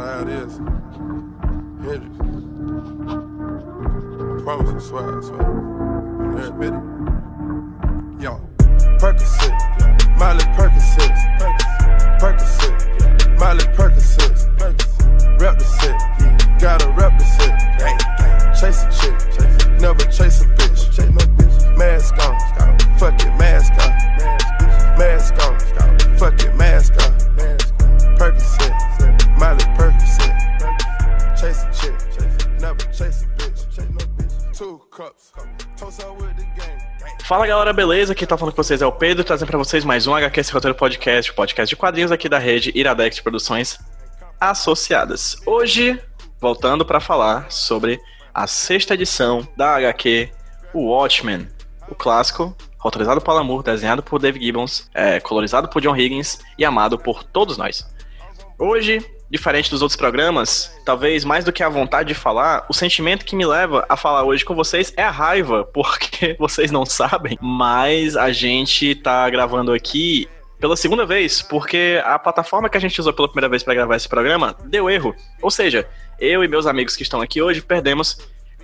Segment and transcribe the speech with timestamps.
[0.00, 0.56] know how it is.
[1.84, 2.16] Hendrix.
[4.20, 5.44] I promise, I swear, I swear.
[6.38, 6.74] Every bit.
[8.22, 8.32] Yo,
[8.98, 9.56] Percocet,
[10.18, 11.14] Miley Percocet,
[12.18, 12.78] Percocet,
[13.38, 14.19] Miley Percocet,
[37.50, 38.14] galera, beleza?
[38.14, 40.52] Quem tá falando com vocês é o Pedro, trazendo pra vocês mais um HQ Esse
[40.52, 43.76] Roteiro Podcast, o podcast de quadrinhos aqui da rede Iradex Produções
[44.40, 45.36] Associadas.
[45.44, 46.00] Hoje,
[46.40, 48.00] voltando pra falar sobre
[48.32, 50.30] a sexta edição da HQ
[50.72, 51.48] O Watchmen,
[51.88, 56.38] o clássico, autorizado por Alan Moore, desenhado por Dave Gibbons, é, colorizado por John Higgins
[56.56, 57.84] e amado por todos nós.
[58.60, 63.24] Hoje, diferente dos outros programas, talvez mais do que a vontade de falar, o sentimento
[63.24, 67.38] que me leva a falar hoje com vocês é a raiva, porque vocês não sabem,
[67.40, 73.00] mas a gente tá gravando aqui pela segunda vez, porque a plataforma que a gente
[73.00, 75.14] usou pela primeira vez para gravar esse programa deu erro.
[75.40, 78.18] Ou seja, eu e meus amigos que estão aqui hoje perdemos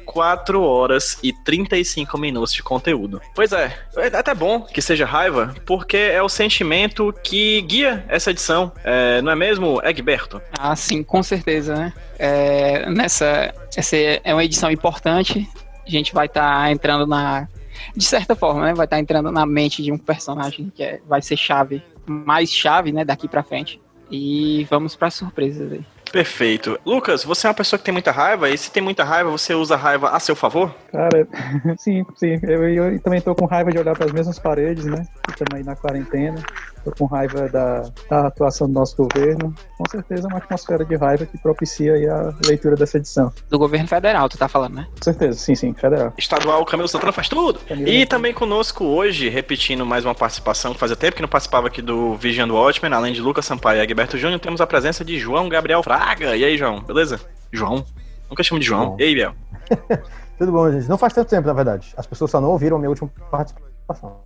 [0.06, 3.20] 4 horas e 35 minutos de conteúdo.
[3.34, 8.30] Pois é, é até bom que seja raiva, porque é o sentimento que guia essa
[8.30, 10.40] edição, é, não é mesmo, Egberto?
[10.58, 11.92] Ah, sim, com certeza, né?
[12.18, 15.46] É, nessa, essa é uma edição importante,
[15.86, 17.48] a gente vai estar tá entrando na...
[17.94, 18.74] De certa forma, né?
[18.74, 22.50] Vai estar tá entrando na mente de um personagem que é, vai ser chave, mais
[22.50, 23.04] chave, né?
[23.04, 23.80] Daqui pra frente.
[24.10, 25.84] E vamos para surpresas aí.
[26.10, 26.78] Perfeito.
[26.84, 29.54] Lucas, você é uma pessoa que tem muita raiva, e se tem muita raiva, você
[29.54, 30.74] usa a raiva a seu favor?
[30.90, 31.26] Cara,
[31.78, 32.38] sim, sim.
[32.42, 35.06] Eu, eu também tô com raiva de olhar para as mesmas paredes, né?
[35.28, 36.42] Estamos aí na quarentena.
[36.86, 39.52] Tô com raiva da, da, atuação do nosso governo.
[39.76, 43.32] Com certeza é uma atmosfera de raiva que propicia aí a leitura dessa edição.
[43.50, 44.86] Do governo federal, tu tá falando, né?
[44.96, 46.14] Com certeza, sim, sim, federal.
[46.16, 47.58] Estadual, Camilo Santana faz tudo.
[47.58, 51.66] Camilo e também conosco hoje, repetindo mais uma participação que fazia tempo que não participava
[51.66, 55.18] aqui do Vigiando Watchmen, além de Lucas Sampaio e Egberto Júnior, temos a presença de
[55.18, 56.36] João Gabriel Fraga.
[56.36, 57.18] E aí, João, beleza?
[57.50, 57.84] João?
[58.30, 58.90] Nunca chamo de João.
[58.90, 58.96] Bom.
[59.00, 59.34] E aí, Biel?
[60.38, 60.88] Tudo bom, gente.
[60.88, 61.92] Não faz tanto tempo, na verdade.
[61.96, 64.20] As pessoas só não ouviram a minha última participação.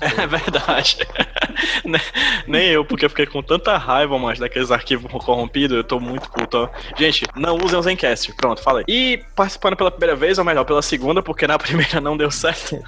[0.20, 0.98] É verdade.
[2.46, 6.28] Nem eu, porque eu fiquei com tanta raiva, mas daqueles arquivos corrompidos, eu tô muito
[6.30, 6.68] culto.
[6.96, 8.32] Gente, não usem o Zencast.
[8.34, 8.84] Pronto, falei.
[8.88, 12.82] E participando pela primeira vez, ou melhor, pela segunda, porque na primeira não deu certo.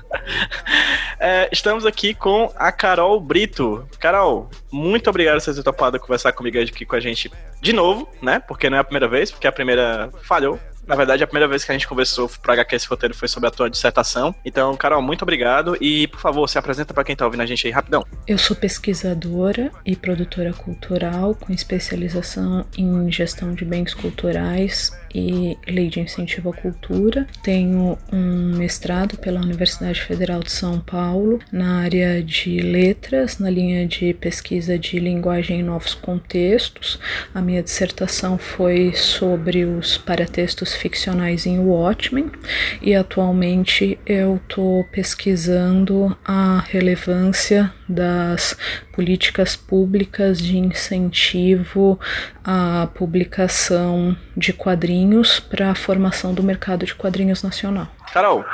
[1.19, 3.87] é, estamos aqui com a Carol Brito.
[3.99, 7.31] Carol, muito obrigado por você ter topado conversar comigo aqui com a gente
[7.61, 8.41] de novo, né?
[8.41, 10.59] Porque não é a primeira vez, porque a primeira falhou.
[10.87, 13.49] Na verdade, a primeira vez que a gente conversou para HQ esse roteiro foi sobre
[13.49, 14.35] a tua dissertação.
[14.45, 15.77] Então, Carol, muito obrigado.
[15.81, 18.05] E, por favor, se apresenta para quem tá ouvindo a gente aí rapidão.
[18.27, 25.89] Eu sou pesquisadora e produtora cultural com especialização em gestão de bens culturais e lei
[25.89, 27.27] de incentivo à cultura.
[27.43, 33.87] Tenho um mestrado pela Universidade Federal de São Paulo na área de letras, na linha
[33.87, 36.99] de pesquisa de linguagem em novos contextos.
[37.35, 42.31] A minha dissertação foi sobre os paratextos ficcionais em Watchmen
[42.81, 48.57] e atualmente eu estou pesquisando a relevância das
[48.93, 51.99] políticas públicas de incentivo
[52.45, 57.89] à publicação de quadrinhos para a formação do mercado de quadrinhos nacional.
[58.13, 58.45] Carol,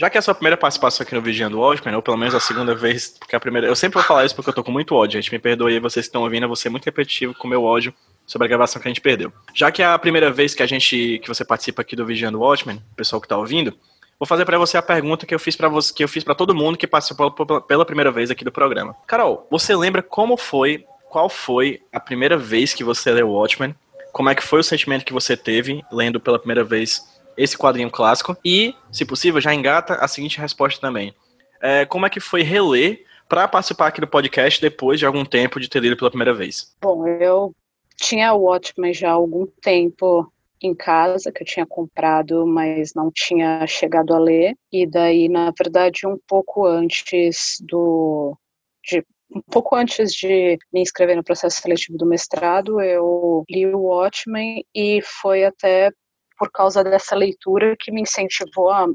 [0.00, 2.40] já que é a sua primeira participação aqui no Vigiando Watchmen, ou pelo menos a
[2.40, 3.66] segunda vez, porque a primeira.
[3.66, 5.30] Eu sempre vou falar isso porque eu tô com muito ódio, gente.
[5.30, 7.62] Me perdoe aí, vocês que estão ouvindo, eu vou ser muito repetitivo com o meu
[7.62, 7.92] ódio
[8.26, 9.30] sobre a gravação que a gente perdeu.
[9.54, 11.18] Já que é a primeira vez que a gente.
[11.18, 13.76] que você participa aqui do Vigiando Watchmen, o pessoal que tá ouvindo,
[14.20, 16.34] vou fazer para você a pergunta que eu fiz para você, que eu fiz para
[16.34, 17.32] todo mundo que participou
[17.62, 18.94] pela primeira vez aqui do programa.
[19.06, 23.74] Carol, você lembra como foi, qual foi a primeira vez que você leu Watchmen?
[24.12, 27.02] Como é que foi o sentimento que você teve lendo pela primeira vez
[27.34, 28.36] esse quadrinho clássico?
[28.44, 31.14] E, se possível, já engata a seguinte resposta também.
[31.62, 35.58] É, como é que foi reler para participar aqui do podcast depois de algum tempo
[35.58, 36.74] de ter lido pela primeira vez?
[36.82, 37.54] Bom, eu
[37.96, 40.30] tinha o Watchmen já há algum tempo
[40.62, 44.54] em casa que eu tinha comprado, mas não tinha chegado a ler.
[44.72, 48.36] E daí, na verdade, um pouco antes do
[48.84, 53.82] de um pouco antes de me inscrever no processo seletivo do mestrado, eu li o
[53.82, 55.92] Watchmen e foi até
[56.36, 58.86] por causa dessa leitura que me incentivou a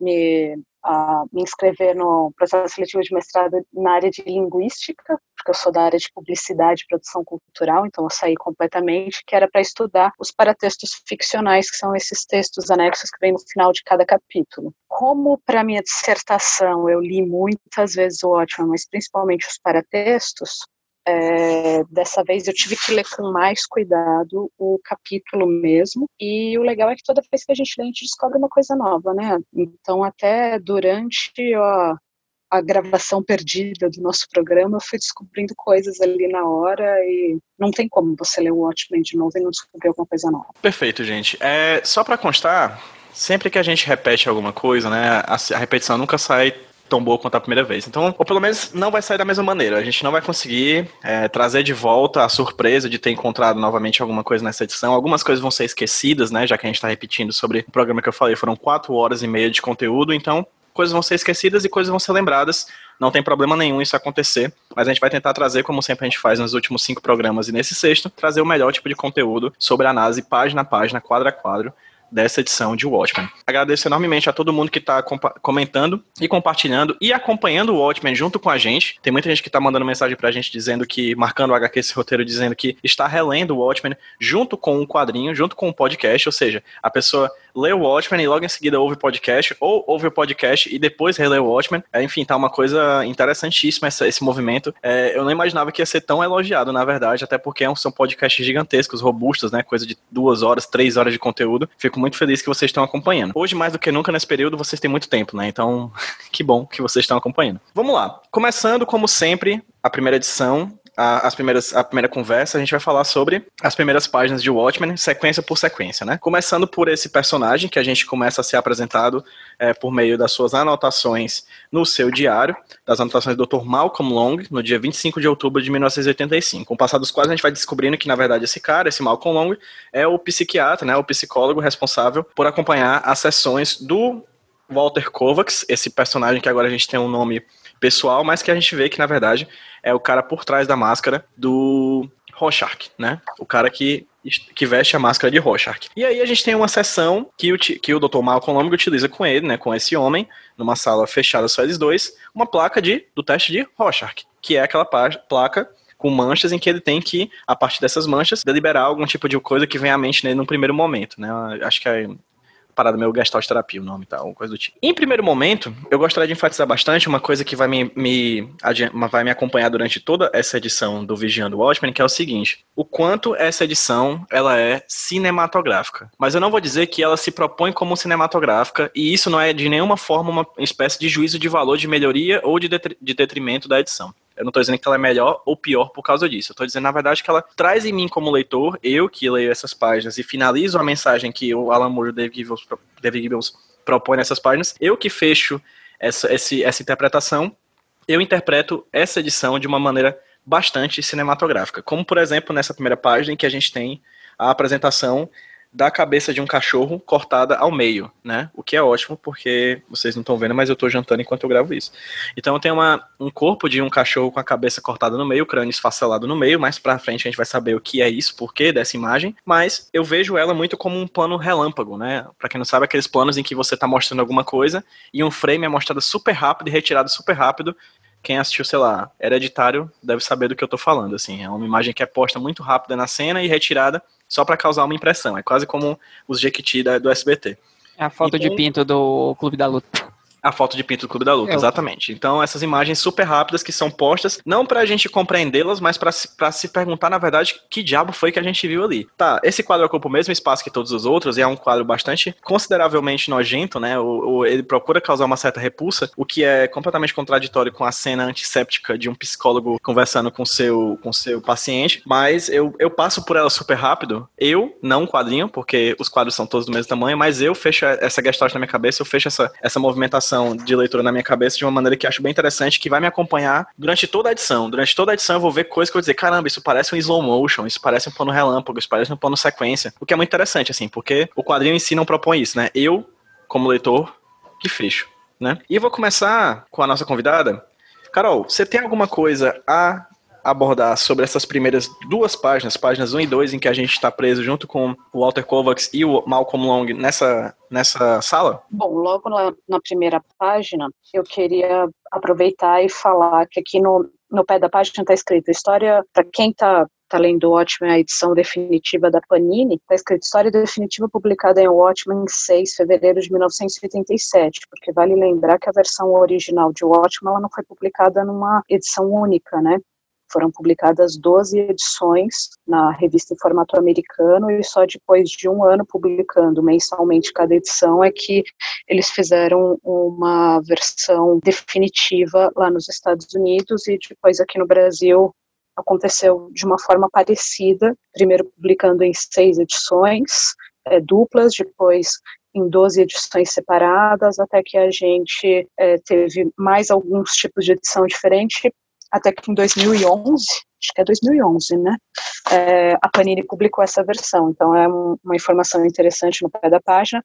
[0.00, 5.54] me a me inscrever no processo seletivo de mestrado na área de linguística, porque eu
[5.54, 9.60] sou da área de publicidade e produção cultural, então eu saí completamente, que era para
[9.60, 14.04] estudar os paratextos ficcionais, que são esses textos anexos que vêm no final de cada
[14.04, 14.74] capítulo.
[14.88, 20.60] Como para minha dissertação eu li muitas vezes o Watchmen, mas principalmente os paratextos,
[21.06, 26.08] É, dessa vez eu tive que ler com mais cuidado o capítulo mesmo.
[26.18, 28.48] E o legal é que toda vez que a gente lê, a gente descobre uma
[28.48, 29.38] coisa nova, né?
[29.52, 31.96] Então, até durante ó,
[32.50, 37.70] a gravação perdida do nosso programa, eu fui descobrindo coisas ali na hora e não
[37.70, 40.46] tem como você ler o Watchmen de novo e não descobrir alguma coisa nova.
[40.62, 41.36] Perfeito, gente.
[41.40, 42.80] É, só para constar,
[43.12, 46.54] sempre que a gente repete alguma coisa, né, a, a repetição nunca sai
[46.94, 47.88] tão boa quanto a primeira vez.
[47.88, 49.78] Então, ou pelo menos não vai sair da mesma maneira.
[49.78, 54.00] A gente não vai conseguir é, trazer de volta a surpresa de ter encontrado novamente
[54.00, 54.92] alguma coisa nessa edição.
[54.92, 56.46] Algumas coisas vão ser esquecidas, né?
[56.46, 59.24] Já que a gente está repetindo sobre o programa que eu falei, foram quatro horas
[59.24, 62.68] e meia de conteúdo, então coisas vão ser esquecidas e coisas vão ser lembradas.
[63.00, 66.08] Não tem problema nenhum isso acontecer, mas a gente vai tentar trazer, como sempre a
[66.08, 69.52] gente faz nos últimos cinco programas e nesse sexto, trazer o melhor tipo de conteúdo
[69.58, 71.72] sobre a análise página a página, quadro a quadro,
[72.14, 73.28] dessa edição de Watchmen.
[73.44, 78.38] Agradeço enormemente a todo mundo que está comentando e compartilhando e acompanhando o Watchmen junto
[78.38, 79.00] com a gente.
[79.02, 81.80] Tem muita gente que está mandando mensagem para a gente dizendo que, marcando o HQ
[81.80, 85.74] esse roteiro, dizendo que está relendo o Watchmen junto com o quadrinho, junto com o
[85.74, 89.56] podcast, ou seja, a pessoa lê o Watchmen e logo em seguida ouve o podcast,
[89.60, 91.82] ou ouve o podcast e depois relê o Watchmen.
[91.92, 94.74] É, enfim, tá uma coisa interessantíssima essa, esse movimento.
[94.82, 97.90] É, eu não imaginava que ia ser tão elogiado, na verdade, até porque é são
[97.90, 99.62] podcasts gigantescos, robustos, né?
[99.62, 101.68] Coisa de duas horas, três horas de conteúdo.
[101.76, 103.32] Fico muito feliz que vocês estão acompanhando.
[103.34, 105.48] Hoje, mais do que nunca nesse período, vocês têm muito tempo, né?
[105.48, 105.90] Então,
[106.30, 107.60] que bom que vocês estão acompanhando.
[107.74, 108.20] Vamos lá.
[108.30, 112.80] Começando, como sempre, a primeira edição a, as primeiras, a primeira conversa, a gente vai
[112.80, 116.18] falar sobre as primeiras páginas de Watchmen, sequência por sequência, né?
[116.18, 119.24] Começando por esse personagem que a gente começa a ser apresentado
[119.58, 122.56] é, por meio das suas anotações no seu diário,
[122.86, 123.64] das anotações do Dr.
[123.64, 126.64] Malcolm Long, no dia 25 de outubro de 1985.
[126.64, 129.02] Com o passar dos quais a gente vai descobrindo que, na verdade, esse cara, esse
[129.02, 129.56] Malcolm Long,
[129.92, 134.22] é o psiquiatra, né, o psicólogo responsável por acompanhar as sessões do
[134.68, 137.42] Walter Kovacs, esse personagem que agora a gente tem um nome
[137.84, 139.46] pessoal, mas que a gente vê que, na verdade,
[139.82, 143.20] é o cara por trás da máscara do Rorschach, né?
[143.38, 144.06] O cara que,
[144.54, 145.90] que veste a máscara de Rorschach.
[145.94, 148.22] E aí a gente tem uma sessão que o, que o Dr.
[148.22, 149.58] Malcolm Lomig utiliza com ele, né?
[149.58, 150.26] Com esse homem,
[150.56, 154.62] numa sala fechada só eles dois, uma placa de, do teste de Rorschach, que é
[154.62, 159.04] aquela placa com manchas em que ele tem que, a partir dessas manchas, deliberar algum
[159.04, 161.28] tipo de coisa que vem à mente nele no primeiro momento, né?
[161.62, 162.08] Acho que é
[162.74, 164.76] parada meio gestalt terapia, o nome tal, coisa do tipo.
[164.82, 168.48] Em primeiro momento, eu gostaria de enfatizar bastante uma coisa que vai me, me,
[169.10, 172.84] vai me acompanhar durante toda essa edição do Vigiando Watchmen, que é o seguinte, o
[172.84, 176.10] quanto essa edição, ela é cinematográfica.
[176.18, 179.52] Mas eu não vou dizer que ela se propõe como cinematográfica, e isso não é
[179.52, 183.68] de nenhuma forma uma espécie de juízo de valor de melhoria ou de, de detrimento
[183.68, 184.14] da edição.
[184.36, 186.52] Eu não estou dizendo que ela é melhor ou pior por causa disso.
[186.52, 189.50] Eu tô dizendo, na verdade, que ela traz em mim como leitor, eu que leio
[189.50, 192.66] essas páginas e finalizo a mensagem que o Alan Moore e o David Gibbons,
[193.00, 193.52] David Gibbons
[193.84, 195.60] propõe nessas páginas, eu que fecho
[196.00, 197.54] essa, esse, essa interpretação,
[198.08, 201.82] eu interpreto essa edição de uma maneira bastante cinematográfica.
[201.82, 204.02] Como, por exemplo, nessa primeira página em que a gente tem
[204.38, 205.28] a apresentação
[205.74, 208.48] da cabeça de um cachorro cortada ao meio, né?
[208.54, 211.48] O que é ótimo, porque vocês não estão vendo, mas eu estou jantando enquanto eu
[211.48, 211.90] gravo isso.
[212.36, 215.46] Então tem uma, um corpo de um cachorro com a cabeça cortada no meio, o
[215.46, 218.36] crânio esfacelado no meio, mais pra frente a gente vai saber o que é isso,
[218.36, 222.24] por que dessa imagem, mas eu vejo ela muito como um plano relâmpago, né?
[222.38, 225.30] Pra quem não sabe, aqueles planos em que você tá mostrando alguma coisa e um
[225.30, 227.76] frame é mostrado super rápido e retirado super rápido
[228.24, 231.44] quem assistiu, sei lá, Hereditário deve saber do que eu tô falando, assim.
[231.44, 234.84] É uma imagem que é posta muito rápida na cena e retirada só para causar
[234.84, 235.36] uma impressão.
[235.36, 237.58] É quase como os Jequiti do SBT.
[237.96, 240.13] É a foto então, de pinto do Clube da Luta.
[240.44, 242.12] A foto de pinto do Clube da Luta, é, exatamente.
[242.12, 246.36] Então, essas imagens super rápidas que são postas, não pra gente compreendê-las, mas pra se,
[246.36, 249.08] pra se perguntar, na verdade, que diabo foi que a gente viu ali.
[249.16, 251.84] Tá, esse quadro ocupa o mesmo espaço que todos os outros, e é um quadro
[251.84, 253.98] bastante, consideravelmente nojento, né?
[253.98, 257.92] O, o, ele procura causar uma certa repulsa, o que é completamente contraditório com a
[257.92, 263.24] cena antisséptica de um psicólogo conversando com seu, com seu paciente, mas eu, eu passo
[263.24, 264.28] por ela super rápido.
[264.36, 267.86] Eu, não um quadrinho, porque os quadros são todos do mesmo tamanho, mas eu fecho
[267.86, 271.56] essa gestalt na minha cabeça, eu fecho essa, essa movimentação de leitura na minha cabeça
[271.56, 274.68] de uma maneira que acho bem interessante, que vai me acompanhar durante toda a edição.
[274.68, 276.94] Durante toda a edição eu vou ver coisas que eu vou dizer, caramba, isso parece
[276.94, 279.94] um slow motion, isso parece um plano relâmpago, isso parece um plano sequência.
[280.00, 282.70] O que é muito interessante, assim, porque o quadrinho em si não propõe isso, né?
[282.74, 283.08] Eu,
[283.46, 284.14] como leitor,
[284.60, 285.58] que fecho, né?
[285.68, 287.64] E vou começar com a nossa convidada.
[288.12, 290.06] Carol, você tem alguma coisa a
[290.44, 294.10] abordar sobre essas primeiras duas páginas, páginas 1 e 2, em que a gente está
[294.10, 298.62] preso junto com o Walter Kovacs e o Malcolm Long nessa, nessa sala?
[298.70, 304.44] Bom, logo na, na primeira página, eu queria aproveitar e falar que aqui no, no
[304.44, 309.10] pé da página está escrito história, para quem está tá lendo Watchmen, a edição definitiva
[309.10, 314.60] da Panini, está escrito História Definitiva publicada em Watchmen em 6 de fevereiro de 1987,
[314.68, 319.10] porque vale lembrar que a versão original de Watchmen ela não foi publicada numa edição
[319.10, 319.78] única, né?
[320.34, 325.86] Foram publicadas 12 edições na revista em formato americano e só depois de um ano
[325.86, 328.42] publicando mensalmente cada edição é que
[328.88, 335.32] eles fizeram uma versão definitiva lá nos Estados Unidos e depois aqui no Brasil
[335.76, 340.54] aconteceu de uma forma parecida, primeiro publicando em seis edições
[340.86, 342.18] é, duplas, depois
[342.54, 348.06] em 12 edições separadas, até que a gente é, teve mais alguns tipos de edição
[348.06, 348.72] diferente,
[349.14, 351.96] até que em 2011, acho que é 2011, né,
[352.50, 356.80] é, a Panini publicou essa versão, então é um, uma informação interessante no pé da
[356.80, 357.22] página,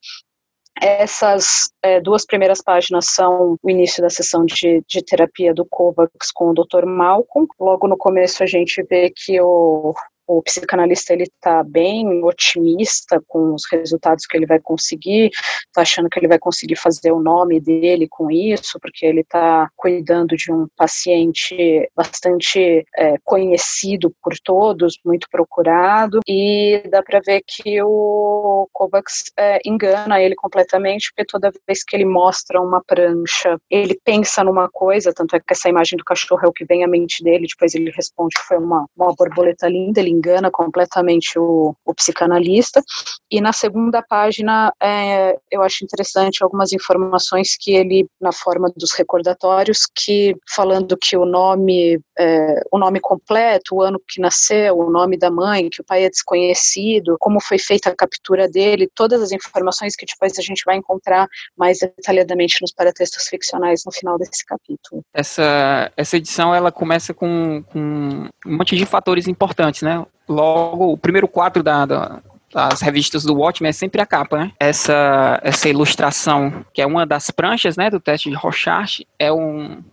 [0.82, 6.32] essas é, duas primeiras páginas são o início da sessão de, de terapia do Kovacs
[6.34, 6.86] com o Dr.
[6.86, 7.48] Malcolm.
[7.60, 9.94] Logo no começo a gente vê que o,
[10.30, 15.32] o psicanalista ele está bem otimista com os resultados que ele vai conseguir,
[15.66, 19.68] está achando que ele vai conseguir fazer o nome dele com isso, porque ele está
[19.76, 27.42] cuidando de um paciente bastante é, conhecido por todos, muito procurado, e dá para ver
[27.48, 33.58] que o Kovacs é, engana ele completamente, porque toda vez que ele mostra uma prancha,
[33.68, 36.84] ele pensa numa coisa, tanto é que essa imagem do cachorro é o que vem
[36.84, 41.40] à mente dele, depois ele responde que foi uma, uma borboleta linda, ele engana completamente
[41.40, 42.82] o, o psicanalista.
[43.32, 48.94] E na segunda página, é, eu acho interessante algumas informações que ele, na forma dos
[48.94, 54.92] recordatórios, que falando que o nome, é, o nome completo, o ano que nasceu, o
[54.92, 59.22] nome da mãe, que o pai é desconhecido, como foi feita a captura dele, todas
[59.22, 64.18] as informações que depois a gente vai encontrar mais detalhadamente nos paratextos ficcionais no final
[64.18, 65.04] desse capítulo.
[65.14, 70.06] Essa, essa edição ela começa com, com um monte de fatores importantes, né?
[70.30, 72.22] logo o primeiro quadro da, da,
[72.54, 74.52] das revistas do Watchmen é sempre a capa, né?
[74.60, 79.84] Essa, essa ilustração, que é uma das pranchas, né, do teste de Rorschach, é um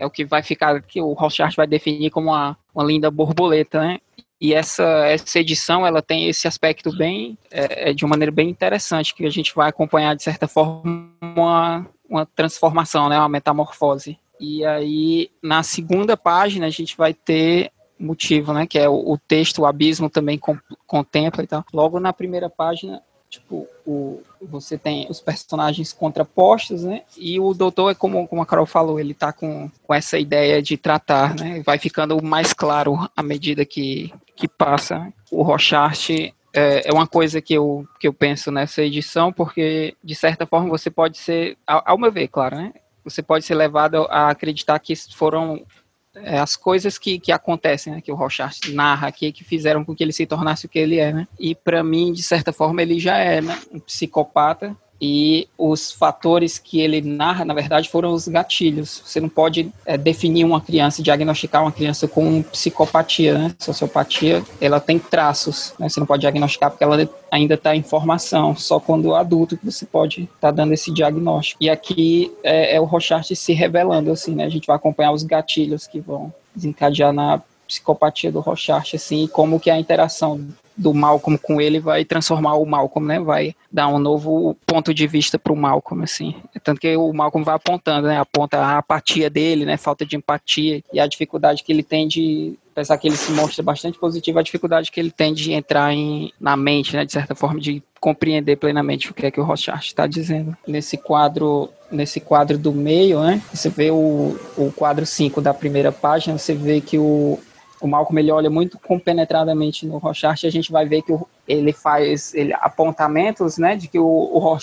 [0.00, 3.80] é o que vai ficar, que o Rorschach vai definir como uma, uma linda borboleta,
[3.80, 3.98] né?
[4.40, 8.48] E essa, essa edição, ela tem esse aspecto bem, é, é, de uma maneira bem
[8.48, 14.18] interessante, que a gente vai acompanhar, de certa forma, uma, uma transformação, né, uma metamorfose.
[14.40, 18.66] E aí, na segunda página, a gente vai ter motivo, né?
[18.66, 21.62] Que é o, o texto, o abismo também com, contempla e tal.
[21.70, 27.02] Logo na primeira página, tipo, o, você tem os personagens contrapostos, né?
[27.16, 30.60] E o doutor é como, como a Carol falou, ele tá com, com essa ideia
[30.60, 31.62] de tratar, né?
[31.64, 35.12] Vai ficando mais claro à medida que, que passa.
[35.30, 40.14] O Rochart é, é uma coisa que eu, que eu penso nessa edição, porque, de
[40.16, 42.72] certa forma, você pode ser, ao, ao meu ver, claro, né?
[43.04, 45.64] Você pode ser levado a acreditar que foram
[46.14, 49.94] é, as coisas que, que acontecem, né, que o Rochard narra aqui, que fizeram com
[49.94, 51.28] que ele se tornasse o que ele é, né?
[51.38, 56.58] E para mim, de certa forma, ele já é né, um psicopata e os fatores
[56.58, 59.02] que ele narra, na verdade, foram os gatilhos.
[59.04, 63.54] Você não pode é, definir uma criança, diagnosticar uma criança com psicopatia, né?
[63.58, 65.88] Sociopatia, ela tem traços, né?
[65.88, 68.54] Você não pode diagnosticar porque ela ainda está em formação.
[68.54, 71.62] Só quando adulto que você pode estar tá dando esse diagnóstico.
[71.62, 74.44] E aqui é, é o Rochart se revelando, assim, né?
[74.44, 79.28] A gente vai acompanhar os gatilhos que vão desencadear na psicopatia do Rochart, assim, e
[79.28, 80.44] como que a interação
[80.80, 83.20] do Malcolm com ele vai transformar o Malcolm, né?
[83.20, 86.34] Vai dar um novo ponto de vista para o Malcolm, assim.
[86.64, 88.18] Tanto que o Malcolm vai apontando, né?
[88.18, 89.76] Aponta a apatia dele, né?
[89.76, 93.62] Falta de empatia e a dificuldade que ele tem de apesar que ele se mostra
[93.62, 97.34] bastante positivo, a dificuldade que ele tem de entrar em, na mente, né, de certa
[97.34, 100.56] forma, de compreender plenamente o que é que o Rochard está dizendo.
[100.66, 105.92] Nesse quadro, nesse quadro do meio, né, você vê o, o quadro 5 da primeira
[105.92, 107.38] página, você vê que o,
[107.80, 111.72] o Malcolm ele olha muito compenetradamente no Rochart a gente vai ver que o, ele
[111.72, 114.58] faz ele, apontamentos, né, de que o, o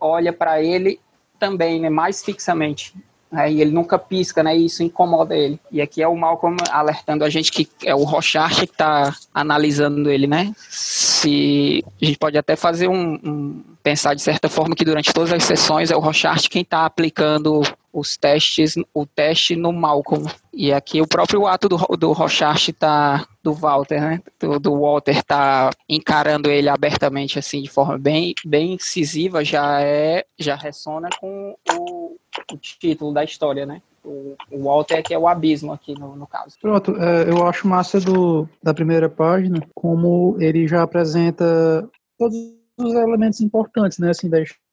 [0.00, 1.00] olha para ele
[1.38, 2.94] também, né, mais fixamente.
[3.30, 5.58] Né, e ele nunca pisca, né, e isso incomoda ele.
[5.70, 10.08] E aqui é o Malcolm alertando a gente que é o Rochart que está analisando
[10.08, 10.52] ele, né.
[10.56, 15.32] Se a gente pode até fazer um, um pensar de certa forma que durante todas
[15.32, 17.62] as sessões é o Rochart quem está aplicando
[17.96, 20.30] os testes, o teste no Malcolm.
[20.52, 24.22] E aqui o próprio ato do, do Rochart tá, do Walter, né?
[24.38, 30.26] Do, do, Walter tá encarando ele abertamente, assim, de forma bem, bem incisiva, já é,
[30.38, 32.16] já ressona com o,
[32.52, 33.80] o título da história, né?
[34.04, 36.56] O, o Walter que é o abismo aqui no, no caso.
[36.60, 41.88] Pronto, é, eu acho massa do, da primeira página como ele já apresenta
[42.18, 42.36] todos
[42.78, 44.65] os elementos importantes, né, assim, da história.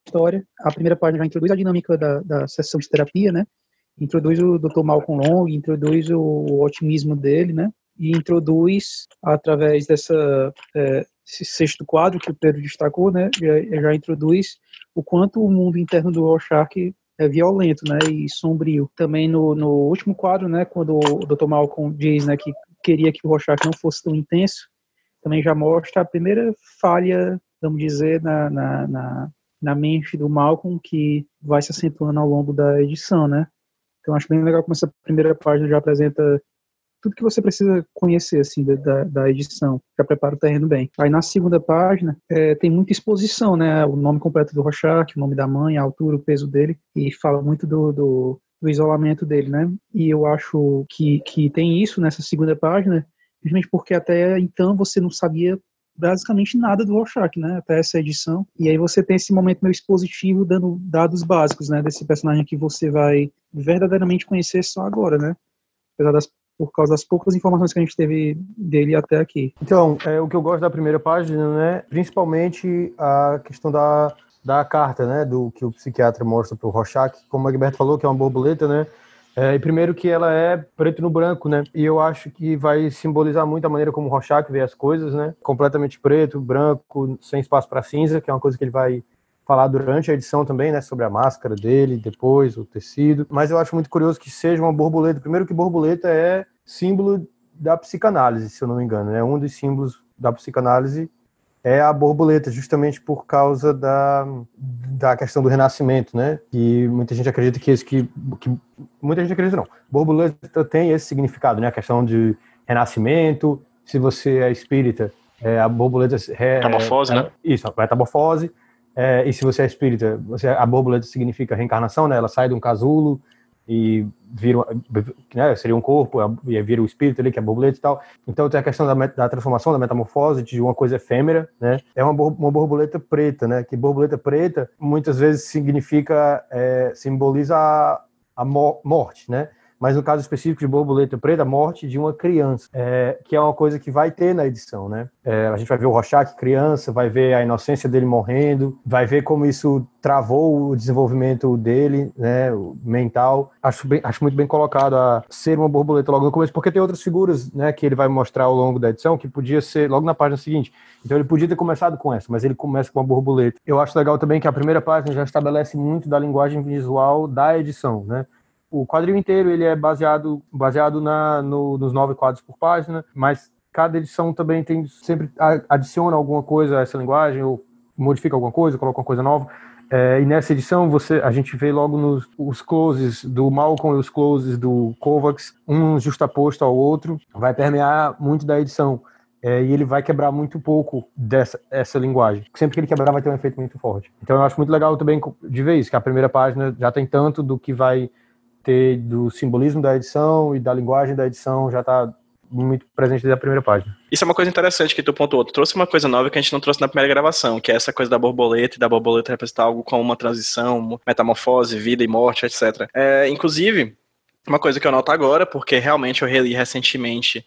[0.60, 3.46] A primeira página já introduz a dinâmica da, da sessão de terapia, né?
[3.98, 4.82] Introduz o Dr.
[4.82, 7.70] Malcolm Long, introduz o otimismo dele, né?
[7.98, 13.30] E introduz, através dessa é, esse sexto quadro que o Pedro destacou, né?
[13.40, 14.58] Já, já introduz
[14.94, 18.90] o quanto o mundo interno do Rorschach é violento, né, e sombrio.
[18.96, 21.46] Também no, no último quadro, né, quando o Dr.
[21.46, 24.68] Malcolm diz, né, que queria que o Rorschach não fosse tão intenso,
[25.22, 29.30] também já mostra a primeira falha, vamos dizer, na, na, na,
[29.64, 33.48] na mente do Malcolm, que vai se acentuando ao longo da edição, né.
[34.00, 36.40] Então acho bem legal como essa primeira página já apresenta
[37.02, 40.90] tudo que você precisa conhecer assim da, da edição, já prepara o terreno bem.
[40.98, 43.84] Aí na segunda página é, tem muita exposição, né?
[43.84, 47.12] O nome completo do Rorschach, o nome da mãe, a altura, o peso dele e
[47.12, 49.70] fala muito do, do, do isolamento dele, né?
[49.92, 53.06] E eu acho que, que tem isso nessa segunda página,
[53.42, 55.58] justamente porque até então você não sabia
[55.96, 58.46] basicamente nada do Rorschach, né, até essa edição.
[58.58, 62.56] E aí você tem esse momento meio expositivo dando dados básicos, né, desse personagem que
[62.56, 65.36] você vai verdadeiramente conhecer só agora, né?
[65.94, 69.52] Apesar das por causa das poucas informações que a gente teve dele até aqui.
[69.60, 74.64] Então, é, o que eu gosto da primeira página, né, principalmente a questão da, da
[74.64, 78.06] carta, né, do que o psiquiatra mostra para o Rorschach, como o Egberto falou, que
[78.06, 78.86] é uma borboleta, né,
[79.36, 81.64] é, e primeiro que ela é preto no branco, né?
[81.74, 85.34] E eu acho que vai simbolizar muito a maneira como Rorschach vê as coisas, né?
[85.42, 89.02] Completamente preto, branco, sem espaço para cinza, que é uma coisa que ele vai
[89.44, 93.26] falar durante a edição também, né, sobre a máscara dele, depois o tecido.
[93.28, 95.20] Mas eu acho muito curioso que seja uma borboleta.
[95.20, 99.22] Primeiro que borboleta é símbolo da psicanálise, se eu não me engano, né?
[99.22, 101.10] Um dos símbolos da psicanálise
[101.64, 104.28] é a borboleta, justamente por causa da,
[104.58, 106.38] da questão do renascimento, né?
[106.50, 108.06] Que muita gente acredita que esse que,
[108.38, 108.54] que
[109.00, 109.66] muita gente acredita não.
[109.90, 111.68] Borboleta tem esse significado, né?
[111.68, 113.62] A questão de renascimento.
[113.82, 117.30] Se você é espírita, é, a borboleta é, metamorfose, é, né?
[117.42, 118.52] Isso, a metamorfose.
[118.94, 122.16] É, e se você é espírita, você, a borboleta significa reencarnação, né?
[122.16, 123.18] Ela sai de um casulo
[123.66, 124.58] e vira,
[125.34, 128.02] né, seria um corpo, e vira o espírito ali, que é a borboleta e tal.
[128.26, 131.80] Então tem a questão da, da transformação, da metamorfose, de uma coisa efêmera, né?
[131.94, 133.64] É uma, uma borboleta preta, né?
[133.64, 138.04] Que borboleta preta muitas vezes significa, é, simboliza a,
[138.36, 139.48] a morte, né?
[139.84, 143.40] Mas no caso específico de borboleta preta, a morte de uma criança, é, que é
[143.40, 145.10] uma coisa que vai ter na edição, né?
[145.22, 149.04] É, a gente vai ver o Rorschach criança, vai ver a inocência dele morrendo, vai
[149.04, 152.50] ver como isso travou o desenvolvimento dele, né,
[152.82, 153.52] mental.
[153.62, 156.80] Acho, bem, acho muito bem colocado a ser uma borboleta logo no começo, porque tem
[156.80, 160.06] outras figuras, né, que ele vai mostrar ao longo da edição que podia ser logo
[160.06, 160.72] na página seguinte.
[161.04, 163.60] Então ele podia ter começado com essa, mas ele começa com a borboleta.
[163.66, 167.58] Eu acho legal também que a primeira página já estabelece muito da linguagem visual da
[167.58, 168.24] edição, né?
[168.74, 173.52] O quadrinho inteiro ele é baseado, baseado na, no, nos nove quadros por página, mas
[173.72, 175.30] cada edição também tem sempre
[175.68, 177.64] adiciona alguma coisa a essa linguagem ou
[177.96, 179.46] modifica alguma coisa, coloca uma coisa nova.
[179.88, 184.00] É, e nessa edição você, a gente vê logo nos os closes do Malcolm e
[184.00, 189.02] os closes do Kovacs, um justaposto ao outro, vai permear muito da edição.
[189.40, 192.44] É, e ele vai quebrar muito pouco dessa essa linguagem.
[192.54, 194.10] Sempre que ele quebrar vai ter um efeito muito forte.
[194.22, 197.06] Então eu acho muito legal também de ver isso, que a primeira página já tem
[197.06, 198.10] tanto do que vai
[198.64, 202.12] ter do simbolismo da edição e da linguagem da edição já está
[202.50, 203.96] muito presente desde a primeira página.
[204.10, 205.44] Isso é uma coisa interessante que tu pontuou.
[205.44, 207.74] Tu trouxe uma coisa nova que a gente não trouxe na primeira gravação, que é
[207.74, 212.08] essa coisa da borboleta e da borboleta representar algo como uma transição, metamorfose, vida e
[212.08, 212.88] morte, etc.
[212.94, 213.96] É, inclusive,
[214.46, 217.44] uma coisa que eu noto agora, porque realmente eu reli recentemente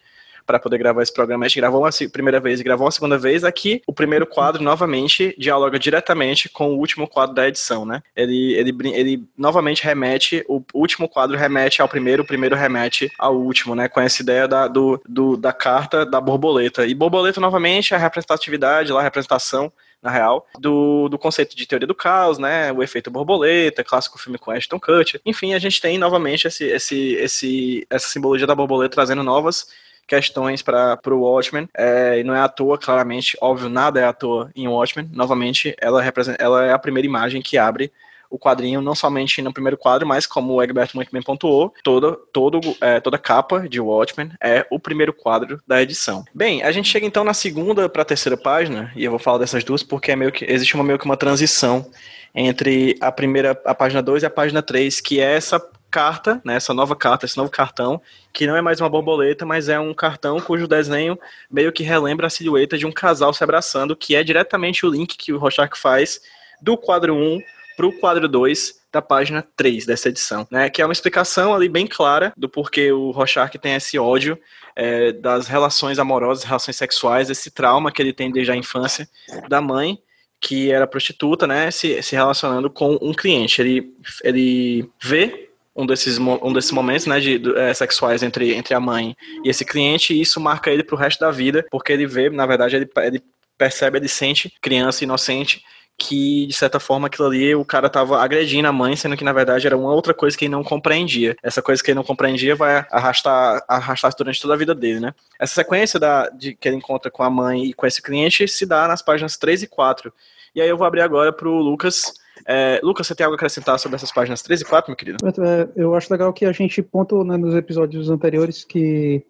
[0.48, 1.44] para poder gravar esse programa.
[1.44, 3.44] A gente gravou uma primeira vez e gravou uma segunda vez.
[3.44, 8.02] Aqui, o primeiro quadro, novamente, dialoga diretamente com o último quadro da edição, né?
[8.16, 13.36] Ele, ele, ele novamente remete, o último quadro remete ao primeiro, o primeiro remete ao
[13.36, 13.88] último, né?
[13.88, 16.86] Com essa ideia da, do, do da carta da borboleta.
[16.86, 21.66] E borboleta, novamente, é a representatividade, lá, a representação na real, do, do conceito de
[21.66, 22.72] teoria do caos, né?
[22.72, 25.20] O efeito borboleta, clássico filme com Ashton Kutcher.
[25.26, 29.66] Enfim, a gente tem novamente esse, esse, esse, essa simbologia da borboleta trazendo novas
[30.08, 34.12] questões para o Watchmen, é, e não é à toa, claramente, óbvio, nada é à
[34.12, 35.08] toa em Watchmen.
[35.12, 37.92] Novamente, ela, representa, ela é a primeira imagem que abre
[38.30, 42.12] o quadrinho, não somente no primeiro quadro, mas como o Egberto muito bem pontuou, toda,
[42.32, 46.24] todo, é, toda capa de Watchmen é o primeiro quadro da edição.
[46.34, 49.38] Bem, a gente chega então na segunda para a terceira página, e eu vou falar
[49.38, 51.86] dessas duas porque é meio que, existe uma, meio que uma transição
[52.34, 55.58] entre a primeira, a página 2 e a página 3, que é essa
[55.90, 58.00] carta, né, essa nova carta, esse novo cartão,
[58.32, 61.18] que não é mais uma borboleta, mas é um cartão cujo desenho
[61.50, 65.16] meio que relembra a silhueta de um casal se abraçando, que é diretamente o link
[65.16, 66.20] que o Rorschach faz
[66.60, 67.40] do quadro 1
[67.76, 71.68] para o quadro 2 da página 3 dessa edição, né, que é uma explicação ali
[71.68, 74.38] bem clara do porquê o Rorschach tem esse ódio
[74.74, 79.08] é, das relações amorosas, relações sexuais, esse trauma que ele tem desde a infância
[79.48, 79.98] da mãe,
[80.40, 83.60] que era prostituta, né, se, se relacionando com um cliente.
[83.60, 85.47] Ele, ele vê
[85.78, 89.64] um desses, um desses momentos, né, de, é, sexuais entre, entre a mãe e esse
[89.64, 92.90] cliente, e isso marca ele pro resto da vida, porque ele vê, na verdade, ele,
[92.96, 93.22] ele
[93.56, 95.62] percebe, ele sente, criança inocente,
[95.98, 99.32] que, de certa forma, aquilo ali o cara tava agredindo a mãe, sendo que na
[99.32, 101.36] verdade era uma outra coisa que ele não compreendia.
[101.42, 105.12] Essa coisa que ele não compreendia vai arrastar, arrastar durante toda a vida dele, né?
[105.40, 108.64] Essa sequência da, de, que ele encontra com a mãe e com esse cliente se
[108.64, 110.12] dá nas páginas 3 e 4.
[110.54, 112.14] E aí eu vou abrir agora pro Lucas.
[112.46, 115.18] É, Lucas, você tem algo a acrescentar sobre essas páginas 3 e 4, meu querido?
[115.26, 119.24] É, eu acho legal que a gente pontuou né, nos episódios anteriores que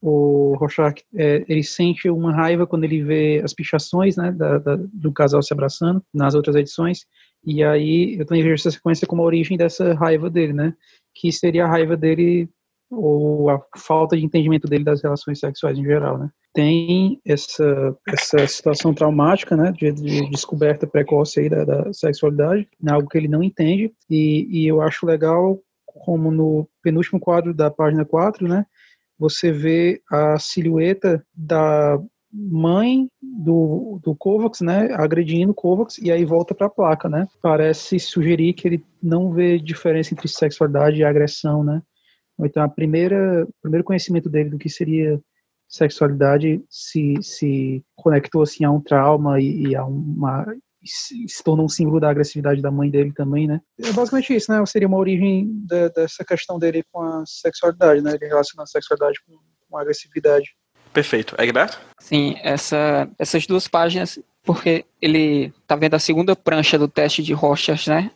[0.00, 4.76] o Rorschach, é, ele sente uma raiva quando ele vê as pichações, né, da, da,
[4.76, 7.04] do casal se abraçando nas outras edições,
[7.44, 10.74] e aí eu também vejo essa sequência como a origem dessa raiva dele, né,
[11.14, 12.48] que seria a raiva dele
[12.90, 16.30] ou a falta de entendimento dele das relações sexuais em geral, né.
[16.54, 22.92] Tem essa, essa situação traumática, né, de, de descoberta precoce aí da, da sexualidade, né,
[22.92, 27.70] algo que ele não entende, e, e eu acho legal como no penúltimo quadro da
[27.70, 28.64] página 4, né,
[29.18, 31.98] você vê a silhueta da
[32.32, 37.26] mãe do, do Kovacs, né, agredindo Kovacs, e aí volta para a placa, né?
[37.42, 41.82] Parece sugerir que ele não vê diferença entre sexualidade e agressão, né?
[42.40, 45.20] Então, a primeira, primeiro conhecimento dele do que seria
[45.68, 50.46] sexualidade se, se conectou assim a um trauma e, e a uma
[50.84, 53.60] se tornou um símbolo da agressividade da mãe dele também, né?
[53.82, 54.64] É basicamente isso, né?
[54.64, 58.14] Seria uma origem de, dessa questão dele com a sexualidade, né?
[58.14, 59.36] Ele relaciona a sexualidade com,
[59.68, 60.50] com a agressividade.
[60.92, 61.34] Perfeito.
[61.38, 61.78] Egberto?
[61.98, 67.32] Sim, essa, essas duas páginas, porque ele tá vendo a segunda prancha do teste de
[67.32, 68.10] rochas, né?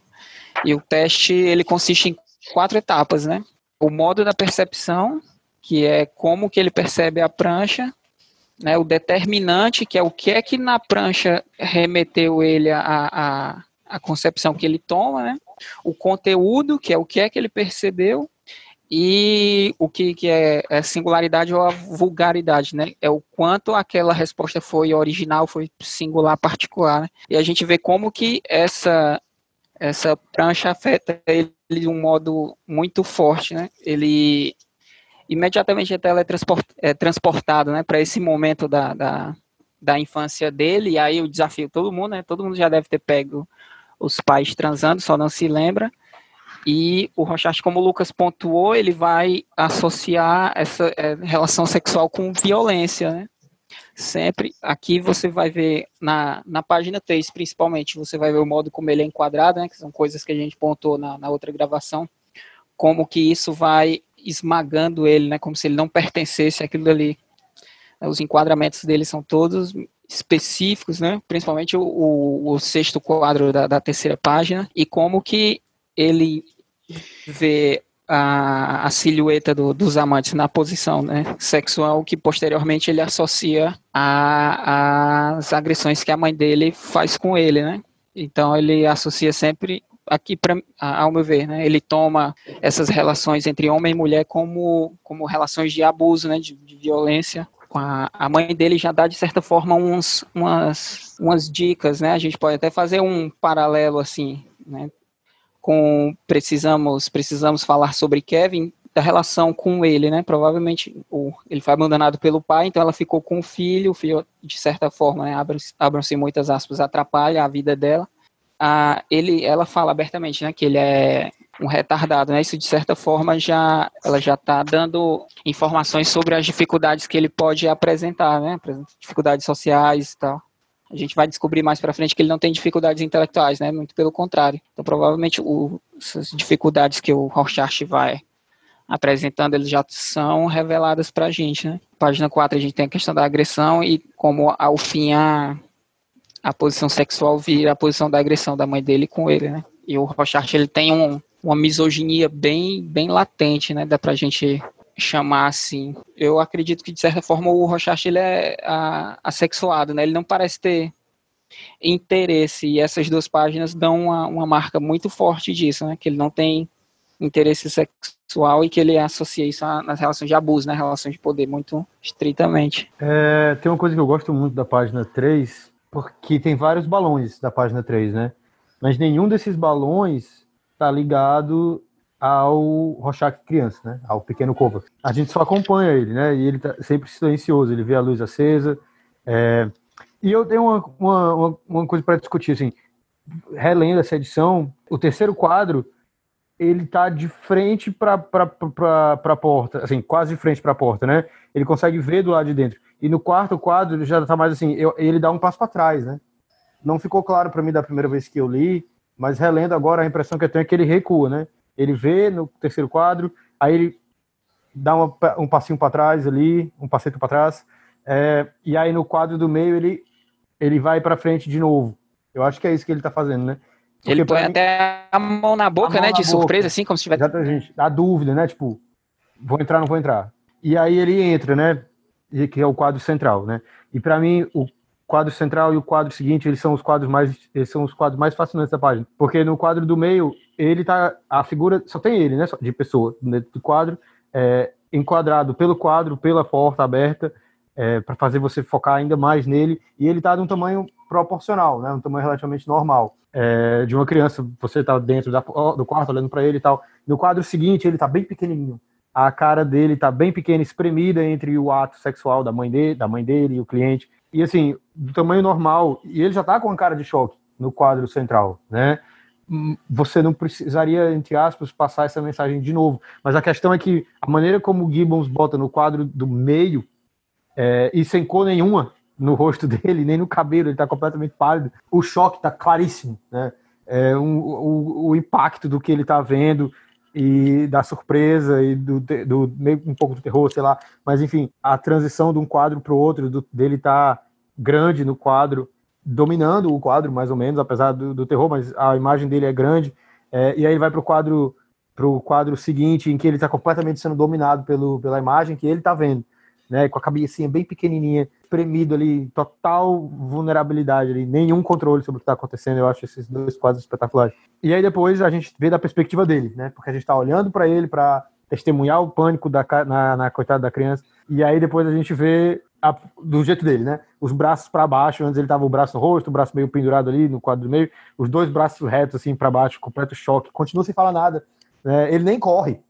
[0.64, 2.16] E o teste, ele consiste em
[2.52, 3.44] quatro etapas, né?
[3.80, 5.20] O modo da percepção,
[5.62, 7.94] que é como que ele percebe a prancha,
[8.60, 13.64] né, o determinante, que é o que é que na prancha remeteu ele a, a,
[13.86, 15.38] a, concepção que ele toma, né,
[15.84, 18.28] o conteúdo, que é o que é que ele percebeu,
[18.94, 22.92] e o que, que é, é singularidade ou a vulgaridade, né?
[23.00, 27.00] É o quanto aquela resposta foi original, foi singular, particular.
[27.00, 27.08] Né?
[27.30, 29.18] E a gente vê como que essa
[29.80, 33.70] essa prancha afeta ele de um modo muito forte, né?
[33.80, 34.54] Ele
[35.32, 39.36] imediatamente é, transport, é transportado né, para esse momento da, da,
[39.80, 42.98] da, infância dele, e aí o desafio todo mundo, né, todo mundo já deve ter
[42.98, 43.48] pego
[43.98, 45.90] os pais transando, só não se lembra,
[46.66, 52.32] e o Rochard, como o Lucas pontuou, ele vai associar essa é, relação sexual com
[52.32, 53.28] violência, né?
[53.94, 58.70] Sempre, aqui você vai ver, na, na página 3 principalmente, você vai ver o modo
[58.70, 61.50] como ele é enquadrado, né, que são coisas que a gente pontuou na, na outra
[61.50, 62.06] gravação,
[62.76, 67.18] como que isso vai esmagando ele, né, como se ele não pertencesse àquilo ali.
[68.00, 69.74] Os enquadramentos dele são todos
[70.08, 75.62] específicos, né, principalmente o, o, o sexto quadro da, da, terceira página, e como que
[75.96, 76.44] ele
[77.26, 83.74] vê a, a silhueta do, dos amantes na posição né, sexual, que posteriormente ele associa
[83.92, 87.82] às agressões que a mãe dele faz com ele, né.
[88.14, 93.68] Então ele associa sempre aqui, pra, ao meu ver, né, ele toma essas relações entre
[93.70, 97.48] homem e mulher como, como relações de abuso, né, de, de violência.
[97.74, 102.18] A, a, mãe dele já dá, de certa forma, uns, umas, umas dicas, né, a
[102.18, 104.90] gente pode até fazer um paralelo, assim, né,
[105.60, 110.22] com precisamos, precisamos falar sobre Kevin, da relação com ele, né?
[110.22, 114.26] Provavelmente o, ele foi abandonado pelo pai, então ela ficou com o filho, o filho,
[114.42, 115.34] de certa forma, né,
[115.78, 118.06] abram-se muitas aspas, atrapalha a vida dela
[118.64, 122.40] a, ele, ela fala abertamente, né, que ele é um retardado, né?
[122.40, 127.28] Isso de certa forma já, ela já está dando informações sobre as dificuldades que ele
[127.28, 128.60] pode apresentar, né?
[129.00, 130.40] Dificuldades sociais e tal.
[130.92, 133.72] A gente vai descobrir mais para frente que ele não tem dificuldades intelectuais, né?
[133.72, 134.60] Muito pelo contrário.
[134.72, 138.20] Então, provavelmente, o, essas dificuldades que o Rorschach vai
[138.86, 141.80] apresentando, eles já são reveladas para a gente, né?
[141.98, 145.58] Página 4, a gente tem a questão da agressão e como, ao fim, a
[146.42, 149.64] a posição sexual vira a posição da agressão da mãe dele com ele, né?
[149.86, 153.86] E o Rochart, ele tem um, uma misoginia bem, bem latente, né?
[153.86, 154.62] Dá pra gente
[154.96, 155.94] chamar assim.
[156.16, 158.56] Eu acredito que, de certa forma, o Rochart, ele é
[159.22, 160.02] assexuado, né?
[160.02, 160.92] Ele não parece ter
[161.80, 165.96] interesse, e essas duas páginas dão uma, uma marca muito forte disso, né?
[165.98, 166.68] Que ele não tem
[167.20, 170.74] interesse sexual e que ele associa isso nas relações de abuso, né?
[170.74, 172.90] Relações de poder, muito estritamente.
[172.98, 177.38] É, tem uma coisa que eu gosto muito da página 3, porque tem vários balões
[177.38, 178.32] da página 3, né?
[178.80, 181.84] Mas nenhum desses balões está ligado
[182.18, 184.00] ao Rorschach criança, né?
[184.08, 184.90] Ao pequeno Kovacs.
[185.04, 186.34] A gente só acompanha ele, né?
[186.34, 188.78] E ele tá sempre silencioso, ele vê a luz acesa.
[189.26, 189.70] É...
[190.22, 192.72] E eu tenho uma, uma, uma coisa para discutir, assim,
[193.54, 195.84] relendo essa edição, o terceiro quadro,
[196.58, 201.26] ele tá de frente para a porta, assim, quase de frente para a porta, né?
[201.54, 202.80] Ele consegue ver do lado de dentro.
[203.02, 205.66] E no quarto quadro ele já tá mais assim, eu, ele dá um passo para
[205.66, 206.20] trás, né?
[206.84, 208.84] não ficou claro para mim da primeira vez que eu li,
[209.16, 211.46] mas relendo agora a impressão que eu tenho é que ele recua, né?
[211.76, 214.00] Ele vê no terceiro quadro, aí ele
[214.74, 217.64] dá uma, um passinho para trás ali, um passeio para trás,
[218.04, 220.02] é, e aí no quadro do meio ele
[220.58, 221.98] ele vai para frente de novo.
[222.32, 223.58] Eu acho que é isso que ele está fazendo, né?
[223.96, 226.08] Porque ele põe mim, até a mão na boca, mão né?
[226.08, 226.28] Na de boca.
[226.28, 227.22] surpresa, assim, como se tivesse.
[227.22, 227.72] Exatamente.
[227.76, 228.46] A dúvida, né?
[228.46, 228.80] Tipo,
[229.40, 230.32] vou entrar, não vou entrar.
[230.62, 231.84] E aí ele entra, né?
[232.52, 233.60] Que é o quadro central, né?
[233.92, 234.66] E para mim, o
[235.06, 238.18] quadro central e o quadro seguinte, eles são os quadros mais, eles são os quadros
[238.18, 239.06] mais fascinantes da página.
[239.18, 241.14] Porque no quadro do meio, ele tá.
[241.28, 241.82] A figura.
[241.86, 242.46] Só tem ele, né?
[242.60, 243.98] De pessoa dentro do quadro.
[244.32, 247.32] É, enquadrado pelo quadro, pela porta aberta
[247.76, 251.80] é, para fazer você focar ainda mais nele, e ele está de um tamanho proporcional,
[251.80, 253.16] né, um tamanho relativamente normal.
[253.34, 256.82] É, de uma criança, você está dentro da, do quarto olhando para ele e tal.
[257.06, 258.78] No quadro seguinte, ele está bem pequenininho.
[259.14, 263.06] A cara dele está bem pequena, espremida entre o ato sexual da mãe dele, da
[263.06, 264.10] mãe dele e o cliente.
[264.32, 267.70] E assim, do tamanho normal, e ele já está com a cara de choque no
[267.70, 268.98] quadro central, né?
[269.48, 273.00] Hum, você não precisaria, entre aspas, passar essa mensagem de novo.
[273.22, 276.84] Mas a questão é que a maneira como o Gibbons bota no quadro do meio
[277.56, 281.70] é, e sem cor nenhuma no rosto dele, nem no cabelo, ele está completamente pálido.
[281.90, 283.52] O choque está claríssimo, né?
[283.84, 286.72] É, um, o, o, impacto do que ele está vendo
[287.14, 290.78] e da surpresa e do, do meio um pouco do terror, sei lá.
[291.04, 294.20] Mas enfim, a transição de um quadro para o outro, do, dele tá
[294.56, 295.68] grande no quadro,
[296.04, 299.52] dominando o quadro mais ou menos, apesar do, do terror, mas a imagem dele é
[299.52, 299.94] grande.
[300.30, 301.54] É, e aí ele vai para o quadro
[301.94, 305.66] para o quadro seguinte, em que ele está completamente sendo dominado pelo, pela imagem que
[305.66, 306.24] ele está vendo
[306.72, 312.20] né, com a cabecinha bem pequenininha, premido ali, total vulnerabilidade ali, nenhum controle sobre o
[312.20, 312.78] que está acontecendo.
[312.78, 314.34] Eu acho esses dois quadros espetaculares.
[314.62, 317.50] E aí depois a gente vê da perspectiva dele, né, porque a gente está olhando
[317.50, 321.02] para ele para testemunhar o pânico da, na, na coitada da criança.
[321.28, 324.00] E aí depois a gente vê a, do jeito dele, né?
[324.20, 327.08] Os braços para baixo, antes ele tava o braço no rosto, o braço meio pendurado
[327.08, 330.84] ali no quadro do meio, os dois braços retos assim para baixo, completo choque, continua
[330.84, 331.46] sem falar nada.
[331.82, 332.12] Né?
[332.12, 332.80] Ele nem corre.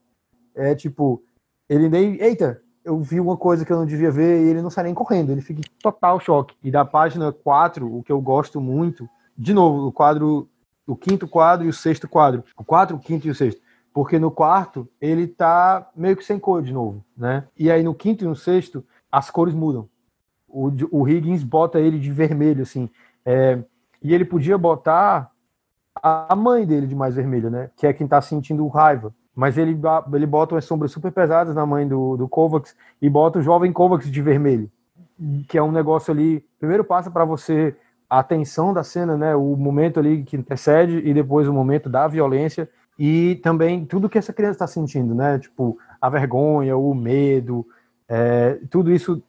[0.54, 1.22] É tipo,
[1.68, 4.70] ele nem, eita, eu vi uma coisa que eu não devia ver e ele não
[4.70, 6.56] sai nem correndo, ele fica em total choque.
[6.62, 10.48] E da página 4, o que eu gosto muito, de novo, o quadro,
[10.86, 12.44] o quinto quadro e o sexto quadro.
[12.56, 13.60] O 4, o quinto e o sexto.
[13.92, 17.44] Porque no quarto, ele tá meio que sem cor de novo, né?
[17.58, 19.88] E aí no quinto e no sexto, as cores mudam.
[20.48, 22.88] O, o Higgins bota ele de vermelho, assim.
[23.24, 23.62] É,
[24.02, 25.30] e ele podia botar
[25.94, 27.70] a mãe dele de mais vermelho, né?
[27.76, 29.78] Que é quem tá sentindo raiva mas ele,
[30.12, 33.72] ele bota umas sombras super pesadas na mãe do, do Kovacs e bota o jovem
[33.72, 34.70] Kovacs de vermelho,
[35.48, 36.44] que é um negócio ali.
[36.58, 37.74] Primeiro passa para você
[38.12, 39.34] a atenção da cena, né?
[39.34, 44.18] O momento ali que antecede e depois o momento da violência e também tudo que
[44.18, 45.38] essa criança está sentindo, né?
[45.38, 47.66] Tipo a vergonha, o medo,
[48.08, 49.22] é, tudo isso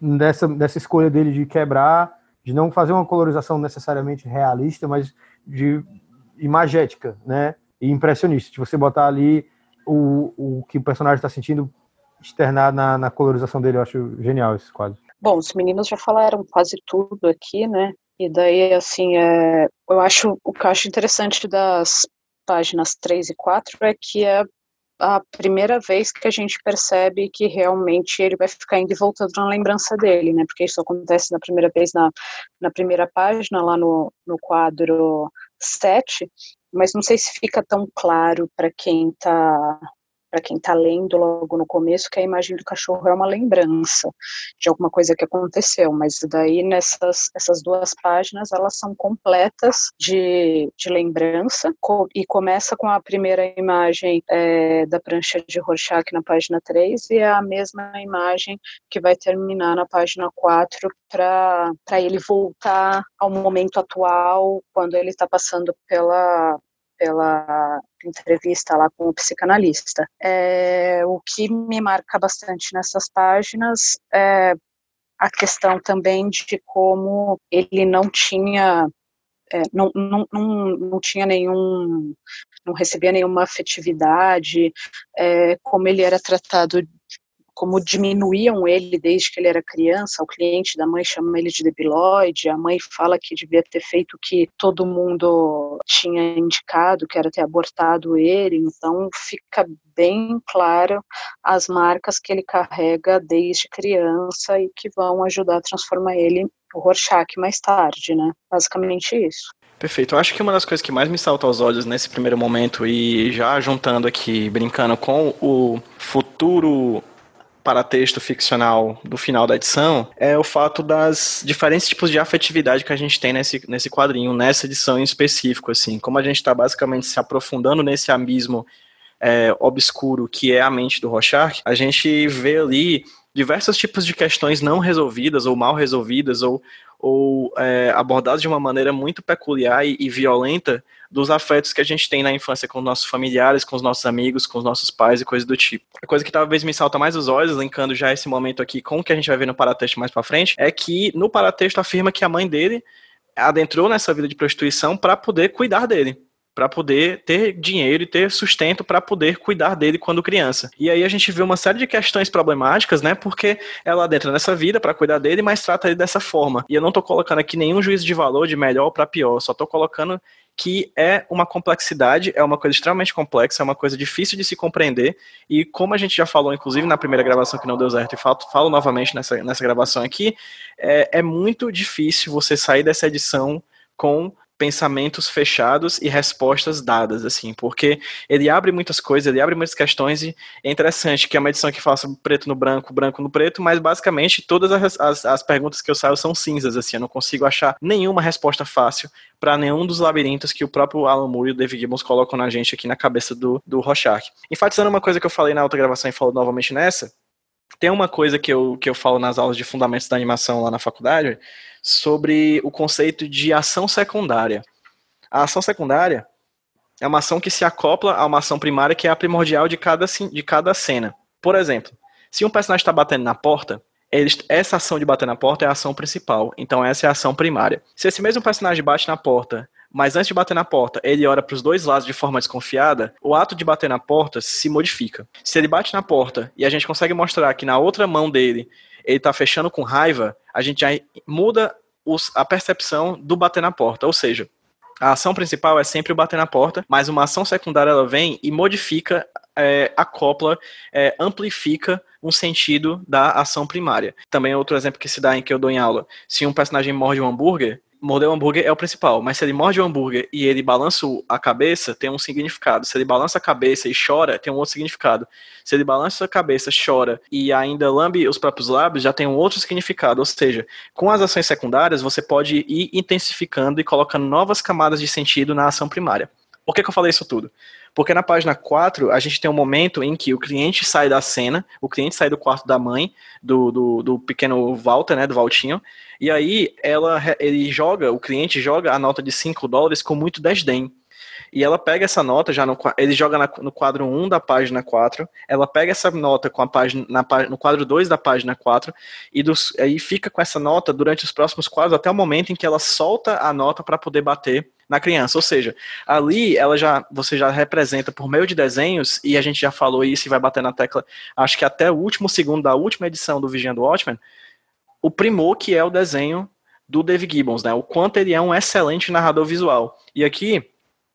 [0.00, 2.12] dessa, dessa escolha dele de quebrar,
[2.44, 5.14] de não fazer uma colorização necessariamente realista, mas
[5.46, 5.82] de
[6.38, 7.54] imagética, né?
[7.80, 8.52] e impressionista.
[8.52, 9.48] De você botar ali
[9.86, 11.72] o, o que o personagem está sentindo
[12.20, 15.00] externar na, na colorização dele, eu acho genial esse quadro.
[15.20, 17.92] Bom, os meninos já falaram quase tudo aqui, né?
[18.20, 22.06] E daí, assim, é, eu acho o que eu acho interessante das
[22.46, 24.44] páginas 3 e 4 é que é
[24.98, 29.30] a primeira vez que a gente percebe que realmente ele vai ficar indo e voltando
[29.38, 30.44] na lembrança dele, né?
[30.46, 32.10] Porque isso acontece na primeira vez na,
[32.60, 36.30] na primeira página, lá no, no quadro 7,
[36.70, 39.80] mas não sei se fica tão claro para quem está
[40.30, 44.10] para quem está lendo logo no começo que a imagem do cachorro é uma lembrança
[44.58, 50.72] de alguma coisa que aconteceu, mas daí nessas essas duas páginas elas são completas de,
[50.76, 51.74] de lembrança.
[52.14, 57.18] E começa com a primeira imagem é, da prancha de Rorschach na página 3 e
[57.18, 63.80] é a mesma imagem que vai terminar na página 4 para ele voltar ao momento
[63.80, 66.58] atual quando ele está passando pela
[67.00, 70.06] pela entrevista lá com o psicanalista.
[70.22, 74.52] É, o que me marca bastante nessas páginas é
[75.18, 78.86] a questão também de como ele não tinha
[79.52, 82.14] é, não, não, não, não tinha nenhum
[82.64, 84.72] não recebia nenhuma afetividade
[85.18, 86.86] é, como ele era tratado
[87.60, 91.62] como diminuíam ele desde que ele era criança, o cliente da mãe chama ele de
[91.62, 97.18] debilóide, a mãe fala que devia ter feito o que todo mundo tinha indicado, que
[97.18, 101.04] era ter abortado ele, então fica bem claro
[101.44, 106.80] as marcas que ele carrega desde criança e que vão ajudar a transformar ele o
[106.80, 108.32] Rorschach mais tarde, né?
[108.50, 109.50] Basicamente isso.
[109.78, 110.14] Perfeito.
[110.14, 112.86] Eu acho que uma das coisas que mais me salta aos olhos nesse primeiro momento,
[112.86, 117.02] e já juntando aqui, brincando com o futuro
[117.62, 122.92] paratexto ficcional do final da edição é o fato das diferentes tipos de afetividade que
[122.92, 125.98] a gente tem nesse, nesse quadrinho, nessa edição em específico, assim.
[125.98, 128.66] Como a gente está basicamente se aprofundando nesse abismo
[129.20, 134.14] é, obscuro que é a mente do Rorschach, a gente vê ali diversos tipos de
[134.14, 136.62] questões não resolvidas ou mal resolvidas ou,
[136.98, 141.84] ou é, abordadas de uma maneira muito peculiar e, e, violenta dos afetos que a
[141.84, 144.90] gente tem na infância com os nossos familiares, com os nossos amigos, com os nossos
[144.90, 145.84] pais e coisas do tipo.
[146.02, 148.98] A coisa que talvez me salta mais os olhos, linkando já esse momento aqui com
[148.98, 151.80] o que a gente vai ver no paratexto mais para frente, é que no paratexto
[151.80, 152.82] afirma que a mãe dele
[153.36, 156.29] adentrou nessa vida de prostituição para poder cuidar dele
[156.60, 160.70] para poder ter dinheiro e ter sustento para poder cuidar dele quando criança.
[160.78, 163.14] E aí a gente vê uma série de questões problemáticas, né?
[163.14, 166.62] Porque ela entra nessa vida para cuidar dele, mas trata ele dessa forma.
[166.68, 169.54] E eu não tô colocando aqui nenhum juízo de valor de melhor para pior, só
[169.54, 170.20] tô colocando
[170.54, 174.54] que é uma complexidade, é uma coisa extremamente complexa, é uma coisa difícil de se
[174.54, 175.16] compreender,
[175.48, 178.18] e como a gente já falou, inclusive, na primeira gravação que não deu certo, e
[178.18, 180.36] falo, falo novamente nessa, nessa gravação aqui,
[180.78, 183.62] é, é muito difícil você sair dessa edição
[183.96, 189.74] com pensamentos fechados e respostas dadas, assim, porque ele abre muitas coisas, ele abre muitas
[189.74, 193.30] questões e é interessante que é uma edição que fala preto no branco, branco no
[193.30, 197.00] preto, mas basicamente todas as, as, as perguntas que eu saio são cinzas, assim, eu
[197.00, 199.08] não consigo achar nenhuma resposta fácil
[199.40, 202.50] para nenhum dos labirintos que o próprio Alan Moore e o David Gibbons colocam na
[202.50, 204.30] gente aqui na cabeça do, do Rorschach.
[204.50, 207.10] Enfatizando uma coisa que eu falei na outra gravação e falo novamente nessa,
[207.78, 210.70] tem uma coisa que eu, que eu falo nas aulas de fundamentos da animação lá
[210.70, 211.38] na faculdade,
[211.82, 214.62] sobre o conceito de ação secundária.
[215.30, 216.26] A ação secundária
[217.00, 219.76] é uma ação que se acopla a uma ação primária que é a primordial de
[219.76, 221.14] cada, de cada cena.
[221.40, 221.92] Por exemplo,
[222.30, 223.82] se um personagem está batendo na porta,
[224.48, 226.52] essa ação de bater na porta é a ação principal.
[226.58, 227.82] Então essa é a ação primária.
[227.96, 231.42] Se esse mesmo personagem bate na porta, mas antes de bater na porta, ele olha
[231.42, 235.26] para os dois lados de forma desconfiada, o ato de bater na porta se modifica.
[235.42, 238.68] Se ele bate na porta e a gente consegue mostrar que na outra mão dele
[239.10, 240.88] ele está fechando com raiva, a gente já
[241.26, 244.06] muda os, a percepção do bater na porta.
[244.06, 244.48] Ou seja,
[245.00, 248.38] a ação principal é sempre o bater na porta, mas uma ação secundária ela vem
[248.42, 250.58] e modifica, é, acopla,
[250.92, 254.14] é, amplifica um sentido da ação primária.
[254.30, 256.06] Também outro exemplo que se dá em que eu dou em aula.
[256.28, 259.52] Se um personagem morde um hambúrguer, morder o hambúrguer é o principal, mas se ele
[259.52, 262.86] morde o hambúrguer e ele balança a cabeça, tem um significado.
[262.86, 265.26] Se ele balança a cabeça e chora, tem um outro significado.
[265.64, 269.34] Se ele balança a cabeça, chora e ainda lambe os próprios lábios, já tem um
[269.34, 270.20] outro significado.
[270.20, 275.06] Ou seja, com as ações secundárias, você pode ir intensificando e colocando novas camadas de
[275.06, 276.30] sentido na ação primária.
[276.64, 277.50] Por que, que eu falei isso tudo?
[277.94, 281.20] Porque na página 4, a gente tem um momento em que o cliente sai da
[281.20, 285.34] cena, o cliente sai do quarto da mãe, do, do, do pequeno Walter, né, do
[285.34, 285.80] Valtinho,
[286.20, 290.40] e aí ela, ele joga, o cliente joga a nota de 5 dólares com muito
[290.40, 290.92] desdém.
[291.52, 294.82] E ela pega essa nota já no ele joga na, no quadro 1 da página
[294.82, 298.94] 4, ela pega essa nota com a página na, no quadro 2 da página 4
[299.32, 302.56] e dos, aí fica com essa nota durante os próximos quadros até o momento em
[302.56, 305.38] que ela solta a nota para poder bater na criança.
[305.38, 305.74] Ou seja,
[306.06, 310.04] ali ela já você já representa por meio de desenhos, e a gente já falou
[310.04, 311.04] isso e vai bater na tecla,
[311.36, 314.18] acho que até o último segundo da última edição do Vigiando Watchmen,
[315.02, 316.48] o primor que é o desenho
[316.88, 317.72] do Dave Gibbons, né?
[317.72, 319.96] O quanto ele é um excelente narrador visual.
[320.12, 320.69] E aqui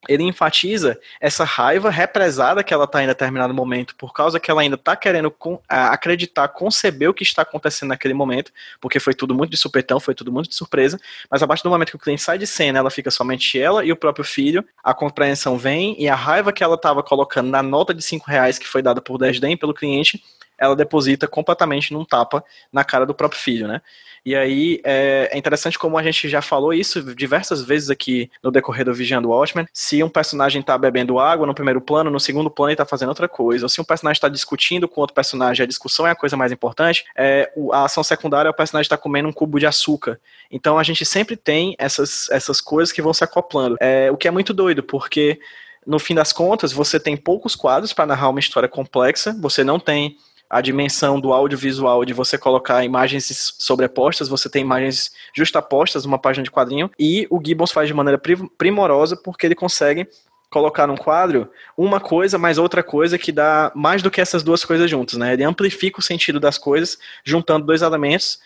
[0.08, 4.62] ele enfatiza essa raiva represada que ela está em determinado momento, por causa que ela
[4.62, 9.34] ainda está querendo com, acreditar, conceber o que está acontecendo naquele momento, porque foi tudo
[9.34, 12.00] muito de supetão, foi tudo muito de surpresa, mas a partir do momento que o
[12.00, 15.96] cliente sai de cena, ela fica somente ela e o próprio filho, a compreensão vem
[16.00, 19.02] e a raiva que ela estava colocando na nota de 5 reais que foi dada
[19.02, 20.24] por desdém pelo cliente,
[20.58, 23.82] ela deposita completamente num tapa na cara do próprio filho, né?
[24.26, 28.50] E aí é, é, interessante como a gente já falou isso diversas vezes aqui no
[28.50, 29.68] decorrer do Vigiando Watchmen.
[29.72, 33.10] Se um personagem tá bebendo água no primeiro plano, no segundo plano ele tá fazendo
[33.10, 33.66] outra coisa.
[33.66, 36.52] Ou se um personagem está discutindo com outro personagem, a discussão é a coisa mais
[36.52, 40.20] importante, é, a ação secundária é o personagem está comendo um cubo de açúcar.
[40.50, 43.78] Então a gente sempre tem essas, essas coisas que vão se acoplando.
[43.80, 45.40] É, o que é muito doido, porque
[45.86, 49.80] no fim das contas, você tem poucos quadros para narrar uma história complexa, você não
[49.80, 50.18] tem
[50.50, 56.44] a dimensão do audiovisual de você colocar imagens sobrepostas, você tem imagens justapostas numa página
[56.44, 58.22] de quadrinho, e o Gibbons faz de maneira
[58.58, 60.08] primorosa porque ele consegue
[60.52, 64.64] colocar num quadro uma coisa mais outra coisa que dá mais do que essas duas
[64.64, 65.34] coisas juntas, né?
[65.34, 68.40] Ele amplifica o sentido das coisas, juntando dois elementos,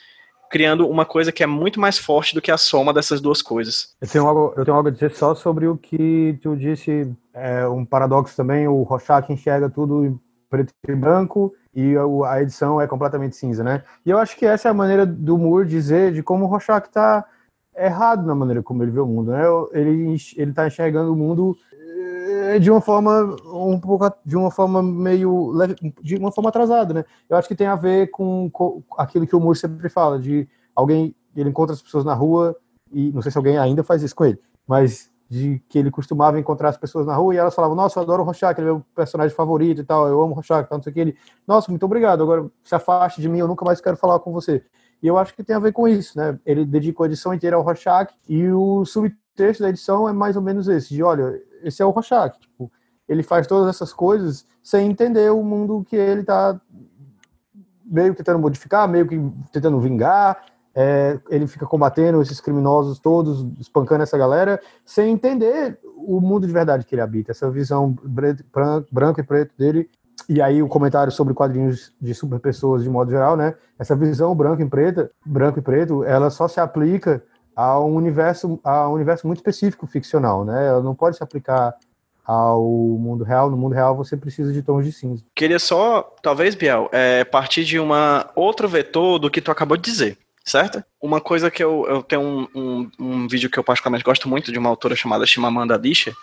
[0.50, 3.96] criando uma coisa que é muito mais forte do que a soma dessas duas coisas.
[4.02, 7.68] Eu tenho algo, eu tenho algo a dizer só sobre o que tu disse, é
[7.68, 10.20] um paradoxo também, o Rorschach enxerga tudo
[10.50, 13.84] preto e branco e a edição é completamente cinza, né?
[14.06, 16.88] E eu acho que essa é a maneira do Moore dizer de como o Rorschach
[16.88, 17.26] está
[17.74, 19.44] errado na maneira como ele vê o mundo, né?
[19.72, 24.84] Ele ele está enxergando o mundo é, de uma forma um pouco de uma forma
[24.84, 25.54] meio
[26.02, 27.06] de uma forma atrasada, né?
[27.30, 30.50] Eu acho que tem a ver com, com aquilo que o Moore sempre fala de
[30.76, 32.58] alguém ele encontra as pessoas na rua
[32.92, 36.40] e não sei se alguém ainda faz isso com ele, mas de que ele costumava
[36.40, 38.74] encontrar as pessoas na rua e elas falavam, nossa, eu adoro o Rorschach, ele é
[38.74, 41.00] meu personagem favorito e tal, eu amo o Rorschach, tal, não sei o que.
[41.00, 41.18] Ele,
[41.48, 44.64] nossa, muito obrigado, agora se afaste de mim, eu nunca mais quero falar com você.
[45.02, 46.38] E eu acho que tem a ver com isso, né?
[46.44, 50.42] Ele dedicou a edição inteira ao Rorschach e o subtexto da edição é mais ou
[50.42, 52.72] menos esse, de olha, esse é o Rorschach, tipo,
[53.08, 56.60] ele faz todas essas coisas sem entender o mundo que ele tá
[57.86, 59.20] meio que tentando modificar, meio que
[59.52, 60.44] tentando vingar,
[60.82, 66.54] é, ele fica combatendo esses criminosos todos, espancando essa galera, sem entender o mundo de
[66.54, 67.94] verdade que ele habita, essa visão
[68.90, 69.90] branco e preto dele.
[70.30, 73.56] E aí o comentário sobre quadrinhos de super pessoas de modo geral, né?
[73.78, 77.22] Essa visão branco e preta, branco e preto, ela só se aplica
[77.54, 80.66] a um universo, a um universo muito específico ficcional, né?
[80.66, 81.76] Ela não pode se aplicar
[82.26, 83.50] ao mundo real.
[83.50, 85.26] No mundo real você precisa de tons de cinza.
[85.36, 89.84] Queria só, talvez, Biel, é, partir de uma outro vetor do que tu acabou de
[89.84, 90.84] dizer certo?
[91.02, 94.52] Uma coisa que eu, eu tenho um, um, um, vídeo que eu particularmente gosto muito
[94.52, 96.14] de uma autora chamada Shimamanda Adichie,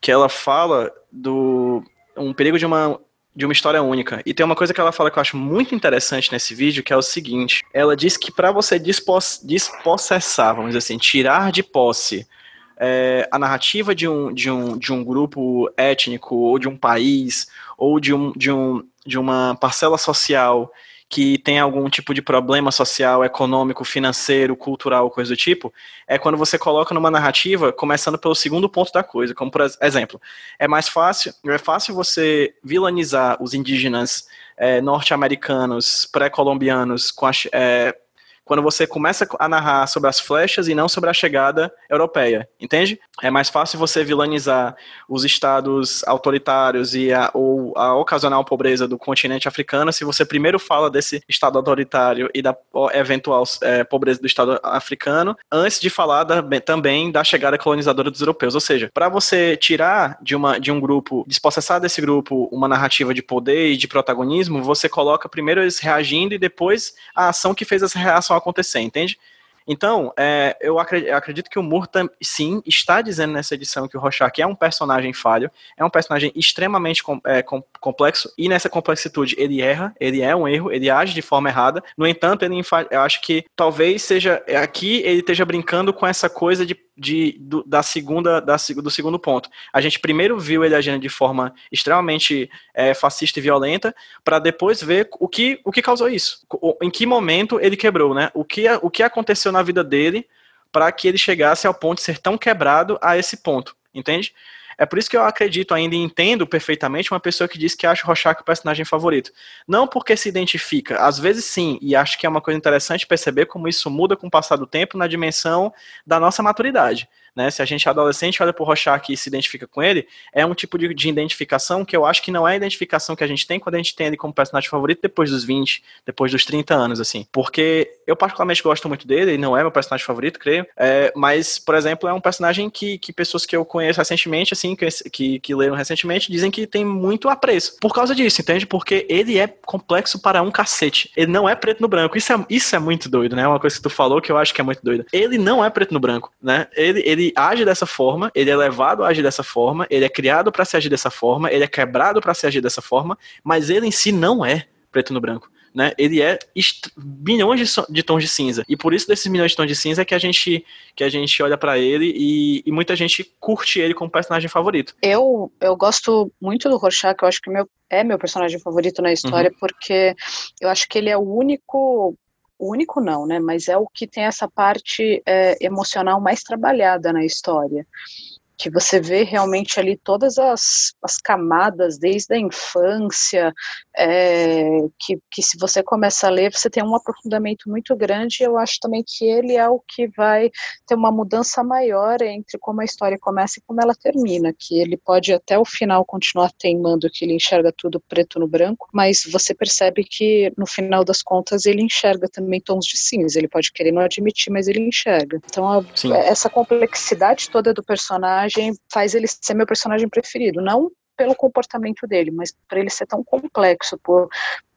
[0.00, 1.82] que ela fala do
[2.16, 2.98] um perigo de uma
[3.36, 4.22] de uma história única.
[4.24, 6.92] E tem uma coisa que ela fala que eu acho muito interessante nesse vídeo, que
[6.92, 11.62] é o seguinte: ela diz que para você dispos, dispossessar, vamos dizer assim, tirar de
[11.62, 12.26] posse
[12.78, 17.46] é, a narrativa de um, de, um, de um grupo étnico, ou de um país,
[17.76, 20.72] ou de, um, de, um, de uma parcela social
[21.08, 25.72] que tem algum tipo de problema social, econômico, financeiro, cultural, coisa do tipo,
[26.06, 30.20] é quando você coloca numa narrativa, começando pelo segundo ponto da coisa, como por exemplo,
[30.58, 34.26] é mais fácil, é fácil você vilanizar os indígenas
[34.56, 37.14] é, norte-americanos, pré-colombianos,
[37.52, 37.96] é,
[38.46, 42.98] quando você começa a narrar sobre as flechas e não sobre a chegada europeia, entende?
[43.20, 44.76] É mais fácil você vilanizar
[45.08, 50.60] os estados autoritários e a, ou a ocasional pobreza do continente africano se você primeiro
[50.60, 52.56] fala desse estado autoritário e da
[52.94, 58.20] eventual é, pobreza do estado africano, antes de falar da, também da chegada colonizadora dos
[58.20, 58.54] europeus.
[58.54, 63.12] Ou seja, para você tirar de, uma, de um grupo, despossessar desse grupo uma narrativa
[63.12, 67.64] de poder e de protagonismo, você coloca primeiro eles reagindo e depois a ação que
[67.64, 69.18] fez essa reação acontecer, entende?
[69.66, 73.96] Então, é, eu, acredito, eu, acredito, que o Murta, sim, está dizendo nessa edição que
[73.96, 78.48] o Rorschach é um personagem falho, é um personagem extremamente com, é, com, complexo, e
[78.48, 81.82] nessa complexitude ele erra, ele é um erro, ele age de forma errada.
[81.96, 82.60] No entanto, ele,
[82.90, 87.62] eu acho que talvez seja aqui ele esteja brincando com essa coisa de de, do,
[87.64, 89.50] da segunda, da, do segundo ponto.
[89.72, 93.94] A gente primeiro viu ele agindo de forma extremamente é, fascista e violenta,
[94.24, 96.46] para depois ver o que, o que causou isso.
[96.80, 98.30] Em que momento ele quebrou, né?
[98.32, 100.26] O que, o que aconteceu na vida dele
[100.70, 104.34] para que ele chegasse ao ponto de ser tão quebrado a esse ponto, entende?
[104.78, 107.86] É por isso que eu acredito ainda e entendo perfeitamente uma pessoa que diz que
[107.86, 109.32] acha o Rorschach o personagem favorito.
[109.66, 113.46] Não porque se identifica, às vezes sim, e acho que é uma coisa interessante perceber
[113.46, 115.72] como isso muda com o passar do tempo na dimensão
[116.06, 117.08] da nossa maturidade.
[117.36, 117.50] Né?
[117.50, 120.44] Se a gente é adolescente olha para o Rorschach e se identifica com ele, é
[120.46, 123.26] um tipo de, de, identificação que eu acho que não é a identificação que a
[123.26, 126.44] gente tem quando a gente tem ele como personagem favorito depois dos 20, depois dos
[126.46, 127.26] 30 anos, assim.
[127.30, 131.58] Porque eu particularmente gosto muito dele, ele não é meu personagem favorito, creio, é, mas,
[131.58, 135.40] por exemplo, é um personagem que, que pessoas que eu conheço recentemente, assim, que, que,
[135.40, 137.76] que leram recentemente, dizem que tem muito apreço.
[137.80, 138.66] Por causa disso, entende?
[138.66, 141.10] Porque ele é complexo para um cacete.
[141.16, 142.16] Ele não é preto no branco.
[142.16, 143.42] Isso é, isso é muito doido, né?
[143.42, 145.04] É uma coisa que tu falou que eu acho que é muito doido.
[145.12, 146.66] Ele não é preto no branco, né?
[146.74, 150.52] Ele, ele age dessa forma, ele é levado a agir dessa forma, ele é criado
[150.52, 153.86] para se agir dessa forma, ele é quebrado para se agir dessa forma, mas ele
[153.86, 155.50] em si não é preto no branco.
[155.74, 156.38] Né, ele é
[156.96, 158.64] milhões de, de, tons de cinza.
[158.66, 160.64] E por isso, desses milhões de tons de cinza, é que a gente,
[160.94, 164.94] que a gente olha para ele e, e, muita gente curte ele como personagem favorito.
[165.02, 169.12] Eu, eu gosto muito do Rorschach, eu acho que meu, é meu personagem favorito na
[169.12, 169.56] história, uhum.
[169.60, 170.16] porque
[170.62, 172.16] eu acho que ele é o único
[172.58, 173.38] o único não, né?
[173.38, 177.86] Mas é o que tem essa parte é, emocional mais trabalhada na história
[178.56, 183.52] que você vê realmente ali todas as, as camadas desde a infância,
[183.96, 188.56] é, que, que se você começa a ler, você tem um aprofundamento muito grande, eu
[188.56, 190.50] acho também que ele é o que vai
[190.86, 194.96] ter uma mudança maior entre como a história começa e como ela termina, que ele
[194.96, 199.54] pode até o final continuar teimando que ele enxerga tudo preto no branco, mas você
[199.54, 203.92] percebe que no final das contas ele enxerga também tons de cinza, ele pode querer
[203.92, 205.40] não admitir, mas ele enxerga.
[205.44, 205.84] Então a,
[206.16, 210.62] essa complexidade toda do personagem personagem faz ele ser meu personagem preferido.
[210.62, 214.28] Não pelo comportamento dele, mas por ele ser tão complexo, por,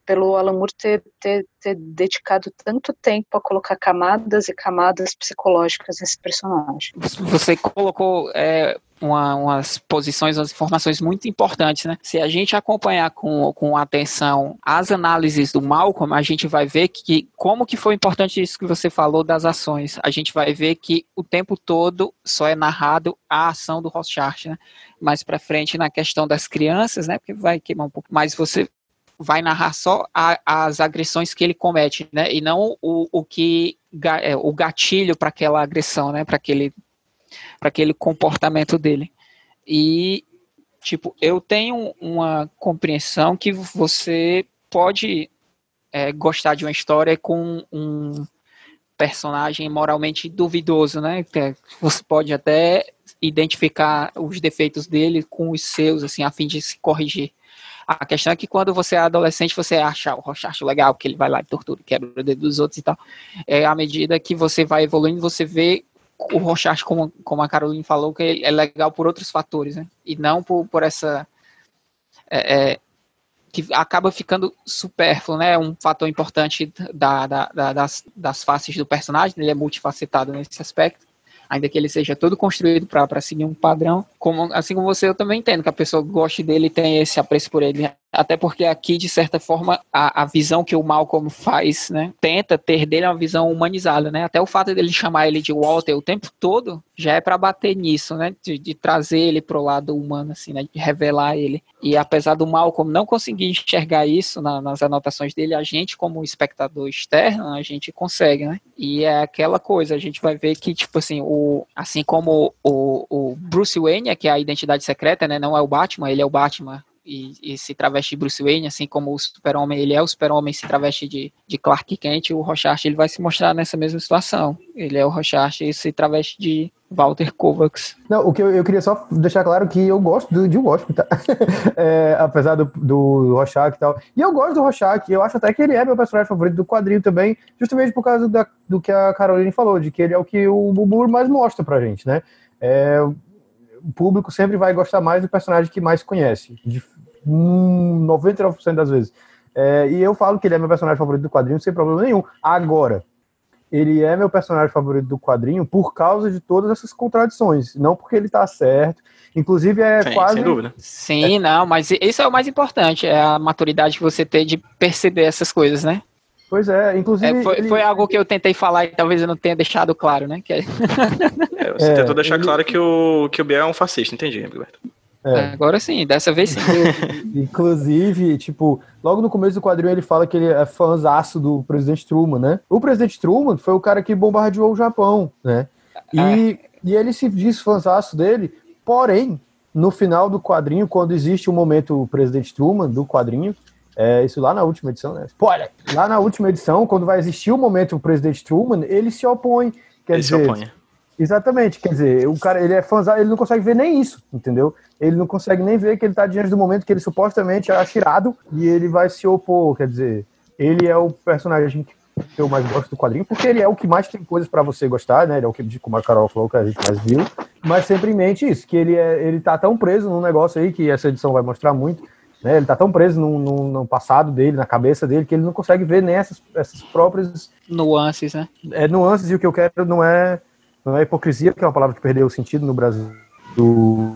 [0.10, 5.98] pelo Alan Moore ter, ter, ter dedicado tanto tempo a colocar camadas e camadas psicológicas
[6.02, 6.94] nesse personagem.
[6.98, 11.96] Você colocou é, uma, umas posições, umas informações muito importantes, né?
[12.02, 16.88] Se a gente acompanhar com, com atenção as análises do Malcolm, a gente vai ver
[16.88, 20.00] que como que foi importante isso que você falou das ações.
[20.02, 24.50] A gente vai ver que o tempo todo só é narrado a ação do Rothschild,
[24.50, 24.58] né?
[25.00, 27.20] Mais para frente na questão das crianças, né?
[27.20, 28.10] Porque vai queimar um pouco.
[28.12, 28.68] Mas você
[29.20, 32.32] vai narrar só a, as agressões que ele comete, né?
[32.32, 33.78] E não o, o que
[34.22, 36.24] é, o gatilho para aquela agressão, né?
[36.24, 36.74] Para aquele
[37.60, 39.12] para aquele comportamento dele.
[39.68, 40.24] E
[40.82, 45.30] tipo, eu tenho uma compreensão que você pode
[45.92, 48.26] é, gostar de uma história com um
[48.98, 51.26] personagem moralmente duvidoso, né?
[51.82, 56.78] Você pode até identificar os defeitos dele com os seus, assim, a fim de se
[56.80, 57.32] corrigir.
[57.92, 61.16] A questão é que quando você é adolescente, você acha o Rochacho legal, que ele
[61.16, 62.96] vai lá e tortura, quebra o dedo dos outros e tal.
[63.48, 65.84] É, à medida que você vai evoluindo, você vê
[66.32, 69.88] o Rochacho, como, como a Caroline falou, que é legal por outros fatores, né?
[70.06, 71.26] E não por, por essa...
[72.30, 72.80] É, é,
[73.52, 75.58] que acaba ficando supérfluo, né?
[75.58, 80.62] Um fator importante da, da, da, das, das faces do personagem, ele é multifacetado nesse
[80.62, 81.09] aspecto
[81.50, 85.16] ainda que ele seja todo construído para seguir um padrão, como, assim como você, eu
[85.16, 87.90] também entendo que a pessoa goste dele e tem esse apreço por ele.
[88.12, 92.58] Até porque aqui, de certa forma, a, a visão que o Malcolm faz, né, tenta
[92.58, 94.24] ter dele é uma visão humanizada, né?
[94.24, 97.76] Até o fato dele chamar ele de Walter o tempo todo já é para bater
[97.76, 98.36] nisso, né?
[98.44, 100.64] De, de trazer ele pro lado humano, assim, né?
[100.64, 101.64] De revelar ele.
[101.82, 106.24] E apesar do Malcolm não conseguir enxergar isso na, nas anotações dele, a gente, como
[106.24, 108.60] espectador externo, a gente consegue, né?
[108.78, 113.06] E é aquela coisa, a gente vai ver que, tipo assim, o, assim como o,
[113.10, 115.38] o Bruce Wayne, que é a identidade secreta, né?
[115.38, 118.68] Não é o Batman, ele é o Batman e, e, se traveste de Bruce Wayne,
[118.68, 122.42] assim como o Super-Homem, ele é o Super-Homem se traveste de, de Clark Kent, o
[122.42, 124.56] Rorschach ele vai se mostrar nessa mesma situação.
[124.76, 127.96] Ele é o Rorschach e se traveste de Walter Kovacs.
[128.08, 130.94] Não, o que eu, eu queria só deixar claro que eu gosto do, de Wasp,
[130.94, 131.08] tá?
[131.76, 134.00] é, apesar do, do Rorschach e tal.
[134.16, 136.66] E eu gosto do Rorschach, eu acho até que ele é meu personagem favorito do
[136.66, 140.18] quadrinho também, justamente por causa da, do que a Caroline falou, de que ele é
[140.18, 142.22] o que o Bubu mais mostra pra gente, né?
[142.62, 143.00] É,
[143.82, 146.56] o público sempre vai gostar mais do personagem que mais conhece,
[147.28, 149.14] 99% das vezes.
[149.56, 152.24] É, e eu falo que ele é meu personagem favorito do quadrinho sem problema nenhum.
[152.42, 153.04] Agora,
[153.72, 158.16] ele é meu personagem favorito do quadrinho por causa de todas essas contradições, não porque
[158.16, 159.02] ele tá certo.
[159.36, 160.34] Inclusive é Sim, quase.
[160.36, 160.74] Sem dúvida.
[160.78, 161.40] Sim, é...
[161.40, 165.24] não, mas isso é o mais importante, é a maturidade que você tem de perceber
[165.24, 166.02] essas coisas, né?
[166.50, 167.40] Pois é, inclusive.
[167.40, 167.68] É, foi, ele...
[167.70, 170.42] foi, algo que eu tentei falar e talvez eu não tenha deixado claro, né?
[170.44, 170.54] Que...
[170.54, 172.44] É, é você tentou deixar ele...
[172.44, 174.80] claro que o, que o Biel é um fascista, entendi, Gilberto.
[175.24, 175.52] É.
[175.52, 176.60] Agora sim, dessa vez sim.
[177.36, 182.08] Inclusive, tipo, logo no começo do quadrinho ele fala que ele é fãzaço do presidente
[182.08, 182.60] Truman, né?
[182.70, 185.68] O presidente Truman foi o cara que bombardeou o Japão, né?
[186.14, 186.58] E, é.
[186.84, 188.54] e ele se diz fãzaço dele,
[188.86, 189.40] porém,
[189.74, 193.54] no final do quadrinho, quando existe o um momento o presidente Truman do quadrinho,
[193.96, 195.26] é, isso lá na última edição, né?
[195.26, 195.70] Spoiler!
[195.94, 199.72] Lá na última edição, quando vai existir o momento o presidente Truman, ele se opõe.
[200.06, 200.72] Quer ele dizer, se opõe.
[201.20, 204.74] Exatamente, quer dizer, o cara, ele é fãzão, ele não consegue ver nem isso, entendeu?
[205.02, 207.84] Ele não consegue nem ver que ele tá diante do momento que ele supostamente é
[207.84, 210.26] tirado e ele vai se opor, quer dizer,
[210.58, 213.86] ele é o personagem que eu mais gosto do quadrinho, porque ele é o que
[213.86, 215.38] mais tem coisas para você gostar, né?
[215.38, 217.20] Ele é o que, como a Carol falou, que a gente mais viu,
[217.66, 220.72] mas sempre em mente isso, que ele, é, ele tá tão preso num negócio aí,
[220.72, 222.04] que essa edição vai mostrar muito,
[222.42, 222.58] né?
[222.58, 225.52] Ele tá tão preso no, no, no, passado dele, na cabeça dele, que ele não
[225.52, 228.48] consegue ver nem essas, essas próprias nuances, né?
[228.72, 230.40] É nuances, e o que eu quero não é
[230.86, 233.12] não é hipocrisia, que é uma palavra que perdeu o sentido no Brasil
[233.56, 234.16] do,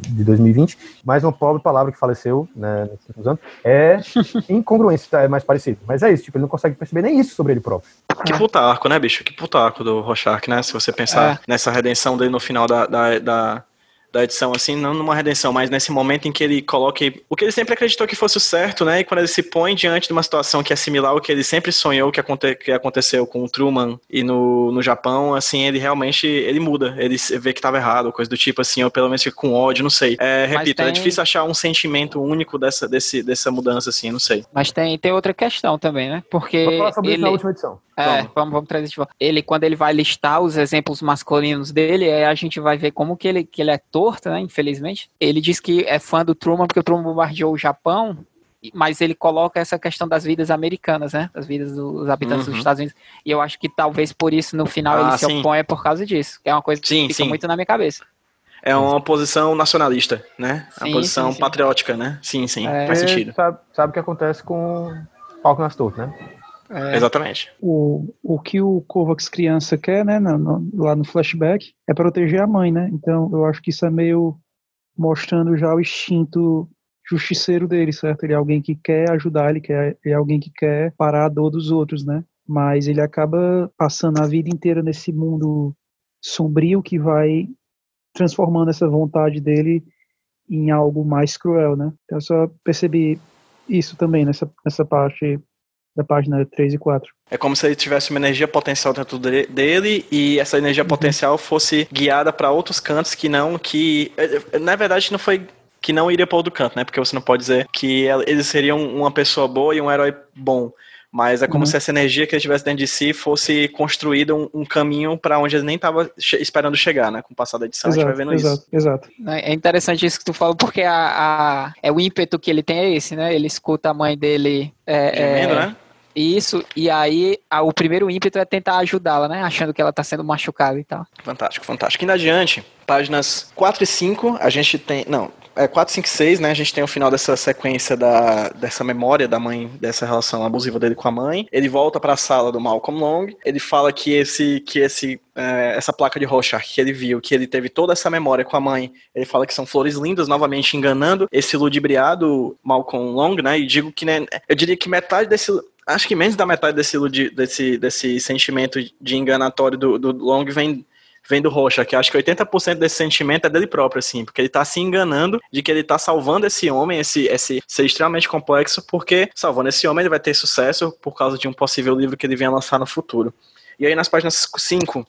[0.00, 4.00] de 2020, mas uma pobre palavra que faleceu né, nesses anos, é
[4.48, 5.78] incongruência, é mais parecido.
[5.86, 7.90] Mas é isso, tipo, ele não consegue perceber nem isso sobre ele próprio.
[8.24, 9.24] Que puta arco, né, bicho?
[9.24, 10.62] Que puta arco do Rorschach, né?
[10.62, 11.38] Se você pensar é.
[11.46, 13.64] nessa redenção dele no final da, da, da
[14.12, 17.44] da edição, assim, não numa redenção, mas nesse momento em que ele coloca o que
[17.44, 19.00] ele sempre acreditou que fosse o certo, né?
[19.00, 21.44] E quando ele se põe diante de uma situação que é similar ao que ele
[21.44, 25.78] sempre sonhou que, aconte que aconteceu com o Truman e no, no Japão, assim, ele
[25.78, 29.22] realmente ele muda, ele vê que estava errado, coisa do tipo assim, ou pelo menos
[29.22, 30.16] fica com ódio, não sei.
[30.18, 30.86] É, repito, é tem...
[30.86, 34.44] é difícil achar um sentimento único dessa, desse, dessa mudança, assim, não sei.
[34.52, 36.22] Mas tem, tem outra questão também, né?
[36.30, 36.64] Porque.
[36.64, 37.16] Vou falar sobre ele...
[37.16, 37.78] isso na última edição.
[38.00, 39.12] É, vamos, vamos trazer de volta.
[39.18, 43.26] Ele, quando ele vai listar os exemplos masculinos dele, a gente vai ver como que
[43.26, 44.38] ele, que ele é torto, né?
[44.38, 45.10] Infelizmente.
[45.18, 48.18] Ele diz que é fã do Truman porque o Truman bombardeou o Japão,
[48.72, 51.28] mas ele coloca essa questão das vidas americanas, né?
[51.34, 52.52] Das vidas dos habitantes uhum.
[52.52, 52.96] dos Estados Unidos.
[53.26, 55.40] E eu acho que talvez por isso no final ah, ele se sim.
[55.40, 57.28] oponha por causa disso, que é uma coisa que sim, fica sim.
[57.28, 58.04] muito na minha cabeça.
[58.62, 60.66] É uma posição nacionalista, né?
[60.76, 61.40] É Sim, uma posição sim, sim.
[61.40, 62.18] patriótica, né?
[62.20, 62.86] Sim, sim, É.
[62.88, 63.32] faz sentido.
[63.32, 66.12] Sabe, sabe o que acontece com o palco nas torres, né?
[66.70, 67.50] É, Exatamente.
[67.60, 72.42] O, o que o Kovacs criança quer, né, no- no- lá no flashback, é proteger
[72.42, 72.88] a mãe, né?
[72.92, 74.36] Então eu acho que isso é meio
[74.96, 76.68] mostrando já o instinto
[77.08, 78.24] justiceiro dele, certo?
[78.24, 81.28] Ele é alguém que quer ajudar, ele, quer, ele é alguém que quer parar a
[81.28, 82.22] dor dos outros, né?
[82.46, 85.74] Mas ele acaba passando a vida inteira nesse mundo
[86.22, 87.48] sombrio que vai
[88.14, 89.82] transformando essa vontade dele
[90.50, 91.92] em algo mais cruel, né?
[92.04, 93.18] Então eu só percebi
[93.68, 95.38] isso também nessa, nessa parte
[95.98, 97.10] da página 3 e 4.
[97.30, 101.36] É como se ele tivesse uma energia potencial dentro de- dele e essa energia potencial
[101.36, 105.42] fosse guiada para outros cantos que não que eh, na verdade não foi
[105.80, 106.84] que não iria para outro canto, né?
[106.84, 110.14] Porque você não pode dizer que el- eles seriam uma pessoa boa e um herói
[110.34, 110.70] bom.
[111.10, 111.66] Mas é como Uhum.
[111.66, 115.38] se essa energia que ele tivesse dentro de si fosse construída um, um caminho para
[115.38, 117.22] onde ele nem estava esperando chegar, né?
[117.22, 118.68] Com o passar da edição, a gente vai vendo exato, isso.
[118.72, 119.08] exato.
[119.26, 122.78] É interessante isso que tu falou, porque a, a- é o ímpeto que ele tem
[122.78, 123.34] é esse, né?
[123.34, 124.70] Ele escuta a mãe dele.
[124.86, 125.76] É, Gemendo, é, né?
[126.14, 129.42] Isso, e aí a- o primeiro ímpeto é tentar ajudá-la, né?
[129.42, 131.06] Achando que ela tá sendo machucada e tal.
[131.22, 132.02] Fantástico, fantástico.
[132.04, 135.04] Indo adiante, páginas 4 e 5, a gente tem.
[135.08, 136.50] Não, é 4, 5 e 6, né?
[136.50, 140.78] A gente tem o final dessa sequência da, dessa memória da mãe, dessa relação abusiva
[140.78, 141.46] dele com a mãe.
[141.52, 143.26] Ele volta para a sala do Malcolm Long.
[143.44, 144.60] Ele fala que esse.
[144.60, 145.20] que esse.
[145.36, 148.56] é, essa placa de Rorschach que ele viu, que ele teve toda essa memória com
[148.56, 153.58] a mãe, ele fala que são flores lindas, novamente enganando esse ludibriado Malcolm Long, né?
[153.58, 155.52] E digo que, né, eu diria que metade desse,
[155.88, 156.98] acho que menos da metade desse,
[157.30, 160.86] desse, desse sentimento de enganatório do, do Long vem,
[161.28, 164.48] vem do Rocha, que acho que 80% desse sentimento é dele próprio, assim, porque ele
[164.48, 168.82] tá se enganando de que ele tá salvando esse homem, esse, esse ser extremamente complexo,
[168.86, 172.26] porque salvando esse homem ele vai ter sucesso por causa de um possível livro que
[172.26, 173.32] ele venha lançar no futuro.
[173.78, 175.06] E aí nas páginas 5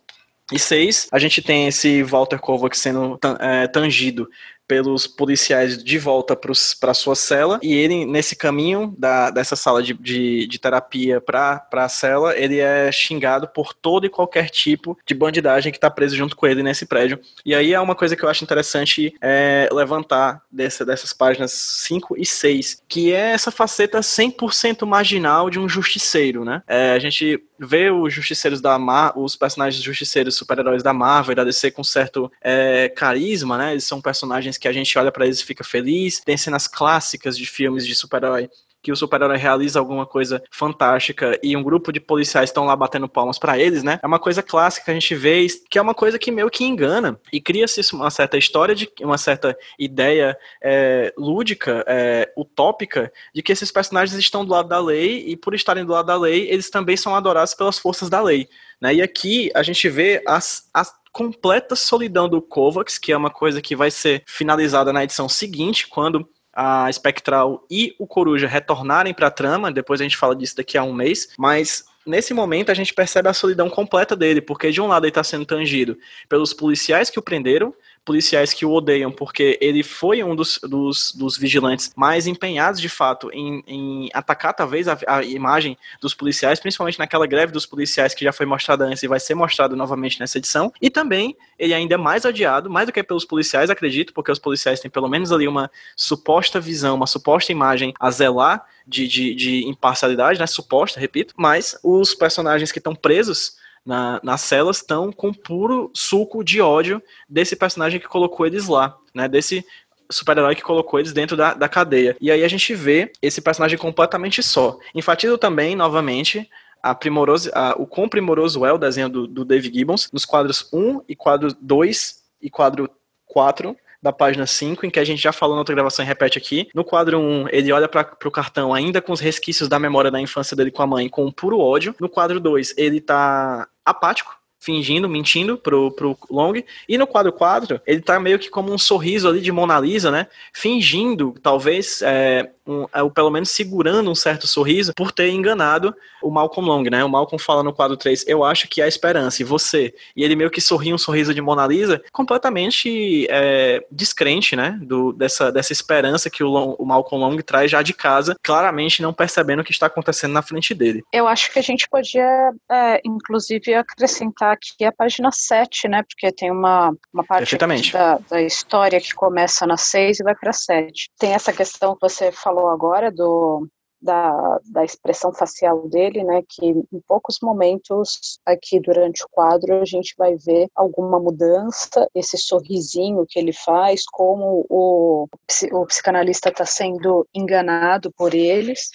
[0.51, 4.29] e 6, a gente tem esse Walter Kovac sendo é, tangido
[4.69, 7.59] pelos policiais de volta para sua cela.
[7.63, 12.59] E ele nesse caminho da, dessa sala de, de, de terapia para a cela ele
[12.59, 16.61] é xingado por todo e qualquer tipo de bandidagem que está preso junto com ele
[16.61, 17.19] nesse prédio.
[17.43, 22.15] E aí é uma coisa que eu acho interessante é, levantar dessa, dessas páginas 5
[22.15, 26.61] e 6 que é essa faceta 100% marginal de um justiceiro né?
[26.67, 31.35] É, a gente vê os justiceiros da Mar os personagens justiceiros super-heróis da Marvel e
[31.35, 35.25] da DC com certo é, carisma né eles são personagens que a gente olha pra
[35.25, 36.19] eles e fica feliz.
[36.19, 38.49] Tem cenas clássicas de filmes de super-herói
[38.81, 43.07] que o super-herói realiza alguma coisa fantástica e um grupo de policiais estão lá batendo
[43.07, 43.99] palmas pra eles, né?
[44.01, 46.63] É uma coisa clássica que a gente vê, que é uma coisa que meio que
[46.63, 53.41] engana e cria-se uma certa história de uma certa ideia é, lúdica, é, utópica, de
[53.41, 56.49] que esses personagens estão do lado da lei e por estarem do lado da lei,
[56.49, 58.47] eles também são adorados pelas forças da lei.
[58.79, 58.95] Né?
[58.95, 63.61] E aqui a gente vê as, as completa solidão do Kovacs, que é uma coisa
[63.61, 66.27] que vai ser finalizada na edição seguinte, quando
[66.61, 70.77] a Spectral e o Coruja retornarem para a trama, depois a gente fala disso daqui
[70.77, 74.81] a um mês, mas nesse momento a gente percebe a solidão completa dele, porque de
[74.81, 75.97] um lado ele está sendo tangido
[76.27, 77.73] pelos policiais que o prenderam,
[78.09, 82.89] policiais que o odeiam porque ele foi um dos, dos, dos vigilantes mais empenhados de
[82.89, 88.15] fato em, em atacar talvez a, a, imagem dos policiais, principalmente naquela greve dos policiais
[88.15, 90.73] que já foi mostrada antes e vai ser mostrado novamente nessa edição.
[90.81, 94.39] E também ele ainda é mais odiado, mais do que pelos policiais, acredito, porque os
[94.39, 99.35] policiais têm pelo menos ali uma suposta visão, uma suposta imagem a zelar de, de,
[99.35, 100.47] de imparcialidade, né?
[100.47, 106.43] Suposta, repito, mas os personagens que estão presos na, nas celas estão com puro suco
[106.43, 109.27] de ódio desse personagem que colocou eles lá, né?
[109.27, 109.65] Desse
[110.11, 112.17] super-herói que colocou eles dentro da, da cadeia.
[112.19, 114.77] E aí a gente vê esse personagem completamente só.
[114.95, 116.49] Enfatizo também, novamente,
[116.81, 120.69] a primoroso, a, o quão primoroso é o desenho do, do Dave Gibbons nos quadros
[120.73, 122.89] 1 e quadro 2 e quadro
[123.27, 126.37] 4 da página 5, em que a gente já falou na outra gravação e repete
[126.37, 126.69] aqui.
[126.73, 130.21] No quadro 1, ele olha para o cartão ainda com os resquícios da memória da
[130.21, 131.95] infância dele com a mãe, com um puro ódio.
[131.99, 136.61] No quadro 2, ele tá apático, fingindo, mentindo pro, pro Long.
[136.87, 140.11] E no quadro 4, ele tá meio que como um sorriso ali de Mona Lisa,
[140.11, 140.27] né?
[140.53, 146.29] Fingindo, talvez, é, um, ou pelo menos segurando um certo sorriso por ter enganado o
[146.29, 147.03] Malcolm Long, né?
[147.03, 149.93] O Malcolm fala no quadro 3, eu acho que há esperança, e você?
[150.15, 154.77] E ele meio que sorri um sorriso de Mona Lisa, completamente é, descrente, né?
[154.81, 159.01] Do, dessa, dessa esperança que o, Long, o Malcolm Long traz já de casa, claramente
[159.01, 161.03] não percebendo o que está acontecendo na frente dele.
[161.11, 166.03] Eu acho que a gente podia, é, inclusive, acrescentar aqui a página 7, né?
[166.03, 167.57] Porque tem uma, uma parte
[167.91, 171.09] da, da história que começa na 6 e vai para 7.
[171.17, 173.67] Tem essa questão que você falou agora do
[174.01, 179.85] da, da expressão facial dele, né, que em poucos momentos aqui durante o quadro a
[179.85, 185.27] gente vai ver alguma mudança, esse sorrisinho que ele faz, como o,
[185.73, 188.89] o psicanalista está sendo enganado por eles.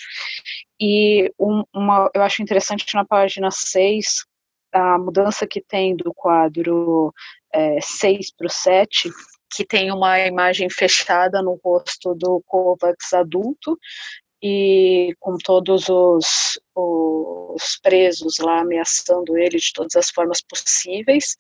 [0.80, 4.24] E um, uma, eu acho interessante na página 6,
[4.72, 7.12] a mudança que tem do quadro
[7.52, 9.10] é, 6 para o 7,
[9.55, 13.78] que tem uma imagem fechada no rosto do Kovacs adulto
[14.42, 21.34] e com todos os, os presos lá ameaçando ele de todas as formas possíveis.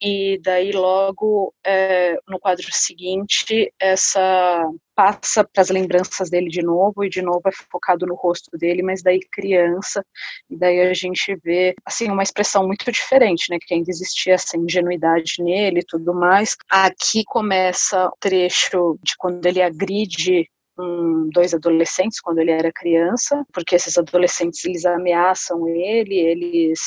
[0.00, 7.04] E daí logo é, no quadro seguinte essa passa para as lembranças dele de novo
[7.04, 10.02] e de novo é focado no rosto dele, mas daí criança
[10.50, 13.58] e daí a gente vê assim uma expressão muito diferente, né?
[13.60, 16.56] Que ainda existia essa ingenuidade nele e tudo mais.
[16.70, 20.48] Aqui começa o trecho de quando ele agride
[21.32, 26.80] dois adolescentes quando ele era criança, porque esses adolescentes eles ameaçam ele, eles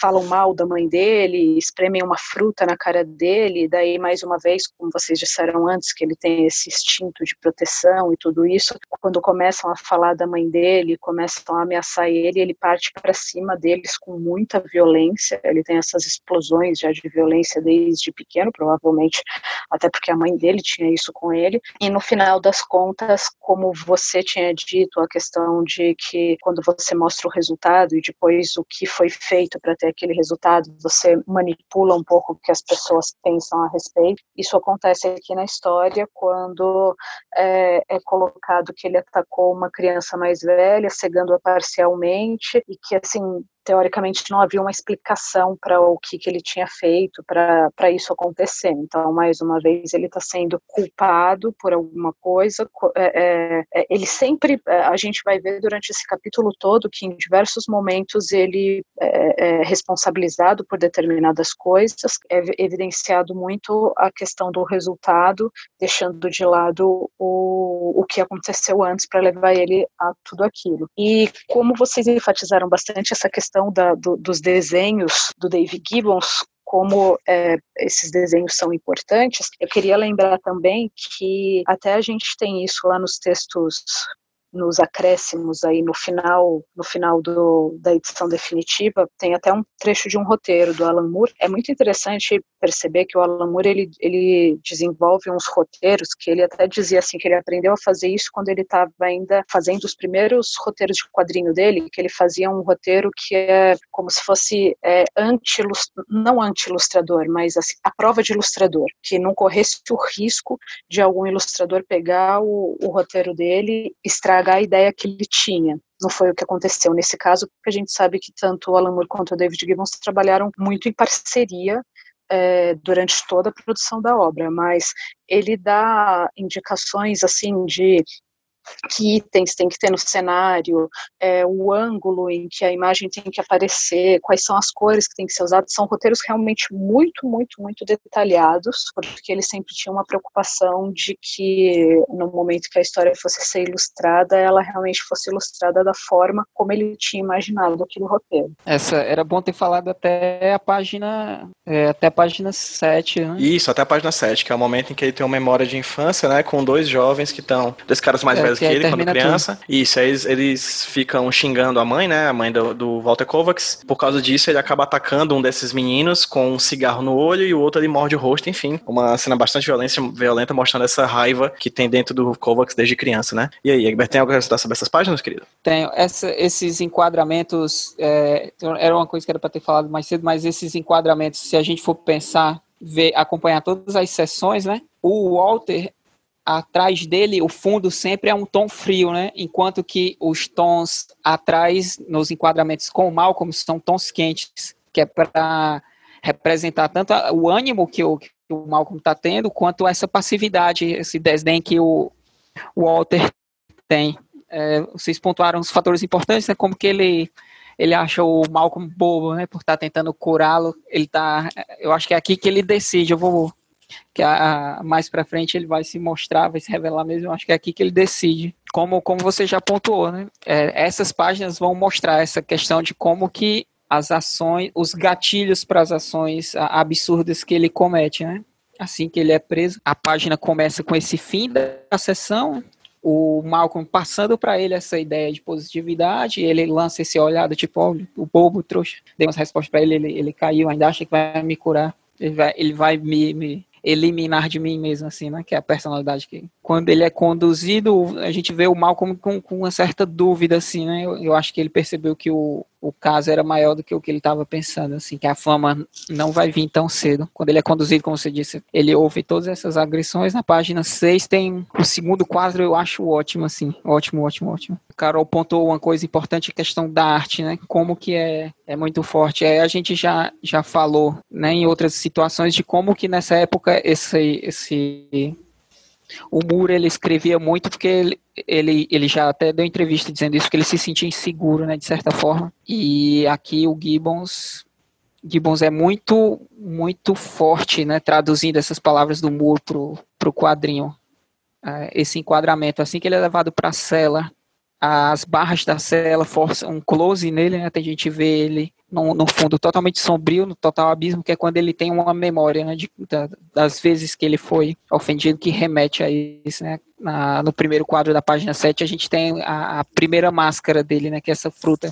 [0.00, 4.66] falam mal da mãe dele, espremem uma fruta na cara dele, daí mais uma vez,
[4.66, 9.20] como vocês disseram antes, que ele tem esse instinto de proteção e tudo isso, quando
[9.20, 13.96] começam a falar da mãe dele, começam a ameaçar ele, ele parte para cima deles
[13.96, 19.22] com muita violência, ele tem essas explosões já de violência desde pequeno, provavelmente
[19.70, 23.72] até porque a mãe dele tinha isso com ele, e no final das contas como
[23.72, 28.64] você tinha dito, a questão de que quando você mostra o resultado e depois o
[28.64, 33.14] que foi feito para ter aquele resultado, você manipula um pouco o que as pessoas
[33.22, 34.22] pensam a respeito.
[34.36, 36.96] Isso acontece aqui na história quando
[37.36, 43.44] é, é colocado que ele atacou uma criança mais velha, cegando-a parcialmente, e que, assim,
[43.66, 48.70] teoricamente não havia uma explicação para o que, que ele tinha feito para isso acontecer.
[48.70, 52.70] Então, mais uma vez, ele está sendo culpado por alguma coisa.
[52.96, 57.06] É, é, é, ele sempre, é, a gente vai ver durante esse capítulo todo que
[57.06, 64.52] em diversos momentos ele é, é responsabilizado por determinadas coisas, é evidenciado muito a questão
[64.52, 65.50] do resultado,
[65.80, 70.88] deixando de lado o, o que aconteceu antes para levar ele a tudo aquilo.
[70.96, 76.44] E como vocês enfatizaram bastante essa questão questão da, do, dos desenhos do David Gibbons,
[76.64, 82.64] como é, esses desenhos são importantes, eu queria lembrar também que até a gente tem
[82.64, 83.82] isso lá nos textos
[84.52, 90.08] nos acréscimos aí no final, no final do, da edição definitiva, tem até um trecho
[90.08, 91.34] de um roteiro do Alan Moore.
[91.38, 96.42] É muito interessante perceber que o Alan Moore ele, ele desenvolve uns roteiros que ele
[96.42, 99.94] até dizia assim que ele aprendeu a fazer isso quando ele estava ainda fazendo os
[99.94, 104.76] primeiros roteiros de quadrinho dele, que ele fazia um roteiro que é como se fosse
[104.84, 105.62] é, anti
[106.08, 110.58] não anti-ilustrador, mas assim, a prova de ilustrador, que não corresse o risco
[110.90, 115.78] de algum ilustrador pegar o, o roteiro dele, estragar a ideia que ele tinha.
[116.00, 118.92] Não foi o que aconteceu nesse caso, porque a gente sabe que tanto o Alan
[118.92, 121.82] Moore quanto o David Gibbons trabalharam muito em parceria
[122.30, 124.92] é, durante toda a produção da obra, mas
[125.28, 128.02] ele dá indicações assim de
[128.90, 130.88] que itens tem que ter no cenário,
[131.20, 135.14] é, o ângulo em que a imagem tem que aparecer, quais são as cores que
[135.14, 139.92] tem que ser usadas, são roteiros realmente muito, muito, muito detalhados, porque ele sempre tinha
[139.92, 145.30] uma preocupação de que no momento que a história fosse ser ilustrada, ela realmente fosse
[145.30, 148.52] ilustrada da forma como ele tinha imaginado aquele roteiro.
[148.64, 153.36] Essa era bom ter falado até a página, é, até a página 7, né?
[153.38, 155.66] Isso, até a página 7, que é o momento em que ele tem uma memória
[155.66, 158.74] de infância, né, com dois jovens que estão, dois caras mais é, velhos que, que
[158.74, 159.56] ele quando criança.
[159.56, 159.64] Tudo.
[159.68, 162.28] Isso, aí eles, eles ficam xingando a mãe, né?
[162.28, 163.80] A mãe do, do Walter Kovacs.
[163.86, 167.54] Por causa disso, ele acaba atacando um desses meninos com um cigarro no olho e
[167.54, 168.80] o outro ele morde o rosto, enfim.
[168.86, 173.34] Uma cena bastante violência, violenta, mostrando essa raiva que tem dentro do Kovacs desde criança,
[173.34, 173.50] né?
[173.64, 175.42] E aí, Egbert, tem algo a citar sobre essas páginas, querido?
[175.62, 175.90] Tenho.
[175.94, 180.44] Essa, esses enquadramentos, é, era uma coisa que era para ter falado mais cedo, mas
[180.44, 184.82] esses enquadramentos, se a gente for pensar ver, acompanhar todas as sessões, né?
[185.02, 185.92] O Walter
[186.46, 189.32] atrás dele, o fundo sempre é um tom frio, né?
[189.34, 195.06] Enquanto que os tons atrás, nos enquadramentos com o Malcolm, são tons quentes, que é
[195.06, 195.82] para
[196.22, 201.18] representar tanto o ânimo que o, que o Malcolm está tendo, quanto essa passividade, esse
[201.18, 202.12] desdém que o,
[202.76, 203.28] o Walter
[203.88, 204.16] tem.
[204.48, 206.54] É, vocês pontuaram os fatores importantes, né?
[206.54, 207.30] Como que ele
[207.78, 209.46] ele acha o Malcolm bobo, né?
[209.46, 210.74] Por estar tá tentando curá-lo.
[210.88, 211.48] Ele tá.
[211.78, 213.12] Eu acho que é aqui que ele decide.
[213.12, 213.52] Eu vou
[214.12, 217.30] que a, mais para frente ele vai se mostrar, vai se revelar mesmo.
[217.32, 218.54] Acho que é aqui que ele decide.
[218.72, 220.26] Como, como você já pontuou, né?
[220.44, 225.80] É, essas páginas vão mostrar essa questão de como que as ações, os gatilhos para
[225.80, 228.44] as ações absurdas que ele comete, né?
[228.78, 232.62] Assim que ele é preso, a página começa com esse fim da sessão,
[233.02, 237.80] o Malcolm passando para ele essa ideia de positividade, ele lança esse olhar do tipo,
[237.80, 241.10] olha, o bobo trouxa, deu umas respostas para ele, ele, ele caiu, ainda acha que
[241.10, 245.44] vai me curar, ele vai, ele vai me, me eliminar de mim mesmo, assim, né?
[245.46, 246.50] Que é a personalidade que.
[246.60, 250.56] Quando ele é conduzido, a gente vê o mal como com, com uma certa dúvida,
[250.56, 251.06] assim, né?
[251.06, 254.00] Eu, eu acho que ele percebeu que o, o caso era maior do que o
[254.00, 257.28] que ele estava pensando, assim, que a fama não vai vir tão cedo.
[257.32, 260.34] Quando ele é conduzido, como você disse, ele ouve todas essas agressões.
[260.34, 264.80] Na página 6 tem o segundo quadro, eu acho ótimo, assim, ótimo, ótimo, ótimo.
[264.90, 267.58] O Carol pontou uma coisa importante, a questão da arte, né?
[267.66, 269.44] Como que é, é muito forte.
[269.44, 273.80] É, a gente já, já falou, né, em outras situações de como que nessa época
[273.84, 275.36] esse, esse
[276.30, 280.50] o Moore ele escrevia muito porque ele, ele, ele já até deu entrevista dizendo isso,
[280.50, 282.52] que ele se sentia inseguro, né, de certa forma.
[282.66, 284.64] E aqui o Gibbons
[285.24, 290.94] Gibbons é muito muito forte, né, traduzindo essas palavras do Moore pro, pro quadrinho.
[291.64, 294.30] É, esse enquadramento, assim que ele é levado para a cela,
[294.80, 299.26] as barras da cela forçam um close nele, né, a gente vê ele no, no,
[299.26, 302.90] fundo totalmente sombrio, no total abismo, que é quando ele tem uma memória né, de,
[303.08, 306.62] da, das vezes que ele foi ofendido, que remete a isso.
[306.62, 306.78] Né?
[306.98, 311.10] Na, no primeiro quadro da página 7, a gente tem a, a primeira máscara dele,
[311.10, 311.90] né, que é essa fruta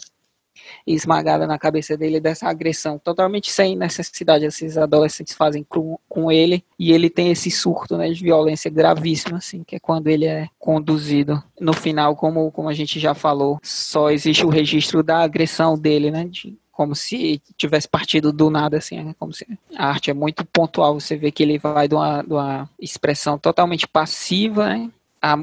[0.86, 4.44] esmagada na cabeça dele dessa agressão, totalmente sem necessidade.
[4.44, 9.38] Esses adolescentes fazem com, com ele e ele tem esse surto né, de violência gravíssima,
[9.38, 11.42] assim, que é quando ele é conduzido.
[11.60, 16.10] No final, como, como a gente já falou, só existe o registro da agressão dele,
[16.10, 19.14] né, de, como se tivesse partido do nada, assim, né?
[19.18, 19.46] como se
[19.76, 23.38] a arte é muito pontual, você vê que ele vai de uma, de uma expressão
[23.38, 24.90] totalmente passiva, né?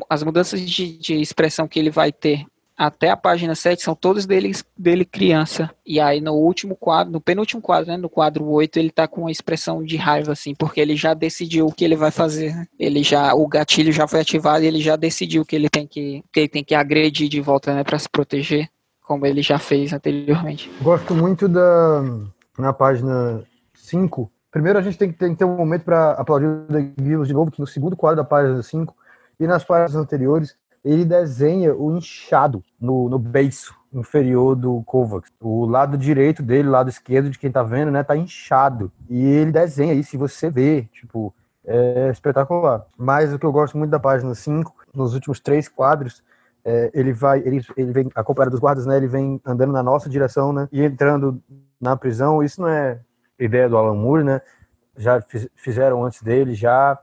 [0.09, 2.45] as mudanças de, de, expressão que ele vai ter
[2.82, 5.69] até a página 7 são todas dele, dele criança.
[5.86, 9.21] E aí no último quadro, no penúltimo quadro, né, no quadro 8, ele tá com
[9.21, 12.55] uma expressão de raiva, assim, porque ele já decidiu o que ele vai fazer.
[12.55, 12.65] Né?
[12.79, 16.23] Ele já, o gatilho já foi ativado e ele já decidiu que ele tem que,
[16.34, 18.67] que ele tem que agredir de volta, né, para se proteger
[19.05, 20.71] como ele já fez anteriormente.
[20.82, 22.01] Gosto muito da
[22.57, 23.43] na página
[23.75, 24.32] 5.
[24.49, 27.34] Primeiro a gente tem que ter, tem que ter um momento para aplaudir o de
[27.34, 28.95] novo, que no segundo quadro da página 5
[29.39, 35.32] e nas páginas anteriores ele desenha o inchado no, no beiço inferior do Kovacs.
[35.39, 38.91] O lado direito dele, o lado esquerdo de quem tá vendo, né, tá inchado.
[39.09, 41.34] E ele desenha isso, e você vê, tipo,
[41.65, 42.86] é espetacular.
[42.97, 46.23] Mas o que eu gosto muito da página 5, nos últimos três quadros,
[46.63, 48.97] é, ele vai, ele, ele vem acompanhado dos guardas, né?
[48.97, 50.67] Ele vem andando na nossa direção, né?
[50.71, 51.41] E entrando
[51.79, 52.43] na prisão.
[52.43, 52.99] Isso não é
[53.39, 54.41] ideia do Alan Moore, né?
[54.95, 56.99] Já fiz, fizeram antes dele, já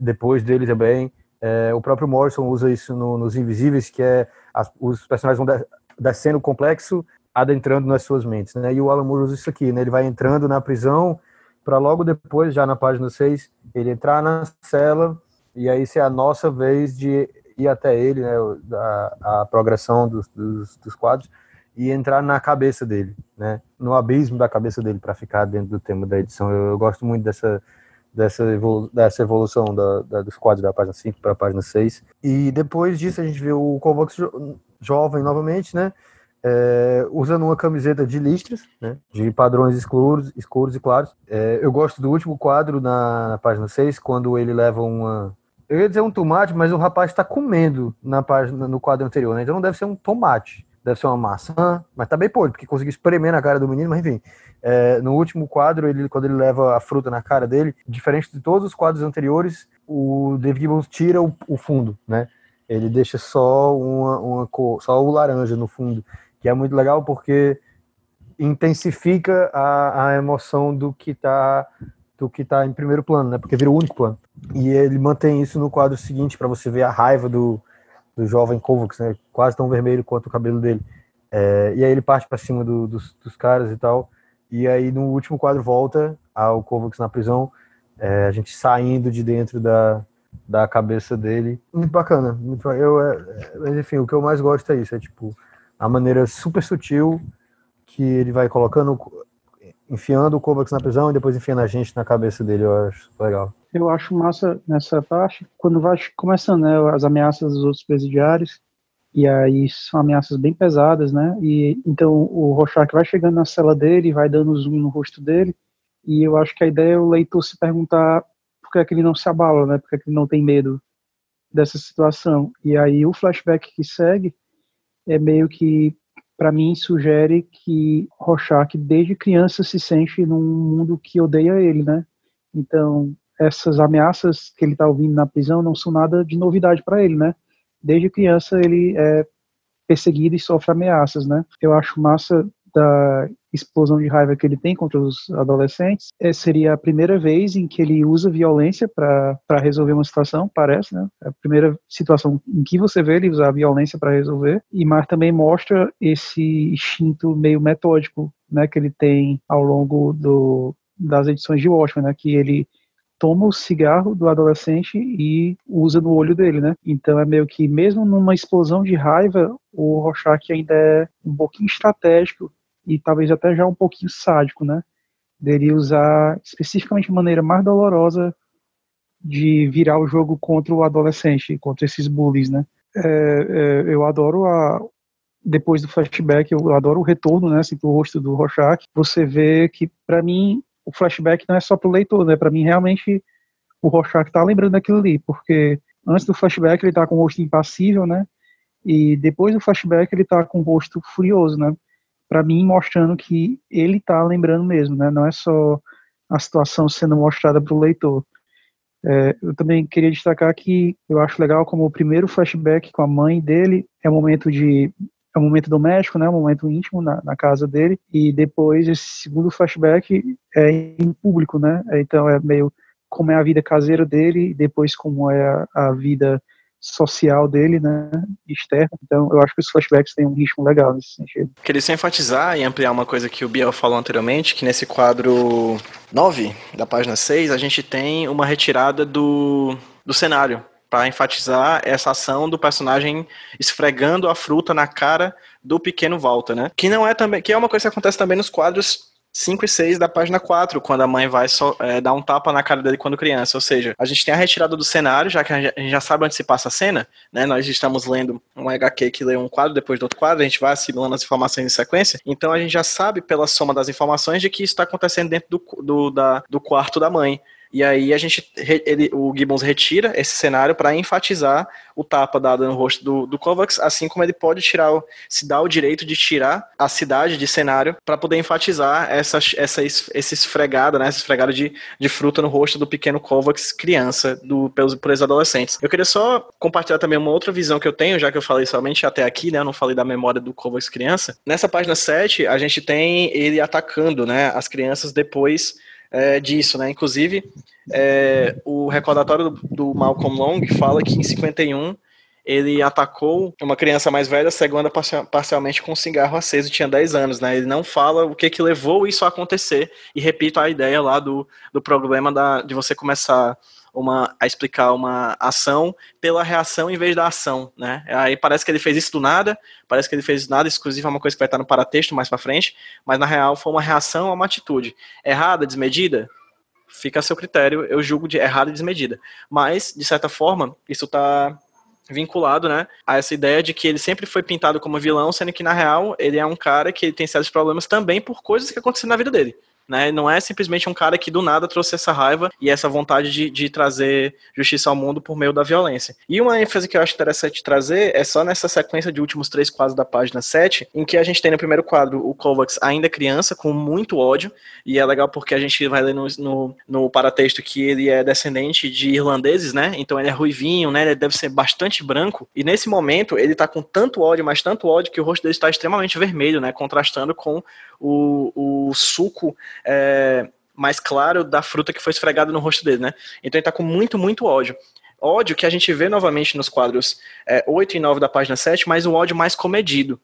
[0.00, 1.12] depois dele também.
[1.46, 5.66] É, o próprio Morrison usa isso no, nos Invisíveis, que é as, os personagens vão
[5.98, 8.72] descendo o complexo, adentrando nas suas mentes, né?
[8.72, 9.82] E o Alan Moore usa isso aqui, né?
[9.82, 11.20] Ele vai entrando na prisão
[11.62, 15.20] para logo depois, já na página 6, ele entrar na cela
[15.54, 17.28] e aí ser a nossa vez de
[17.58, 18.36] ir até ele, né,
[18.72, 21.30] a, a progressão dos, dos, dos, quadros,
[21.76, 25.80] e entrar na cabeça dele, né, no abismo da cabeça dele, para ficar dentro do
[25.80, 26.50] tema da edição.
[26.50, 27.62] Eu, eu gosto muito dessa,
[28.14, 32.02] dessa, evolu dessa evolução da, da, dos quadros da página 5 para a página 6.
[32.22, 35.94] E depois disso a gente vê o Kovacs jo jovem novamente, né,
[36.42, 41.16] é, usando uma camiseta de listras, né, de padrões escuros, escuros e claros.
[41.26, 45.34] É, eu gosto do último quadro na, na página 6, quando ele leva uma
[45.68, 49.34] eu ia dizer um tomate, mas o rapaz está comendo na página, no quadro anterior,
[49.34, 49.42] né?
[49.42, 52.66] Então não deve ser um tomate, deve ser uma maçã, mas tá bem podre, porque
[52.66, 54.20] conseguiu espremer na cara do menino, mas enfim.
[54.62, 58.40] É, no último quadro, ele, quando ele leva a fruta na cara dele, diferente de
[58.40, 62.28] todos os quadros anteriores, o David Gibbons tira o, o fundo, né?
[62.68, 66.04] Ele deixa só uma, uma cor, só o laranja no fundo,
[66.40, 67.58] que é muito legal porque
[68.38, 71.66] intensifica a, a emoção do que está
[72.16, 73.38] do que está em primeiro plano, né?
[73.38, 74.18] Porque vira o único plano.
[74.54, 77.60] E ele mantém isso no quadro seguinte para você ver a raiva do,
[78.16, 79.16] do jovem Kovacs, né?
[79.32, 80.80] Quase tão vermelho quanto o cabelo dele.
[81.30, 84.10] É, e aí ele parte para cima do, dos, dos, caras e tal.
[84.50, 87.50] E aí no último quadro volta ao Kovacs na prisão,
[87.98, 90.04] é, a gente saindo de dentro da,
[90.48, 91.60] da cabeça dele.
[91.72, 92.32] Muito bacana.
[92.32, 95.36] Muito, eu, é, mas enfim, o que eu mais gosto é isso, é tipo
[95.78, 97.20] a maneira super sutil
[97.84, 98.98] que ele vai colocando
[99.90, 103.10] enfiando o Kovacs na prisão e depois enfiando a gente na cabeça dele, eu acho
[103.20, 103.52] legal.
[103.72, 108.60] Eu acho massa nessa parte, quando vai começando né, as ameaças dos outros presidiários,
[109.12, 111.36] e aí são ameaças bem pesadas, né?
[111.40, 115.54] E então o Rorschach vai chegando na cela dele, vai dando zoom no rosto dele,
[116.04, 118.24] e eu acho que a ideia é o leitor se perguntar
[118.62, 119.78] por que, é que ele não se abala, né?
[119.78, 120.80] Por que, é que ele não tem medo
[121.52, 122.52] dessa situação.
[122.64, 124.34] E aí o flashback que segue
[125.06, 125.96] é meio que
[126.36, 132.04] para mim sugere que Rorschach desde criança se sente num mundo que odeia ele, né?
[132.54, 137.02] Então essas ameaças que ele está ouvindo na prisão não são nada de novidade para
[137.02, 137.34] ele, né?
[137.84, 139.26] desde criança ele é
[139.86, 141.44] perseguido e sofre ameaças, né?
[141.60, 146.72] Eu acho massa da explosão de raiva que ele tem contra os adolescentes, é, seria
[146.74, 151.08] a primeira vez em que ele usa violência para resolver uma situação, parece, né?
[151.22, 155.06] É a primeira situação em que você vê ele usar violência para resolver, e Mar
[155.06, 161.60] também mostra esse instinto meio metódico, né, que ele tem ao longo do, das edições
[161.60, 162.66] de Watchmen, né, que ele
[163.18, 166.74] toma o cigarro do adolescente e usa no olho dele, né?
[166.84, 171.66] Então é meio que mesmo numa explosão de raiva, o Rorschach ainda é um pouquinho
[171.66, 172.52] estratégico
[172.86, 174.82] e talvez até já um pouquinho sádico, né?
[175.38, 178.34] Dele usar especificamente a maneira mais dolorosa
[179.20, 182.66] de virar o jogo contra o adolescente, contra esses bullies, né?
[182.96, 183.00] É,
[183.88, 184.80] é, eu adoro a
[185.44, 188.86] depois do flashback, eu adoro o retorno, né, assim, pro rosto do Rorschach.
[188.94, 192.36] Você vê que para mim o flashback não é só pro leitor, né?
[192.36, 193.22] Para mim realmente
[193.82, 197.42] o Rorschach tá lembrando daquilo ali, porque antes do flashback ele tá com o rosto
[197.42, 198.26] impassível, né?
[198.84, 201.74] E depois do flashback ele tá com o rosto furioso, né?
[202.34, 205.08] Para mim mostrando que ele está lembrando mesmo, né?
[205.08, 205.78] Não é só
[206.28, 208.24] a situação sendo mostrada para o leitor.
[209.06, 213.06] É, eu também queria destacar que eu acho legal como o primeiro flashback com a
[213.06, 214.92] mãe dele é um momento de
[215.36, 219.22] é um momento doméstico, né, um momento íntimo na, na casa dele, e depois esse
[219.22, 222.72] segundo flashback é em público, né, então é meio
[223.08, 226.42] como é a vida caseira dele, depois como é a, a vida
[226.84, 228.10] social dele, né,
[228.46, 228.90] externa.
[229.02, 231.50] Então, eu acho que os flashbacks têm um ritmo legal nesse sentido.
[231.62, 235.78] Queria só enfatizar e ampliar uma coisa que o Biel falou anteriormente, que nesse quadro
[236.12, 242.10] 9 da página 6, a gente tem uma retirada do, do cenário para enfatizar essa
[242.10, 243.26] ação do personagem
[243.58, 246.70] esfregando a fruta na cara do pequeno Walter, né?
[246.76, 249.68] Que não é também, que é uma coisa que acontece também nos quadros 5 e
[249.68, 252.80] 6 da página 4, quando a mãe vai só, é, dar um tapa na cara
[252.80, 253.56] dele quando criança.
[253.56, 256.24] Ou seja, a gente tem a retirada do cenário, já que a gente já sabe
[256.24, 257.44] onde se passa a cena, né?
[257.44, 260.60] Nós estamos lendo um HQ que lê um quadro depois do outro quadro, a gente
[260.60, 262.20] vai assimilando as informações em sequência.
[262.24, 265.48] Então a gente já sabe, pela soma das informações, de que isso está acontecendo dentro
[265.50, 267.40] do, do, da, do quarto da mãe.
[267.74, 271.66] E aí a gente, ele, o Gibbons retira esse cenário para enfatizar
[271.96, 274.92] o tapa dado no rosto do, do Kovacs, assim como ele pode tirar,
[275.28, 279.82] se dá o direito de tirar a cidade de cenário para poder enfatizar essa, essa,
[279.82, 284.70] esse esfregada, né, essa esfregada de, de fruta no rosto do pequeno Kovacs, criança, do,
[284.70, 285.76] pelos, pelos adolescentes.
[285.82, 288.66] Eu queria só compartilhar também uma outra visão que eu tenho, já que eu falei
[288.66, 291.36] somente até aqui, né, eu não falei da memória do Kovacs criança.
[291.44, 295.74] Nessa página 7, a gente tem ele atacando, né, as crianças depois
[296.14, 296.88] é, disso, né?
[296.88, 297.42] Inclusive,
[297.92, 301.96] é, o recordatório do, do, Malcolm Long fala que em 51
[302.46, 304.88] ele atacou uma criança mais velha, cegando
[305.30, 307.56] parcialmente com um cigarro aceso, tinha 10 anos, né?
[307.56, 311.18] Ele não fala o que que levou isso a acontecer, e repito a ideia lá
[311.18, 313.58] do, do problema da, de você começar
[313.94, 318.04] uma, a explicar uma ação pela reação em vez da ação, né?
[318.08, 321.10] Aí parece que ele fez isso do nada, parece que ele fez nada, exclusivo é
[321.10, 322.76] uma coisa que vai estar no paratexto mais para frente,
[323.06, 326.28] mas na real foi uma reação a uma atitude errada, desmedida.
[326.88, 329.18] Fica a seu critério, eu julgo de errada e desmedida.
[329.50, 331.58] Mas, de certa forma, isso está
[332.08, 335.62] vinculado, né, a essa ideia de que ele sempre foi pintado como vilão, sendo que
[335.62, 339.08] na real ele é um cara que tem sérios problemas também por coisas que aconteceram
[339.08, 339.56] na vida dele.
[339.88, 340.10] Né?
[340.10, 343.50] Não é simplesmente um cara que do nada trouxe essa raiva e essa vontade de,
[343.50, 346.16] de trazer justiça ao mundo por meio da violência.
[346.26, 349.68] E uma ênfase que eu acho interessante trazer é só nessa sequência de últimos três
[349.68, 353.10] quadros da página 7, em que a gente tem no primeiro quadro o Kovacs ainda
[353.10, 354.50] criança, com muito ódio,
[354.86, 358.24] e é legal porque a gente vai ler no, no, no paratexto que ele é
[358.24, 359.92] descendente de irlandeses, né?
[359.96, 361.02] Então ele é ruivinho, né?
[361.02, 364.88] Ele deve ser bastante branco, e nesse momento ele tá com tanto ódio, mas tanto
[364.88, 366.72] ódio que o rosto dele está extremamente vermelho, né?
[366.72, 367.62] Contrastando com
[368.00, 373.14] o, o suco é, mais claro da fruta que foi esfregada no rosto dele, né?
[373.42, 374.76] Então ele tá com muito, muito ódio.
[375.20, 378.88] Ódio que a gente vê novamente nos quadros é, 8 e 9 da página 7,
[378.88, 380.20] mas um ódio mais comedido.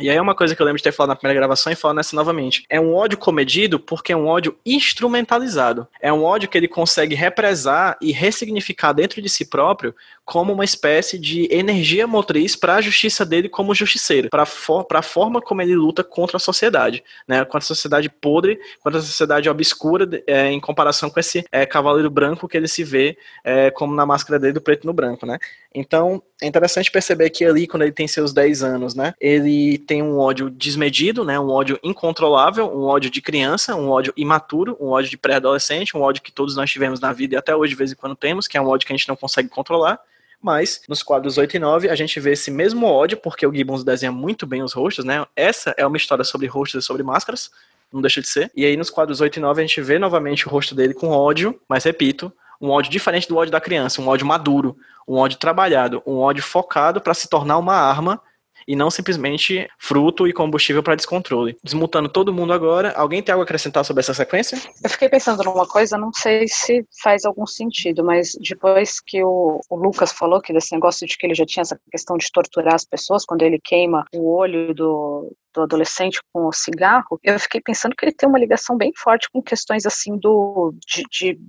[0.00, 1.76] E aí é uma coisa que eu lembro de ter falado na primeira gravação e
[1.76, 2.64] falar nessa novamente.
[2.70, 5.86] É um ódio comedido porque é um ódio instrumentalizado.
[6.00, 10.64] É um ódio que ele consegue represar e ressignificar dentro de si próprio como uma
[10.64, 15.60] espécie de energia motriz para a justiça dele como justiceiro, para for, a forma como
[15.60, 17.44] ele luta contra a sociedade, né?
[17.44, 22.08] contra a sociedade podre, contra a sociedade obscura, é, em comparação com esse é, cavaleiro
[22.08, 25.26] branco que ele se vê é, como na máscara dele do preto no branco.
[25.26, 25.38] Né?
[25.74, 30.02] Então, é interessante perceber que ali, quando ele tem seus 10 anos, né, ele tem
[30.02, 34.88] um ódio desmedido, né, um ódio incontrolável, um ódio de criança, um ódio imaturo, um
[34.88, 37.76] ódio de pré-adolescente, um ódio que todos nós tivemos na vida e até hoje de
[37.76, 40.00] vez em quando temos, que é um ódio que a gente não consegue controlar.
[40.40, 43.84] Mas nos quadros 8 e 9 a gente vê esse mesmo ódio, porque o Gibbons
[43.84, 45.24] desenha muito bem os rostos, né?
[45.36, 47.50] Essa é uma história sobre rostos e sobre máscaras,
[47.92, 48.50] não deixa de ser.
[48.56, 51.10] E aí nos quadros 8 e 9 a gente vê novamente o rosto dele com
[51.10, 54.76] ódio, mas repito, Um ódio diferente do ódio da criança, um ódio maduro,
[55.06, 58.20] um ódio trabalhado, um ódio focado para se tornar uma arma
[58.66, 61.56] e não simplesmente fruto e combustível para descontrole.
[61.62, 64.58] Desmutando todo mundo agora, alguém tem algo a acrescentar sobre essa sequência?
[64.82, 69.60] Eu fiquei pensando numa coisa, não sei se faz algum sentido, mas depois que o,
[69.68, 72.74] o Lucas falou que desse negócio de que ele já tinha essa questão de torturar
[72.74, 77.60] as pessoas quando ele queima o olho do, do adolescente com o cigarro, eu fiquei
[77.60, 81.40] pensando que ele tem uma ligação bem forte com questões assim do de, de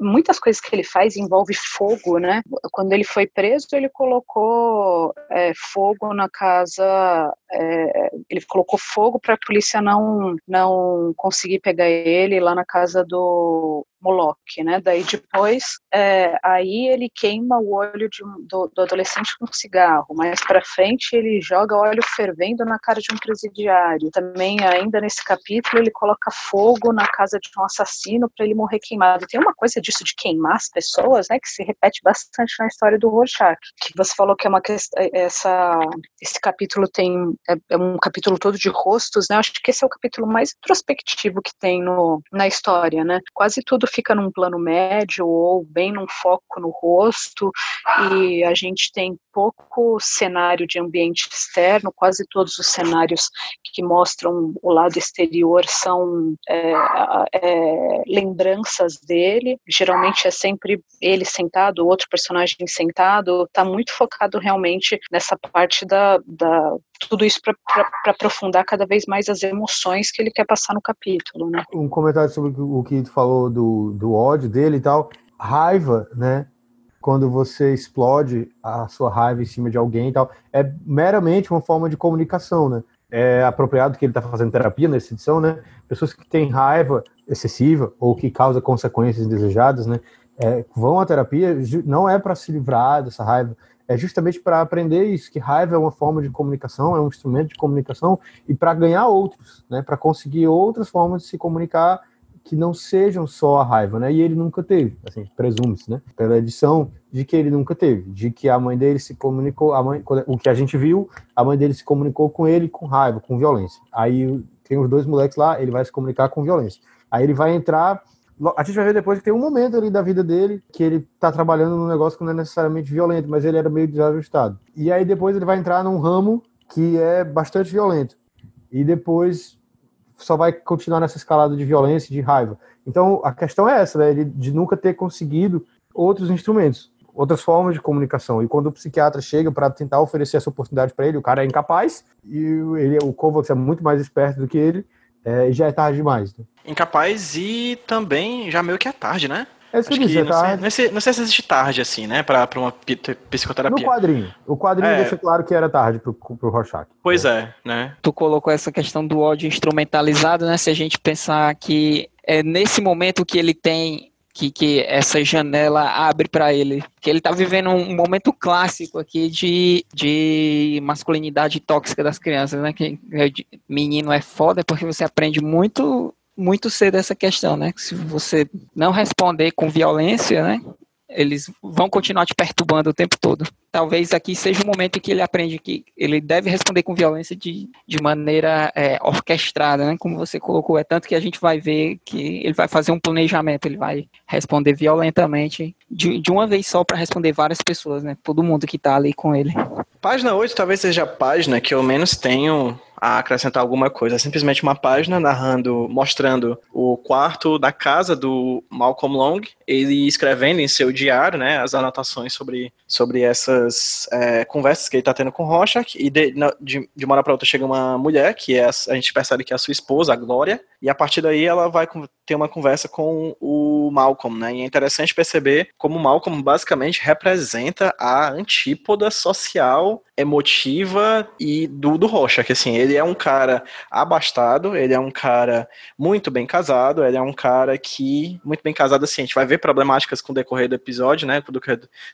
[0.00, 2.42] muitas coisas que ele faz envolve fogo, né?
[2.70, 9.34] Quando ele foi preso, ele colocou é, fogo na casa, é, ele colocou fogo para
[9.34, 14.80] a polícia não não conseguir pegar ele lá na casa do Moloch, né?
[14.80, 20.14] Daí depois, é, aí ele queima o olho um, do, do, adolescente com cigarro.
[20.14, 24.10] Mais para frente, ele joga óleo fervendo na cara de um presidiário.
[24.10, 28.78] Também, ainda nesse capítulo, ele coloca fogo na casa de um assassino para ele morrer
[28.78, 29.26] queimado.
[29.26, 31.38] Tem uma coisa disso de queimar as pessoas, né?
[31.38, 33.58] Que se repete bastante na história do Rorschach.
[33.80, 34.62] Que você falou que é uma
[34.96, 35.78] é, essa,
[36.20, 39.36] esse capítulo tem é, é um capítulo todo de rostos, né?
[39.36, 43.20] Acho que esse é o capítulo mais introspectivo que tem no, na história, né?
[43.32, 47.50] Quase tudo fica num plano médio ou bem num foco no rosto,
[48.12, 53.28] e a gente tem pouco cenário de ambiente externo, quase todos os cenários
[53.72, 56.72] que mostram o lado exterior são é,
[57.32, 64.98] é, lembranças dele, geralmente é sempre ele sentado, outro personagem sentado, está muito focado realmente
[65.10, 66.76] nessa parte da, da
[67.08, 71.50] tudo isso para aprofundar cada vez mais as emoções que ele quer passar no capítulo,
[71.50, 71.62] né?
[71.72, 75.10] Um comentário sobre o que tu falou do, do ódio dele e tal.
[75.38, 76.46] Raiva, né?
[77.00, 81.60] Quando você explode a sua raiva em cima de alguém e tal, é meramente uma
[81.60, 82.82] forma de comunicação, né?
[83.16, 85.60] É apropriado que ele está fazendo terapia nessa edição, né?
[85.86, 90.00] Pessoas que têm raiva excessiva ou que causa consequências indesejadas, né?
[90.36, 93.56] É, vão à terapia, não é para se livrar dessa raiva,
[93.86, 97.50] é justamente para aprender isso, que raiva é uma forma de comunicação, é um instrumento
[97.50, 102.00] de comunicação, e para ganhar outros, né, para conseguir outras formas de se comunicar
[102.44, 104.12] que não sejam só a raiva, né?
[104.12, 106.02] E ele nunca teve, assim, presume-se, né?
[106.14, 109.82] Pela edição de que ele nunca teve, de que a mãe dele se comunicou, a
[109.82, 113.18] mãe, o que a gente viu, a mãe dele se comunicou com ele com raiva,
[113.18, 113.80] com violência.
[113.90, 116.82] Aí tem os dois moleques lá, ele vai se comunicar com violência.
[117.10, 118.02] Aí ele vai entrar
[118.56, 121.08] a gente vai ver depois que tem um momento ali da vida dele que ele
[121.20, 124.58] tá trabalhando num negócio que não é necessariamente violento, mas ele era meio desajustado.
[124.74, 126.42] E aí depois ele vai entrar num ramo
[126.72, 128.16] que é bastante violento.
[128.72, 129.56] E depois
[130.16, 132.58] só vai continuar nessa escalada de violência de raiva.
[132.86, 134.24] Então a questão é essa, né?
[134.24, 138.42] de nunca ter conseguido outros instrumentos, outras formas de comunicação.
[138.42, 141.46] E quando o psiquiatra chega para tentar oferecer essa oportunidade para ele, o cara é
[141.46, 144.86] incapaz e ele, o Kovacs é muito mais esperto do que ele
[145.24, 146.36] é, já é tarde demais.
[146.36, 146.44] Né?
[146.66, 149.46] Incapaz e também já meio que é tarde, né?
[149.74, 150.40] É isso que eu disse, é não.
[150.40, 152.72] Sei, não, sei, não sei se existe tarde, assim, né, pra, pra uma
[153.28, 153.84] psicoterapia.
[153.84, 154.34] No quadrinho.
[154.46, 154.96] O quadrinho é...
[154.98, 156.86] deixa claro que era tarde pro, pro Rorschach.
[157.02, 157.40] Pois é.
[157.40, 157.96] é, né?
[158.00, 160.56] Tu colocou essa questão do ódio instrumentalizado, né?
[160.56, 165.88] Se a gente pensar que é nesse momento que ele tem que, que essa janela
[165.88, 166.82] abre para ele.
[167.00, 172.72] Que ele está vivendo um momento clássico aqui de, de masculinidade tóxica das crianças, né?
[172.72, 172.98] Que
[173.68, 177.72] menino é foda porque você aprende muito muito cedo essa questão, né?
[177.76, 180.60] Se você não responder com violência, né?
[181.14, 183.46] eles vão continuar te perturbando o tempo todo.
[183.70, 187.34] Talvez aqui seja o momento em que ele aprende que ele deve responder com violência
[187.34, 189.96] de, de maneira é, orquestrada, né?
[189.98, 193.00] Como você colocou, é tanto que a gente vai ver que ele vai fazer um
[193.00, 198.16] planejamento, ele vai responder violentamente de, de uma vez só para responder várias pessoas, né?
[198.22, 199.52] Todo mundo que está ali com ele.
[200.00, 204.16] Página 8 talvez seja a página que eu menos tenho a acrescentar alguma coisa.
[204.16, 210.60] É simplesmente uma página narrando, mostrando o quarto da casa do Malcolm Long, ele escrevendo
[210.60, 215.32] em seu diário, né, as anotações sobre, sobre essas é, conversas que ele está tendo
[215.32, 218.64] com Rorschach, e de, de, de uma hora para outra chega uma mulher, que é
[218.64, 221.44] a, a gente percebe que é a sua esposa, a Glória, e a partir daí
[221.44, 221.88] ela vai
[222.26, 224.54] ter uma conversa com o Malcolm, né?
[224.54, 231.98] E é interessante perceber como o Malcolm basicamente representa a antípoda social, emotiva e do,
[231.98, 236.46] do Rocha, que assim, ele é um cara abastado, ele é um cara muito bem
[236.46, 240.20] casado, ele é um cara que, muito bem casado assim, a gente vai ver problemáticas
[240.20, 241.42] com o decorrer do episódio, né?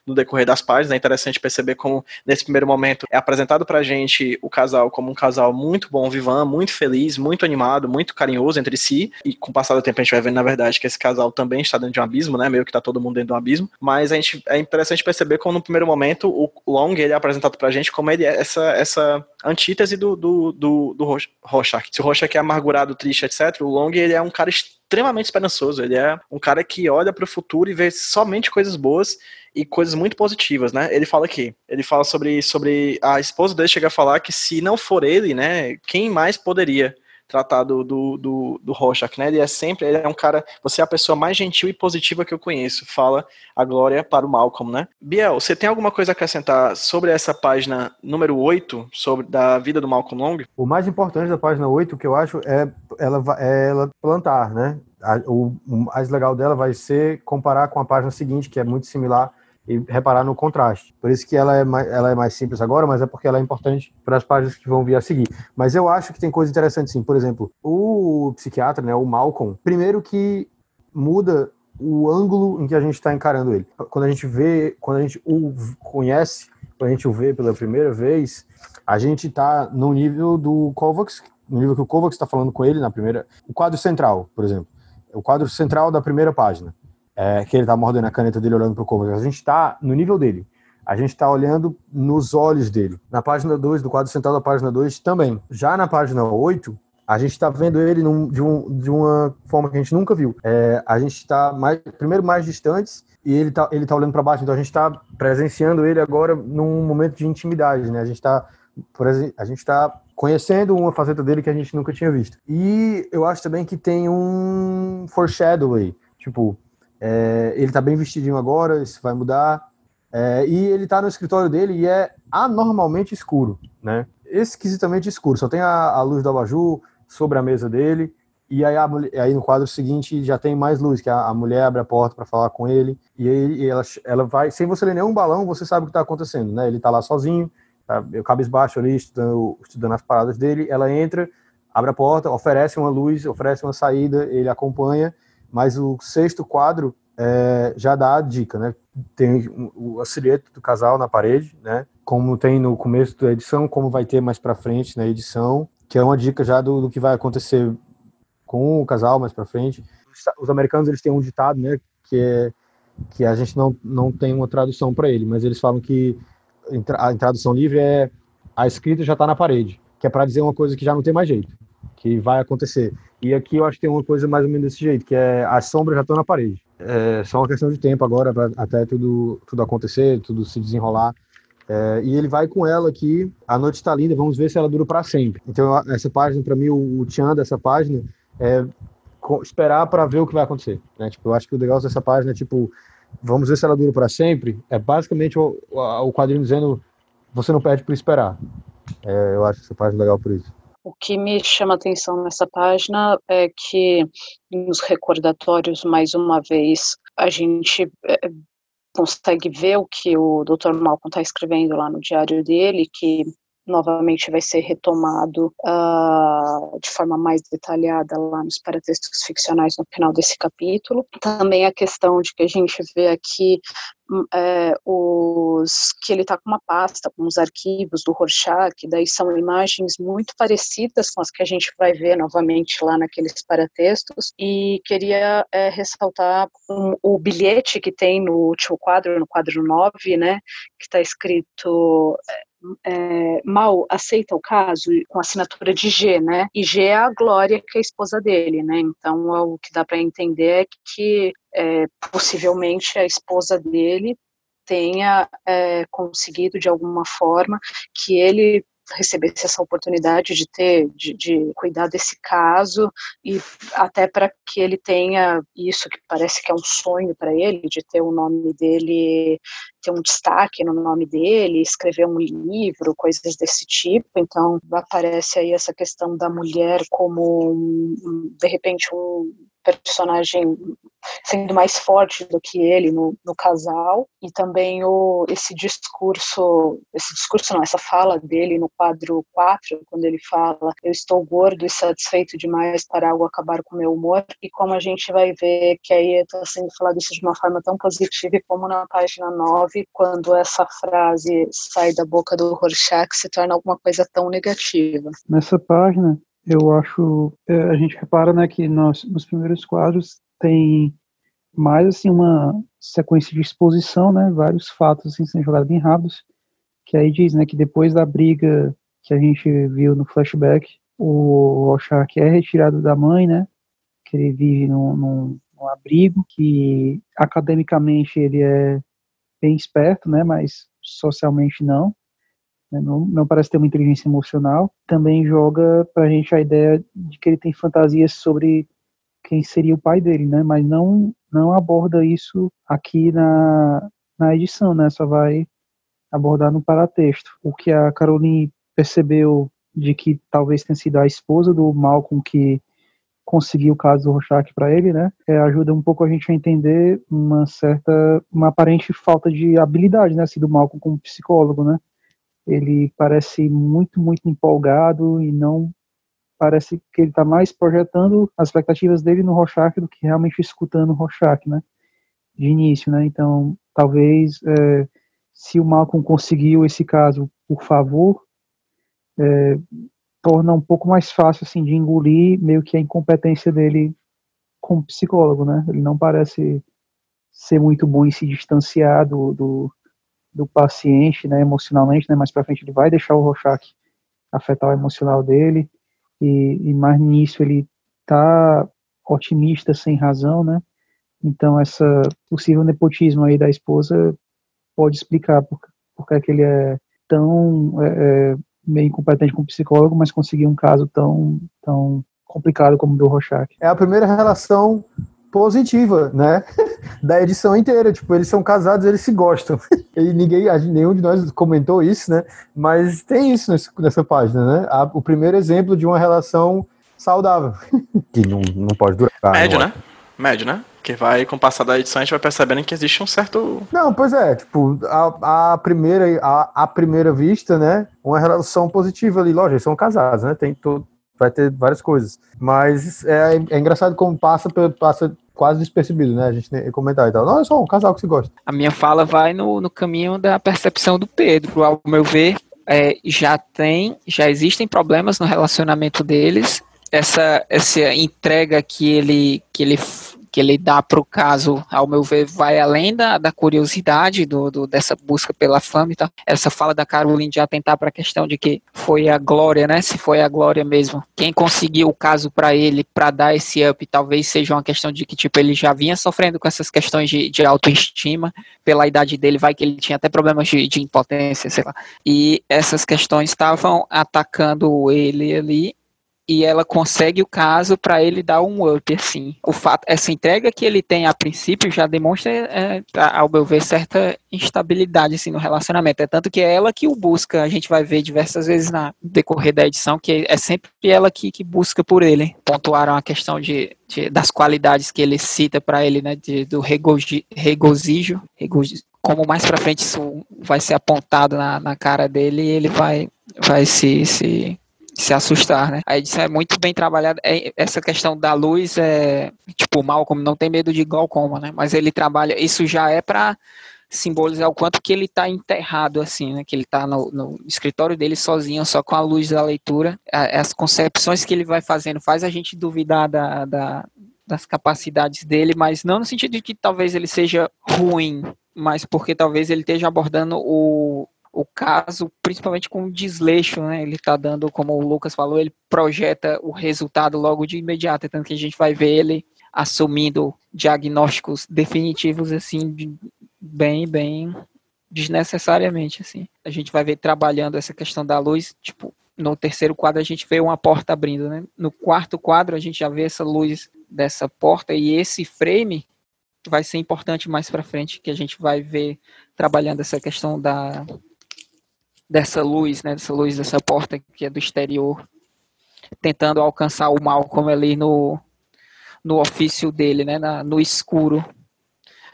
[0.05, 4.39] No decorrer das páginas, é interessante perceber como nesse primeiro momento é apresentado pra gente
[4.41, 8.77] o casal como um casal muito bom, vivan, muito feliz, muito animado, muito carinhoso, entre
[8.77, 10.97] si, e com o passar do tempo a gente vai ver, na verdade, que esse
[10.97, 12.49] casal também está dentro de um abismo, né?
[12.49, 13.69] Meio que tá todo mundo dentro de um abismo.
[13.79, 17.57] Mas a gente, é interessante perceber como no primeiro momento o Long ele é apresentado
[17.57, 21.05] pra gente como ele é essa, essa antítese do, do, do, do
[21.43, 21.89] Rorschach.
[21.91, 25.83] Se o Rorschach é amargurado, triste, etc., o Long ele é um cara extremamente esperançoso.
[25.83, 29.17] Ele é um cara que olha para o futuro e vê somente coisas boas
[29.53, 30.93] e coisas muito positivas, né?
[30.93, 34.61] Ele fala aqui, ele fala sobre, sobre a esposa dele chega a falar que se
[34.61, 36.95] não for ele, né, quem mais poderia?
[37.31, 39.27] Tratar do, do, do, do Rorschach, né?
[39.27, 42.25] Ele é sempre, ele é um cara, você é a pessoa mais gentil e positiva
[42.25, 43.25] que eu conheço, fala
[43.55, 44.87] a glória para o Malcolm, né?
[44.99, 49.79] Biel, você tem alguma coisa a acrescentar sobre essa página número 8, sobre da vida
[49.79, 50.37] do Malcolm Long?
[50.57, 52.67] O mais importante da página 8, que eu acho, é
[52.99, 54.77] ela, é ela plantar, né?
[55.01, 58.87] A, o, mais legal dela vai ser comparar com a página seguinte, que é muito
[58.87, 59.33] similar,
[59.71, 60.93] e reparar no contraste.
[60.99, 63.37] Por isso que ela é, mais, ela é mais simples agora, mas é porque ela
[63.37, 65.27] é importante para as páginas que vão vir a seguir.
[65.55, 67.01] Mas eu acho que tem coisa interessante sim.
[67.01, 70.47] Por exemplo, o psiquiatra, né, o Malcolm, primeiro que
[70.93, 71.49] muda
[71.79, 73.65] o ângulo em que a gente está encarando ele.
[73.89, 77.53] Quando a gente vê, quando a gente o conhece, quando a gente o vê pela
[77.53, 78.45] primeira vez,
[78.85, 82.65] a gente está no nível do Kovacs, no nível que o Kovacs está falando com
[82.65, 84.67] ele na primeira, o quadro central, por exemplo,
[85.13, 86.73] o quadro central da primeira página
[87.15, 89.21] é, que ele está mordendo a caneta dele olhando para o Kovacs.
[89.21, 90.47] A gente está no nível dele.
[90.85, 92.99] A gente está olhando nos olhos dele.
[93.11, 95.41] Na página 2, do quadro central da página 2 também.
[95.49, 96.77] Já na página 8,
[97.07, 100.15] a gente está vendo ele num, de, um, de, uma forma que a gente nunca
[100.15, 100.35] viu.
[100.43, 101.53] É, a gente está
[101.97, 104.43] primeiro mais distantes e ele está ele tá olhando para baixo.
[104.43, 107.99] Então a gente está presenciando ele agora num momento de intimidade, né?
[107.99, 108.47] A gente está
[109.37, 112.37] a gente está conhecendo uma faceta dele que a gente nunca tinha visto.
[112.47, 116.57] E eu acho também que tem um foreshadowing, tipo,
[117.01, 119.67] é, ele está bem vestidinho agora, isso vai mudar.
[120.13, 124.05] É, e ele está no escritório dele e é anormalmente escuro, né?
[124.25, 125.37] Esquisitamente escuro.
[125.37, 128.13] Só tem a, a luz do abajur sobre a mesa dele.
[128.47, 128.87] E aí, a,
[129.23, 132.15] aí no quadro seguinte já tem mais luz, que a, a mulher abre a porta
[132.15, 132.99] para falar com ele.
[133.17, 136.01] E aí ela, ela vai, sem você ler nenhum balão, você sabe o que está
[136.01, 136.67] acontecendo, né?
[136.67, 137.49] Ele está lá sozinho,
[137.87, 140.67] tá, eu cabisbaixo ali, estudando, estudando as paradas dele.
[140.69, 141.27] Ela entra,
[141.73, 145.15] abre a porta, oferece uma luz, oferece uma saída, ele acompanha
[145.51, 148.75] mas o sexto quadro é, já dá a dica, né?
[149.15, 151.85] Tem o, a silhueta do casal na parede, né?
[152.03, 155.97] Como tem no começo da edição, como vai ter mais para frente na edição, que
[155.97, 157.73] é uma dica já do, do, que vai acontecer
[158.45, 159.83] com o casal mais para frente.
[160.11, 161.77] Os, os americanos eles têm um ditado, né?
[162.03, 162.53] Que é
[163.09, 166.17] que a gente não, não tem uma tradução para ele, mas eles falam que
[166.89, 168.11] a tradução livre é
[168.55, 171.01] a escrita já está na parede, que é para dizer uma coisa que já não
[171.01, 171.55] tem mais jeito,
[171.95, 172.93] que vai acontecer.
[173.21, 175.45] E aqui eu acho que tem uma coisa mais ou menos desse jeito, que é
[175.45, 176.61] as sombras já estão na parede.
[176.79, 181.13] É só uma questão de tempo agora para até tudo, tudo acontecer, tudo se desenrolar.
[181.69, 183.31] É, e ele vai com ela aqui.
[183.47, 185.41] A noite está linda, vamos ver se ela dura para sempre.
[185.47, 188.03] Então, essa página, para mim, o, o tchan dessa página
[188.39, 188.65] é
[189.43, 190.81] esperar para ver o que vai acontecer.
[190.97, 191.09] Né?
[191.09, 192.71] Tipo, eu acho que o legal dessa página é tipo,
[193.21, 194.59] vamos ver se ela dura para sempre.
[194.69, 196.81] É basicamente o, o quadrinho dizendo
[197.33, 198.37] você não perde por esperar.
[199.03, 200.51] É, eu acho essa página legal por isso.
[200.83, 204.03] O que me chama atenção nessa página é que
[204.51, 208.17] nos recordatórios, mais uma vez, a gente é,
[208.95, 210.73] consegue ver o que o Dr.
[210.73, 213.23] Malcolm está escrevendo lá no diário dele, que
[213.65, 220.11] novamente vai ser retomado uh, de forma mais detalhada lá nos paratextos ficcionais no final
[220.11, 221.05] desse capítulo.
[221.21, 223.59] Também a questão de que a gente vê aqui
[224.09, 229.07] hum, é, os que ele está com uma pasta com os arquivos do Rorschach, daí
[229.07, 234.33] são imagens muito parecidas com as que a gente vai ver novamente lá naqueles paratextos,
[234.39, 240.17] e queria é, ressaltar um, o bilhete que tem no último quadro, no quadro 9,
[240.17, 240.39] né,
[240.79, 242.17] que está escrito
[242.85, 246.47] é, Mal aceita o caso com assinatura de G, né?
[246.53, 248.79] E G é a Glória, que é a esposa dele, né?
[248.79, 250.65] Então, é o que dá para entender é
[250.95, 254.17] que é, possivelmente a esposa dele
[254.65, 257.59] tenha é, conseguido de alguma forma
[257.93, 258.63] que ele
[258.95, 262.91] recebesse essa oportunidade de ter, de, de cuidar desse caso
[263.23, 263.39] e
[263.73, 267.83] até para que ele tenha isso que parece que é um sonho para ele, de
[267.83, 269.39] ter o nome dele,
[269.81, 274.09] ter um destaque no nome dele, escrever um livro, coisas desse tipo.
[274.17, 277.95] Então aparece aí essa questão da mulher como
[278.39, 279.33] de repente um
[279.63, 280.57] personagem
[281.25, 287.13] sendo mais forte do que ele no, no casal e também o, esse discurso, esse
[287.13, 291.69] discurso não, essa fala dele no quadro 4, quando ele fala eu estou gordo e
[291.69, 295.93] satisfeito demais para algo acabar com meu humor e como a gente vai ver que
[295.93, 300.35] aí está sendo falado isso de uma forma tão positiva como na página 9, quando
[300.35, 305.09] essa frase sai da boca do Rorschach se torna alguma coisa tão negativa.
[305.27, 310.93] Nessa página eu acho, é, a gente repara, né, que nos primeiros quadros tem
[311.55, 316.23] mais, assim, uma sequência de exposição, né, vários fatos, assim, sendo jogados bem rápidos,
[316.85, 321.65] que aí diz, né, que depois da briga que a gente viu no flashback, o
[321.65, 323.47] Rorschach é retirado da mãe, né?
[324.05, 328.79] Que ele vive num, num, num abrigo, que academicamente ele é
[329.41, 330.23] bem esperto, né?
[330.23, 331.95] Mas socialmente não.
[332.71, 334.71] Né, não, não parece ter uma inteligência emocional.
[334.87, 338.67] Também joga pra gente a ideia de que ele tem fantasias sobre
[339.23, 340.43] quem seria o pai dele, né?
[340.43, 343.89] Mas não não aborda isso aqui na,
[344.19, 344.89] na edição, né?
[344.89, 345.47] Só vai
[346.11, 347.31] abordar no paratexto.
[347.41, 352.61] O que a Caroline percebeu de que talvez tenha sido a esposa do Malcolm que
[353.23, 355.11] conseguiu o caso do Rorschach para ele, né?
[355.27, 360.15] É, ajuda um pouco a gente a entender uma certa, uma aparente falta de habilidade,
[360.15, 360.23] né?
[360.23, 361.79] Assim, do Malcolm como psicólogo, né?
[362.45, 365.71] Ele parece muito, muito empolgado e não
[366.37, 370.89] parece que ele está mais projetando as expectativas dele no Rorschach do que realmente escutando
[370.89, 371.61] o Rorschach, né?
[372.35, 373.05] De início, né?
[373.05, 374.87] Então, talvez é,
[375.33, 378.23] se o Malcolm conseguiu esse caso por favor,
[379.19, 379.57] é,
[380.21, 383.95] torna um pouco mais fácil assim de engolir meio que a incompetência dele
[384.59, 385.65] como psicólogo, né?
[385.67, 386.63] Ele não parece
[387.31, 389.73] ser muito bom em se distanciar do, do,
[390.33, 392.15] do paciente, né, emocionalmente, né?
[392.15, 393.73] Mais para frente ele vai deixar o Rorschach
[394.31, 395.69] afetar o emocional dele
[396.19, 397.67] e, e mais nisso ele
[398.05, 398.67] tá
[399.07, 400.61] otimista sem razão, né?
[401.23, 404.15] Então essa possível nepotismo aí da esposa
[404.75, 405.59] pode explicar por,
[405.95, 406.77] por que, é que ele é
[407.07, 408.35] tão é, é,
[408.65, 413.53] meio incompetente como psicólogo, mas conseguiu um caso tão, tão complicado como o do Rorschach.
[413.59, 414.83] É a primeira relação
[415.31, 416.43] positiva, né?
[417.01, 417.91] da edição inteira.
[417.91, 419.59] Tipo, eles são casados, eles se gostam.
[419.93, 422.23] E ninguém, nenhum de nós comentou isso, né?
[422.55, 424.67] Mas tem isso nessa página, né?
[424.93, 426.65] o primeiro exemplo de uma relação
[426.97, 427.53] saudável.
[428.13, 429.33] que não, não pode durar.
[429.33, 429.73] Médio, né?
[430.17, 430.63] Médio, né?
[430.81, 433.61] Que vai, com o passar da edição, a gente vai percebendo que existe um certo.
[433.69, 437.87] Não, pois é, tipo, a, a primeira, a, a primeira vista, né?
[438.01, 440.33] Uma relação positiva ali, lógico, eles são casados, né?
[440.35, 440.87] Tem todo,
[441.21, 442.19] vai ter várias coisas.
[442.39, 444.49] Mas é, é engraçado como passa,
[444.79, 446.27] passa quase despercebido, né?
[446.27, 447.25] A gente comentar e tal.
[447.25, 448.31] Não, é só um casal que se gosta.
[448.45, 451.63] A minha fala vai no, no caminho da percepção do Pedro.
[451.63, 452.37] Ao meu ver,
[452.67, 456.63] é, já tem, já existem problemas no relacionamento deles.
[456.91, 459.77] Essa, essa entrega que ele, que ele
[460.31, 464.49] que ele dá para o caso, ao meu ver, vai além da, da curiosidade do,
[464.49, 465.91] do, dessa busca pela fama.
[465.91, 469.67] Então, essa fala da Caroline de atentar para a questão de que foi a glória,
[469.67, 469.81] né?
[469.81, 471.03] Se foi a glória mesmo.
[471.15, 475.05] Quem conseguiu o caso para ele, para dar esse up, talvez seja uma questão de
[475.05, 478.33] que, tipo, ele já vinha sofrendo com essas questões de, de autoestima,
[478.63, 481.73] pela idade dele, vai que ele tinha até problemas de, de impotência, sei lá.
[482.05, 485.75] E essas questões estavam atacando ele ali
[486.27, 489.35] e ela consegue o caso para ele dar um up, assim.
[489.45, 493.61] O fato, essa entrega que ele tem a princípio já demonstra, é, ao meu ver,
[493.61, 496.01] certa instabilidade assim, no relacionamento.
[496.01, 497.43] É tanto que é ela que o busca.
[497.43, 501.31] A gente vai ver diversas vezes na, decorrer da edição que é sempre ela que,
[501.31, 502.35] que busca por ele.
[502.45, 506.15] Pontuaram a questão de, de das qualidades que ele cita para ele, né?
[506.15, 511.75] De, do regozijo, regozijo, regozijo como mais para frente isso vai ser apontado na, na
[511.75, 513.09] cara dele, ele vai,
[513.43, 514.59] vai se, se
[514.93, 515.81] se assustar, né?
[515.85, 517.19] A edição é muito bem trabalhada.
[517.23, 521.51] É, essa questão da luz é tipo mal como não tem medo de glaucoma, né?
[521.53, 522.39] Mas ele trabalha.
[522.41, 523.37] Isso já é para
[523.89, 526.43] simbolizar o quanto que ele está enterrado assim, né?
[526.45, 529.99] Que ele está no, no, escritório dele sozinho, só com a luz da leitura.
[530.11, 533.85] As concepções que ele vai fazendo faz a gente duvidar da, da
[534.25, 538.23] das capacidades dele, mas não no sentido de que talvez ele seja ruim,
[538.55, 543.81] mas porque talvez ele esteja abordando o, o caso, principalmente com o desleixo, né?
[543.81, 548.25] Ele está dando, como o Lucas falou, ele projeta o resultado logo de imediato, tanto
[548.25, 552.97] que a gente vai ver ele assumindo diagnósticos definitivos assim,
[553.39, 554.35] bem, bem
[554.89, 556.27] desnecessariamente assim.
[556.43, 560.27] A gente vai ver trabalhando essa questão da luz, tipo, no terceiro quadro a gente
[560.29, 561.43] vê uma porta abrindo, né?
[561.57, 565.85] No quarto quadro a gente já vê essa luz dessa porta e esse frame
[566.47, 568.99] vai ser importante mais para frente, que a gente vai ver
[569.35, 570.85] trabalhando essa questão da
[572.11, 575.07] dessa luz, né, dessa luz dessa porta que é do exterior,
[576.01, 578.19] tentando alcançar o mal como ali no
[579.03, 581.25] no ofício dele, né, na, no escuro.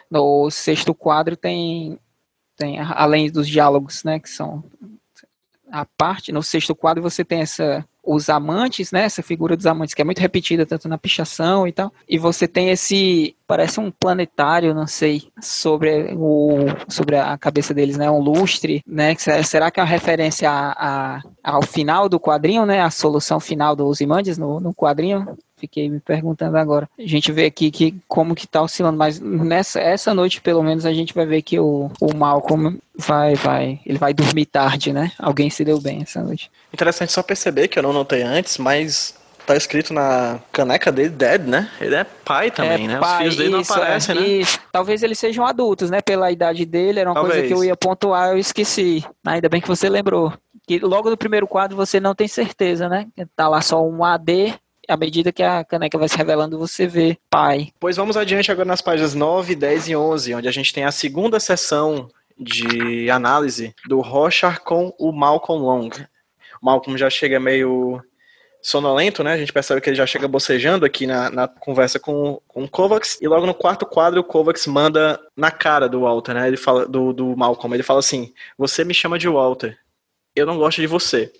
[0.09, 1.99] No sexto quadro tem
[2.55, 4.63] tem além dos diálogos, né, que são
[5.71, 9.03] a parte no sexto quadro você tem essa os amantes, né?
[9.03, 11.91] Essa figura dos amantes que é muito repetida tanto na pichação e tal.
[12.07, 17.97] E você tem esse parece um planetário, não sei, sobre o sobre a cabeça deles,
[17.97, 18.09] né?
[18.09, 19.13] Um lustre, né?
[19.43, 22.81] Será que é uma referência a, a, ao final do quadrinho, né?
[22.81, 25.37] A solução final dos Imandes no, no quadrinho?
[25.57, 26.87] Fiquei me perguntando agora.
[26.97, 30.85] A gente vê aqui que como que tá oscilando, mas nessa essa noite, pelo menos,
[30.85, 35.11] a gente vai ver que o, o Malcolm vai, vai, ele vai dormir tarde, né?
[35.17, 36.51] Alguém se deu bem essa noite.
[36.71, 39.15] Interessante só perceber que eu não notei antes, mas
[39.47, 41.71] tá escrito na caneca dele Dead, né?
[41.79, 42.99] Ele é pai também, é, né?
[42.99, 44.45] Pai, Os filhos dele isso, não aparecem, é, né?
[44.71, 46.01] Talvez eles sejam adultos, né?
[46.01, 47.35] Pela idade dele, era uma Talvez.
[47.35, 49.03] coisa que eu ia pontuar, eu esqueci.
[49.25, 50.33] Ainda bem que você lembrou.
[50.67, 53.07] Que logo no primeiro quadro você não tem certeza, né?
[53.35, 54.53] Tá lá só um AD,
[54.87, 57.71] à medida que a caneca vai se revelando, você vê pai.
[57.79, 60.91] Pois vamos adiante agora nas páginas 9, 10 e 11, onde a gente tem a
[60.91, 62.09] segunda sessão
[62.39, 65.89] de análise do Rochar com o Malcolm Long.
[66.61, 68.01] O Malcolm já chega meio
[68.61, 69.33] sonolento, né?
[69.33, 72.69] A gente percebe que ele já chega bocejando aqui na, na conversa com, com o
[72.69, 73.17] Kovacs.
[73.21, 76.47] E logo no quarto quadro, o Kovacs manda na cara do Walter, né?
[76.47, 77.73] Ele fala do, do Malcolm.
[77.75, 79.77] Ele fala assim: Você me chama de Walter.
[80.35, 81.31] Eu não gosto de você.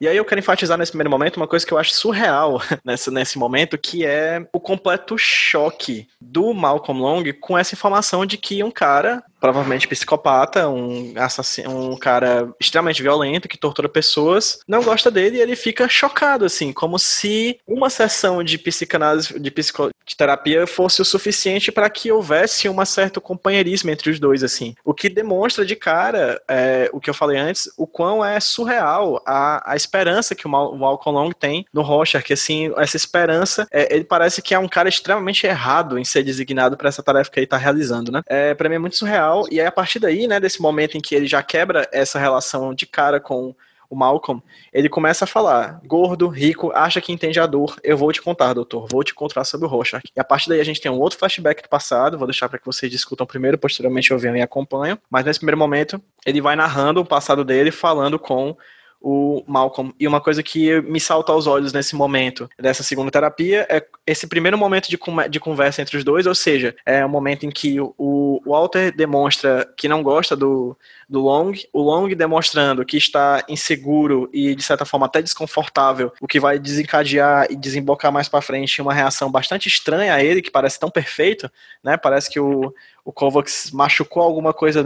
[0.00, 3.10] E aí eu quero enfatizar nesse primeiro momento uma coisa que eu acho surreal nesse,
[3.10, 8.62] nesse momento, que é o completo choque do Malcolm Long com essa informação de que
[8.62, 15.10] um cara, provavelmente psicopata, um assassino, um cara extremamente violento, que tortura pessoas, não gosta
[15.10, 20.16] dele e ele fica chocado, assim, como se uma sessão de psicanálise, de, psico, de
[20.16, 24.74] terapia fosse o suficiente para que houvesse um certo companheirismo entre os dois, assim.
[24.84, 29.22] O que demonstra de cara, é, o que eu falei antes, o quão é surreal
[29.26, 32.96] a, a esperança que o, Mal, o Malcolm Long tem no Rocha, que assim, essa
[32.96, 37.02] esperança, é, ele parece que é um cara extremamente errado em ser designado para essa
[37.02, 38.22] tarefa que ele está realizando, né?
[38.26, 41.00] É, para mim é muito surreal, e aí a partir daí, né, desse momento em
[41.00, 43.54] que ele já quebra essa relação de cara com
[43.90, 44.42] o Malcolm,
[44.72, 47.76] ele começa a falar: gordo, rico, acha que entende a dor.
[47.82, 48.86] Eu vou te contar, doutor.
[48.90, 50.02] Vou te contar sobre o Rorschach.
[50.14, 52.18] E a partir daí a gente tem um outro flashback do passado.
[52.18, 54.98] Vou deixar para que vocês discutam primeiro, posteriormente eu venho e acompanho.
[55.10, 58.56] Mas nesse primeiro momento, ele vai narrando o passado dele, falando com
[59.00, 59.92] o Malcolm.
[59.98, 64.26] E uma coisa que me salta aos olhos nesse momento dessa segunda terapia é esse
[64.26, 64.98] primeiro momento de,
[65.30, 69.68] de conversa entre os dois, ou seja, é um momento em que o Walter demonstra
[69.76, 70.76] que não gosta do,
[71.08, 76.26] do Long, o Long demonstrando que está inseguro e de certa forma até desconfortável, o
[76.26, 80.50] que vai desencadear e desembocar mais para frente uma reação bastante estranha a ele, que
[80.50, 81.50] parece tão perfeito,
[81.82, 81.96] né?
[81.96, 82.72] Parece que o,
[83.08, 84.84] o Kovacs machucou alguma coisa,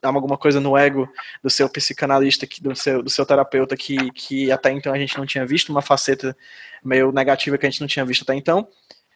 [0.00, 1.08] alguma coisa no ego
[1.42, 5.26] do seu psicanalista, do seu, do seu terapeuta, que, que até então a gente não
[5.26, 6.36] tinha visto, uma faceta
[6.84, 8.68] meio negativa que a gente não tinha visto até então.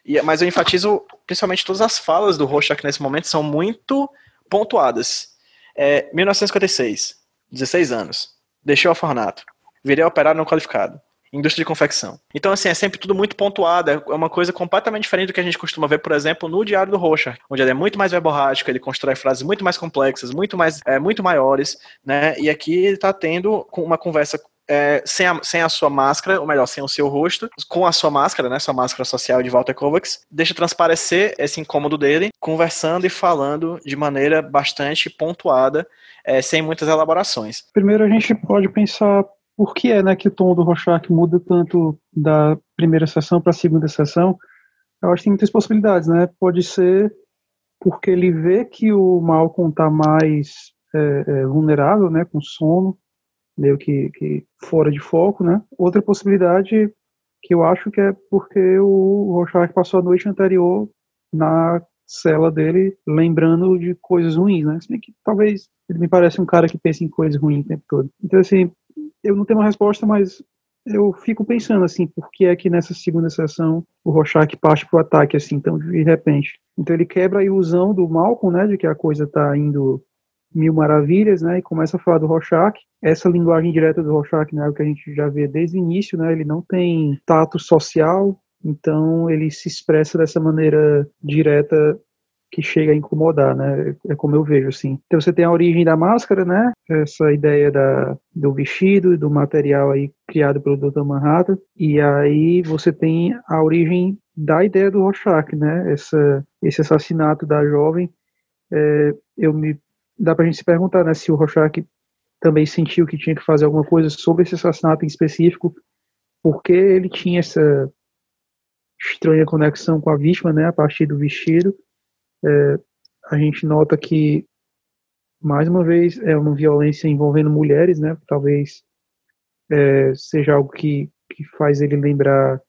[0.05, 4.11] E, mas eu enfatizo, principalmente todas as falas do Rorschach nesse momento são muito
[4.51, 5.37] pontuadas.
[5.77, 7.15] É, 1956,
[7.53, 8.31] 16 anos,
[8.65, 9.45] deixei o orfanato,
[9.85, 11.01] virei operário não qualificado,
[11.33, 12.19] indústria de confecção.
[12.35, 15.45] Então, assim, é sempre tudo muito pontuado, é uma coisa completamente diferente do que a
[15.45, 18.71] gente costuma ver, por exemplo, no Diário do Rocha, onde ele é muito mais verborrágico,
[18.71, 22.39] ele constrói frases muito mais complexas, muito mais, é, muito maiores, né?
[22.39, 24.39] E aqui ele está tendo uma conversa
[24.69, 27.93] é, sem, a, sem a sua máscara, ou melhor, sem o seu rosto, com a
[27.93, 33.07] sua máscara, né, sua máscara social de Walter Kovacs, deixa transparecer esse incômodo dele, conversando
[33.07, 35.89] e falando de maneira bastante pontuada,
[36.25, 37.65] é, sem muitas elaborações.
[37.73, 39.25] Primeiro a gente pode pensar
[39.59, 43.51] por que é né, que o tom do Rorschach muda tanto da primeira sessão para
[43.51, 44.39] a segunda sessão.
[45.03, 46.29] Eu acho que tem muitas possibilidades, né?
[46.39, 47.13] Pode ser
[47.81, 52.97] porque ele vê que o Malcolm está mais é, é, vulnerável, né, com sono,
[53.57, 55.61] meio que, que fora de foco, né?
[55.77, 56.93] Outra possibilidade
[57.43, 60.89] que eu acho que é porque o Rorschach passou a noite anterior
[61.33, 64.99] na cela dele lembrando de coisas ruins, né?
[65.03, 68.09] Que talvez ele me parece um cara que pensa em coisas ruins o tempo todo.
[68.23, 68.71] Então, assim,
[69.23, 70.43] eu não tenho uma resposta, mas
[70.87, 75.01] eu fico pensando, assim, por que é que nessa segunda sessão o Rorschach parte pro
[75.01, 76.59] ataque, assim, tão de repente.
[76.77, 80.03] Então ele quebra a ilusão do Malcolm, né, de que a coisa tá indo
[80.55, 82.79] mil maravilhas, né, e começa a falar do Rorschach.
[83.03, 85.81] Essa linguagem direta do Rorschach, né, é o que a gente já vê desde o
[85.81, 92.01] início, né, ele não tem tato social, então ele se expressa dessa maneira direta
[92.51, 93.95] que chega a incomodar, né?
[94.09, 94.99] É como eu vejo, assim.
[95.07, 96.73] Então você tem a origem da máscara, né?
[96.89, 101.03] Essa ideia da, do vestido do material aí criado pelo Dr.
[101.05, 101.59] Manhattan.
[101.77, 105.93] E aí você tem a origem da ideia do Rorschach, né?
[105.93, 108.11] Essa, esse assassinato da jovem.
[108.73, 109.79] É, eu me
[110.19, 111.13] dá pra gente se perguntar, né?
[111.15, 111.85] Se o Rorschach
[112.41, 115.75] também sentiu que tinha que fazer alguma coisa sobre esse assassinato em específico,
[116.43, 117.91] porque ele tinha essa
[119.01, 120.67] estranha conexão com a vítima, né?
[120.67, 121.75] A partir do vestido
[122.45, 122.79] é,
[123.31, 124.47] a gente nota que,
[125.41, 128.17] mais uma vez, é uma violência envolvendo mulheres, né?
[128.27, 128.83] Talvez
[129.71, 132.61] é, seja algo que, que faz ele lembrar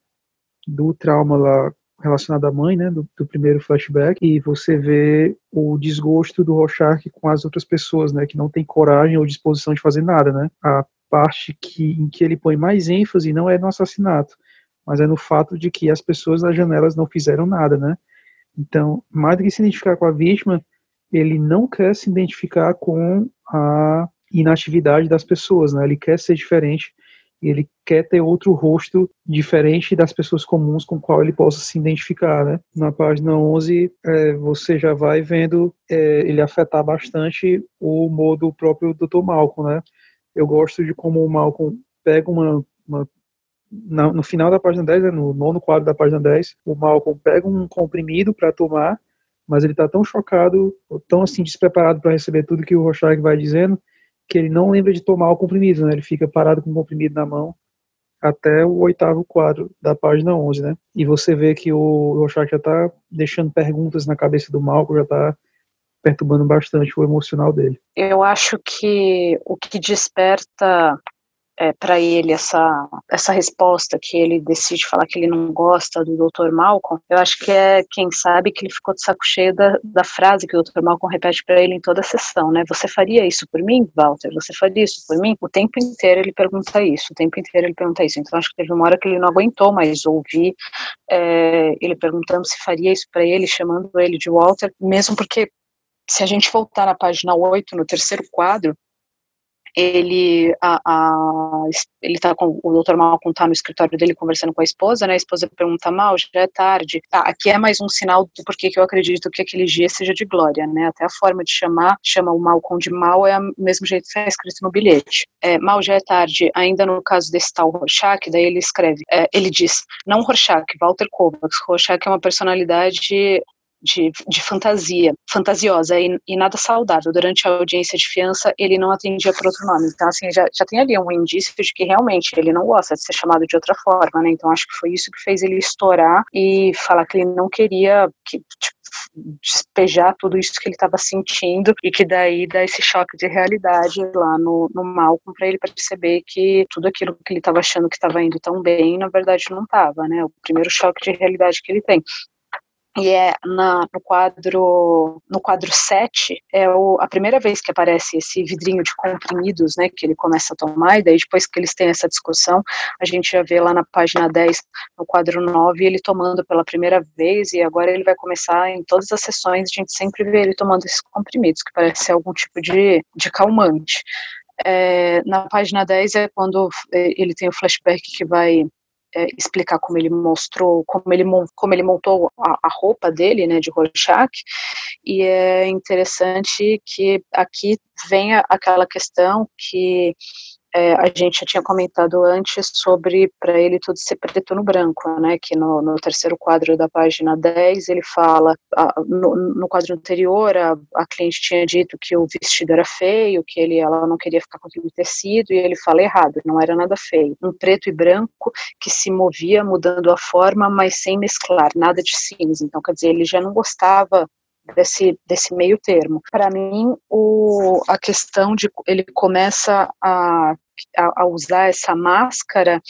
[0.68, 5.78] do trauma lá relacionado à mãe, né, do, do, primeiro flashback, e você vê o
[5.78, 9.82] desgosto do Rorschach com as outras pessoas, né, que não tem coragem ou disposição de
[9.82, 10.50] fazer nada, né.
[10.64, 14.38] A parte que, em que ele põe mais ênfase não é no assassinato,
[14.86, 17.98] mas é no fato de que as pessoas das janelas não fizeram nada, né?
[18.60, 20.62] Então, mais do que se identificar com a vítima,
[21.12, 25.86] ele não quer se identificar com a inatividade das pessoas, né?
[25.86, 26.94] Ele quer ser diferente
[27.42, 32.46] ele quer ter outro rosto diferente das pessoas comuns com qual ele possa se identificar,
[32.46, 32.60] né?
[32.76, 38.54] Na página 11, é, você já vai vendo é, ele afetar bastante o humor do
[38.54, 39.24] próprio Dr.
[39.24, 39.82] Malcolm, né?
[40.36, 43.08] Eu gosto de como o Malcolm pega uma, uma
[43.72, 47.20] na, no final da página 10, né, no nono quadro da página 10, o Malcolm
[47.24, 49.00] pega um comprimido para tomar,
[49.48, 50.76] mas ele está tão chocado,
[51.08, 53.80] tão assim despreparado para receber tudo que o Rorschach vai dizendo,
[54.28, 55.94] que ele não lembra de tomar o comprimido, né?
[55.94, 57.56] Ele fica parado com o comprimido na mão
[58.22, 60.76] até o oitavo quadro da página 11, né?
[60.96, 65.04] E você vê que o Rorschach já está deixando perguntas na cabeça do Malcolm, já
[65.04, 65.38] está
[66.04, 67.80] perturbando bastante o emocional dele.
[67.96, 70.98] Eu acho que o que desperta
[71.60, 76.16] é, para ele essa, essa resposta que ele decide falar que ele não gosta do
[76.16, 76.52] Dr.
[76.54, 80.04] Malcolm, eu acho que é, quem sabe, que ele ficou de saco cheio da, da
[80.06, 80.82] frase que o Dr.
[80.82, 82.64] Malcolm repete para ele em toda a sessão, né?
[82.70, 84.30] Você faria isso por mim, Walter?
[84.34, 85.36] Você faria isso por mim?
[85.42, 88.20] O tempo inteiro ele pergunta isso, o tempo inteiro ele pergunta isso.
[88.22, 90.56] Então acho que teve uma hora que ele não aguentou mais ouvir
[91.12, 95.52] é, ele perguntando se faria isso para ele, chamando ele de Walter, mesmo porque
[96.10, 98.76] se a gente voltar na página 8, no terceiro quadro,
[99.76, 101.64] ele a, a,
[102.02, 102.96] ele tá com o Dr.
[102.96, 105.14] Malcolm tá no escritório dele conversando com a esposa, né?
[105.14, 107.02] A esposa pergunta mal, já é tarde.
[107.12, 110.14] Ah, aqui é mais um sinal do porquê que eu acredito que aquele dia seja
[110.14, 110.88] de glória, né?
[110.88, 114.10] Até a forma de chamar, chama o Malcolm de mal é o mesmo jeito que
[114.10, 115.28] está escrito no bilhete.
[115.42, 116.50] É, mal já é tarde.
[116.56, 121.08] Ainda no caso desse tal Rorschach, daí ele escreve, é, ele diz, não Rorschach, Walter
[121.12, 121.58] Kovacs.
[121.68, 123.42] Rorschach é uma personalidade
[123.82, 127.12] de, de fantasia, fantasiosa e, e, nada saudável.
[127.12, 129.90] Durante a audiência de fiança, ele não atendia por outro nome.
[129.94, 133.02] Então, assim, já, já tem ali um indício de que realmente ele não gosta de
[133.02, 134.32] ser chamado de outra forma, né?
[134.32, 138.10] Então, acho que foi isso que fez ele estourar e falar que ele não queria
[138.26, 138.80] que, tipo,
[139.42, 144.00] despejar tudo isso que ele estava sentindo e que daí dá esse choque de realidade
[144.16, 147.96] lá no, no Malcolm para ele perceber que tudo aquilo que ele estava achando que
[147.96, 150.24] estava indo tão bem, na verdade não estava, né?
[150.24, 152.02] O primeiro choque de realidade que ele tem
[153.02, 158.18] e é na, no quadro no quadro 7 é o, a primeira vez que aparece
[158.18, 161.74] esse vidrinho de comprimidos, né, que ele começa a tomar, e daí depois que eles
[161.74, 162.62] têm essa discussão,
[163.02, 164.62] a gente já vê lá na página 10,
[164.98, 169.12] no quadro 9, ele tomando pela primeira vez, e agora ele vai começar em todas
[169.12, 172.62] as sessões, a gente sempre vê ele tomando esses comprimidos, que parece ser algum tipo
[172.62, 174.04] de, de calmante.
[174.66, 178.66] É, na página 10 é quando é, ele tem o flashback que vai
[179.16, 181.24] é, explicar como ele mostrou, como ele,
[181.56, 184.44] como ele montou a, a, roupa dele, né, de Rorschach,
[185.06, 187.78] e é interessante que aqui
[188.10, 190.16] venha aquela questão que
[190.74, 195.10] é, a gente já tinha comentado antes sobre para ele tudo ser preto no branco,
[195.20, 195.38] né?
[195.42, 200.56] Que no, no terceiro quadro da página 10 ele fala, a, no, no, quadro anterior
[200.56, 204.42] a, a, cliente tinha dito que o vestido era feio, que ele, ela não queria
[204.42, 207.36] ficar com aquele tecido, e ele fala errado, não era nada feio.
[207.42, 212.16] Um preto e branco que se movia mudando a forma, mas sem mesclar, nada de
[212.16, 212.64] cinza.
[212.64, 214.30] Então, quer dizer, ele já não gostava
[214.76, 216.22] desse, desse meio termo.
[216.32, 220.56] Para mim, o, a questão de ele começa a,
[220.98, 222.82] a, a usar essa máscara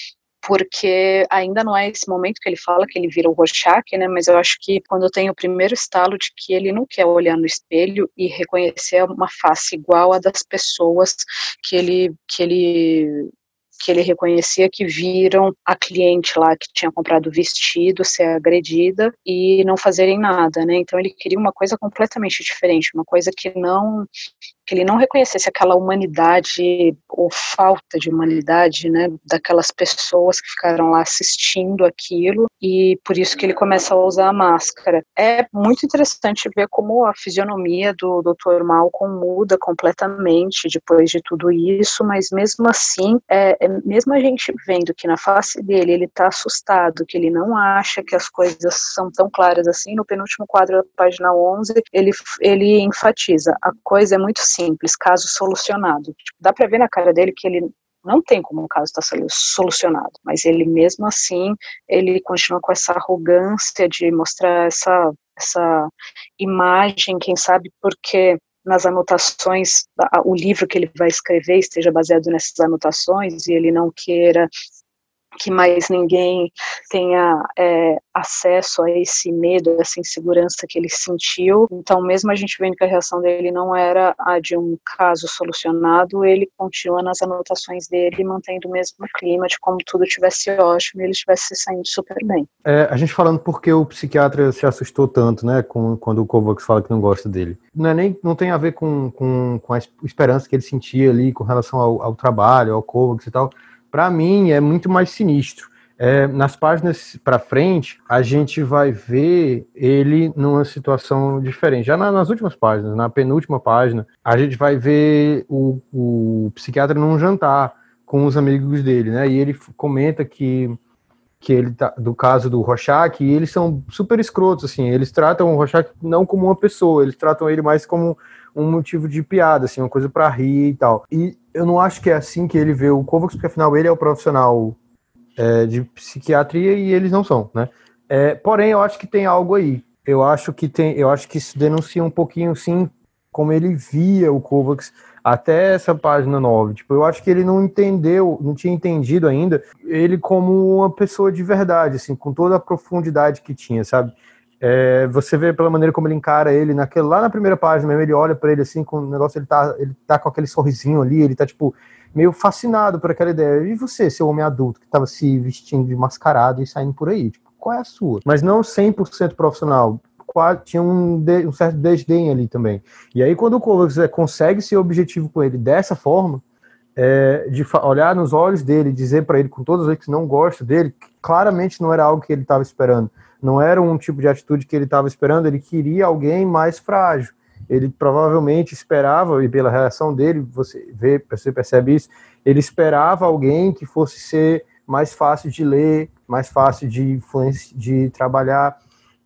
[0.41, 4.07] porque ainda não é esse momento que ele fala que ele vira o Rorschach, né,
[4.07, 7.37] mas eu acho que quando tenho o primeiro estalo de que ele não quer olhar
[7.37, 11.15] no espelho e reconhecer uma face igual a das pessoas
[11.63, 13.29] que ele que ele
[13.79, 19.63] que ele reconhecia que viram a cliente lá que tinha comprado vestido ser agredida e
[19.63, 20.75] não fazerem nada, né?
[20.75, 24.05] Então ele queria uma coisa completamente diferente, uma coisa que não
[24.69, 30.91] que ele não reconhecesse aquela humanidade ou falta de humanidade, né, daquelas pessoas que ficaram
[30.91, 35.03] lá assistindo aquilo e por isso que ele começa a usar a máscara.
[35.17, 38.63] É muito interessante ver como a fisionomia do Dr.
[38.63, 44.53] Malcolm muda completamente depois de tudo isso, mas mesmo assim, é, é, mesmo a gente
[44.67, 48.75] vendo que na face dele ele está assustado, que ele não acha que as coisas
[48.93, 54.13] são tão claras assim, no penúltimo quadro da página 11, ele, ele enfatiza, a coisa
[54.13, 56.13] é muito simples simples, caso solucionado.
[56.13, 57.69] Tipo, dá para ver na cara dele que ele
[58.03, 61.53] não tem como o caso estar tá solucionado, mas ele mesmo assim,
[61.87, 65.89] ele continua com essa arrogância de mostrar essa, essa
[66.39, 69.85] imagem, quem sabe porque nas anotações,
[70.23, 74.47] o livro que ele vai escrever esteja baseado nessas anotações e ele não queira
[75.39, 76.51] que mais ninguém
[76.89, 81.67] tenha é, acesso a esse medo, essa insegurança que ele sentiu.
[81.71, 85.27] Então, mesmo a gente vendo que a reação dele não era a de um caso
[85.27, 91.01] solucionado, ele continua nas anotações dele, mantendo o mesmo clima de como tudo tivesse ótimo
[91.01, 92.47] e ele estivesse saindo super bem.
[92.65, 96.65] É, a gente falando porque o psiquiatra se assustou tanto, né, com, quando o Kovacs
[96.65, 97.57] fala que não gosta dele.
[97.73, 101.09] Não, é nem, não tem a ver com, com, com a esperança que ele sentia
[101.09, 103.49] ali com relação ao, ao trabalho, ao Kovacs e tal,
[103.91, 105.69] para mim é muito mais sinistro.
[106.01, 111.85] É, nas páginas para frente, a gente vai ver ele numa situação diferente.
[111.85, 116.97] Já na, nas últimas páginas, na penúltima página, a gente vai ver o, o psiquiatra
[116.97, 117.73] num jantar
[118.05, 119.27] com os amigos dele, né?
[119.27, 120.73] E ele comenta que
[121.39, 125.53] que ele tá, do caso do Rorschach, e eles são super escrotos, assim, eles tratam
[125.53, 128.17] o Rorschach não como uma pessoa, eles tratam ele mais como
[128.59, 131.05] um motivo de piada, assim, uma coisa para rir e tal.
[131.11, 133.87] E eu não acho que é assim que ele vê o Kovacs, porque afinal ele
[133.87, 134.75] é o profissional
[135.37, 137.69] é, de psiquiatria e eles não são, né?
[138.07, 139.83] É, porém, eu acho que tem algo aí.
[140.05, 142.89] Eu acho que tem, eu acho que isso denuncia um pouquinho, sim,
[143.31, 144.91] como ele via o Kovacs
[145.23, 146.73] até essa página 9.
[146.73, 151.31] Tipo, eu acho que ele não entendeu, não tinha entendido ainda ele como uma pessoa
[151.31, 154.11] de verdade, assim, com toda a profundidade que tinha, sabe?
[154.61, 158.01] É, você vê pela maneira como ele encara ele naquele, lá na primeira página mesmo,
[158.01, 161.01] ele olha para ele assim, com o negócio, ele tá, ele tá com aquele sorrisinho
[161.01, 161.73] ali, ele tá tipo
[162.13, 163.61] meio fascinado por aquela ideia.
[163.63, 167.29] E você, seu homem adulto, que tava se vestindo de mascarado e saindo por aí,
[167.31, 168.19] tipo, qual é a sua?
[168.25, 170.01] Mas não 100% profissional,
[170.63, 172.81] tinha um, de, um, certo desdém ali também.
[173.15, 176.41] E aí quando o Kovacs é, consegue ser objetivo com ele dessa forma,
[176.95, 180.65] é, de olhar nos olhos dele, dizer para ele com todas as que não gosta
[180.65, 183.09] dele, claramente não era algo que ele estava esperando
[183.41, 187.33] não era um tipo de atitude que ele estava esperando, ele queria alguém mais frágil.
[187.69, 192.09] Ele provavelmente esperava, e pela reação dele, você vê, você percebe isso,
[192.45, 197.19] ele esperava alguém que fosse ser mais fácil de ler, mais fácil de,
[197.75, 198.77] de trabalhar,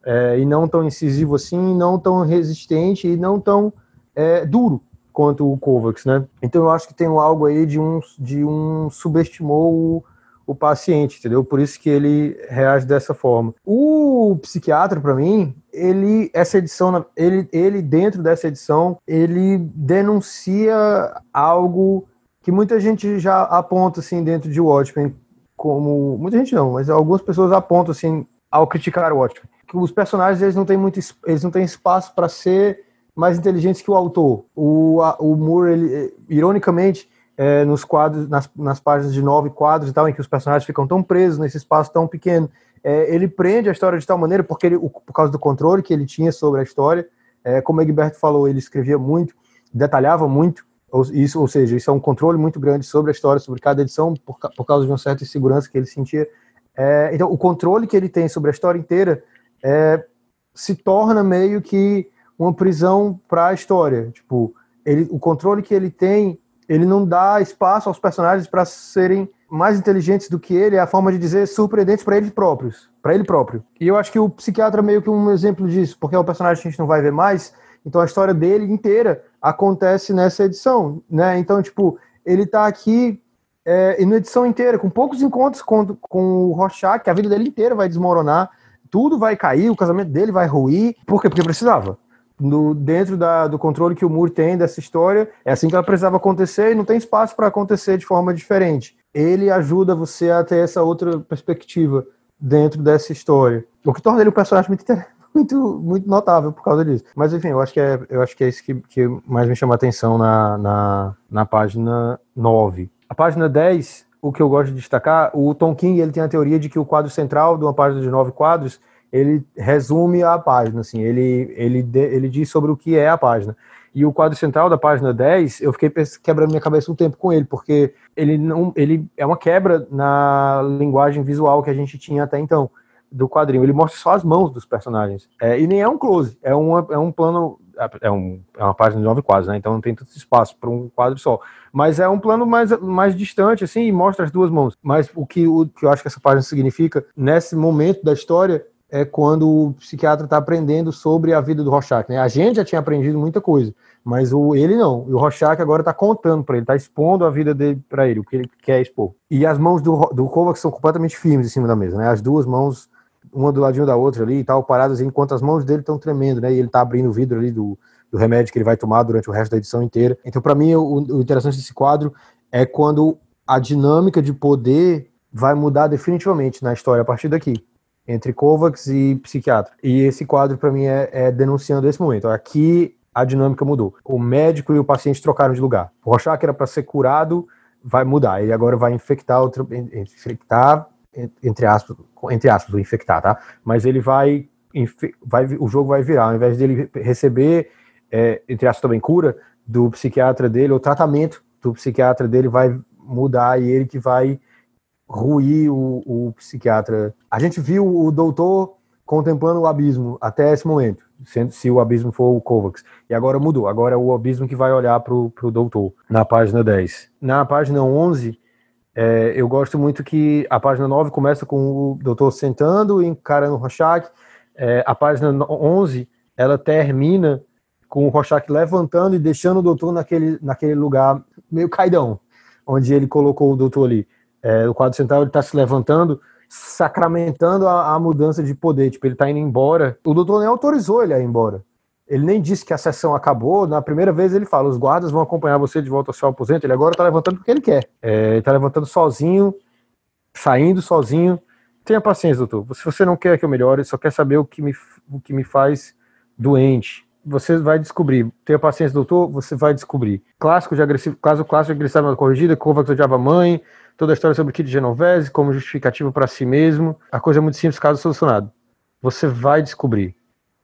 [0.05, 3.71] é, e não tão incisivo assim, não tão resistente e não tão
[4.13, 4.81] é, duro
[5.13, 6.25] quanto o Kovacs, né?
[6.41, 10.03] Então eu acho que tem algo aí de um, de um subestimou
[10.45, 11.43] o, paciente, entendeu?
[11.43, 13.53] Por isso que ele reage dessa forma.
[13.65, 20.75] O psiquiatra, para mim, ele essa edição, ele, ele dentro dessa edição, ele denuncia
[21.33, 22.07] algo
[22.41, 25.15] que muita gente já aponta assim dentro de Watchmen
[25.55, 29.91] como muita gente não, mas algumas pessoas apontam assim ao criticar o Watchmen que os
[29.91, 32.83] personagens eles não têm muito eles não têm espaço para ser
[33.15, 34.45] mais inteligentes que o autor.
[34.55, 39.89] O, a, o Moore, ele, ironicamente, é, nos quadros, nas, nas páginas de nove quadros
[39.89, 42.49] e tal, em que os personagens ficam tão presos nesse espaço tão pequeno.
[42.83, 45.93] É, ele prende a história de tal maneira, porque ele, por causa do controle que
[45.93, 47.07] ele tinha sobre a história,
[47.43, 49.33] é, como o Egberto falou, ele escrevia muito,
[49.73, 53.39] detalhava muito, ou, isso, ou seja, isso é um controle muito grande sobre a história,
[53.39, 56.27] sobre cada edição, por, por causa de uma certa insegurança que ele sentia.
[56.75, 59.23] É, então, o controle que ele tem sobre a história inteira
[59.63, 60.05] é,
[60.53, 64.11] se torna meio que uma prisão para a história.
[64.11, 64.53] Tipo,
[64.85, 69.77] ele, o controle que ele tem ele não dá espaço aos personagens para serem mais
[69.77, 73.23] inteligentes do que ele, é a forma de dizer surpreendentes para eles próprios, para ele
[73.23, 73.63] próprio.
[73.79, 76.23] E eu acho que o psiquiatra é meio que um exemplo disso, porque é o
[76.23, 77.53] personagem que a gente não vai ver mais,
[77.85, 81.37] então a história dele inteira acontece nessa edição, né?
[81.37, 83.21] Então, tipo, ele tá aqui
[83.65, 87.29] é, e na edição inteira, com poucos encontros com, com o Rorschach, que a vida
[87.29, 88.49] dele inteira vai desmoronar,
[88.89, 90.95] tudo vai cair, o casamento dele vai ruir.
[91.05, 91.29] Por quê?
[91.29, 91.97] Porque precisava
[92.43, 95.83] no, dentro da, do controle que o Moore tem dessa história, é assim que ela
[95.83, 98.97] precisava acontecer e não tem espaço para acontecer de forma diferente.
[99.13, 102.05] Ele ajuda você a ter essa outra perspectiva
[102.37, 104.83] dentro dessa história, o que torna ele um personagem muito,
[105.33, 107.05] muito, muito notável por causa disso.
[107.15, 109.55] Mas enfim, eu acho que é, eu acho que é isso que, que mais me
[109.55, 112.91] chama a atenção na, na, na página 9.
[113.07, 116.27] A página 10, o que eu gosto de destacar, o Tom King ele tem a
[116.27, 118.81] teoria de que o quadro central de uma página de nove quadros
[119.13, 123.55] ele resume a página, assim, ele, ele, ele diz sobre o que é a página.
[123.93, 125.91] E o quadro central da página 10, eu fiquei
[126.23, 130.63] quebrando minha cabeça um tempo com ele, porque ele não ele é uma quebra na
[130.79, 132.71] linguagem visual que a gente tinha até então
[133.11, 133.63] do quadrinho.
[133.63, 135.29] Ele mostra só as mãos dos personagens.
[135.39, 137.59] É, e nem é um close, é, uma, é um plano.
[138.01, 139.57] É, um, é uma página de nove quadros, né?
[139.57, 141.39] Então não tem tanto espaço para um quadro só.
[141.71, 144.75] Mas é um plano mais, mais distante, assim, e mostra as duas mãos.
[144.81, 148.63] Mas o que, o que eu acho que essa página significa, nesse momento da história,
[148.93, 152.07] é quando o psiquiatra está aprendendo sobre a vida do Rorschach.
[152.07, 152.19] Né?
[152.19, 155.07] A gente já tinha aprendido muita coisa, mas o, ele não.
[155.09, 158.19] E o Rorschach agora está contando para ele, está expondo a vida dele para ele,
[158.19, 159.13] o que ele quer expor.
[159.31, 162.07] E as mãos do, do Kovacs são completamente firmes em cima da mesa, né?
[162.07, 162.87] As duas mãos,
[163.33, 166.39] uma do ladinho da outra ali e tal, paradas, enquanto as mãos dele estão tremendo,
[166.39, 166.53] né?
[166.53, 167.75] E ele está abrindo o vidro ali do,
[168.11, 170.15] do remédio que ele vai tomar durante o resto da edição inteira.
[170.23, 172.13] Então, para mim, o, o interessante desse quadro
[172.51, 173.17] é quando
[173.47, 177.55] a dinâmica de poder vai mudar definitivamente na história a partir daqui,
[178.07, 179.73] entre Kovacs e psiquiatra.
[179.81, 182.27] E esse quadro, para mim, é, é, denunciando esse momento.
[182.27, 183.95] Aqui a dinâmica mudou.
[184.03, 185.91] O médico e o paciente trocaram de lugar.
[186.03, 187.47] O Rorschach era para ser curado,
[187.83, 188.41] vai mudar.
[188.41, 190.87] Ele agora vai infectar, outro, infectar
[191.43, 191.95] entre aspas,
[192.31, 193.39] entre aspas, infectar, tá?
[193.63, 194.49] Mas ele vai,
[195.23, 197.69] vai o jogo vai virar, ao invés dele receber,
[198.11, 203.61] é, entre aspas, também cura do psiquiatra dele, o tratamento do psiquiatra dele vai mudar
[203.61, 204.39] e ele que vai
[205.19, 207.13] ruir o, o psiquiatra.
[207.29, 208.75] A gente viu o doutor
[209.05, 211.03] contemplando o abismo até esse momento,
[211.51, 212.83] se o abismo for o Kovacs.
[213.09, 216.63] E agora mudou, agora é o abismo que vai olhar para o doutor, na página
[216.63, 217.09] 10.
[217.21, 218.39] Na página 11,
[218.95, 223.55] é, eu gosto muito que a página 9 começa com o doutor sentando e encarando
[223.55, 224.07] o Rorschach.
[224.55, 226.07] É, a página 11,
[226.37, 227.43] ela termina
[227.89, 232.19] com o Rorschach levantando e deixando o doutor naquele, naquele lugar meio caidão,
[232.65, 234.07] onde ele colocou o doutor ali.
[234.43, 238.89] É, o quadro central está se levantando, sacramentando a, a, mudança de poder.
[238.89, 239.97] Tipo, ele está indo embora.
[240.05, 241.63] O doutor nem autorizou ele a ir embora.
[242.05, 243.65] Ele nem disse que a sessão acabou.
[243.65, 246.65] Na primeira vez ele fala: os guardas vão acompanhar você de volta ao seu aposento.
[246.65, 247.89] Ele agora está levantando porque ele quer.
[248.01, 249.55] É, ele está levantando sozinho,
[250.35, 251.39] saindo sozinho.
[251.85, 252.75] Tenha paciência, doutor.
[252.75, 254.73] Se você não quer que eu melhore, só quer saber o que me,
[255.09, 255.95] o que me faz
[256.37, 257.05] doente.
[257.25, 258.29] Você vai descobrir.
[258.43, 259.29] Tenha paciência, doutor.
[259.29, 260.21] Você vai descobrir.
[260.37, 263.61] Clássico de agressivo, caso clássico de agressividade corrigida, Kovacs odiava a mãe,
[263.97, 266.99] toda a história sobre o kit Genovese como justificativo para si mesmo.
[267.11, 268.51] A coisa é muito simples, caso solucionado.
[269.01, 270.15] Você vai descobrir.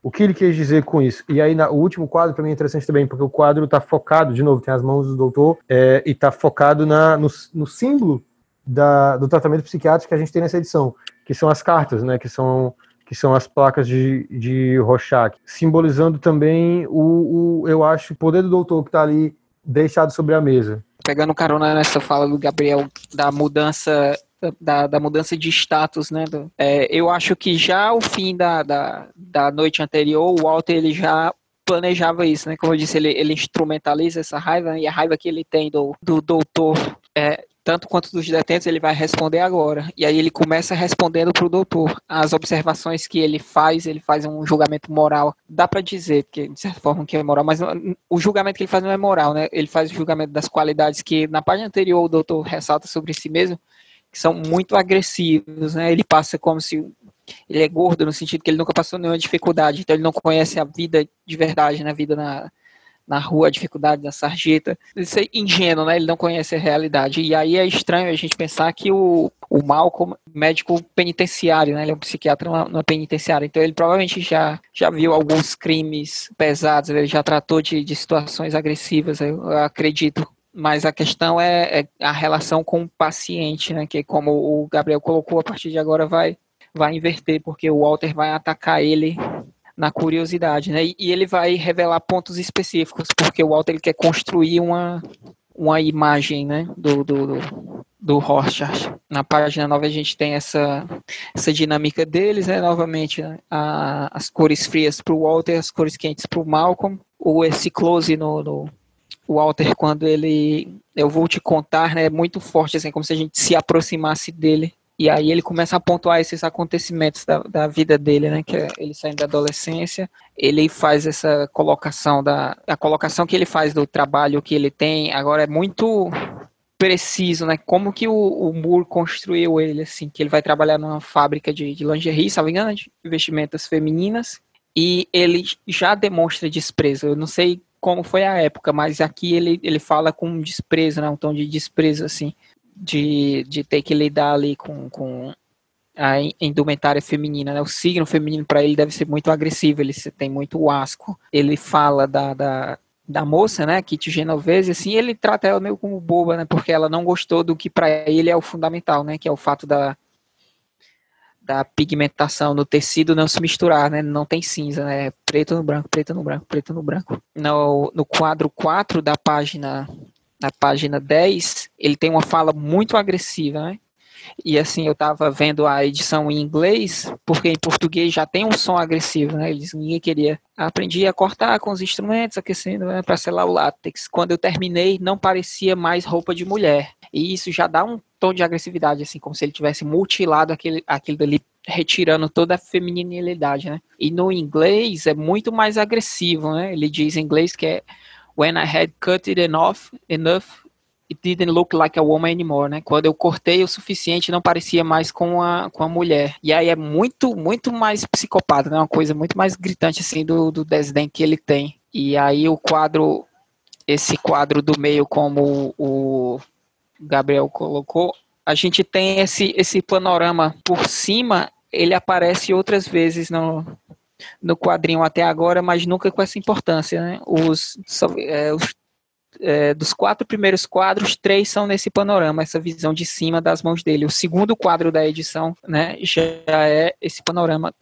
[0.01, 1.23] O que ele quis dizer com isso?
[1.27, 3.81] E aí, na, o último quadro para mim é interessante também, porque o quadro está
[3.81, 7.67] focado, de novo, tem as mãos do doutor, é, e está focado na, no, no
[7.67, 8.23] símbolo
[8.65, 10.95] da, do tratamento psiquiátrico que a gente tem nessa edição,
[11.25, 12.73] que são as cartas, né, que são,
[13.05, 18.41] que são as placas de, de Rorschach, simbolizando também o, o, eu acho, o poder
[18.41, 19.35] do doutor que está ali
[19.65, 20.83] deixado sobre a mesa.
[21.09, 24.15] Pegando carona nessa fala do Gabriel da mudança
[24.61, 26.23] da, da mudança de status, né?
[26.55, 30.93] É, eu acho que já o fim da, da, da noite anterior, o Walter ele
[30.93, 31.33] já
[31.65, 32.55] planejava isso, né?
[32.55, 34.81] Como eu disse, ele, ele instrumentaliza essa raiva né?
[34.81, 36.77] e a raiva que ele tem do, do doutor,
[37.17, 39.93] é, tanto quanto dos detentos, ele vai responder agora.
[39.95, 42.01] E aí ele começa respondendo para o doutor.
[42.09, 45.35] As observações que ele faz, ele faz um julgamento moral.
[45.47, 47.59] Dá para dizer que, de certa forma, que é moral, mas
[48.09, 49.47] o julgamento que ele faz não é moral, né?
[49.51, 53.29] Ele faz o julgamento das qualidades que na página anterior o doutor ressalta sobre si
[53.29, 53.59] mesmo
[54.11, 55.91] que são muito agressivos, né?
[55.91, 56.83] Ele passa como se
[57.47, 60.59] ele é gordo no sentido que ele nunca passou nenhuma dificuldade, então ele não conhece
[60.59, 61.93] a vida de verdade, né?
[61.93, 62.51] Vida na,
[63.09, 64.77] na rua, a dificuldade da sarjeta.
[64.95, 65.95] Isso é ingênuo, né?
[65.95, 67.21] Ele não conhece a realidade.
[67.21, 71.81] E aí é estranho a gente pensar que o, o Malcolm, médico penitenciário, né?
[71.81, 76.91] Ele é um psiquiatra na, penitenciária, então ele provavelmente já, já viu alguns crimes pesados,
[76.91, 81.87] ele já tratou de, de situações agressivas, eu, eu acredito mas a questão é, é,
[82.01, 83.87] a relação com o paciente, né?
[83.87, 86.37] Que como o Gabriel colocou, a partir de agora vai,
[86.73, 89.15] vai inverter, porque o Walter vai atacar ele
[89.79, 90.83] na curiosidade, né?
[90.83, 95.01] E, e ele vai revelar pontos específicos, porque o Walter ele quer construir uma,
[95.55, 96.67] uma imagem, né?
[96.75, 98.93] Do, do, do, do Rorschach.
[99.09, 100.85] Na página 9 a gente tem essa,
[101.33, 102.59] essa dinâmica deles, né?
[102.59, 103.39] Novamente, né?
[103.49, 107.71] A, as cores frias para o Walter, as cores quentes para o Malcolm, ou esse
[107.71, 108.69] close no, no
[109.29, 110.75] Walter, quando ele.
[110.93, 112.03] Eu vou te contar, né?
[112.03, 114.73] É muito forte, assim, como se a gente se aproximasse dele.
[114.99, 118.43] E aí ele começa a pontuar esses acontecimentos da, da vida dele, né?
[118.43, 120.09] Que é ele saindo da adolescência.
[120.37, 122.57] Ele faz essa colocação da.
[122.67, 126.09] A colocação que ele faz do trabalho que ele tem agora é muito
[126.77, 127.57] preciso, né?
[127.57, 131.73] Como que o, o Moore construiu ele, assim, que ele vai trabalhar numa fábrica de,
[131.73, 134.41] de lingerie, salvo engano, de vestimentas femininas,
[134.75, 137.07] e ele já demonstra desprezo.
[137.07, 141.09] Eu não sei como foi a época, mas aqui ele, ele fala com desprezo, né,
[141.09, 142.33] um tom de desprezo, assim,
[142.79, 145.33] de, de ter que lidar ali com, com
[145.95, 150.29] a indumentária feminina, né, o signo feminino para ele deve ser muito agressivo, ele tem
[150.29, 155.59] muito asco, ele fala da, da, da moça, né, Kitty Genovese, assim, ele trata ela
[155.59, 159.03] meio como boba, né, porque ela não gostou do que para ele é o fundamental,
[159.03, 159.97] né, que é o fato da,
[161.41, 164.03] da pigmentação no tecido não se misturar, né?
[164.03, 165.11] Não tem cinza, né?
[165.25, 167.19] Preto no branco, preto no branco, preto no branco.
[167.35, 169.89] No, no quadro 4 da página,
[170.41, 173.79] na página 10, ele tem uma fala muito agressiva, né?
[174.43, 178.51] E assim, eu tava vendo a edição em inglês, porque em português já tem um
[178.51, 179.49] som agressivo, né?
[179.49, 180.39] Eles ninguém queria.
[180.55, 184.07] Aprendi a cortar com os instrumentos, aquecendo né, para selar o látex.
[184.07, 186.91] Quando eu terminei, não parecia mais roupa de mulher.
[187.13, 190.83] E isso já dá um tom de agressividade, assim, como se ele tivesse mutilado aquele,
[190.85, 193.79] aquele dali, retirando toda a feminilidade, né?
[193.97, 196.73] E no inglês é muito mais agressivo, né?
[196.73, 197.83] Ele diz em inglês que é
[198.39, 200.45] When I had cut it enough, enough
[201.11, 202.81] It didn't look like a woman anymore, né?
[202.81, 206.35] Quando eu cortei o suficiente, não parecia mais com a, com a mulher.
[206.43, 208.77] E aí é muito, muito mais psicopata, né?
[208.77, 211.79] Uma coisa muito mais gritante, assim, do, do desdém que ele tem.
[211.91, 213.25] E aí o quadro,
[213.87, 216.39] esse quadro do meio, como o
[217.01, 218.13] Gabriel colocou,
[218.45, 223.65] a gente tem esse, esse panorama por cima, ele aparece outras vezes no,
[224.41, 227.21] no quadrinho até agora, mas nunca com essa importância, né?
[227.25, 227.77] Os,
[228.17, 228.73] é, os
[229.39, 233.83] é, dos quatro primeiros quadros, três são nesse panorama, essa visão de cima das mãos
[233.83, 234.05] dele.
[234.05, 237.73] O segundo quadro da edição, né, já é esse panorama,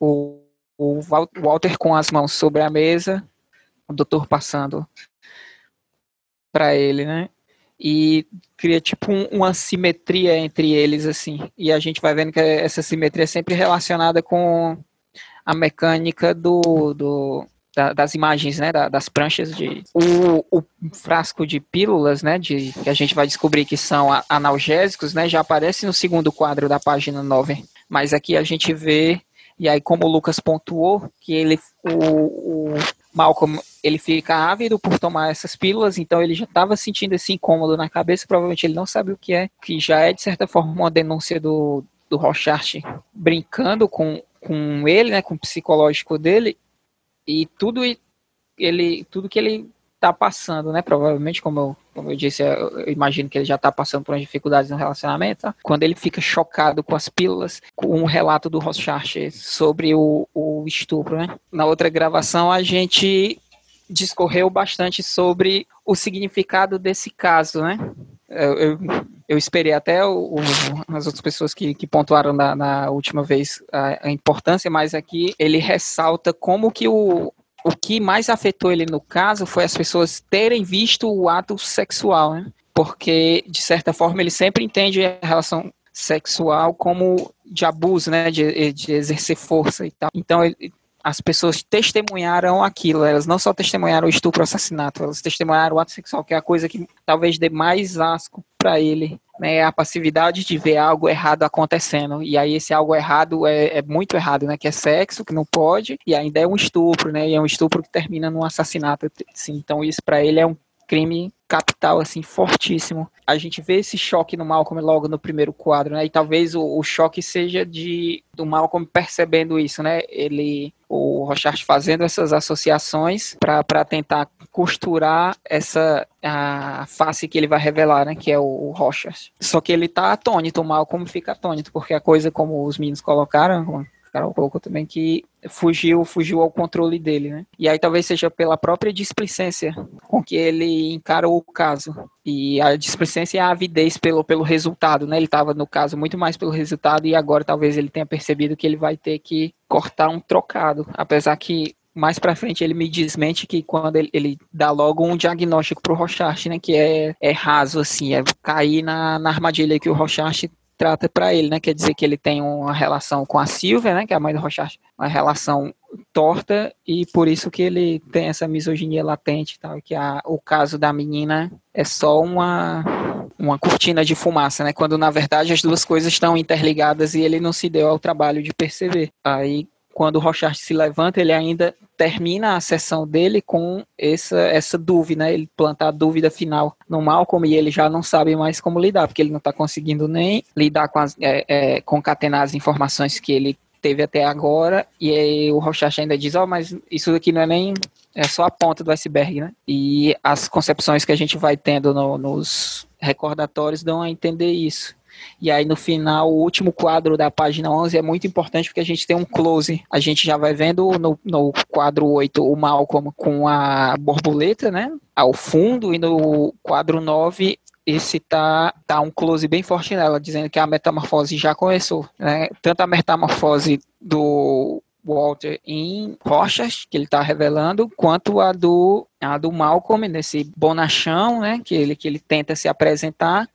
[0.00, 0.40] o,
[0.76, 3.24] o Walter com as mãos sobre a mesa,
[3.86, 4.86] o doutor passando
[6.52, 7.28] para ele, né?
[7.80, 11.48] E cria tipo um, uma simetria entre eles assim.
[11.56, 14.76] E a gente vai vendo que essa simetria é sempre relacionada com
[15.48, 20.62] a mecânica do, do da, das imagens, né, da, das pranchas de o, o,
[20.92, 25.40] frasco de pílulas, né, de que a gente vai descobrir que são analgésicos, né, já
[25.40, 27.64] aparece no segundo quadro da página 9.
[27.88, 29.22] Mas aqui a gente vê
[29.58, 32.74] e aí como o Lucas pontuou que ele o, o
[33.14, 37.74] Malcolm ele fica ávido por tomar essas pílulas, então ele já estava sentindo esse incômodo
[37.74, 40.70] na cabeça, provavelmente ele não sabe o que é, que já é de certa forma
[40.72, 42.76] uma denúncia do do Rochart
[43.12, 46.56] brincando com, com ele, né, com o psicológico dele,
[47.26, 47.82] e tudo
[48.58, 50.80] ele tudo que ele está passando, né?
[50.80, 54.20] Provavelmente, como eu, como eu disse, eu imagino que ele já está passando por umas
[54.20, 55.42] dificuldades no relacionamento.
[55.42, 55.54] Tá?
[55.62, 60.64] Quando ele fica chocado com as pílulas, com um relato do Rochard sobre o, o
[60.66, 61.36] estupro, né?
[61.50, 63.40] Na outra gravação, a gente
[63.90, 67.78] discorreu bastante sobre o significado desse caso, né?
[68.28, 68.78] Eu, eu,
[69.26, 70.36] eu esperei até o, o,
[70.88, 75.34] as outras pessoas que, que pontuaram na, na última vez a, a, importância, mas aqui
[75.38, 77.32] ele ressalta como que o,
[77.64, 82.34] o que mais afetou ele no caso foi as pessoas terem visto o ato sexual,
[82.34, 82.52] né?
[82.74, 88.30] Porque, de certa forma, ele sempre entende a relação sexual como de abuso, né?
[88.30, 90.10] De, de exercer força e tal.
[90.14, 90.72] Então, ele,
[91.02, 95.80] as pessoas testemunharam aquilo, elas não só testemunharam o estupro, o assassinato, elas testemunharam o
[95.80, 99.70] ato sexual, que é a coisa que talvez dê mais asco para ele, né, a
[99.70, 104.46] passividade de ver algo errado acontecendo, e aí esse algo errado é, é, muito errado,
[104.46, 107.40] né, que é sexo, que não pode, e ainda é um estupro, né, e é
[107.40, 110.56] um estupro que termina num assassinato, assim, então isso para ele é um
[110.88, 113.08] crime capital, assim, fortíssimo.
[113.26, 116.04] A gente vê esse choque no Malcolm logo no primeiro quadro, né?
[116.04, 120.00] E talvez o, o choque seja de do Malcolm percebendo isso, né?
[120.08, 127.58] Ele, o Rochard fazendo essas associações para tentar costurar essa a face que ele vai
[127.58, 128.14] revelar, né?
[128.14, 129.32] Que é o, o Rochard.
[129.40, 133.00] Só que ele tá atônito, o Malcolm fica atônito, porque a coisa como os meninos
[133.00, 133.86] colocaram,
[134.18, 137.46] Carol colocou também que fugiu, fugiu ao controle dele, né?
[137.58, 139.74] E aí talvez seja pela própria displicência
[140.08, 141.94] com que ele encarou o caso.
[142.26, 145.16] E a displicência é a avidez pelo, pelo resultado, né?
[145.16, 148.66] Ele estava no caso muito mais pelo resultado e agora talvez ele tenha percebido que
[148.66, 153.46] ele vai ter que cortar um trocado, apesar que mais para frente ele me desmente
[153.46, 157.80] que quando ele, ele dá logo um diagnóstico pro Rochart, né, que é, é raso
[157.80, 160.44] assim, é cair na, na armadilha que o Rochart
[160.78, 161.58] trata para ele, né?
[161.58, 164.06] Quer dizer que ele tem uma relação com a Silvia, né?
[164.06, 165.74] Que é a mãe do Rochard, uma relação
[166.12, 170.78] torta e por isso que ele tem essa misoginia latente tal, que a, o caso
[170.78, 172.84] da menina é só uma
[173.38, 174.72] uma cortina de fumaça, né?
[174.72, 178.42] Quando na verdade as duas coisas estão interligadas e ele não se deu ao trabalho
[178.42, 179.10] de perceber.
[179.24, 179.68] Aí
[179.98, 185.24] quando o Rochard se levanta, ele ainda termina a sessão dele com essa, essa dúvida,
[185.24, 185.34] né?
[185.34, 189.08] Ele planta a dúvida final no Malcolm e ele já não sabe mais como lidar,
[189.08, 193.32] porque ele não está conseguindo nem lidar com as, é, é, concatenar as informações que
[193.32, 197.32] ele teve até agora, e aí o Rochard ainda diz, ó, oh, mas isso aqui
[197.32, 197.74] não é nem,
[198.14, 199.52] é só a ponta do iceberg, né?
[199.66, 204.94] E as concepções que a gente vai tendo no, nos recordatórios dão a entender isso.
[205.40, 208.84] E aí no final, o último quadro da página 11 é muito importante porque a
[208.84, 209.82] gente tem um close.
[209.90, 214.92] A gente já vai vendo no, no quadro 8 o Malcolm com a borboleta, né?
[215.14, 217.58] Ao fundo, e no quadro 9
[217.88, 222.48] esse tá, tá um close bem forte nela, dizendo que a metamorfose já começou, né?
[222.60, 229.38] Tanto a metamorfose do Walter em Rochas, que ele está revelando, quanto a do, a
[229.38, 231.62] do Malcolm, nesse bonachão, né?
[231.64, 233.48] Que ele, que ele tenta se apresentar,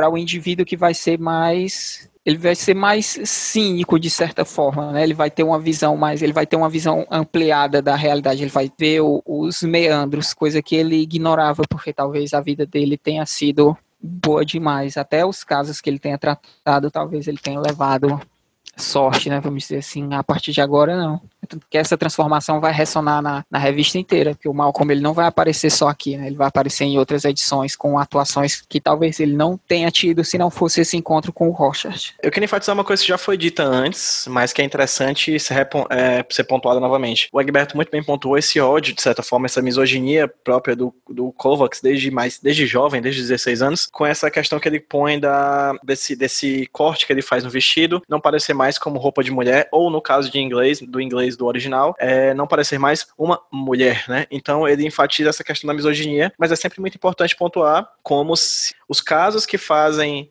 [0.00, 4.92] para o indivíduo que vai ser mais ele vai ser mais cínico de certa forma,
[4.92, 5.02] né?
[5.02, 8.50] Ele vai ter uma visão mais, ele vai ter uma visão ampliada da realidade, ele
[8.50, 13.24] vai ver o, os meandros, coisa que ele ignorava porque talvez a vida dele tenha
[13.26, 18.20] sido boa demais, até os casos que ele tenha tratado, talvez ele tenha levado
[18.76, 19.40] sorte, né?
[19.40, 21.20] Vamos dizer assim, a partir de agora não.
[21.68, 25.26] Que essa transformação vai ressonar na, na revista inteira, porque o Malcolm ele não vai
[25.26, 26.26] aparecer só aqui, né?
[26.26, 30.38] Ele vai aparecer em outras edições com atuações que talvez ele não tenha tido se
[30.38, 32.14] não fosse esse encontro com o Rorschach.
[32.22, 35.68] Eu queria enfatizar uma coisa que já foi dita antes, mas que é interessante ser,
[35.90, 37.28] é, ser pontuada novamente.
[37.32, 41.32] O Egberto muito bem pontuou esse ódio, de certa forma, essa misoginia própria do, do
[41.32, 45.74] Kovacs desde mais desde jovem, desde 16 anos, com essa questão que ele põe da,
[45.82, 49.68] desse, desse corte que ele faz no vestido, não parecer mais como roupa de mulher,
[49.72, 54.04] ou no caso de inglês, do inglês do original, é, não parecer mais uma mulher,
[54.08, 54.26] né?
[54.30, 59.00] Então ele enfatiza essa questão da misoginia, mas é sempre muito importante pontuar como os
[59.00, 60.30] casos que fazem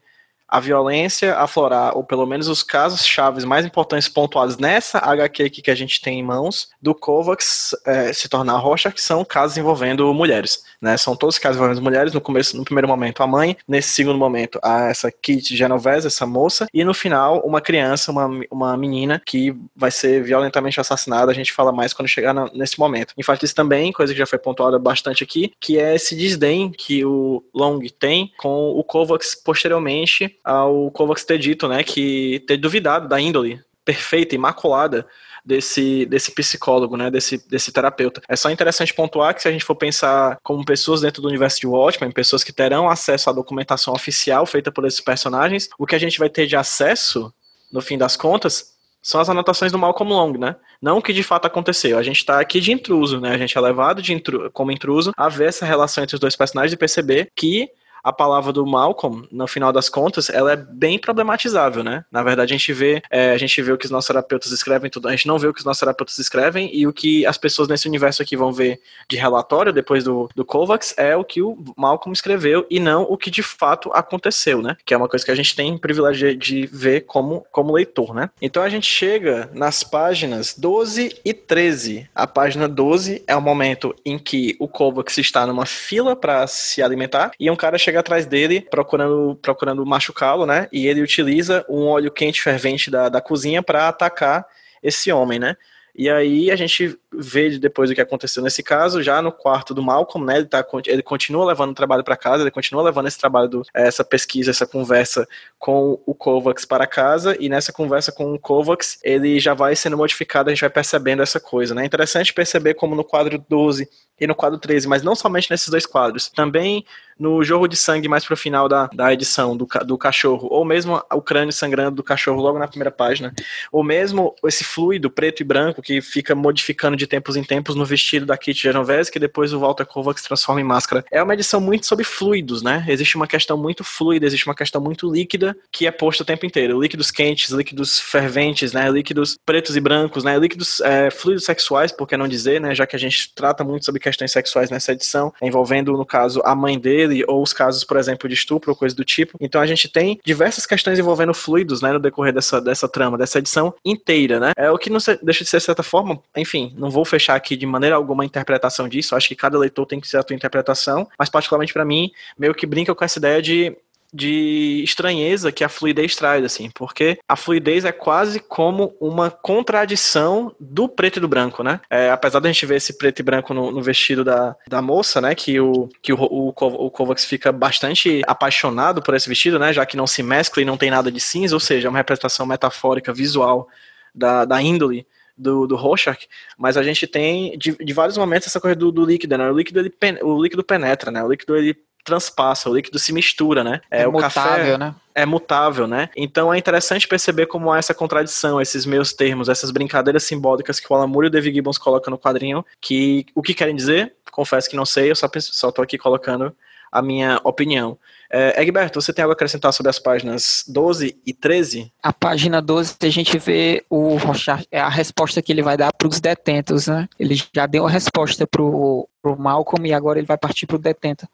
[0.50, 5.62] a violência aflorar, ou pelo menos os casos chaves mais importantes pontuados nessa HQ aqui
[5.62, 9.58] que a gente tem em mãos, do Kovacs é, se tornar rocha, que são casos
[9.58, 10.64] envolvendo mulheres.
[10.82, 10.98] Né?
[10.98, 14.60] São todos casos envolvendo mulheres, no começo, no primeiro momento a mãe, nesse segundo momento
[14.64, 19.56] a essa Kit Genovese, essa moça, e no final uma criança, uma, uma menina que
[19.76, 23.14] vai ser violentamente assassinada, a gente fala mais quando chegar na, nesse momento.
[23.18, 27.44] Enfatiza também, coisa que já foi pontuada bastante aqui, que é esse desdém que o
[27.54, 33.20] Long tem com o Kovacs posteriormente ao Kovacs ter dito, né, que ter duvidado da
[33.20, 35.08] índole perfeita, imaculada
[35.50, 38.22] desse, desse psicólogo, né, desse, desse terapeuta.
[38.30, 41.60] É só interessante pontuar que se a gente for pensar como pessoas dentro do universo
[41.60, 45.96] de Watchmen, pessoas que terão acesso à documentação oficial feita por esses personagens, o que
[45.96, 47.34] a gente vai ter de acesso,
[47.72, 50.56] no fim das contas, são as anotações do Malcolm Long, né?
[50.80, 51.98] Não o que de fato aconteceu.
[51.98, 53.32] A gente está aqui de intruso, né?
[53.32, 56.36] A gente é levado de intru como intruso a ver essa relação entre os dois
[56.36, 57.70] personagens e perceber que
[58.04, 62.06] a palavra do Malcolm, no final das contas, ela é bem problematizável, né?
[62.12, 64.90] Na verdade, a gente vê, é, a gente vê o que os nossos terapeutas escrevem,
[64.90, 67.38] tudo, a gente não vê o que os nossos terapeutas escrevem e o que as
[67.38, 71.42] pessoas nesse universo aqui vão ver de relatório depois do, do Kovacs é o que
[71.42, 74.76] o Malcolm escreveu e não o que de fato aconteceu, né?
[74.86, 78.30] Que é uma coisa que a gente tem privilégio de ver como, como leitor, né?
[78.42, 82.10] Então a gente chega nas páginas 12 e 13.
[82.14, 86.82] A página 12 é o momento em que o Kovacs está numa fila para se
[86.82, 90.68] alimentar e um cara chega chega atrás dele procurando, procurando machucá-lo, né?
[90.72, 94.46] E ele utiliza um óleo quente fervente da, da cozinha para atacar
[94.82, 95.56] esse homem, né?
[95.96, 99.82] E aí a gente vê depois o que aconteceu nesse caso, já no quarto do
[99.82, 100.38] Malcolm, né?
[100.38, 103.64] Ele, tá, ele continua levando o trabalho para casa, ele continua levando esse trabalho, do,
[103.74, 105.28] essa pesquisa, essa conversa
[105.58, 109.98] com o Kovacs para casa, e nessa conversa com o Kovacs, ele já vai sendo
[109.98, 111.84] modificado, a gente vai percebendo essa coisa, né?
[111.84, 115.70] É interessante perceber como no quadro 12 e no quadro 13, mas não somente nesses
[115.70, 116.86] dois quadros, também
[117.18, 121.02] no jorro de sangue mais pro final da, da edição do, do cachorro, ou mesmo
[121.12, 123.34] o crânio sangrando do cachorro logo na primeira página,
[123.72, 127.86] ou mesmo esse fluido preto e branco que fica modificando de tempos em tempos no
[127.86, 131.04] vestido da Kit Genovese, que depois o Walter Kovacs transforma em máscara.
[131.12, 132.86] É uma edição muito sobre fluidos, né?
[132.88, 136.46] Existe uma questão muito fluida, existe uma questão muito líquida que é posta o tempo
[136.46, 136.80] inteiro.
[136.80, 138.90] Líquidos quentes, líquidos ferventes, né?
[138.90, 140.38] Líquidos pretos e brancos, né?
[140.38, 142.76] Líquidos é, fluidos sexuais, por que não dizer, né?
[142.76, 146.54] Já que a gente trata muito sobre questões sexuais nessa edição, envolvendo, no caso, a
[146.54, 149.38] mãe dele ou os casos, por exemplo, de estupro ou coisa do tipo.
[149.40, 153.40] Então a gente tem diversas questões envolvendo fluidos, né, no decorrer dessa, dessa trama, dessa
[153.40, 154.52] edição inteira, né?
[154.58, 157.36] É o que não se, deixa de ser, de certa forma, enfim, não vou fechar
[157.36, 160.24] aqui de maneira alguma a interpretação disso, acho que cada leitor tem que ser a
[160.26, 163.76] sua interpretação, mas particularmente para mim, meio que brinca com essa ideia de
[164.12, 170.54] de estranheza que a fluidez traz, assim, porque a fluidez é quase como uma contradição
[170.60, 171.80] do preto e do branco, né?
[171.90, 175.22] É, apesar da gente ver esse preto e branco no, no, vestido da, da moça,
[175.22, 175.36] né?
[175.36, 179.72] Que, o, que o, o, o Kovacs fica bastante apaixonado por esse vestido, né?
[179.72, 182.00] Já que não se mescla e não tem nada de cinza, ou seja, é uma
[182.00, 183.68] representação metafórica visual
[184.14, 185.06] da, da índole
[185.40, 189.06] do, do Rorschach, mas a gente tem de, de vários momentos essa coisa do, do
[189.06, 189.50] líquido, né?
[189.50, 191.24] O líquido, ele, o líquido penetra, né?
[191.24, 193.82] O líquido ele transpassa, o líquido se mistura, né?
[193.90, 194.96] É, é o mutável, café né?
[195.16, 196.10] É mutável, né?
[196.16, 200.92] Então é interessante perceber como há essa contradição, esses meus termos, essas brincadeiras simbólicas que
[200.92, 204.14] o Alan Moore e o David Gibbons colocam no quadrinho, que o que querem dizer?
[204.32, 206.56] Confesso que não sei, eu só, só tô aqui colocando
[206.92, 207.98] a minha opinião.
[208.32, 211.92] É, Egberto, você tem algo a acrescentar sobre as páginas 12 e 13?
[212.04, 215.92] A página 12 a gente vê o Rochard, é a resposta que ele vai dar
[215.92, 217.08] para os detentos, né?
[217.20, 219.08] Ele já deu a resposta para o
[219.38, 221.28] Malcolm e agora ele vai partir para o detento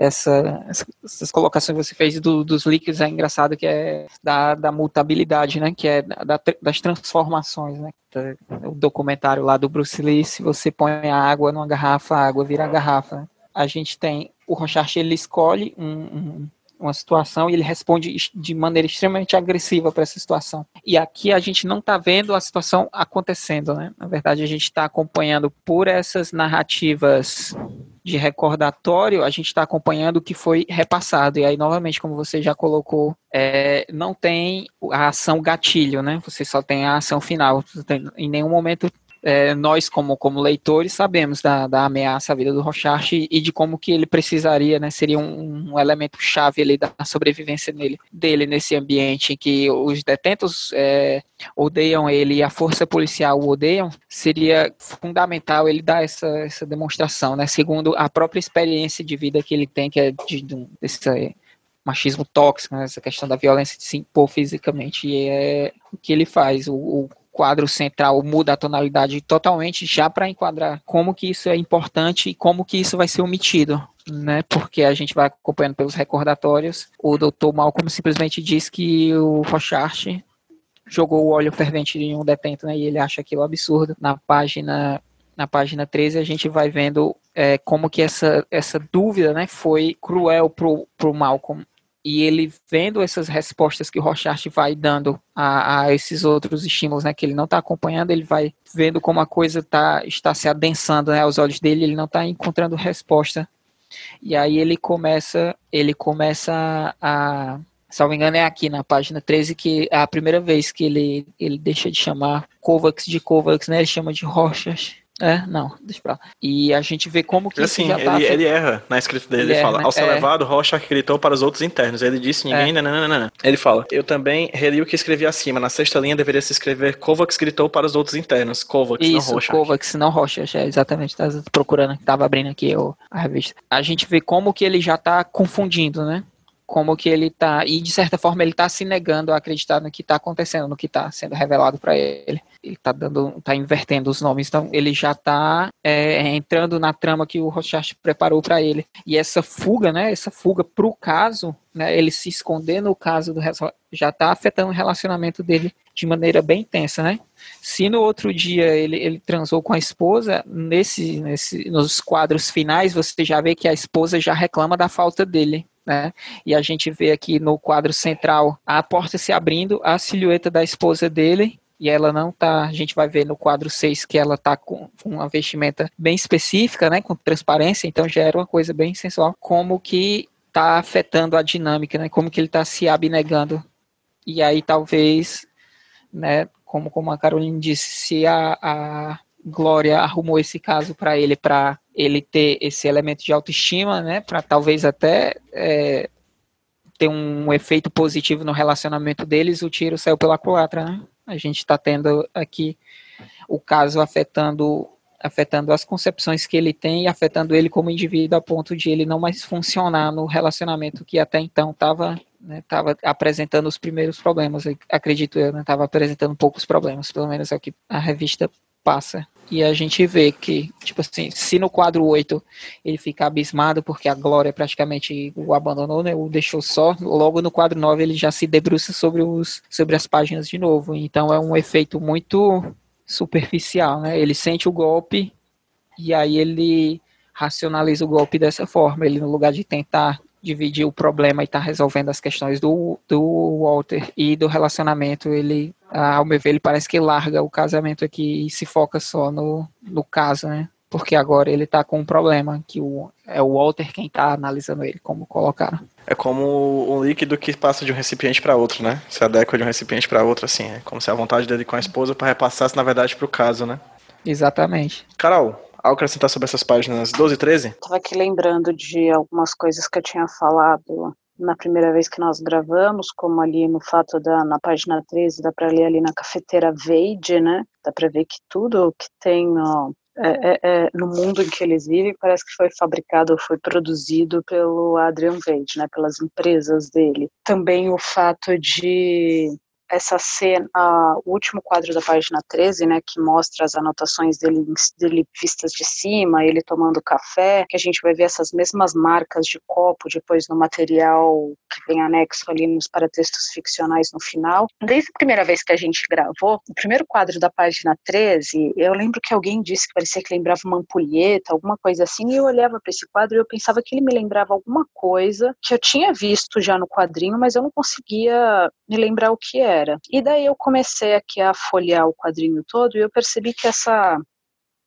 [0.00, 0.64] essa,
[1.04, 5.60] essas colocações que você fez do, dos líquidos é engraçado que é da, da mutabilidade,
[5.60, 5.74] né?
[5.76, 7.90] Que é da, das transformações, né?
[8.64, 12.42] O documentário lá do Bruce Lee, se você põe a água numa garrafa, a água
[12.46, 13.28] vira a garrafa.
[13.54, 16.48] A gente tem o Rochard, ele escolhe um, um,
[16.80, 20.66] uma situação e ele responde de maneira extremamente agressiva para essa situação.
[20.84, 23.92] E aqui a gente não está vendo a situação acontecendo, né?
[23.96, 27.54] Na verdade, a gente está acompanhando por essas narrativas
[28.02, 31.38] de recordatório, a gente está acompanhando o que foi repassado.
[31.38, 36.20] E aí, novamente, como você já colocou, é, não tem a ação gatilho, né?
[36.24, 37.62] Você só tem a ação final.
[38.16, 38.90] Em nenhum momento
[39.22, 43.52] é, nós, como, como leitores, sabemos da, da ameaça à vida do Rochard e de
[43.52, 48.46] como que ele precisaria, né, seria um, um elemento chave ali da sobrevivência nele, dele
[48.46, 51.22] nesse ambiente em que os detentos é,
[51.54, 57.36] odeiam ele e a força policial o odeiam, seria fundamental ele dar essa, essa demonstração,
[57.36, 61.36] né, segundo a própria experiência de vida que ele tem, que é de, de desse
[61.84, 66.12] machismo tóxico, né, essa questão da violência de se impor fisicamente, e é o que
[66.12, 71.30] ele faz, o, o quadro central muda a tonalidade totalmente já para enquadrar como que
[71.30, 74.42] isso é importante e como que isso vai ser omitido, né?
[74.42, 76.88] Porque a gente vai acompanhando pelos recordatórios.
[76.98, 77.52] O Dr.
[77.54, 80.06] Malcolm simplesmente diz que o Rochart
[80.86, 82.76] jogou o óleo fervente em um detento, né?
[82.76, 83.96] E ele acha aquilo absurdo.
[84.00, 85.00] Na página
[85.36, 89.96] na página 13 a gente vai vendo é, como que essa, essa dúvida né, foi
[89.98, 91.64] cruel pro, pro Malcolm
[92.04, 97.04] e ele vendo essas respostas que o Rochart vai dando a, a, esses outros estímulos,
[97.04, 100.48] né, que ele não está acompanhando, ele vai vendo como a coisa tá, está se
[100.48, 103.48] adensando né, aos olhos dele, ele não está encontrando resposta.
[104.22, 107.58] E aí ele começa, ele começa a,
[107.88, 111.58] salvo engano é aqui na página 13 que é a primeira vez que ele, ele
[111.58, 114.94] deixa de chamar Kovacs de Kovacs, né, ele chama de Rochart.
[115.20, 116.20] É, não, deixa pra lá.
[116.42, 119.42] E a gente vê como que assim, ele, tá ele, erra na escrita dele.
[119.42, 119.84] Ele, ele fala, né?
[119.84, 120.14] ao ser é.
[120.14, 122.02] levado, Rocha gritou para os outros internos.
[122.02, 123.30] Ele disse ninguém, é.
[123.44, 125.60] Ele fala, eu também reli o que escrevi acima.
[125.60, 128.62] Na sexta linha deveria se escrever Kovacs gritou para os outros internos.
[128.62, 129.52] Kovacs, Isso, não Rocha.
[129.52, 130.44] Kovacs, não Rocha.
[130.54, 133.54] É, exatamente, tá procurando, tava abrindo aqui o, a revista.
[133.68, 136.24] A gente vê como que ele já tá confundindo, né?
[136.70, 139.90] Como que ele tá e de certa forma ele tá se negando a acreditar no
[139.90, 142.40] que está acontecendo, no que está sendo revelado para ele.
[142.62, 147.26] Ele tá dando, tá invertendo os nomes, então ele já tá é, entrando na trama
[147.26, 148.86] que o Rochard preparou para ele.
[149.04, 153.40] E essa fuga, né, essa fuga pro caso, né, ele se esconder no caso do
[153.90, 157.18] já tá afetando o relacionamento dele de maneira bem intensa, né?
[157.60, 162.94] Se no outro dia ele, ele transou com a esposa, nesse, nesse, nos quadros finais
[162.94, 166.12] você já vê que a esposa já reclama da falta dele né?
[166.44, 170.62] E a gente vê aqui no quadro central a porta se abrindo, a silhueta da
[170.62, 174.36] esposa dele, e ela não tá, a gente vai ver no quadro 6 que ela
[174.36, 178.92] tá com uma vestimenta bem específica, né, com transparência, então já era uma coisa bem
[178.92, 183.64] sensual, como que tá afetando a dinâmica, né, como que ele tá se abnegando.
[184.26, 185.46] E aí talvez,
[186.12, 191.34] né, como, como a Caroline disse, se a, a Glória arrumou esse caso para ele,
[191.34, 196.08] para ele ter esse elemento de autoestima, né, para talvez até é,
[196.98, 201.02] ter um efeito positivo no relacionamento deles, o tiro saiu pela culatra, né?
[201.26, 202.76] A gente está tendo aqui
[203.48, 204.88] o caso afetando
[205.22, 209.04] afetando as concepções que ele tem e afetando ele como indivíduo a ponto de ele
[209.04, 214.64] não mais funcionar no relacionamento que até então estava né, tava apresentando os primeiros problemas,
[214.88, 218.50] acredito eu, estava né, apresentando poucos problemas, pelo menos é o que a revista
[218.82, 219.26] passa.
[219.50, 222.42] E a gente vê que, tipo assim, se no quadro 8
[222.84, 227.50] ele fica abismado porque a Glória praticamente o abandonou, né, o deixou só, logo no
[227.50, 230.94] quadro 9 ele já se debruça sobre, os, sobre as páginas de novo.
[230.94, 232.62] Então é um efeito muito
[233.04, 234.18] superficial, né?
[234.18, 235.32] Ele sente o golpe
[235.98, 237.00] e aí ele
[237.32, 239.04] racionaliza o golpe dessa forma.
[239.04, 242.98] Ele, no lugar de tentar dividir o problema e estar tá resolvendo as questões do,
[243.08, 248.04] do Walter e do relacionamento, ele ao meu ver, ele parece que larga o casamento
[248.04, 250.68] aqui e se foca só no, no caso, né?
[250.88, 254.82] Porque agora ele tá com um problema, que o, é o Walter quem tá analisando
[254.82, 255.78] ele, como colocaram.
[256.04, 259.00] É como um líquido que passa de um recipiente para outro, né?
[259.08, 260.64] Se adequa de um recipiente para outro, assim.
[260.64, 263.64] É como se a vontade dele com a esposa para repassasse, na verdade, pro caso,
[263.64, 263.78] né?
[264.26, 265.06] Exatamente.
[265.16, 267.74] Carol, algo acrescentar sobre essas páginas 12 e 13?
[267.80, 272.40] Tava aqui lembrando de algumas coisas que eu tinha falado na primeira vez que nós
[272.40, 276.72] gravamos, como ali no fato da na página 13, dá para ler ali na cafeteira
[276.72, 277.64] Veide, né?
[277.84, 281.64] Dá para ver que tudo que tem ó, é, é, é, no mundo em que
[281.64, 285.86] eles vivem parece que foi fabricado, foi produzido pelo Adrian Veide, né?
[285.90, 287.28] Pelas empresas dele.
[287.44, 289.56] Também o fato de
[289.90, 290.68] essa cena,
[291.24, 294.64] o último quadro da página 13, né, que mostra as anotações dele,
[294.98, 299.46] dele vistas de cima, ele tomando café, que a gente vai ver essas mesmas marcas
[299.46, 304.66] de copo depois no material que vem anexo ali nos paratextos ficcionais no final.
[304.82, 308.92] Desde a primeira vez que a gente gravou, o primeiro quadro da página 13, eu
[308.92, 312.44] lembro que alguém disse que parecia que lembrava uma ampulheta, alguma coisa assim, e eu
[312.44, 315.78] olhava para esse quadro e eu pensava que ele me lembrava alguma coisa que eu
[315.78, 319.98] tinha visto já no quadrinho, mas eu não conseguia me lembrar o que era.
[320.10, 324.18] E daí eu comecei aqui a folhear o quadrinho todo e eu percebi que essa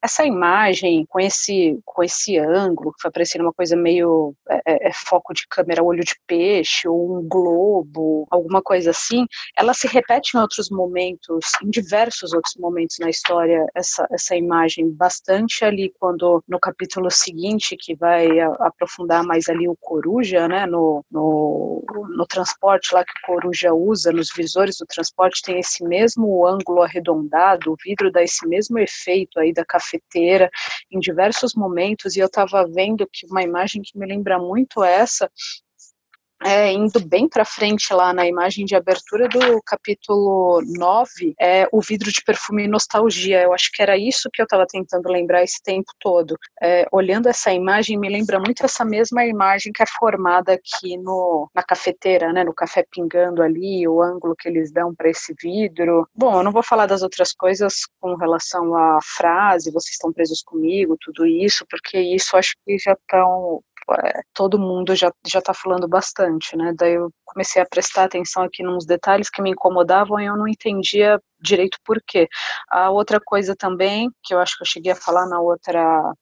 [0.03, 4.87] essa imagem com esse com esse ângulo que foi parecendo uma coisa meio é, é,
[4.89, 9.25] é, foco de câmera olho de peixe ou um globo alguma coisa assim
[9.57, 14.91] ela se repete em outros momentos em diversos outros momentos na história essa essa imagem
[14.91, 20.65] bastante ali quando no capítulo seguinte que vai a, aprofundar mais ali o coruja né
[20.65, 25.81] no, no, no transporte lá que o coruja usa nos visores do transporte tem esse
[25.85, 30.49] mesmo ângulo arredondado o vidro dá esse mesmo efeito aí da café cafeteira
[30.91, 35.29] em diversos momentos, e eu estava vendo que uma imagem que me lembra muito essa
[36.43, 41.81] é, indo bem para frente lá na imagem de abertura do capítulo 9, é o
[41.81, 43.41] vidro de perfume nostalgia.
[43.41, 46.37] Eu acho que era isso que eu estava tentando lembrar esse tempo todo.
[46.61, 51.49] É, olhando essa imagem, me lembra muito essa mesma imagem que é formada aqui no,
[51.53, 56.07] na cafeteira, né, no café pingando ali, o ângulo que eles dão para esse vidro.
[56.15, 60.41] Bom, eu não vou falar das outras coisas com relação à frase, vocês estão presos
[60.41, 63.63] comigo, tudo isso, porque isso acho que já estão é,
[64.33, 66.73] todo mundo já já está falando bastante, né?
[66.75, 70.47] Daí eu comecei a prestar atenção aqui nos detalhes que me incomodavam e eu não
[70.47, 72.27] entendia direito por quê.
[72.69, 76.13] A outra coisa também que eu acho que eu cheguei a falar na outra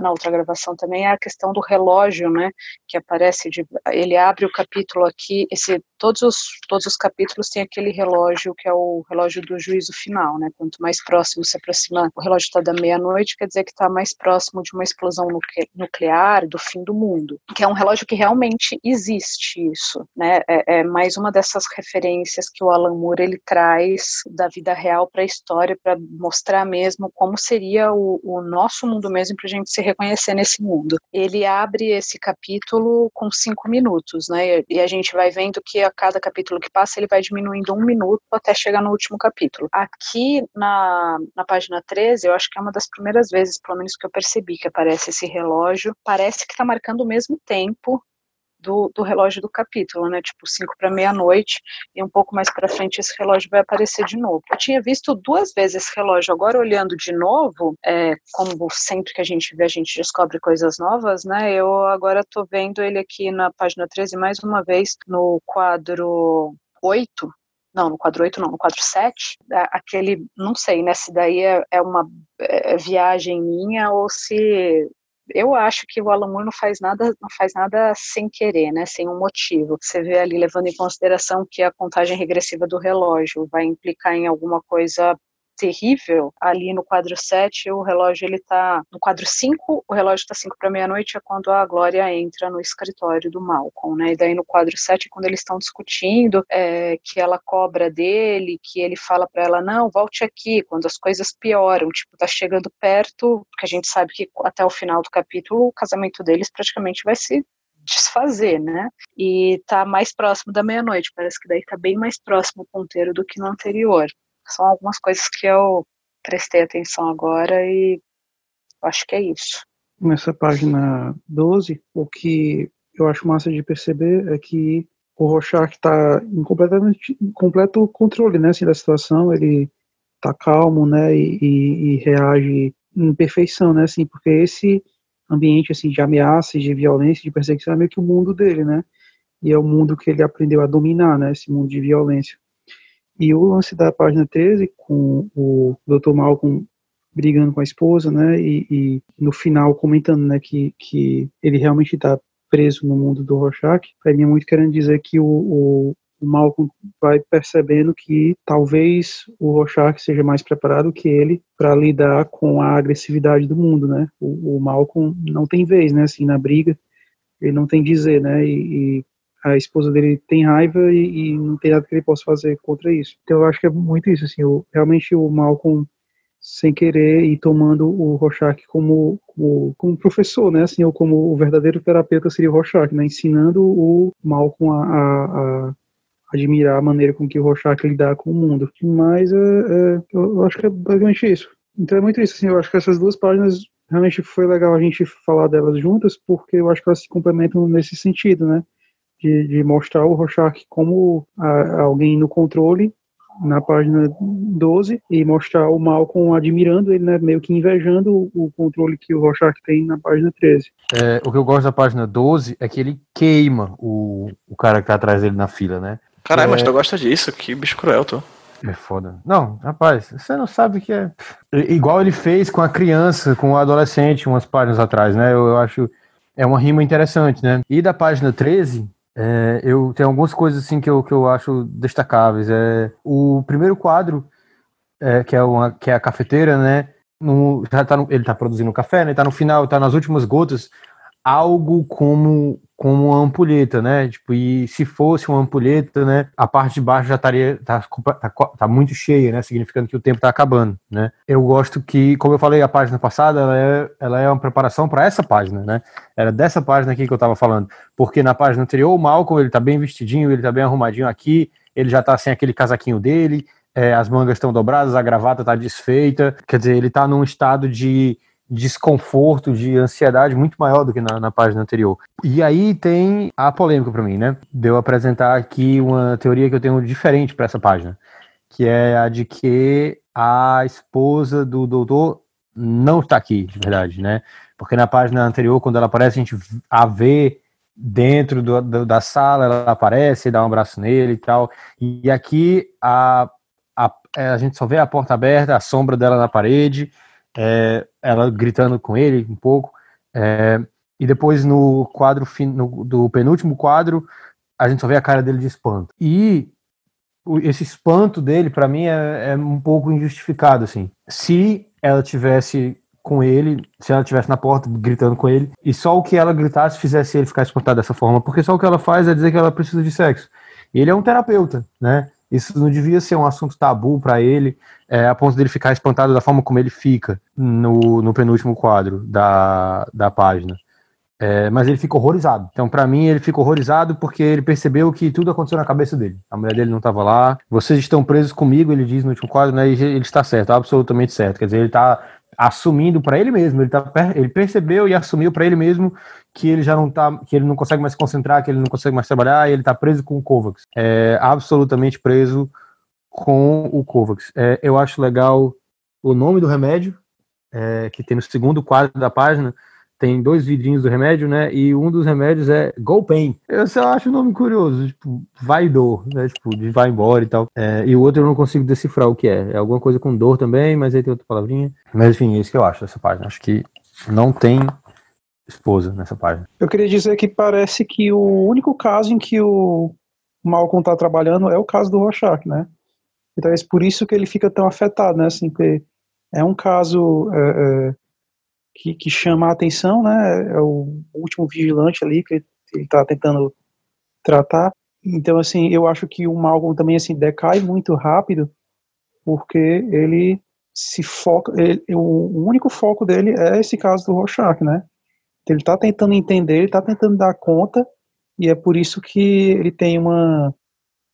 [0.00, 2.50] na outra gravação também é a questão do relógio, né,
[2.88, 6.36] que aparece de, ele abre o capítulo aqui, esse todos os
[6.68, 10.50] todos os capítulos têm aquele relógio que é o relógio do juízo final, né?
[10.58, 14.12] Quanto mais próximo se aproxima, o relógio está da meia-noite, quer dizer que está mais
[14.12, 15.28] próximo de uma explosão
[15.74, 20.40] nuclear, do fim do mundo, que é um relógio que realmente existe isso, né?
[20.48, 25.08] É, é mais uma dessas referências que o Alan Moore ele traz da vida real
[25.08, 29.61] para a história para mostrar mesmo como seria o, o nosso mundo mesmo para gente
[29.64, 30.96] se reconhecer nesse mundo.
[31.12, 34.62] Ele abre esse capítulo com cinco minutos, né?
[34.68, 37.84] E a gente vai vendo que a cada capítulo que passa ele vai diminuindo um
[37.84, 39.68] minuto até chegar no último capítulo.
[39.72, 43.96] Aqui na, na página 13, eu acho que é uma das primeiras vezes, pelo menos,
[43.96, 45.94] que eu percebi que aparece esse relógio.
[46.04, 48.02] Parece que está marcando o mesmo tempo
[48.62, 50.22] do, do relógio do capítulo, né?
[50.22, 51.60] Tipo, 5 para meia-noite,
[51.94, 54.42] e um pouco mais para frente esse relógio vai aparecer de novo.
[54.50, 59.20] Eu tinha visto duas vezes esse relógio, agora olhando de novo, é, como sempre que
[59.20, 61.52] a gente vê, a gente descobre coisas novas, né?
[61.52, 67.30] Eu agora estou vendo ele aqui na página 13 mais uma vez, no quadro 8,
[67.74, 69.38] não, no quadro 8 não, no quadro 7,
[69.70, 72.06] aquele, não sei, né, se daí é, é uma
[72.38, 74.88] é, viagem minha ou se
[75.30, 78.86] eu acho que o Alan Moore não faz nada, não faz nada sem querer, né,
[78.86, 79.76] sem um motivo.
[79.80, 84.26] Você vê ali levando em consideração que a contagem regressiva do relógio vai implicar em
[84.26, 85.16] alguma coisa
[85.56, 90.34] terrível, ali no quadro 7, o relógio ele tá no quadro 5, o relógio está
[90.34, 94.12] 5 para meia-noite é quando a Glória entra no escritório do Malcolm, né?
[94.12, 98.80] E daí no quadro 7 quando eles estão discutindo, é, que ela cobra dele, que
[98.80, 103.46] ele fala para ela não, volte aqui, quando as coisas pioram, tipo, tá chegando perto,
[103.50, 107.16] porque a gente sabe que até o final do capítulo o casamento deles praticamente vai
[107.16, 107.44] se
[107.84, 108.88] desfazer, né?
[109.16, 113.12] E tá mais próximo da meia-noite, parece que daí tá bem mais próximo o ponteiro
[113.12, 114.06] do que no anterior.
[114.46, 115.86] São algumas coisas que eu
[116.22, 118.00] prestei atenção agora e
[118.82, 119.64] acho que é isso.
[120.00, 124.86] Nessa página 12, o que eu acho massa de perceber é que
[125.16, 129.70] o Rorschach está em completamente, completo controle né, assim, da situação, ele
[130.16, 134.82] está calmo né, e, e, e, reage em perfeição, né, assim, porque esse
[135.30, 138.84] ambiente assim, de ameaça, de violência, de perseguição é meio que o mundo dele, né,
[139.42, 142.38] e é o mundo que ele aprendeu a dominar, né, esse mundo de violência.
[143.18, 146.12] E o lance da página 13, com o Dr.
[146.12, 146.66] Malcolm
[147.14, 151.94] brigando com a esposa, né, e, e no final comentando, né, que, que ele realmente
[151.94, 152.18] está
[152.50, 156.26] preso no mundo do Rorschach, para mim é muito querendo dizer que o, o, o
[156.26, 156.70] Malcolm
[157.00, 162.76] vai percebendo que talvez o Rorschach seja mais preparado que ele para lidar com a
[162.76, 166.78] agressividade do mundo, né, o, o Malcolm não tem vez, né, assim, na briga,
[167.40, 169.04] ele não tem dizer, né, e, e
[169.44, 172.92] a esposa dele tem raiva e, e, não tem nada que ele possa fazer contra
[172.92, 173.16] isso.
[173.24, 175.86] Então eu acho que é muito isso, assim, o, realmente o Malcolm
[176.40, 181.36] sem querer e tomando o Rorschach como, como, como professor, né, assim, ou como o
[181.36, 185.74] verdadeiro terapeuta seria o Rorschach, né, ensinando o Malcolm a, a,
[186.34, 188.68] admirar a maneira com que o Rorschach lidar com o mundo.
[188.82, 191.48] Mas é, é, eu acho que é basicamente isso.
[191.78, 194.80] Então é muito isso, assim, eu acho que essas duas páginas realmente foi legal a
[194.80, 198.64] gente falar delas juntas, porque eu acho que elas se complementam nesse sentido, né?
[199.22, 202.92] De, de mostrar o Rorschach como a, alguém no controle
[203.40, 208.98] na página 12 e mostrar o Malcolm admirando ele, né, meio que invejando o controle
[208.98, 210.70] que o Rorschach tem na página 13.
[210.94, 214.80] É, o que eu gosto da página 12 é que ele queima o, o cara
[214.80, 215.98] que tá atrás dele na fila, né?
[216.24, 216.50] Caralho, é...
[216.50, 217.32] mas tu gosta disso?
[217.32, 218.22] Que bicho cruel, tu.
[218.64, 219.16] É foda.
[219.26, 221.10] Não, rapaz, você não sabe o que é.
[221.52, 225.32] Igual ele fez com a criança, com o adolescente, umas páginas atrás, né?
[225.32, 225.90] Eu, eu acho.
[226.36, 227.60] É uma rima interessante, né?
[227.68, 231.64] E da página 13, é, eu tenho algumas coisas assim que eu, que eu acho
[231.64, 232.48] destacáveis.
[232.48, 234.28] É, o primeiro quadro,
[235.00, 236.88] é, que, é uma, que é a cafeteira, né?
[237.20, 239.14] No, tá no, ele está produzindo café, né?
[239.14, 240.70] Tá no final, tá nas últimas gotas.
[241.22, 244.08] Algo como como uma ampulheta, né?
[244.08, 246.28] Tipo, e se fosse uma ampulheta, né?
[246.36, 247.80] A parte de baixo já estaria tá,
[248.20, 248.28] tá,
[248.58, 249.40] tá, muito cheia, né?
[249.40, 251.12] Significando que o tempo está acabando, né?
[251.28, 254.88] Eu gosto que, como eu falei a página passada, ela é, ela é uma preparação
[254.88, 255.80] para essa página, né?
[256.16, 259.50] Era dessa página aqui que eu estava falando, porque na página anterior o Malcolm ele
[259.50, 263.46] tá bem vestidinho, ele tá bem arrumadinho aqui, ele já tá sem aquele casaquinho dele,
[263.76, 267.68] é, as mangas estão dobradas, a gravata tá desfeita, quer dizer, ele tá num estado
[267.68, 268.18] de
[268.52, 271.96] desconforto, de ansiedade muito maior do que na, na página anterior.
[272.22, 274.36] E aí tem a polêmica para mim, né?
[274.52, 277.98] De eu apresentar aqui uma teoria que eu tenho diferente para essa página,
[278.50, 282.20] que é a de que a esposa do doutor
[282.54, 284.22] não está aqui, de verdade, né?
[284.58, 286.36] Porque na página anterior, quando ela aparece, a gente
[286.68, 287.40] a vê
[287.74, 291.50] dentro do, do, da sala, ela aparece, dá um abraço nele e tal.
[291.80, 293.30] E aqui a,
[293.74, 296.92] a, a gente só vê a porta aberta, a sombra dela na parede,
[297.36, 299.72] é, ela gritando com ele um pouco.
[300.14, 300.60] É,
[300.98, 304.06] e depois no quadro no, do penúltimo quadro,
[304.58, 305.92] a gente só vê a cara dele de espanto.
[306.00, 306.48] E
[307.42, 310.90] esse espanto dele, para mim, é, é, um pouco injustificado, assim.
[311.08, 315.98] Se ela tivesse com ele, se ela tivesse na porta gritando com ele, e só
[315.98, 318.78] o que ela gritasse fizesse ele ficar espantado dessa forma, porque só o que ela
[318.78, 320.28] faz é dizer que ela precisa de sexo.
[320.72, 322.10] Ele é um terapeuta, né?
[322.30, 324.56] Isso não devia ser um assunto tabu para ele,
[324.92, 328.98] é, a ponto dele ficar espantado da forma como ele fica no, no penúltimo quadro
[329.06, 330.54] da, da página.
[331.18, 332.50] É, mas ele fica horrorizado.
[332.52, 336.18] Então, para mim, ele fica horrorizado porque ele percebeu que tudo aconteceu na cabeça dele.
[336.30, 337.38] A mulher dele não estava lá.
[337.48, 339.66] Vocês estão presos comigo, ele diz no último quadro, né?
[339.66, 341.38] Ele está certo, absolutamente certo.
[341.38, 342.04] Quer dizer, ele está
[342.36, 343.62] assumindo para ele mesmo.
[343.62, 345.94] Ele, tá, ele percebeu e assumiu para ele mesmo
[346.34, 348.66] que ele já não tá, que ele não consegue mais se concentrar, que ele não
[348.66, 350.66] consegue mais trabalhar, e ele tá preso com o Kovacs.
[350.76, 352.50] É, absolutamente preso
[353.12, 354.32] com o Kovacs.
[354.34, 355.54] É, eu acho legal
[356.02, 356.96] o nome do remédio,
[357.52, 359.54] é, que tem no segundo quadro da página,
[359.98, 361.54] tem dois vidrinhos do remédio, né?
[361.54, 363.38] E um dos remédios é Golpain.
[363.48, 366.26] Eu só acho o nome curioso, tipo, vai dor, né?
[366.26, 367.46] Tipo, de vai embora e tal.
[367.54, 369.52] É, e o outro eu não consigo decifrar o que é.
[369.52, 371.72] É alguma coisa com dor também, mas aí tem outra palavrinha.
[371.94, 373.28] Mas enfim, é isso que eu acho dessa página.
[373.28, 373.62] Acho que
[374.08, 374.58] não tem
[375.46, 376.48] esposa nessa página.
[376.58, 379.94] Eu queria dizer que parece que o único caso em que o
[380.42, 382.66] Malcolm está trabalhando é o caso do Rorschach, né?
[383.36, 385.26] Então é por isso que ele fica tão afetado, né?
[385.26, 385.50] Assim,
[386.34, 387.94] é um caso é, é,
[388.74, 390.52] que, que, chama a atenção, né?
[390.52, 393.54] É o último vigilante ali que ele está tentando
[394.22, 394.72] tratar.
[395.04, 398.50] Então, assim, eu acho que o Malcolm também assim decai muito rápido,
[399.24, 400.40] porque ele
[400.74, 404.82] se foca, ele, o único foco dele é esse caso do Rorschach, né?
[405.48, 407.84] Ele está tentando entender, ele está tentando dar conta,
[408.38, 410.54] e é por isso que ele tem uma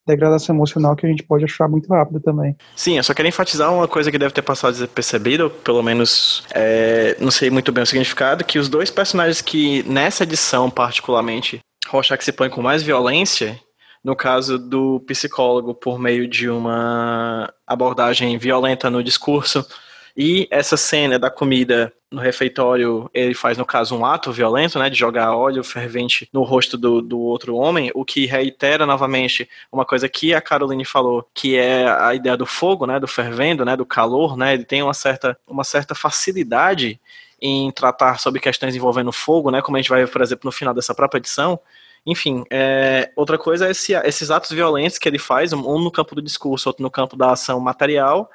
[0.09, 2.57] degradação emocional que a gente pode achar muito rápido também.
[2.75, 7.17] Sim, eu só quero enfatizar uma coisa que deve ter passado despercebido, pelo menos é,
[7.21, 12.23] não sei muito bem o significado, que os dois personagens que nessa edição particularmente Rorschach
[12.23, 13.59] se põe com mais violência,
[14.05, 19.65] no caso do psicólogo por meio de uma abordagem violenta no discurso
[20.19, 24.91] e essa cena da comida no refeitório, ele faz, no caso, um ato violento, né,
[24.91, 29.85] de jogar óleo fervente no rosto do, do outro homem, o que reitera novamente uma
[29.85, 33.77] coisa que a Caroline falou, que é a ideia do fogo, né, do fervendo, né,
[33.77, 36.99] do calor, né, ele tem uma certa, uma certa facilidade
[37.41, 40.75] em tratar sobre questões envolvendo fogo, né, como a gente vai por exemplo, no final
[40.75, 41.61] dessa própria edição,
[42.05, 46.17] enfim, é, outra coisa é esse, esses atos violentos que ele faz, um no campo
[46.17, 48.29] do discurso, outro no campo da ação material,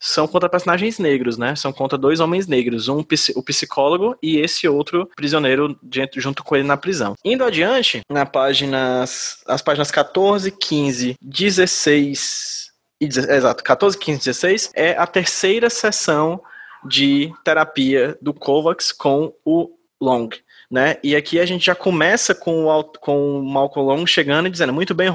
[0.00, 1.54] são contra personagens negros, né?
[1.54, 3.04] São contra dois homens negros, um
[3.36, 5.78] o psicólogo e esse outro prisioneiro
[6.16, 7.14] junto com ele na prisão.
[7.22, 12.70] Indo adiante, na páginas, as páginas 14, 15, 16
[13.00, 16.40] e exato, 14, 15, 16 é a terceira sessão
[16.84, 19.70] de terapia do Kovacs com o
[20.00, 20.28] Long.
[20.70, 20.96] Né?
[21.02, 24.72] E aqui a gente já começa com o, com o Malcolm Long chegando e dizendo:
[24.72, 25.10] Muito bem,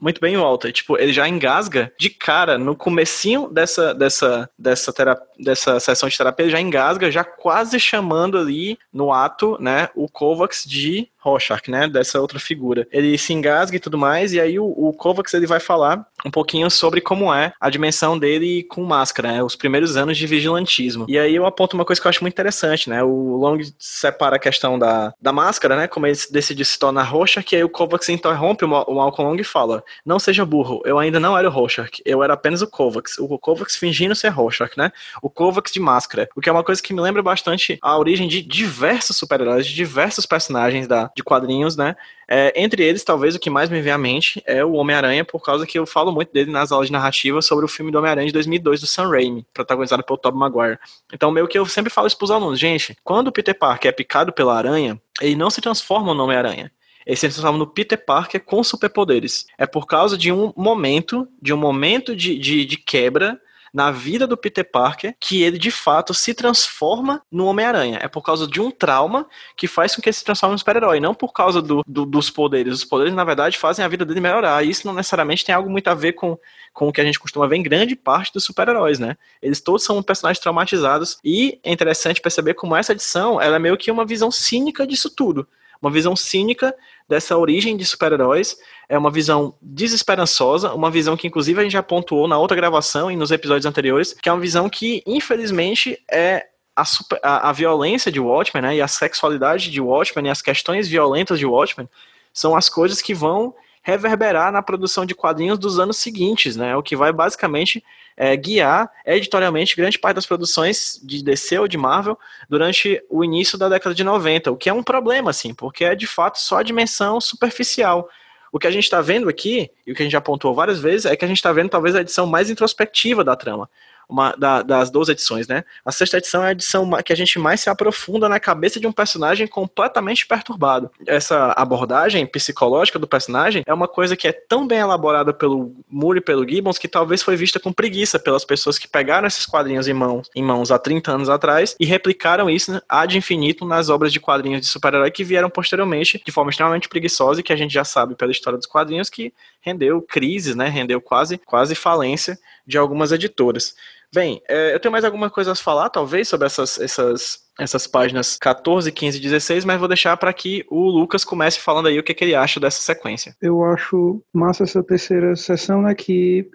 [0.00, 0.72] muito bem, Walter.
[0.72, 6.16] Tipo, ele já engasga de cara no comecinho dessa dessa dessa terapia, dessa sessão de
[6.16, 11.70] terapia, ele já engasga, já quase chamando ali no ato, né, o Kovacs de Rorschach,
[11.70, 12.86] né, dessa outra figura.
[12.90, 16.30] Ele se engasga e tudo mais, e aí o, o Kovacs ele vai falar um
[16.30, 21.06] pouquinho sobre como é a dimensão dele com máscara, né, os primeiros anos de vigilantismo.
[21.08, 24.36] E aí eu aponto uma coisa que eu acho muito interessante, né, o Long separa
[24.36, 27.68] a questão da, da máscara, né, como ele decide se tornar Rorschach, que aí o
[27.68, 31.48] Kovacs interrompe o, o Malcolm Long e fala, não seja burro, eu ainda não era
[31.48, 34.90] o Rorschach, eu era apenas o Kovacs, o Kovacs fingindo ser Rorschach, né,
[35.22, 38.28] o Kovacs de máscara, o que é uma coisa que me lembra bastante a origem
[38.28, 41.96] de diversos super-heróis, de diversos personagens da, de quadrinhos, né?
[42.28, 45.42] É, entre eles, talvez o que mais me vem à mente é o Homem-Aranha, por
[45.42, 48.26] causa que eu falo muito dele nas aulas de narrativa sobre o filme do Homem-Aranha
[48.26, 50.78] de 2002 do Sam Raimi, protagonizado pelo Tobey Maguire.
[51.12, 53.92] Então, meio que eu sempre falo isso pros alunos, gente, quando o Peter Parker é
[53.92, 56.70] picado pela aranha, ele não se transforma no Homem-Aranha.
[57.06, 59.46] Ele se transforma no Peter Parker com superpoderes.
[59.58, 63.40] É por causa de um momento, de um momento de, de, de quebra
[63.72, 67.98] na vida do Peter Parker que ele de fato se transforma no Homem-Aranha.
[68.02, 69.26] É por causa de um trauma
[69.56, 72.30] que faz com que ele se transforme no super-herói, não por causa do, do, dos
[72.30, 72.74] poderes.
[72.74, 74.64] Os poderes, na verdade, fazem a vida dele melhorar.
[74.64, 76.38] E isso não necessariamente tem algo muito a ver com,
[76.72, 79.16] com o que a gente costuma ver em grande parte dos super-heróis, né?
[79.42, 81.18] Eles todos são personagens traumatizados.
[81.24, 85.10] E é interessante perceber como essa edição ela é meio que uma visão cínica disso
[85.10, 85.46] tudo
[85.80, 86.74] uma visão cínica
[87.08, 88.56] dessa origem de super-heróis,
[88.88, 93.10] é uma visão desesperançosa, uma visão que inclusive a gente já pontuou na outra gravação
[93.10, 96.46] e nos episódios anteriores, que é uma visão que infelizmente é
[96.76, 100.42] a, super, a, a violência de Watchmen, né, e a sexualidade de Watchmen, e as
[100.42, 101.88] questões violentas de Watchmen,
[102.32, 106.76] são as coisas que vão reverberar na produção de quadrinhos dos anos seguintes, né?
[106.76, 107.82] O que vai basicamente
[108.16, 113.56] é, guiar editorialmente grande parte das produções de DC ou de Marvel durante o início
[113.56, 116.58] da década de 90, o que é um problema, assim, porque é de fato só
[116.58, 118.08] a dimensão superficial.
[118.52, 120.80] O que a gente está vendo aqui, e o que a gente já pontuou várias
[120.80, 123.70] vezes, é que a gente está vendo talvez a edição mais introspectiva da trama
[124.10, 125.64] uma, da, das duas edições, né?
[125.84, 128.86] A sexta edição é a edição que a gente mais se aprofunda na cabeça de
[128.86, 130.90] um personagem completamente perturbado.
[131.06, 136.18] Essa abordagem psicológica do personagem é uma coisa que é tão bem elaborada pelo Moore
[136.18, 139.86] e pelo Gibbons que talvez foi vista com preguiça pelas pessoas que pegaram esses quadrinhos
[139.86, 144.12] em mãos, em mãos há 30 anos atrás e replicaram isso ad infinito nas obras
[144.12, 147.72] de quadrinhos de super-herói que vieram posteriormente de forma extremamente preguiçosa e que a gente
[147.72, 150.68] já sabe pela história dos quadrinhos que rendeu crises, né?
[150.68, 153.74] Rendeu quase, quase falência de algumas editoras.
[154.12, 158.36] Bem, é, eu tenho mais alguma coisa a falar, talvez, sobre essas, essas, essas páginas
[158.38, 162.02] 14, 15 e 16, mas vou deixar para que o Lucas comece falando aí o
[162.02, 163.36] que, que ele acha dessa sequência.
[163.40, 166.50] Eu acho massa essa terceira sessão, né, que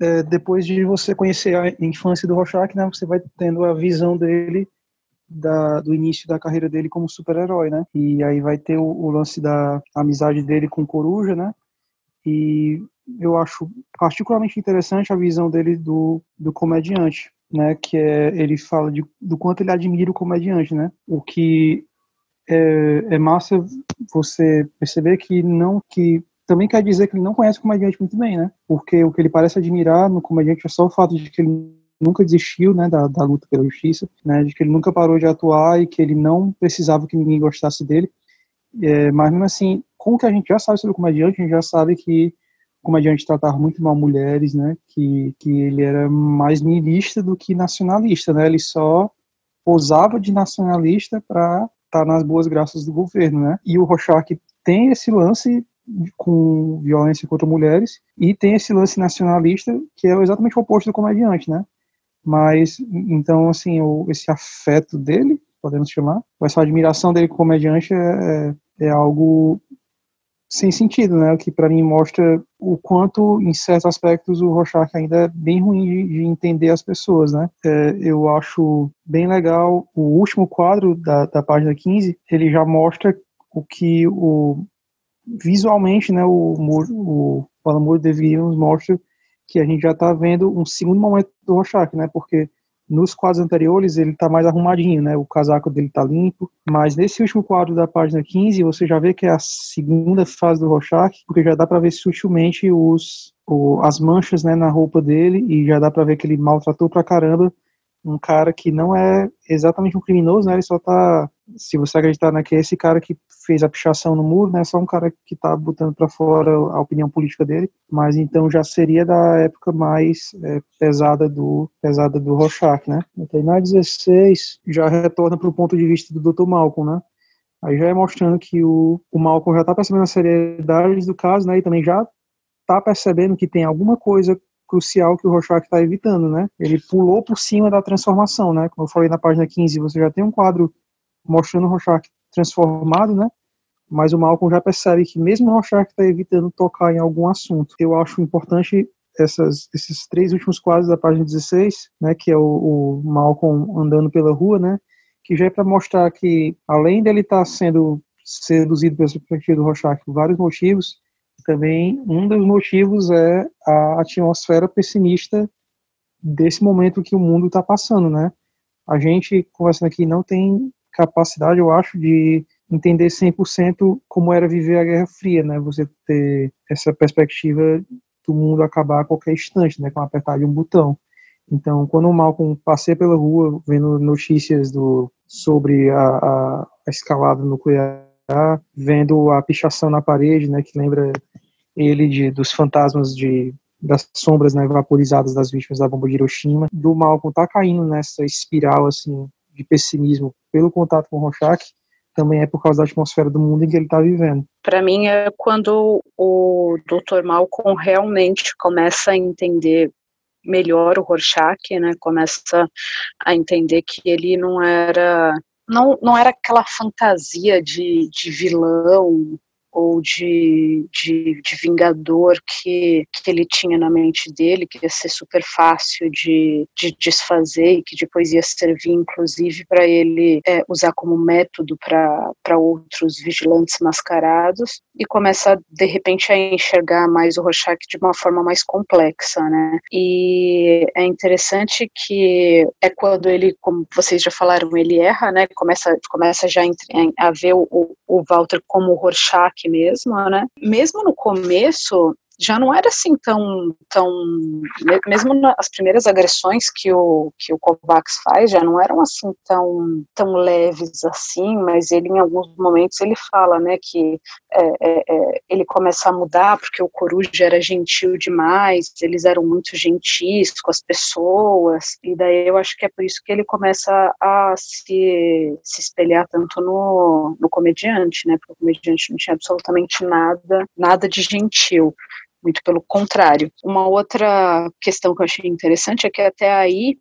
[0.00, 4.16] é, depois de você conhecer a infância do Rorschach, né, você vai tendo a visão
[4.16, 4.66] dele
[5.30, 7.84] da, do início da carreira dele como super-herói, né?
[7.94, 11.54] E aí vai ter o, o, lance da amizade dele com Coruja, né?
[12.26, 12.82] E
[13.18, 17.74] eu acho particularmente interessante a visão dele do, do comediante, né?
[17.74, 20.90] Que é ele fala de, do quanto ele admira o comediante, né?
[21.06, 21.84] O que
[22.48, 23.64] é, é massa
[24.12, 28.16] você perceber que não que também quer dizer que ele não conhece o comediante muito
[28.16, 28.50] bem, né?
[28.66, 31.80] Porque o que ele parece admirar no comediante é só o fato de que ele
[32.00, 35.26] nunca desistiu, né, da, da luta pela justiça, né, de que ele nunca parou de
[35.26, 38.10] atuar e que ele não precisava que ninguém gostasse dele.
[38.82, 41.44] É, mas mesmo assim, com o que a gente já sabe sobre o comediante, a
[41.44, 42.34] gente já sabe que
[42.82, 44.76] comediante tratava muito mal mulheres, né?
[44.88, 48.46] Que, que ele era mais niilista do que nacionalista, né?
[48.46, 49.10] Ele só
[49.64, 53.58] posava de nacionalista para estar tá nas boas graças do governo, né?
[53.64, 55.64] E o Rorschach tem esse lance
[56.16, 60.92] com violência contra mulheres e tem esse lance nacionalista que é exatamente o oposto do
[60.92, 61.64] comediante, né?
[62.24, 68.54] Mas então assim, o, esse afeto dele, podemos chamar, essa admiração dele como comediante é,
[68.80, 69.60] é, é algo
[70.50, 71.32] sem sentido, né?
[71.32, 75.62] O que para mim mostra o quanto, em certos aspectos, o Rorschach ainda é bem
[75.62, 77.48] ruim de, de entender as pessoas, né?
[77.64, 83.16] É, eu acho bem legal o último quadro da, da página 15, ele já mostra
[83.54, 84.64] o que o
[85.24, 86.24] visualmente, né?
[86.24, 89.00] O, o, o Alan Moore deveria nos mostra
[89.46, 92.08] que a gente já está vendo um segundo momento do Rorschach, né?
[92.12, 92.50] Porque
[92.90, 95.16] nos quadros anteriores ele está mais arrumadinho, né?
[95.16, 96.50] O casaco dele está limpo.
[96.68, 100.60] Mas nesse último quadro da página 15, você já vê que é a segunda fase
[100.60, 105.00] do Rorschach, porque já dá para ver sutilmente os, o, as manchas né, na roupa
[105.00, 107.52] dele e já dá para ver que ele maltratou pra caramba
[108.04, 110.54] um cara que não é exatamente um criminoso, né?
[110.54, 114.14] Ele só tá, se você acreditar né, que é esse cara que fez a pichação
[114.14, 114.60] no muro, né?
[114.60, 118.50] É só um cara que tá botando para fora a opinião política dele, mas então
[118.50, 123.00] já seria da época mais é, pesada do pesada do Rorschach, né?
[123.16, 126.46] Então, na 16 já retorna para o ponto de vista do Dr.
[126.46, 127.02] Malcolm, né?
[127.62, 131.46] Aí já é mostrando que o, o Malcolm já tá percebendo a seriedade do caso,
[131.46, 131.58] né?
[131.58, 132.06] E também já
[132.66, 134.40] tá percebendo que tem alguma coisa
[134.70, 136.48] crucial que o Rorschach está evitando, né?
[136.58, 138.68] Ele pulou por cima da transformação, né?
[138.68, 140.72] Como eu falei na página 15, você já tem um quadro
[141.26, 143.28] mostrando o Rorschach transformado, né?
[143.90, 147.74] Mas o Malcolm já percebe que mesmo o Rorschach está evitando tocar em algum assunto.
[147.80, 148.88] Eu acho importante
[149.18, 154.08] essas, esses três últimos quadros da página 16, né, que é o, o Malcolm andando
[154.08, 154.78] pela rua, né,
[155.24, 159.64] que já é para mostrar que, além dele estar tá sendo seduzido pela perspectiva do
[159.64, 161.00] Rorschach por vários motivos,
[161.42, 165.48] também um dos motivos é a atmosfera pessimista
[166.22, 168.32] desse momento que o mundo está passando, né?
[168.86, 174.78] A gente, conversando aqui, não tem capacidade, eu acho, de entender 100% como era viver
[174.78, 175.58] a Guerra Fria, né?
[175.60, 177.82] Você ter essa perspectiva
[178.26, 179.90] do mundo acabar a qualquer instante, né?
[179.90, 180.98] Com apertar de um botão.
[181.50, 187.42] Então, quando o Malcolm passei pela rua vendo notícias do, sobre a, a, a escalada
[187.42, 188.09] nuclear,
[188.74, 191.12] vendo a pichação na parede, né, que lembra
[191.76, 196.68] ele de, dos fantasmas de das sombras né, vaporizadas das vítimas da bomba de Hiroshima,
[196.70, 201.64] do Malcolm tá caindo nessa espiral assim de pessimismo pelo contato com o Rorschach,
[202.14, 204.44] também é por causa da atmosfera do mundo em que ele está vivendo.
[204.62, 207.22] Para mim é quando o Dr.
[207.24, 209.90] Malcolm realmente começa a entender
[210.44, 211.92] melhor o Rorschach, né?
[211.98, 212.68] Começa
[213.24, 215.34] a entender que ele não era
[215.70, 219.38] não, não era aquela fantasia de, de vilão
[219.72, 225.08] ou de, de, de, vingador que, que ele tinha na mente dele, que ia ser
[225.08, 230.92] super fácil de, de desfazer e que depois ia servir, inclusive, para ele é, usar
[230.94, 237.78] como método para outros vigilantes mascarados, e começa, de repente, a enxergar mais o Rorschach
[237.88, 239.78] de uma forma mais complexa, né?
[239.92, 245.46] E é interessante que é quando ele, como vocês já falaram, ele erra, né?
[245.54, 246.62] Começa, começa já
[247.18, 247.66] a ver o,
[248.06, 250.46] o Walter como o Rorschach mesmo, né?
[250.60, 254.08] Mesmo no começo, já não era assim tão, tão
[255.06, 260.02] mesmo nas primeiras agressões que o que o Kovacs faz já não eram assim tão
[260.14, 264.18] tão leves assim, mas ele em alguns momentos ele fala, né, que
[264.52, 269.44] é, é, é, ele começa a mudar porque o Coruja era gentil demais, eles eram
[269.44, 273.44] muito gentis com as pessoas e daí eu acho que é por isso que ele
[273.44, 279.34] começa a se, se espelhar tanto no, no comediante, né, porque o comediante não tinha
[279.34, 281.94] absolutamente nada nada de gentil
[282.42, 283.52] muito pelo contrário.
[283.64, 286.98] Uma outra questão que eu achei interessante é que até aí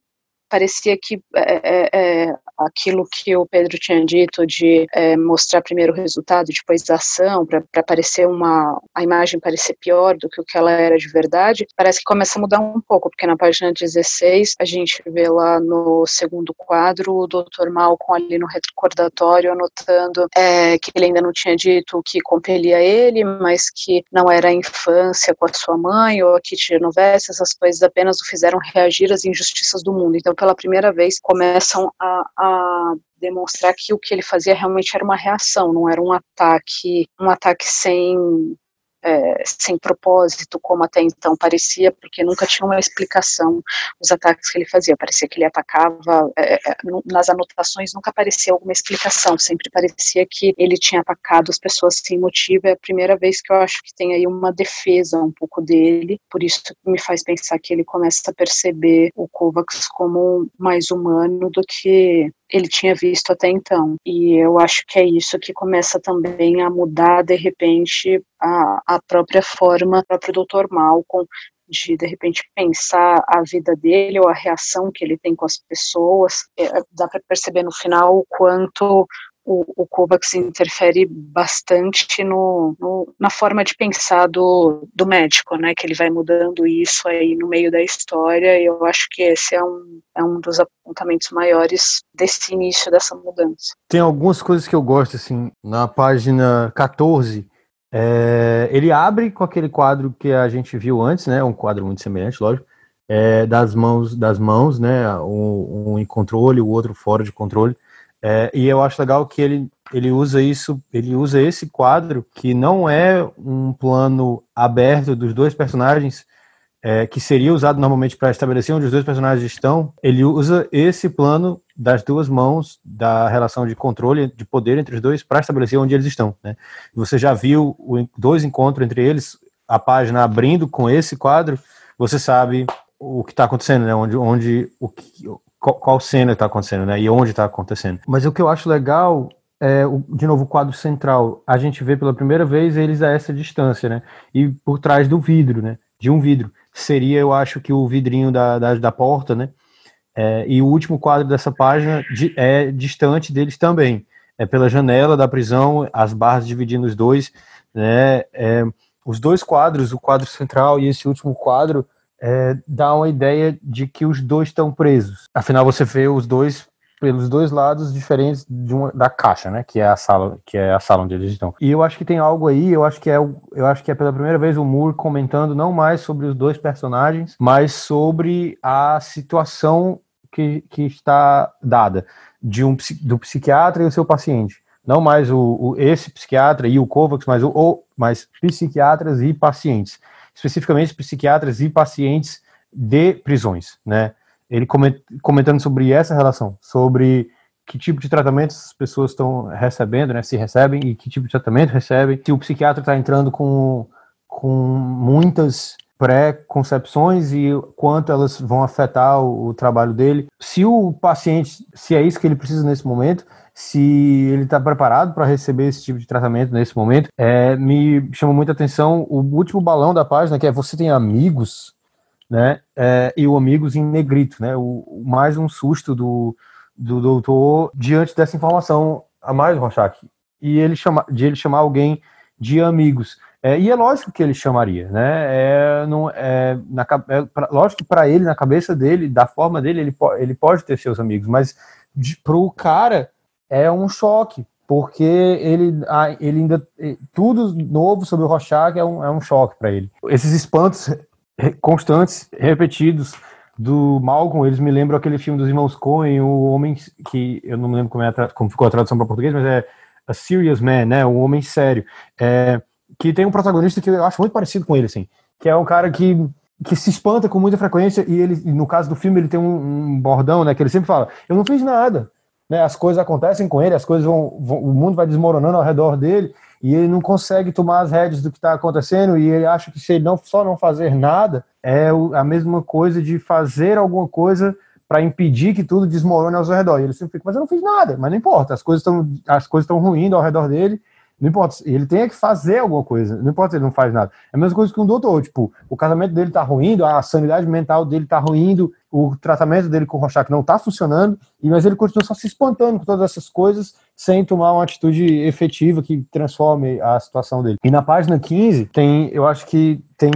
[0.49, 5.93] parecia que é, é, é, aquilo que o Pedro tinha dito de é, mostrar primeiro
[5.93, 10.43] o resultado, depois a ação, para parecer uma a imagem parecer pior do que o
[10.43, 13.71] que ela era de verdade, parece que começa a mudar um pouco, porque na página
[13.71, 17.69] 16 a gente vê lá no segundo quadro o Dr.
[17.71, 22.79] Malcolm ali no recordatório anotando é, que ele ainda não tinha dito o que compelia
[22.79, 27.27] ele, mas que não era a infância com a sua mãe ou a Kitty Genovese,
[27.29, 30.15] essas coisas apenas o fizeram reagir às injustiças do mundo.
[30.15, 35.03] Então, pela primeira vez, começam a, a demonstrar que o que ele fazia realmente era
[35.03, 38.17] uma reação, não era um ataque, um ataque sem
[39.03, 43.61] é, sem propósito, como até então parecia, porque nunca tinha uma explicação
[43.99, 44.97] os ataques que ele fazia.
[44.97, 50.53] Parecia que ele atacava, é, é nas anotações nunca aparecia alguma explicação, sempre parecia que
[50.57, 52.67] ele tinha atacado as pessoas sem motivo.
[52.67, 56.19] É a primeira vez que eu acho que tem aí uma defesa um pouco dele,
[56.29, 61.49] por isso me faz pensar que ele começa a perceber o Kovacs como mais humano
[61.49, 63.95] do que ele tinha visto até então.
[64.05, 69.01] E eu acho que é isso que começa também a mudar, de repente, a, a
[69.07, 70.67] própria forma, o próprio Dr.
[70.71, 71.27] Malcolm
[71.69, 75.57] de de repente pensar a vida dele ou a reação que ele tem com as
[75.57, 76.47] pessoas.
[76.57, 79.07] É, dá para perceber no final o quanto
[79.49, 85.73] o, o Kovacs interfere bastante no, no, na forma de pensar do, do médico, né,
[85.75, 89.55] que ele vai mudando isso aí no meio da história, e eu acho que esse
[89.55, 93.73] é um, é um dos apontamentos maiores desse início dessa mudança.
[93.87, 97.47] Tem algumas coisas que eu gosto, assim, na página 14,
[97.91, 102.03] é, ele abre com aquele quadro que a gente viu antes, né, um quadro muito
[102.03, 102.67] semelhante, lógico,
[103.07, 107.75] é, das mãos, das mãos, né, um, um em controle, o outro fora de controle,
[108.21, 112.53] é, e eu acho legal que ele, ele usa isso, ele usa esse quadro que
[112.53, 116.25] não é um plano aberto dos dois personagens,
[116.81, 119.93] é, que seria usado normalmente para estabelecer onde os dois personagens estão.
[120.03, 125.01] Ele usa esse plano das duas mãos da relação de controle, de poder entre os
[125.01, 126.35] dois, para estabelecer onde eles estão.
[126.43, 126.55] Né?
[126.93, 129.37] Você já viu o, dois encontros entre eles,
[129.67, 131.59] a página abrindo com esse quadro,
[131.97, 132.65] você sabe
[132.97, 133.95] o que está acontecendo, né?
[133.95, 135.27] onde, onde o, que,
[135.59, 136.99] qual, qual cena está acontecendo, né?
[136.99, 137.99] E onde está acontecendo.
[138.07, 139.29] Mas o que eu acho legal
[139.61, 143.33] é, de novo, o quadro central, a gente vê pela primeira vez eles a essa
[143.33, 144.01] distância, né?
[144.33, 145.77] E por trás do vidro, né?
[145.99, 146.51] De um vidro.
[146.71, 149.49] Seria, eu acho, que o vidrinho da, da, da porta, né?
[150.15, 154.05] É, e o último quadro dessa página de, é distante deles também.
[154.37, 157.31] É pela janela da prisão, as barras dividindo os dois,
[157.73, 158.23] né?
[158.31, 158.63] É,
[159.05, 161.85] os dois quadros, o quadro central e esse último quadro,
[162.21, 165.29] é, dá uma ideia de que os dois estão presos.
[165.33, 166.67] Afinal, você vê os dois
[166.99, 169.63] pelos dois lados diferentes uma, da caixa, né?
[169.63, 171.55] Que é a sala, que é a sala onde eles estão.
[171.59, 173.95] E eu acho que tem algo aí, eu acho que é, eu acho que é
[173.95, 178.99] pela primeira vez o Moore comentando não mais sobre os dois personagens, mas sobre a
[178.99, 180.01] situação
[180.31, 182.05] que, que está dada
[182.41, 184.61] de um do psiquiatra e o seu paciente.
[184.85, 189.33] Não mais o, o esse psiquiatra e o Kovacs, mas o, o mas psiquiatras e
[189.33, 189.99] pacientes,
[190.39, 192.41] especificamente psiquiatras e pacientes
[192.71, 194.13] de prisões, né?
[194.49, 194.65] ele
[195.21, 197.29] comentando sobre essa relação, sobre
[197.67, 201.31] que tipo de tratamento as pessoas estão recebendo, né, se recebem e que tipo de
[201.31, 203.85] tratamento recebem, se o psiquiatra está entrando com,
[204.27, 210.27] com muitas pré-concepções e quanto elas vão afetar o, o, trabalho dele.
[210.39, 213.25] Se o paciente, se é isso que ele precisa nesse momento,
[213.59, 213.77] se
[214.31, 218.53] ele está preparado para receber esse tipo de tratamento nesse momento, é, me chama muita
[218.53, 221.75] atenção o último balão da página, que é você tem amigos,
[222.29, 222.61] né?
[222.73, 224.55] É, e o Amigos em negrito, né?
[224.55, 226.33] O, mais um susto do,
[226.73, 229.99] do doutor diante dessa informação a mais Rorschach.
[230.41, 232.01] E ele chama, de ele chamar alguém
[232.39, 233.17] de amigos.
[233.43, 235.25] É, e é lógico que ele chamaria, né?
[235.35, 239.61] É, não, é, na, é pra, lógico que para ele, na cabeça dele, da forma
[239.61, 241.57] dele, ele, po, ele pode ter seus amigos, mas
[242.23, 243.09] para o cara
[243.49, 245.81] é um choque, porque ele,
[246.19, 246.67] ele ainda.
[247.13, 249.89] Tudo novo sobre o Rorschach é um, é um choque para ele.
[250.07, 250.95] Esses espantos
[251.61, 253.15] constantes, repetidos
[253.57, 256.77] do Malcolm, eles me lembram aquele filme dos irmãos Coen, o homem
[257.09, 259.67] que eu não me lembro como, é como ficou a tradução para português, mas é
[260.07, 261.83] A Serious Man, né, um homem sério,
[262.17, 262.61] é,
[262.97, 265.65] que tem um protagonista que eu acho muito parecido com ele, assim, que é um
[265.65, 266.29] cara que
[266.63, 269.93] que se espanta com muita frequência e ele, no caso do filme, ele tem um,
[269.93, 272.11] um bordão, né, que ele sempre fala, eu não fiz nada,
[272.49, 275.63] né, as coisas acontecem com ele, as coisas vão, vão o mundo vai desmoronando ao
[275.63, 279.45] redor dele e ele não consegue tomar as rédeas do que está acontecendo e ele
[279.45, 283.77] acha que se ele não só não fazer nada é a mesma coisa de fazer
[283.77, 284.55] alguma coisa
[284.87, 286.79] para impedir que tudo desmorone ao redor.
[286.79, 289.07] E ele sempre fica, mas eu não fiz nada, mas não importa, as coisas estão
[289.27, 290.81] as coisas estão ruindo ao redor dele.
[291.19, 294.11] Não importa, ele tem que fazer alguma coisa, não importa se ele não faz nada.
[294.31, 297.45] É a mesma coisa que um doutor, tipo, o casamento dele está ruindo, a sanidade
[297.45, 301.75] mental dele está ruindo, o tratamento dele com o Rorschach não está funcionando, mas ele
[301.75, 306.79] continua só se espantando com todas essas coisas sem tomar uma atitude efetiva que transforme
[306.79, 307.57] a situação dele.
[307.61, 310.09] E na página 15 tem, eu acho que tem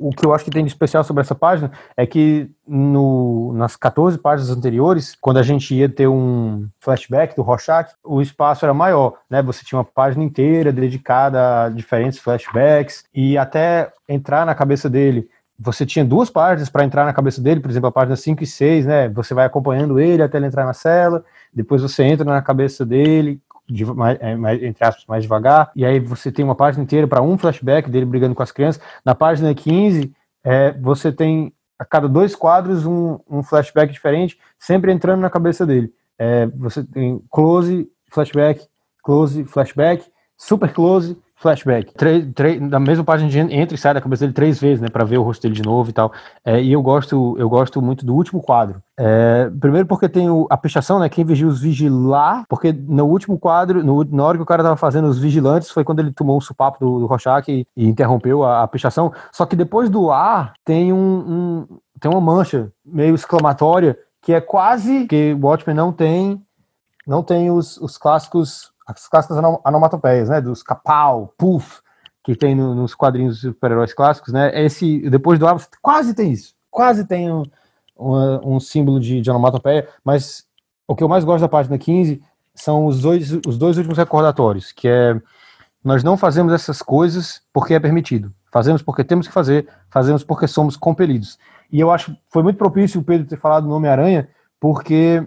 [0.00, 3.76] o que eu acho que tem de especial sobre essa página é que no, nas
[3.76, 8.74] 14 páginas anteriores, quando a gente ia ter um flashback do Rorschach, o espaço era
[8.74, 9.40] maior, né?
[9.40, 15.28] Você tinha uma página inteira dedicada a diferentes flashbacks e até entrar na cabeça dele
[15.58, 18.46] você tinha duas páginas para entrar na cabeça dele, por exemplo, a página 5 e
[18.46, 19.08] 6, né?
[19.08, 23.40] Você vai acompanhando ele até ele entrar na cela, depois você entra na cabeça dele,
[23.68, 24.32] de, mais, é,
[24.66, 28.06] entre aspas, mais devagar, e aí você tem uma página inteira para um flashback dele
[28.06, 28.80] brigando com as crianças.
[29.04, 30.12] Na página 15,
[30.44, 35.66] é, você tem a cada dois quadros um, um flashback diferente, sempre entrando na cabeça
[35.66, 35.92] dele.
[36.18, 38.66] É, você tem close, flashback,
[39.02, 40.04] close, flashback,
[40.36, 41.94] super close, flashback.
[41.94, 44.88] Três, três, na mesma página de entra e sai da cabeça dele três vezes, né,
[44.88, 46.12] para ver o rosto dele de novo e tal.
[46.44, 48.82] É, e eu gosto, eu gosto muito do último quadro.
[48.98, 53.38] É, primeiro porque tem o, a pichação, né, quem vigia os vigilar, porque no último
[53.38, 56.36] quadro, no, na hora que o cara tava fazendo os vigilantes, foi quando ele tomou
[56.36, 59.12] um supapo do, do Rorschach e, e interrompeu a, a, pichação.
[59.32, 64.40] Só que depois do ar tem um, um tem uma mancha meio exclamatória que é
[64.40, 66.42] quase que o Watchmen não tem
[67.06, 70.40] não tem os, os clássicos as clássicas anomatopeias, né?
[70.40, 71.80] Dos capau, puff,
[72.24, 74.50] que tem no, nos quadrinhos super-heróis clássicos, né?
[74.64, 76.54] Esse, depois do ar, quase tem isso.
[76.70, 77.42] Quase tem um,
[77.98, 80.46] um, um símbolo de, de onomatopeia, mas
[80.86, 82.22] o que eu mais gosto da página 15
[82.54, 85.20] são os dois, os dois últimos recordatórios, que é
[85.84, 88.32] nós não fazemos essas coisas porque é permitido.
[88.50, 91.38] Fazemos porque temos que fazer, fazemos porque somos compelidos.
[91.70, 95.26] E eu acho foi muito propício o Pedro ter falado do Homem-Aranha, porque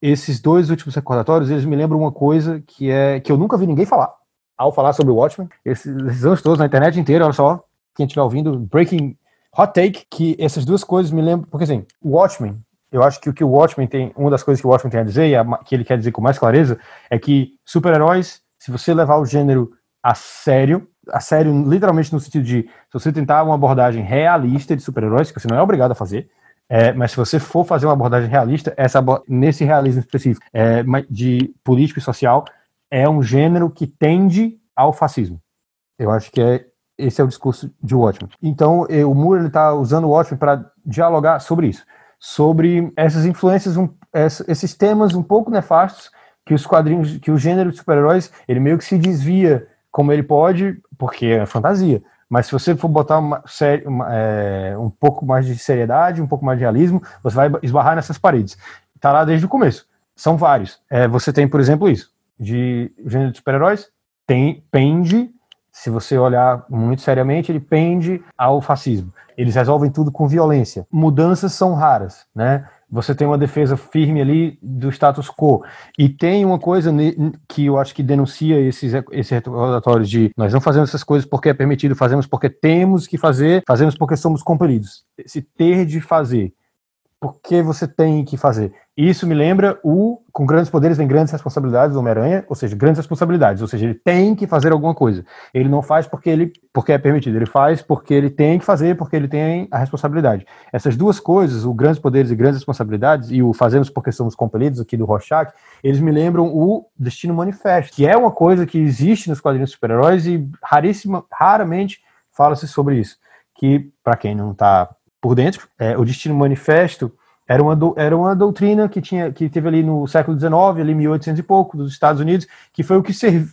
[0.00, 3.66] esses dois últimos recordatórios, eles me lembram uma coisa que é que eu nunca vi
[3.66, 4.12] ninguém falar
[4.56, 5.48] ao falar sobre o Watchmen.
[5.64, 7.62] Esses, esses anos todos na internet inteira, olha só,
[7.94, 9.16] quem estiver ouvindo, Breaking
[9.56, 12.58] Hot Take, que essas duas coisas me lembram, porque assim, o Watchmen,
[12.92, 15.00] eu acho que o que o Watchmen tem, uma das coisas que o Watchmen tem
[15.00, 16.78] a dizer, e a, que ele quer dizer com mais clareza,
[17.10, 22.44] é que super-heróis, se você levar o gênero a sério, a sério literalmente no sentido
[22.44, 25.96] de, se você tentar uma abordagem realista de super-heróis, que você não é obrigado a
[25.96, 26.30] fazer,
[26.68, 31.54] é, mas se você for fazer uma abordagem realista, essa nesse realismo específico é, de
[31.62, 32.44] político e social,
[32.90, 35.40] é um gênero que tende ao fascismo.
[35.98, 36.66] Eu acho que é
[36.98, 38.30] esse é o discurso de Watchmen.
[38.42, 41.84] Então, o Moore está usando o Watchmen para dialogar sobre isso,
[42.18, 43.88] sobre essas influências, um,
[44.48, 46.10] esses temas um pouco nefastos
[46.46, 50.22] que os quadrinhos, que o gênero de super-heróis, ele meio que se desvia como ele
[50.22, 52.02] pode, porque é fantasia.
[52.28, 53.42] Mas se você for botar uma,
[53.84, 57.94] uma, é, um pouco mais de seriedade, um pouco mais de realismo, você vai esbarrar
[57.94, 58.58] nessas paredes.
[58.94, 59.86] Está lá desde o começo.
[60.14, 60.80] São vários.
[60.90, 62.10] É, você tem, por exemplo, isso.
[62.38, 63.88] De gênero de super-heróis,
[64.26, 65.30] tem, pende,
[65.70, 69.12] se você olhar muito seriamente, ele pende ao fascismo.
[69.36, 70.86] Eles resolvem tudo com violência.
[70.90, 72.66] Mudanças são raras, né?
[72.90, 75.62] Você tem uma defesa firme ali do status quo.
[75.98, 76.92] E tem uma coisa
[77.48, 81.48] que eu acho que denuncia esses, esses relatórios de nós não fazemos essas coisas porque
[81.48, 85.04] é permitido, fazemos porque temos que fazer, fazemos porque somos compelidos.
[85.18, 86.54] Esse ter de fazer
[87.20, 88.72] porque você tem que fazer.
[88.96, 92.98] Isso me lembra o com grandes poderes vem grandes responsabilidades do Homem-Aranha, ou seja, grandes
[92.98, 95.24] responsabilidades, ou seja, ele tem que fazer alguma coisa.
[95.52, 98.96] Ele não faz porque ele porque é permitido, ele faz porque ele tem que fazer,
[98.96, 100.46] porque ele tem a responsabilidade.
[100.72, 104.80] Essas duas coisas, o grandes poderes e grandes responsabilidades e o fazemos porque somos compelidos
[104.80, 105.52] aqui do Rorschach,
[105.82, 110.26] eles me lembram o Destino Manifesto, que é uma coisa que existe nos quadrinhos super-heróis
[110.26, 112.00] e raríssima, raramente
[112.30, 113.18] fala-se sobre isso.
[113.54, 114.88] Que para quem não está
[115.20, 115.68] por dentro.
[115.78, 117.12] É, o Destino Manifesto
[117.48, 120.94] era uma, do, era uma doutrina que tinha que teve ali no século XIX, ali
[120.94, 123.12] 1800 e pouco, dos Estados Unidos, que foi o que,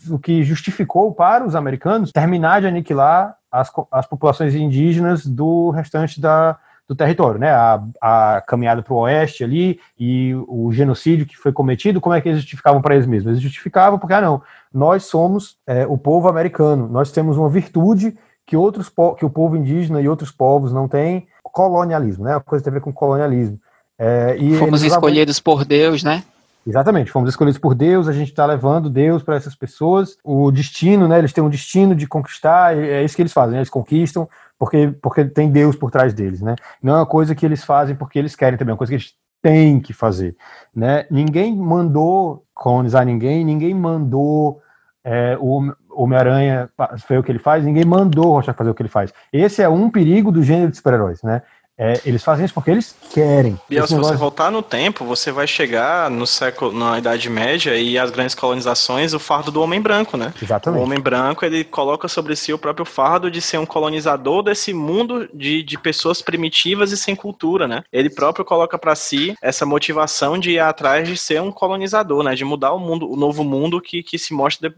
[0.09, 6.19] o que justificou para os americanos terminar de aniquilar as, as populações indígenas do restante
[6.19, 6.57] da,
[6.87, 7.51] do território, né?
[7.51, 12.21] A, a caminhada para o oeste ali e o genocídio que foi cometido, como é
[12.21, 13.31] que eles justificavam para eles mesmos?
[13.31, 14.41] Eles justificavam porque, ah, não,
[14.73, 19.55] nós somos é, o povo americano, nós temos uma virtude que outros que o povo
[19.55, 22.31] indígena e outros povos não têm, colonialismo, né?
[22.31, 23.59] Uma coisa tem a ver com colonialismo.
[24.03, 26.23] É, fomos escolhidos por Deus, né?
[26.65, 30.17] Exatamente, fomos escolhidos por Deus, a gente está levando Deus para essas pessoas.
[30.23, 31.19] O destino, né?
[31.19, 34.93] Eles têm um destino de conquistar, é isso que eles fazem, né, eles conquistam porque,
[35.01, 36.55] porque tem Deus por trás deles, né?
[36.81, 38.95] Não é uma coisa que eles fazem porque eles querem também, é uma coisa que
[38.95, 40.35] eles têm que fazer,
[40.73, 41.05] né?
[41.11, 44.61] Ninguém mandou colonizar ninguém, ninguém mandou
[45.03, 46.69] é, o Homem-Aranha
[47.05, 49.13] foi o que ele faz, ninguém mandou o Rorschach fazer o que ele faz.
[49.33, 51.41] Esse é um perigo do gênero de super-heróis, né?
[51.77, 53.59] É, eles fazem isso porque eles querem.
[53.67, 54.13] Biel, se negócio...
[54.13, 58.35] você voltar no tempo, você vai chegar no século, na Idade Média e as grandes
[58.35, 60.33] colonizações, o fardo do homem branco, né?
[60.41, 60.79] Exatamente.
[60.79, 64.71] O homem branco, ele coloca sobre si o próprio fardo de ser um colonizador desse
[64.73, 67.83] mundo de, de pessoas primitivas e sem cultura, né?
[67.91, 72.35] Ele próprio coloca para si essa motivação de ir atrás de ser um colonizador, né?
[72.35, 74.73] De mudar o mundo, o novo mundo que, que se mostra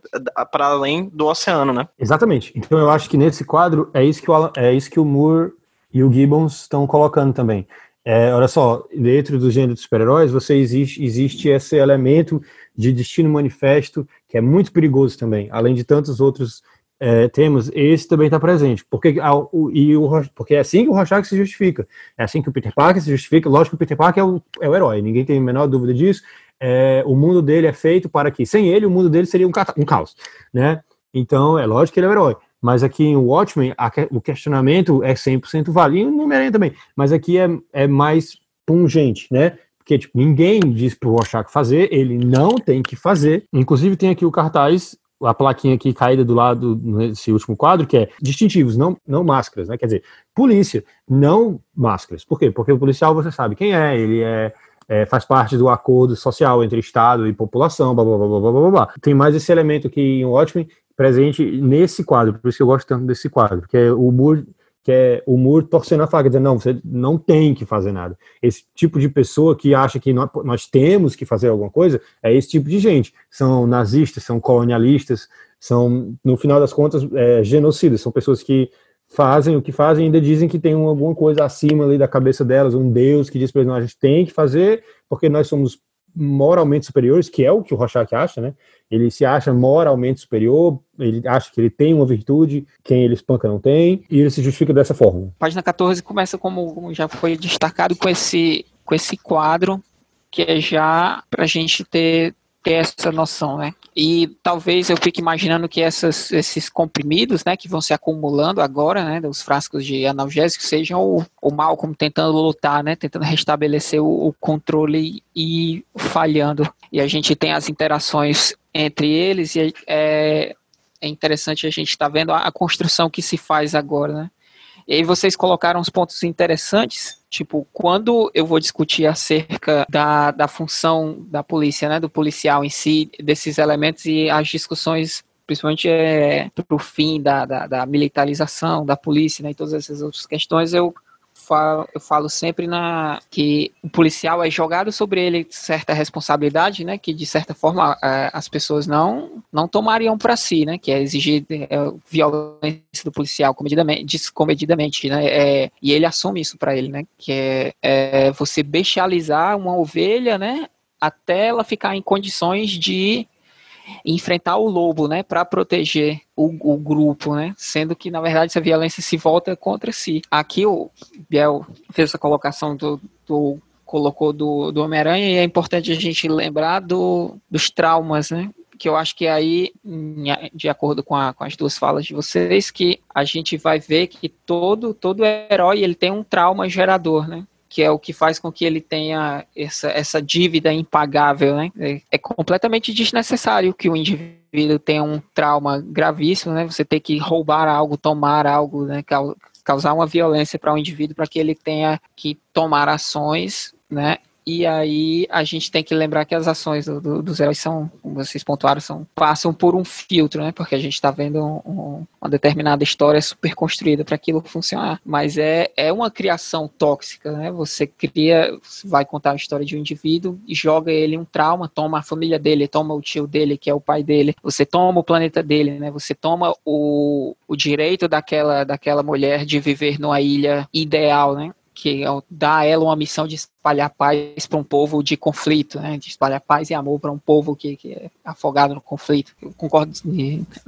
[0.49, 1.87] para além do oceano, né?
[1.99, 2.53] Exatamente.
[2.55, 5.51] Então eu acho que nesse quadro é isso que o, é isso que o Moore
[5.95, 7.65] e o Gibbons estão colocando também.
[8.03, 12.41] É, olha só, dentro do gênero de super-heróis, você existe, existe esse elemento
[12.77, 16.61] de destino manifesto que é muito perigoso também, além de tantos outros
[16.99, 18.85] é, temas, esse também está presente.
[18.89, 19.15] Porque,
[19.53, 22.51] o, e o, porque é assim que o Rorschach se justifica, é assim que o
[22.51, 23.49] Peter Parker se justifica.
[23.49, 25.93] Lógico que o Peter Parker é o, é o herói, ninguém tem a menor dúvida
[25.93, 26.21] disso.
[26.59, 29.51] É, o mundo dele é feito para que, sem ele, o mundo dele seria um,
[29.77, 30.13] um caos,
[30.53, 30.81] né?
[31.13, 32.35] Então, é lógico que ele é o herói.
[32.61, 36.73] Mas aqui em Watchmen, a, o questionamento é 100% válido, e no Homem-Aranha também.
[36.95, 39.57] Mas aqui é, é mais pungente, né?
[39.77, 43.45] Porque tipo, ninguém diz pro Rorschach fazer, ele não tem que fazer.
[43.53, 47.97] Inclusive tem aqui o cartaz, a plaquinha aqui caída do lado nesse último quadro, que
[47.97, 49.77] é distintivos, não, não máscaras, né?
[49.77, 50.03] Quer dizer,
[50.33, 52.25] polícia, não máscaras.
[52.25, 52.49] Por quê?
[52.49, 54.53] Porque o policial você sabe quem é, ele é
[54.87, 58.71] é, faz parte do acordo social entre Estado e população, blá, blá, blá, blá, blá,
[58.71, 58.93] blá.
[59.01, 62.87] Tem mais esse elemento aqui em Watchmen presente nesse quadro, por isso que eu gosto
[62.87, 64.47] tanto desse quadro, que é o Moore,
[64.83, 68.17] que é o Moore torcendo a faca, dizendo, não, você não tem que fazer nada.
[68.41, 72.33] Esse tipo de pessoa que acha que nós, nós temos que fazer alguma coisa, é
[72.33, 73.13] esse tipo de gente.
[73.29, 75.27] São nazistas, são colonialistas,
[75.59, 78.69] são, no final das contas, é, genocidas, são pessoas que
[79.07, 82.43] fazem o que fazem e ainda dizem que tem alguma coisa acima ali da cabeça
[82.43, 85.47] delas, um Deus que diz para eles, não, a gente tem que fazer porque nós
[85.47, 85.79] somos
[86.15, 88.53] moralmente superiores, que é o que o Rorschach acha, né?
[88.89, 93.47] Ele se acha moralmente superior, ele acha que ele tem uma virtude, quem ele espanca
[93.47, 95.33] não tem, e ele se justifica dessa forma.
[95.39, 99.81] Página 14 começa como já foi destacado com esse com esse quadro
[100.29, 103.75] que é já para a gente ter ter essa noção, né?
[103.95, 109.05] E talvez eu fique imaginando que essas, esses comprimidos, né, que vão se acumulando agora,
[109.05, 114.01] né, dos frascos de analgésicos, sejam o, o mal como tentando lutar, né, tentando restabelecer
[114.01, 116.67] o, o controle e falhando.
[116.91, 120.55] E a gente tem as interações entre eles e é,
[121.01, 124.31] é interessante a gente estar tá vendo a, a construção que se faz agora, né?
[124.87, 130.47] E aí vocês colocaram uns pontos interessantes Tipo, quando eu vou discutir acerca da, da
[130.47, 136.49] função da polícia, né, do policial em si, desses elementos e as discussões principalmente é,
[136.55, 140.73] para o fim da, da, da, militarização da polícia né, e todas essas outras questões,
[140.73, 140.95] eu
[141.45, 146.97] falo, eu falo sempre na que o policial é jogado sobre ele certa responsabilidade, né,
[146.97, 151.01] que de certa forma é, as pessoas não não tomariam para si, né, que é
[151.01, 151.67] exigir é,
[152.09, 157.31] violência do policial comedidamente, descomedidamente, né, é, e ele assume isso para ele, né, que
[157.31, 160.67] é, é você bestializar uma ovelha, né,
[160.99, 163.27] até ela ficar em condições de
[164.05, 168.61] enfrentar o lobo, né, para proteger o, o, grupo, né, sendo que na verdade essa
[168.61, 170.21] violência se volta contra si.
[170.29, 170.89] Aqui o
[171.29, 176.27] Biel fez essa colocação do, do colocou do, do Homem-Aranha e é importante a gente
[176.27, 179.71] lembrar do, dos traumas, né, que eu acho que aí,
[180.53, 184.07] de acordo com, a, com, as duas falas de vocês, que a gente vai ver
[184.07, 187.45] que todo, todo herói ele tem um trauma gerador, né?
[187.75, 191.69] Que é o que faz com que ele tenha essa, essa dívida impagável, né?
[191.77, 196.63] É, é completamente desnecessário que o indivíduo tenha um trauma gravíssimo, né?
[196.63, 199.03] Você ter que roubar algo, tomar algo, né?
[199.61, 204.19] Causar uma violência para o um indivíduo para que ele tenha que tomar ações, né?
[204.45, 207.91] E aí a gente tem que lembrar que as ações do, do, dos heróis são,
[208.01, 210.51] como vocês pontuaram, são, passam por um filtro, né?
[210.51, 215.01] Porque a gente está vendo um, um, uma determinada história super construída para aquilo funcionar.
[215.03, 217.51] Mas é, é uma criação tóxica, né?
[217.51, 221.99] Você cria, vai contar a história de um indivíduo e joga ele um trauma, toma
[221.99, 225.03] a família dele, toma o tio dele, que é o pai dele, você toma o
[225.03, 225.89] planeta dele, né?
[225.89, 231.51] Você toma o, o direito daquela, daquela mulher de viver numa ilha ideal, né?
[231.75, 235.97] que dá a ela uma missão de espalhar paz para um povo de conflito, né?
[235.97, 239.35] de espalhar paz e amor para um povo que, que, é afogado no conflito.
[239.41, 239.91] Eu concordo,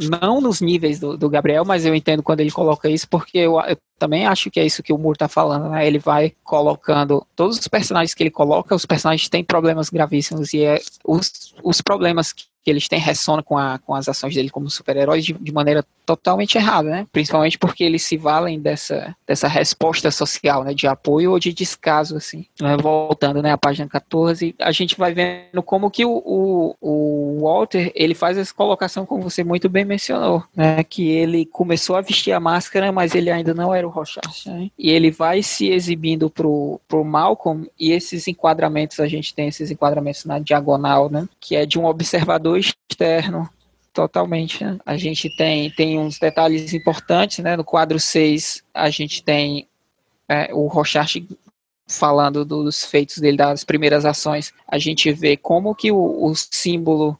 [0.09, 3.59] não nos níveis do, do Gabriel, mas eu entendo quando ele coloca isso, porque eu,
[3.61, 5.69] eu também acho que é isso que o Moore está falando.
[5.69, 5.85] Né?
[5.85, 10.63] Ele vai colocando todos os personagens que ele coloca, os personagens têm problemas gravíssimos e
[10.63, 14.69] é os, os problemas que que eles têm ressona com, com as ações dele como
[14.69, 17.07] super-heróis de, de, maneira totalmente errada, né?
[17.13, 20.73] Principalmente porque eles se valem dessa, dessa resposta social, né?
[20.73, 22.45] De apoio ou de descaso, assim.
[22.87, 23.51] Voltando, né?
[23.51, 28.37] À página 14, a gente vai vendo como que o, o, o Walter, ele faz
[28.37, 30.83] essa colocação, como você muito bem mencionou, né?
[30.83, 34.71] Que ele começou a vestir a máscara, mas ele ainda não era o Rorschach, né?
[34.77, 39.69] E ele vai se exibindo pro, pro Malcolm e esses enquadramentos, a gente tem esses
[39.69, 41.27] enquadramentos na diagonal, né?
[41.39, 43.49] Que é de um observador externo,
[43.93, 44.63] totalmente.
[44.63, 44.77] Né?
[44.85, 47.57] A gente tem, tem uns detalhes importantes, né?
[47.57, 49.67] No quadro 6, a gente tem
[50.29, 51.27] é, o Rochard
[51.87, 54.53] falando dos feitos dele, das primeiras ações.
[54.67, 57.17] A gente vê como que o, o símbolo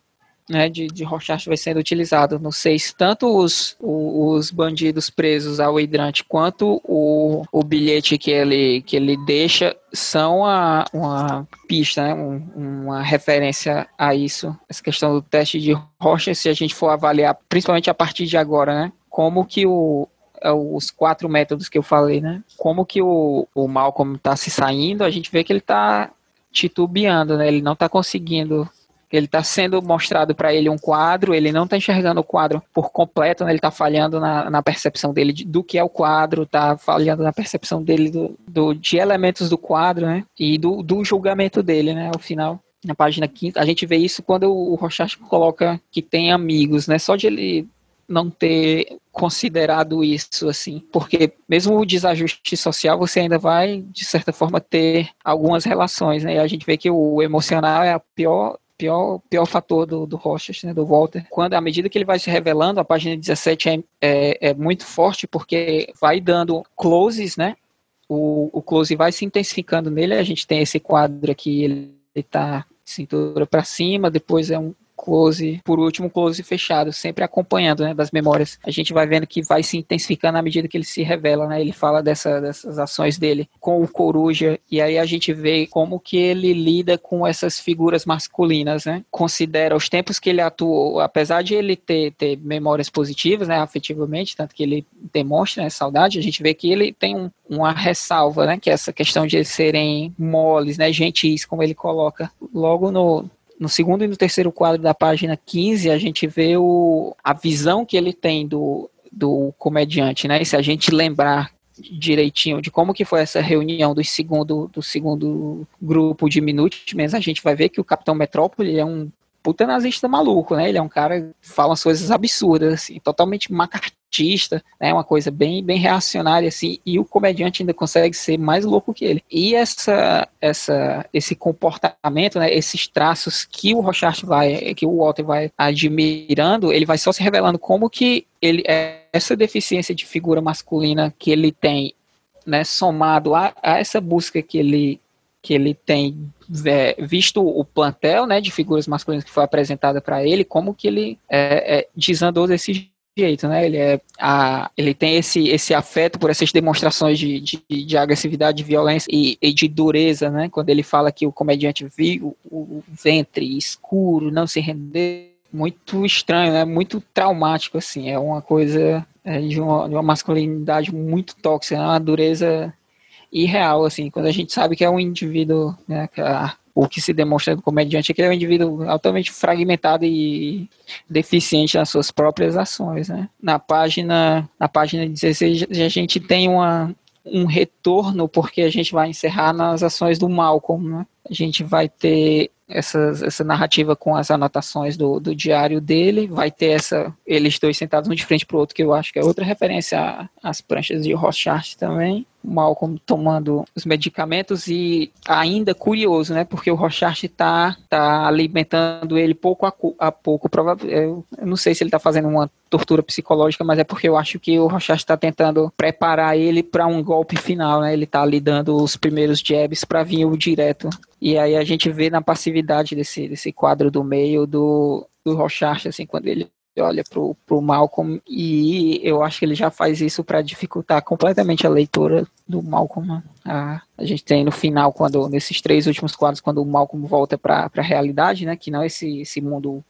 [0.49, 5.79] né, de, de Rorschach vai sendo utilizado no 6, tanto os, os bandidos presos ao
[5.79, 12.13] hidrante quanto o, o bilhete que ele, que ele deixa são a, uma pista, né,
[12.13, 14.55] um, uma referência a isso.
[14.69, 18.37] Essa questão do teste de Rocha, se a gente for avaliar, principalmente a partir de
[18.37, 20.07] agora, né, como que o,
[20.43, 22.43] os quatro métodos que eu falei, né?
[22.57, 26.11] Como que o, o Malcolm está se saindo, a gente vê que ele está
[26.51, 27.47] titubeando, né?
[27.47, 28.69] Ele não está conseguindo
[29.11, 32.91] ele está sendo mostrado para ele um quadro, ele não está enxergando o quadro por
[32.91, 33.51] completo, né?
[33.51, 37.23] ele está falhando na, na, percepção dele de, do que é o quadro, está falhando
[37.23, 40.25] na percepção dele do, do, de elementos do quadro, né?
[40.37, 42.11] E do, do julgamento dele, né?
[42.13, 46.31] Ao final na página 15, a gente vê isso quando o Rochard coloca que tem
[46.31, 46.99] amigos, né?
[46.99, 47.67] Só de ele
[48.07, 54.31] não ter considerado isso assim, porque mesmo o desajuste social você ainda vai de certa
[54.31, 56.35] forma ter algumas relações, né?
[56.35, 60.15] E a gente vê que o emocional é a pior pior, pior fator do, do
[60.15, 61.25] Rochas, né, do Walter.
[61.29, 64.85] Quando, à medida que ele vai se revelando, a página 17 é, é, é muito
[64.85, 67.55] forte porque vai dando closes, né?
[68.07, 70.13] O, o close vai se intensificando nele.
[70.13, 75.61] A gente tem esse quadro aqui, ele está cintura para cima, depois é um close,
[75.63, 78.59] por último, close fechado, sempre acompanhando, né, das memórias.
[78.65, 81.61] A gente vai vendo que vai se intensificando à medida que ele se revela, né?
[81.61, 85.99] Ele fala dessa, dessas ações dele com o Coruja e aí a gente vê como
[85.99, 89.03] que ele lida com essas figuras masculinas, né?
[89.11, 94.35] Considera os tempos que ele atuou, apesar de ele ter, ter memórias positivas, né, afetivamente,
[94.35, 98.45] tanto que ele demonstra né, saudade, a gente vê que ele tem um, uma ressalva,
[98.45, 103.29] né, que é essa questão de serem moles, né, gentis, como ele coloca logo no,
[103.59, 107.85] no segundo e no terceiro quadro da página 15, a gente vê o, a visão
[107.85, 110.41] que ele tem do, do comediante, né?
[110.41, 114.81] E se a gente lembrar direitinho de como que foi essa reunião do segundo, do
[114.81, 119.09] segundo grupo de Minutemen, a gente vai ver que o Capitão Metrópole é um
[119.47, 120.67] puta nazista maluco, né?
[120.67, 124.91] Ele é um cara que fala umas coisas absurdas, assim, totalmente macartista, né?
[124.91, 129.05] Uma coisa bem, bem reacionária, assim, e o comediante ainda consegue ser mais louco que
[129.05, 129.23] ele.
[129.31, 132.53] E essa, essa, esse comportamento, né?
[132.53, 137.23] Esses traços que o Rochard vai, que o Walter vai admirando, ele vai só se
[137.23, 141.93] revelando como que ele é essa deficiência de figura masculina que ele tem,
[142.45, 144.99] né, somado a, a essa busca que ele
[145.47, 146.29] que ele tem
[146.65, 150.89] é, visto o plantel né, de figuras masculinas que foi apresentada para ele, como que
[150.89, 153.65] ele é, é, desandou desse jeito, né?
[153.65, 158.57] Ele, é, a, ele tem esse, esse afeto por essas demonstrações de, de, de agressividade,
[158.57, 160.49] de violência e, e, de dureza, né?
[160.49, 166.05] Quando ele fala que o comediante viu o, o ventre escuro, não se render, muito
[166.05, 166.65] estranho, né?
[166.65, 168.09] Muito traumático, assim.
[168.09, 171.85] É uma coisa é, de, uma, de uma masculinidade muito tóxica, né?
[171.85, 172.73] uma dureza
[173.31, 176.21] irreal, assim, quando a gente sabe que é um indivíduo, né, que
[176.73, 180.69] o que se demonstra do comediante é que ele é um indivíduo altamente fragmentado e
[181.09, 183.29] deficiente nas suas próprias ações, né.
[183.41, 189.09] Na página, na página 16 a gente tem uma, um retorno porque a gente vai
[189.09, 191.05] encerrar nas ações do Malcolm, né.
[191.29, 196.51] A gente vai ter essa, essa narrativa com as anotações do, do diário dele, vai
[196.51, 199.19] ter essa eles dois sentados um de frente para o outro, que eu acho que
[199.19, 202.25] é outra referência às pranchas de Rothschild também.
[202.47, 206.45] Malcolm tomando os medicamentos e ainda curioso, né?
[206.45, 210.49] Porque o Rochard está tá alimentando ele pouco a, a pouco.
[210.83, 214.39] Eu, não sei se ele está fazendo uma tortura psicológica, mas é porque eu acho
[214.39, 217.93] que o Rochard está tentando preparar ele para um golpe final, né?
[217.93, 220.89] Ele está ali dando os primeiros jabs para vir o direto.
[221.21, 225.87] E aí a gente vê na passividade desse, desse quadro do meio do, do Rochard,
[225.87, 226.47] assim, quando ele
[226.81, 231.65] olha pro, pro Malcolm e eu acho que ele já faz isso para dificultar completamente
[231.65, 233.07] a leitura do Malcolm.
[233.07, 233.23] Né?
[233.45, 237.37] A, a gente tem no final, quando nesses três últimos quadros, quando o Malcolm volta
[237.37, 239.83] para a realidade, né, que não é esse, esse mundo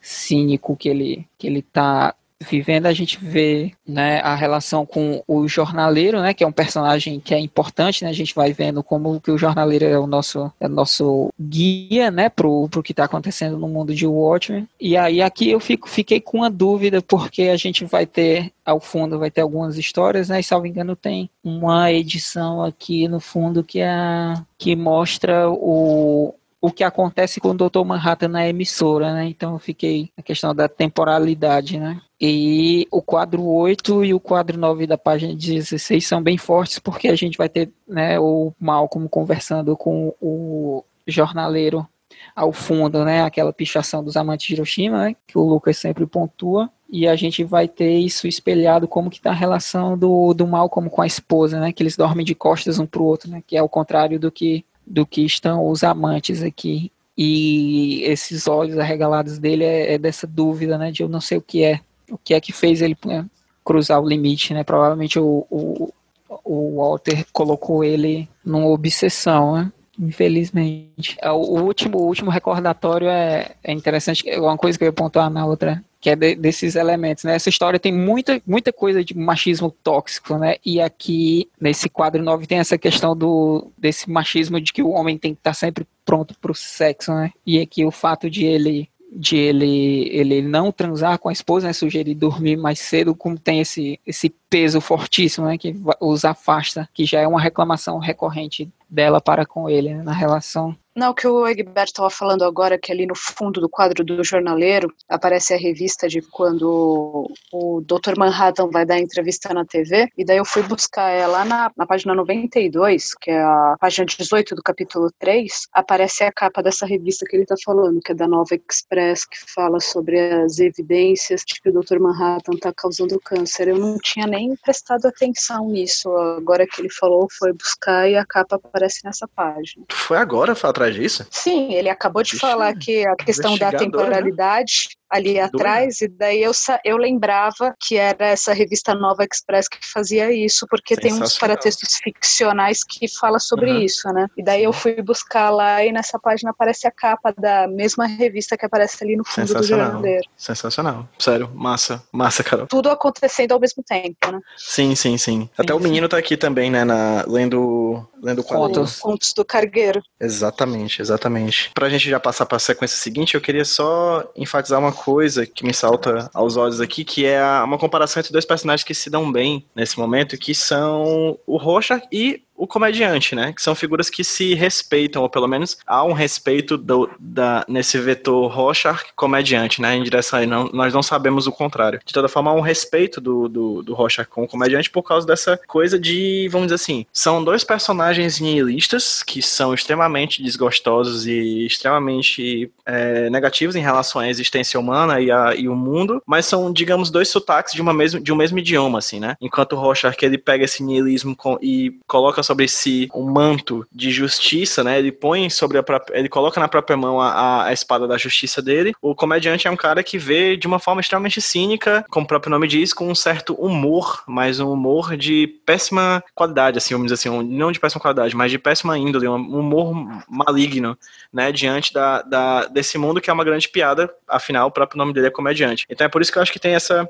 [0.00, 2.14] cínico que ele que ele tá
[2.48, 7.20] vivendo a gente vê né, a relação com o jornaleiro, né, que é um personagem
[7.20, 10.50] que é importante, né, a gente vai vendo como que o jornaleiro é o nosso,
[10.58, 14.66] é o nosso guia, né, pro, pro que está acontecendo no mundo de Watchmen.
[14.80, 18.78] E aí aqui eu fico, fiquei com uma dúvida porque a gente vai ter ao
[18.78, 23.64] fundo vai ter algumas histórias, né, e salvo engano tem uma edição aqui no fundo
[23.64, 27.84] que é que mostra o o que acontece com o Dr.
[27.84, 29.26] Manhattan na emissora, né?
[29.26, 32.00] Então eu fiquei a questão da temporalidade, né?
[32.20, 37.08] E o quadro 8 e o quadro 9 da página 16 são bem fortes porque
[37.08, 41.86] a gente vai ter né, o Malcolm conversando com o jornaleiro
[42.34, 46.70] ao fundo, né, aquela pichação dos amantes de Hiroshima, né, que o Lucas sempre pontua,
[46.88, 50.90] e a gente vai ter isso espelhado como que está a relação do, do Malcolm
[50.90, 53.56] com a esposa, né, que eles dormem de costas um para o outro, né, que
[53.56, 56.90] é o contrário do que do que estão os amantes aqui.
[57.16, 60.90] E esses olhos arregalados dele é, é dessa dúvida, né?
[60.90, 61.80] De eu não sei o que é.
[62.10, 63.24] O que é que fez ele né,
[63.64, 64.64] cruzar o limite, né?
[64.64, 65.92] Provavelmente o, o,
[66.44, 69.72] o Walter colocou ele numa obsessão, né?
[69.98, 71.16] Infelizmente.
[71.20, 74.28] É, o último, o último recordatório é, é interessante.
[74.28, 77.34] É uma coisa que eu ia pontuar na outra que é de, desses elementos, né?
[77.34, 80.56] Essa história tem muita, muita coisa de machismo tóxico, né?
[80.64, 85.18] E aqui, nesse quadro 9, tem essa questão do, desse machismo de que o homem
[85.18, 87.32] tem que estar sempre pronto para o sexo, né?
[87.46, 91.72] E aqui o fato de ele de ele, ele não transar com a esposa, né,
[91.72, 97.06] sugerir dormir mais cedo, como tem esse, esse peso fortíssimo, né, que os afasta, que
[97.06, 101.26] já é uma reclamação recorrente dela para com ele, né, na relação não, o que
[101.26, 105.56] o Egberto estava falando agora, que ali no fundo do quadro do jornaleiro aparece a
[105.56, 108.18] revista de quando o Dr.
[108.18, 112.12] Manhattan vai dar entrevista na TV, e daí eu fui buscar ela na, na página
[112.12, 117.36] 92, que é a página 18 do capítulo 3, aparece a capa dessa revista que
[117.36, 121.70] ele está falando, que é da Nova Express, que fala sobre as evidências de que
[121.70, 122.00] o Dr.
[122.00, 123.68] Manhattan está causando câncer.
[123.68, 128.24] Eu não tinha nem prestado atenção nisso, agora que ele falou, foi buscar e a
[128.24, 129.84] capa aparece nessa página.
[129.90, 131.26] Foi agora, atrás disso?
[131.30, 133.78] Sim, ele acabou de Vixe, falar que a questão da né?
[133.78, 136.52] temporalidade ali atrás, e daí eu,
[136.84, 141.96] eu lembrava que era essa revista Nova Express que fazia isso, porque tem uns paratextos
[141.96, 143.80] ficcionais que fala sobre uhum.
[143.80, 144.26] isso, né?
[144.36, 148.56] E daí eu fui buscar lá e nessa página aparece a capa da mesma revista
[148.56, 150.24] que aparece ali no fundo do jornaleiro.
[150.36, 151.08] Sensacional.
[151.18, 152.02] Sério, massa.
[152.12, 152.66] Massa, Carol.
[152.66, 154.40] Tudo acontecendo ao mesmo tempo, né?
[154.56, 155.48] Sim, sim, sim.
[155.58, 158.98] Até sim, o menino tá aqui também, né, na, lendo, lendo contos.
[158.98, 160.02] Contos do Cargueiro.
[160.20, 161.70] Exatamente, exatamente.
[161.74, 165.72] Pra gente já passar pra sequência seguinte, eu queria só enfatizar uma coisa que me
[165.72, 169.66] salta aos olhos aqui, que é uma comparação entre dois personagens que se dão bem
[169.74, 173.54] nesse momento, que são o Rocha e o comediante, né?
[173.54, 177.96] Que são figuras que se respeitam, ou pelo menos há um respeito do, da, nesse
[177.98, 179.96] vetor Rorschach comediante, né?
[179.96, 182.00] Em direção a não, nós não sabemos o contrário.
[182.04, 185.26] De toda forma, há um respeito do, do, do Rorschach com o comediante por causa
[185.26, 191.64] dessa coisa de, vamos dizer assim, são dois personagens nihilistas que são extremamente desgostosos e
[191.64, 196.70] extremamente é, negativos em relação à existência humana e, a, e o mundo, mas são,
[196.70, 199.34] digamos, dois sotaques de, uma mesmo, de um mesmo idioma, assim, né?
[199.40, 204.10] Enquanto o Rorschach, ele pega esse nihilismo com, e coloca sobre si um manto de
[204.10, 204.98] justiça, né?
[204.98, 208.60] Ele põe sobre a própria, ele coloca na própria mão a, a, espada da justiça
[208.60, 208.92] dele.
[209.00, 212.50] O comediante é um cara que vê de uma forma extremamente cínica, como o próprio
[212.50, 217.28] nome diz, com um certo humor, mas um humor de péssima qualidade, assim, vamos dizer
[217.28, 219.94] assim, não de péssima qualidade, mas de péssima índole, um humor
[220.28, 220.98] maligno,
[221.32, 221.52] né?
[221.52, 225.28] Diante da, da, desse mundo que é uma grande piada, afinal, o próprio nome dele
[225.28, 225.86] é comediante.
[225.88, 227.08] Então é por isso que eu acho que tem essa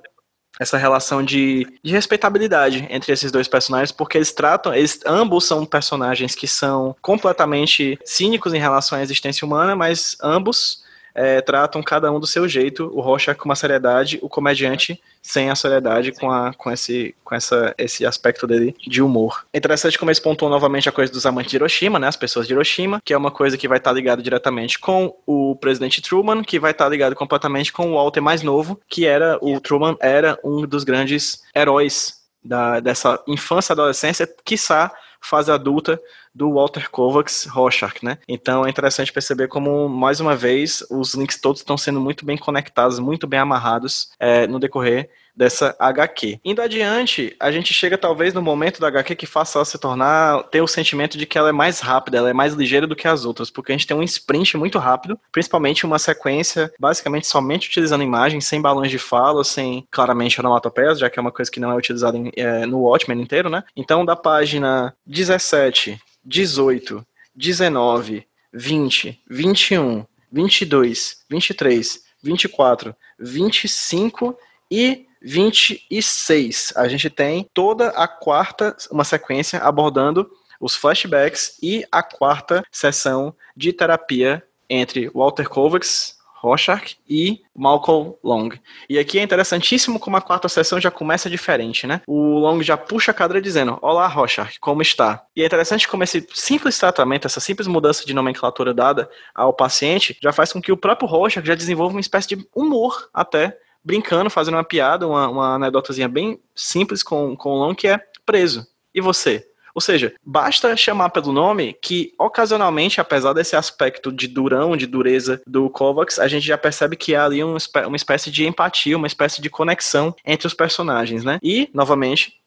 [0.59, 5.65] essa relação de, de respeitabilidade entre esses dois personagens, porque eles tratam, eles ambos são
[5.65, 10.83] personagens que são completamente cínicos em relação à existência humana, mas ambos
[11.15, 15.51] é, tratam cada um do seu jeito, o Rocha com uma seriedade, o comediante sem
[15.51, 19.45] a seriedade, com, a, com, esse, com essa, esse aspecto dele de humor.
[19.53, 22.55] Interessante como eles pontuam novamente a coisa dos amantes de Hiroshima, né, as pessoas de
[22.55, 26.59] Hiroshima, que é uma coisa que vai estar ligada diretamente com o presidente Truman, que
[26.59, 30.67] vai estar ligado completamente com o Walter mais novo, que era, o Truman era um
[30.67, 34.91] dos grandes heróis da, dessa infância, adolescência, quiçá
[35.21, 36.01] fase adulta
[36.34, 38.18] do Walter Kovacs Rorschach, né?
[38.28, 42.36] Então é interessante perceber como, mais uma vez, os links todos estão sendo muito bem
[42.36, 46.39] conectados, muito bem amarrados é, no decorrer dessa HQ.
[46.44, 50.42] Indo adiante, a gente chega talvez no momento da HQ que faça ela se tornar,
[50.44, 53.09] ter o sentimento de que ela é mais rápida, ela é mais ligeira do que
[53.09, 57.68] as outras, porque a gente tem um sprint muito rápido, principalmente uma sequência basicamente somente
[57.68, 61.60] utilizando imagens, sem balões de fala, sem claramente onomatopeias, já que é uma coisa que
[61.60, 63.65] não é utilizada em, é, no Watchmen inteiro, né?
[63.75, 74.39] Então, da página 17, 18, 19, 20, 21, 22, 23, 24, 25
[74.71, 82.03] e 26, a gente tem toda a quarta, uma sequência abordando os flashbacks e a
[82.03, 88.49] quarta sessão de terapia entre Walter Kovacs, Rorschach e Malcolm Long.
[88.89, 92.01] E aqui é interessantíssimo como a quarta sessão já começa diferente, né?
[92.07, 95.23] O Long já puxa a cadeira dizendo: Olá, Rorschach, como está?
[95.36, 100.17] E é interessante como esse simples tratamento, essa simples mudança de nomenclatura dada ao paciente,
[100.23, 104.31] já faz com que o próprio Rorschach já desenvolva uma espécie de humor até brincando,
[104.31, 108.67] fazendo uma piada, uma, uma anedotazinha bem simples com, com o Long, que é preso.
[108.94, 109.50] E você?
[109.75, 115.41] Ou seja, basta chamar pelo nome que, ocasionalmente, apesar desse aspecto de durão, de dureza
[115.47, 119.41] do Kovacs, a gente já percebe que há ali uma espécie de empatia, uma espécie
[119.41, 121.39] de conexão entre os personagens, né?
[121.43, 122.41] E, novamente,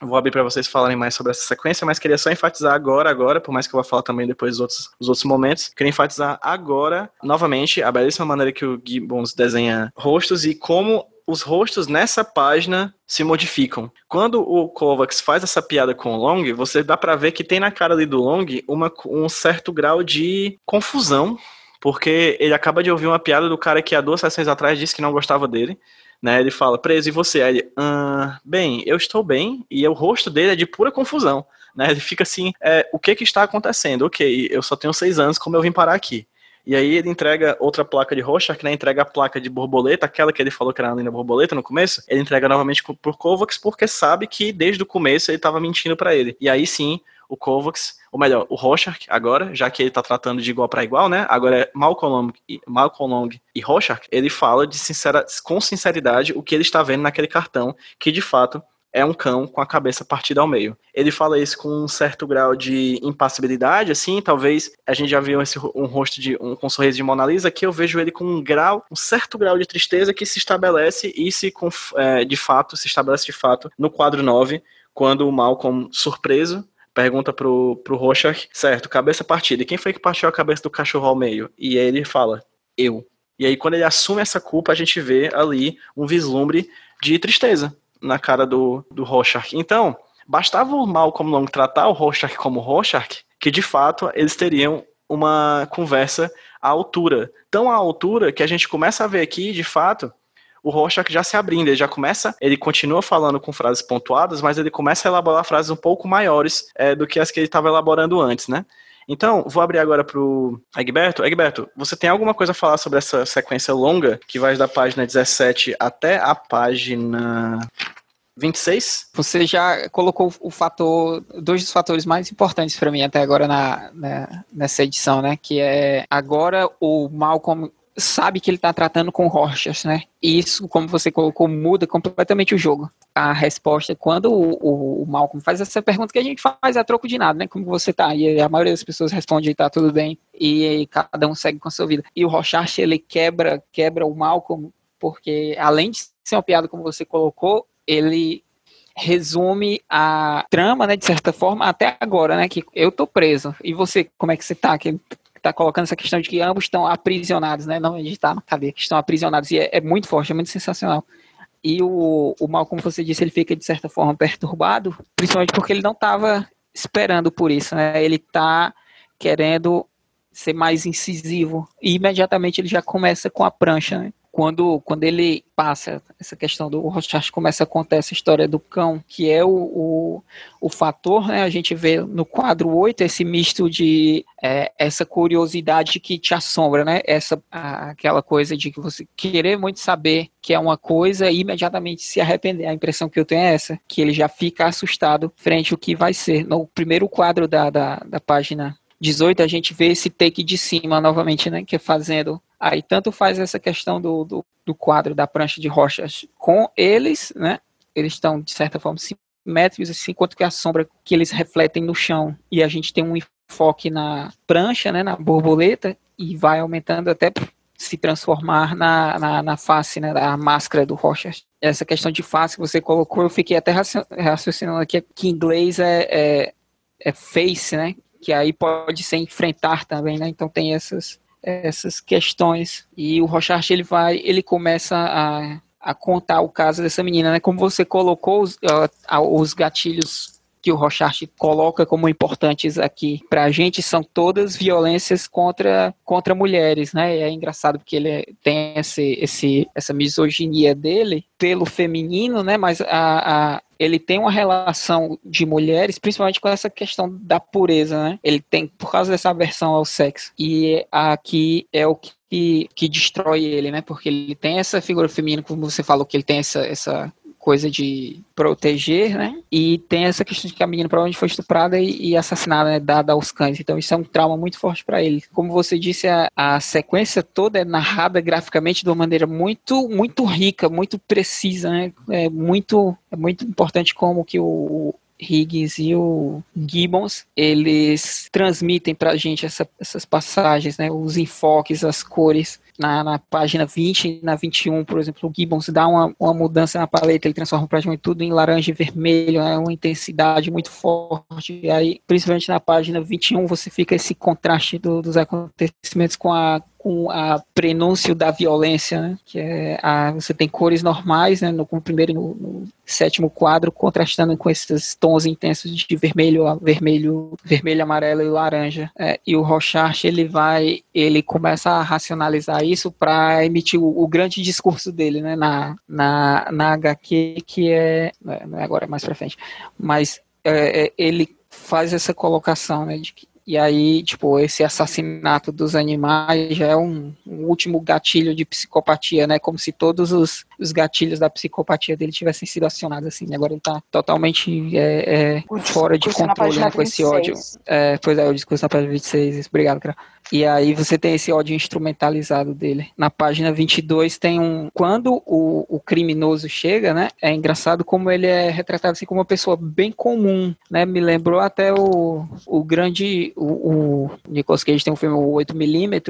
[0.00, 3.40] Vou abrir para vocês falarem mais sobre essa sequência, mas queria só enfatizar agora, agora,
[3.40, 6.38] por mais que eu vá falar também depois dos outros, dos outros momentos, queria enfatizar
[6.42, 12.24] agora, novamente, a belíssima maneira que o Gibbons desenha rostos e como os rostos nessa
[12.24, 13.90] página se modificam.
[14.08, 17.58] Quando o Kovacs faz essa piada com o Long, você dá para ver que tem
[17.58, 21.38] na cara ali do Long uma, um certo grau de confusão,
[21.80, 24.94] porque ele acaba de ouvir uma piada do cara que há duas sessões atrás disse
[24.94, 25.78] que não gostava dele
[26.22, 26.40] né?
[26.40, 27.42] Ele fala, preso, e você?
[27.42, 31.44] Aí ele, ah, bem, eu estou bem, e o rosto dele é de pura confusão,
[31.74, 31.90] né?
[31.90, 34.02] Ele fica assim, é, o que que está acontecendo?
[34.06, 36.26] Ok, eu só tenho seis anos, como eu vim parar aqui?
[36.66, 38.22] E aí ele entrega outra placa de
[38.58, 41.10] que né, entrega a placa de borboleta, aquela que ele falou que era a linda
[41.10, 45.36] borboleta no começo, ele entrega novamente por Kovacs porque sabe que desde o começo ele
[45.36, 46.36] estava mentindo para ele.
[46.40, 50.42] E aí sim, o Kovacs, ou melhor, o Rorschach agora, já que ele tá tratando
[50.42, 51.26] de igual para igual, né?
[51.28, 56.42] Agora é Malcolm Long, Malcolm Long e Rorschach, ele fala de sincera, com sinceridade o
[56.42, 58.62] que ele está vendo naquele cartão, que de fato
[58.96, 60.74] é um cão com a cabeça partida ao meio.
[60.94, 65.42] Ele fala isso com um certo grau de impassibilidade, assim, talvez a gente já viu
[65.42, 68.10] esse, um rosto de um, com um sorriso de Mona Lisa, que eu vejo ele
[68.10, 71.52] com um grau, um certo grau de tristeza que se estabelece e se
[71.96, 74.62] é, de fato se estabelece de fato no quadro 9,
[74.94, 79.62] quando o Malcolm surpreso pergunta pro, pro Rorschach, certo, cabeça partida.
[79.62, 81.50] E quem foi que partiu a cabeça do cachorro ao meio?
[81.58, 82.42] E ele fala,
[82.78, 83.06] eu.
[83.38, 86.70] E aí quando ele assume essa culpa, a gente vê ali um vislumbre
[87.02, 87.76] de tristeza
[88.06, 89.56] na cara do, do Rorschach.
[89.56, 94.84] Então, bastava o Malcolm Long tratar o Rorschach como Rorschach, que de fato eles teriam
[95.08, 97.30] uma conversa à altura.
[97.50, 100.12] Tão à altura que a gente começa a ver aqui, de fato,
[100.62, 104.58] o Rorschach já se abrindo, ele já começa, ele continua falando com frases pontuadas, mas
[104.58, 107.68] ele começa a elaborar frases um pouco maiores é, do que as que ele estava
[107.68, 108.66] elaborando antes, né?
[109.08, 111.24] Então, vou abrir agora para o Egberto.
[111.24, 115.06] Egberto, você tem alguma coisa a falar sobre essa sequência longa que vai da página
[115.06, 117.60] 17 até a página
[118.36, 119.08] 26?
[119.14, 123.90] Você já colocou o fator, dois dos fatores mais importantes para mim até agora na,
[123.94, 125.36] na, nessa edição, né?
[125.40, 130.02] Que é agora o Malcolm sabe que ele está tratando com rochas, né?
[130.22, 132.90] E isso, como você colocou, muda completamente o jogo.
[133.14, 136.84] A resposta, quando o, o, o, Malcolm faz essa pergunta que a gente faz a
[136.84, 137.46] troco de nada, né?
[137.46, 138.14] Como você tá?
[138.14, 140.18] E a maioria das pessoas responde, tá tudo bem.
[140.34, 142.04] E, e cada um segue com a sua vida.
[142.14, 146.82] E o Rochard, ele quebra, quebra o Malcolm, porque além de ser uma piada, como
[146.82, 148.42] você colocou, ele
[148.96, 153.54] resume a trama, né, de certa forma, até agora, né, que eu tô preso.
[153.62, 154.78] E você, como é que você tá?
[154.78, 154.98] Que
[155.42, 157.78] tá colocando essa questão de que ambos estão aprisionados, né?
[157.78, 159.50] Não, a gente tá na cadeia, estão aprisionados.
[159.50, 161.04] E é, é muito forte, é muito sensacional.
[161.62, 165.72] E o, o mal, como você disse, ele fica de certa forma perturbado, principalmente porque
[165.72, 168.02] ele não estava esperando por isso, né?
[168.02, 168.74] Ele tá
[169.18, 169.86] querendo
[170.32, 171.68] ser mais incisivo.
[171.80, 174.12] E imediatamente ele já começa com a prancha, né?
[174.36, 179.02] Quando, quando ele passa essa questão do Rothschild começa a contar essa história do cão,
[179.08, 180.22] que é o, o,
[180.60, 181.42] o fator, né?
[181.42, 186.84] A gente vê no quadro 8 esse misto de é, essa curiosidade que te assombra,
[186.84, 187.00] né?
[187.06, 192.02] Essa aquela coisa de que você querer muito saber que é uma coisa e imediatamente
[192.02, 192.66] se arrepender.
[192.66, 195.96] A impressão que eu tenho é essa, que ele já fica assustado frente ao que
[195.96, 196.46] vai ser.
[196.46, 201.00] No primeiro quadro da, da, da página 18, a gente vê esse take de cima
[201.00, 201.64] novamente, né?
[201.64, 205.68] Que é fazendo Aí tanto faz essa questão do, do, do, quadro da prancha de
[205.68, 207.60] rochas com eles, né?
[207.94, 211.94] Eles estão, de certa forma, simétricos, assim, enquanto que a sombra que eles refletem no
[211.94, 212.36] chão.
[212.50, 215.02] E a gente tem um enfoque na prancha, né?
[215.02, 217.30] Na borboleta, e vai aumentando até
[217.76, 220.14] se transformar na, na, na face, né?
[220.14, 221.44] Da máscara do Rochas.
[221.60, 225.78] Essa questão de face que você colocou, eu fiquei até raciocinando aqui que em inglês
[225.78, 226.54] é, é,
[227.00, 227.94] é face, né?
[228.20, 230.28] Que aí pode ser enfrentar também, né?
[230.28, 232.86] Então tem essas essas questões.
[232.96, 237.40] E o Rochard ele vai, ele começa a, a contar o caso dessa menina, né?
[237.40, 238.58] Como você colocou os,
[239.30, 240.35] os gatilhos
[240.66, 246.34] que o Rochard coloca como importantes aqui para a gente são todas violências contra, contra
[246.34, 247.18] mulheres, né?
[247.18, 252.56] É engraçado porque ele tem esse, esse, essa misoginia dele pelo feminino, né?
[252.56, 252.86] Mas a,
[253.54, 258.18] a ele tem uma relação de mulheres, principalmente com essa questão da pureza, né?
[258.24, 260.32] Ele tem, por causa dessa aversão ao sexo.
[260.36, 263.82] E aqui é o que, que destrói ele, né?
[263.82, 267.12] Porque ele tem essa figura feminina, como você falou, que ele tem essa, essa
[267.46, 269.40] coisa de proteger, né?
[269.52, 272.80] E tem essa questão de que a menina provavelmente foi estuprada e, e assassinada, né?
[272.80, 273.60] Dada aos cães.
[273.60, 275.22] Então isso é um trauma muito forte para ele.
[275.32, 280.24] Como você disse, a, a, sequência toda é narrada graficamente de uma maneira muito, muito
[280.24, 281.92] rica, muito precisa, né?
[282.10, 289.16] É muito, é muito importante como que o, Higgins e o Gibbons, eles transmitem pra
[289.16, 292.60] gente essa, essas passagens, né, os enfoques, as cores.
[292.78, 296.78] Na, na página 20 e na 21, por exemplo, o Gibbons dá uma, uma mudança
[296.78, 300.70] na paleta, ele transforma praticamente tudo em laranja e vermelho, é né, uma intensidade muito
[300.70, 301.60] forte.
[301.62, 306.62] E aí, principalmente na página 21, você fica esse contraste do, dos acontecimentos com a
[306.86, 309.18] com a prenúncio da violência, né?
[309.24, 311.50] que é a, você tem cores normais, né?
[311.50, 316.44] no, no primeiro e no, no, sétimo quadro, contrastando com esses tons intensos de vermelho,
[316.62, 318.88] vermelho, vermelho, amarelo e laranja.
[318.96, 324.06] É, e o Rochart ele vai, ele começa a racionalizar isso para emitir o, o,
[324.06, 325.34] grande discurso dele, né?
[325.34, 329.36] na, na, na HQ, que é, não é agora, é mais para frente,
[329.76, 335.52] mas é, é, ele faz essa colocação né, de que e aí, tipo, esse assassinato
[335.52, 339.38] dos animais já é um, um, último gatilho de psicopatia, né?
[339.38, 343.32] Como se todos os, os gatilhos da psicopatia dele tivessem sido acionados, assim.
[343.32, 347.34] Agora ele tá totalmente é, é, fora de controle né, com esse ódio.
[347.64, 349.46] É, pois é, o discurso na página 26.
[349.46, 349.96] Obrigado, cara.
[350.32, 352.88] E aí você tem esse ódio instrumentalizado dele.
[352.96, 354.68] Na página 22 tem um...
[354.74, 357.08] Quando o, o criminoso chega, né?
[357.22, 360.84] É engraçado como ele é retratado assim como uma pessoa bem comum, né?
[360.84, 363.32] Me lembrou até o, o grande...
[363.36, 366.00] O, o Nicolas Cage tem um filme 8mm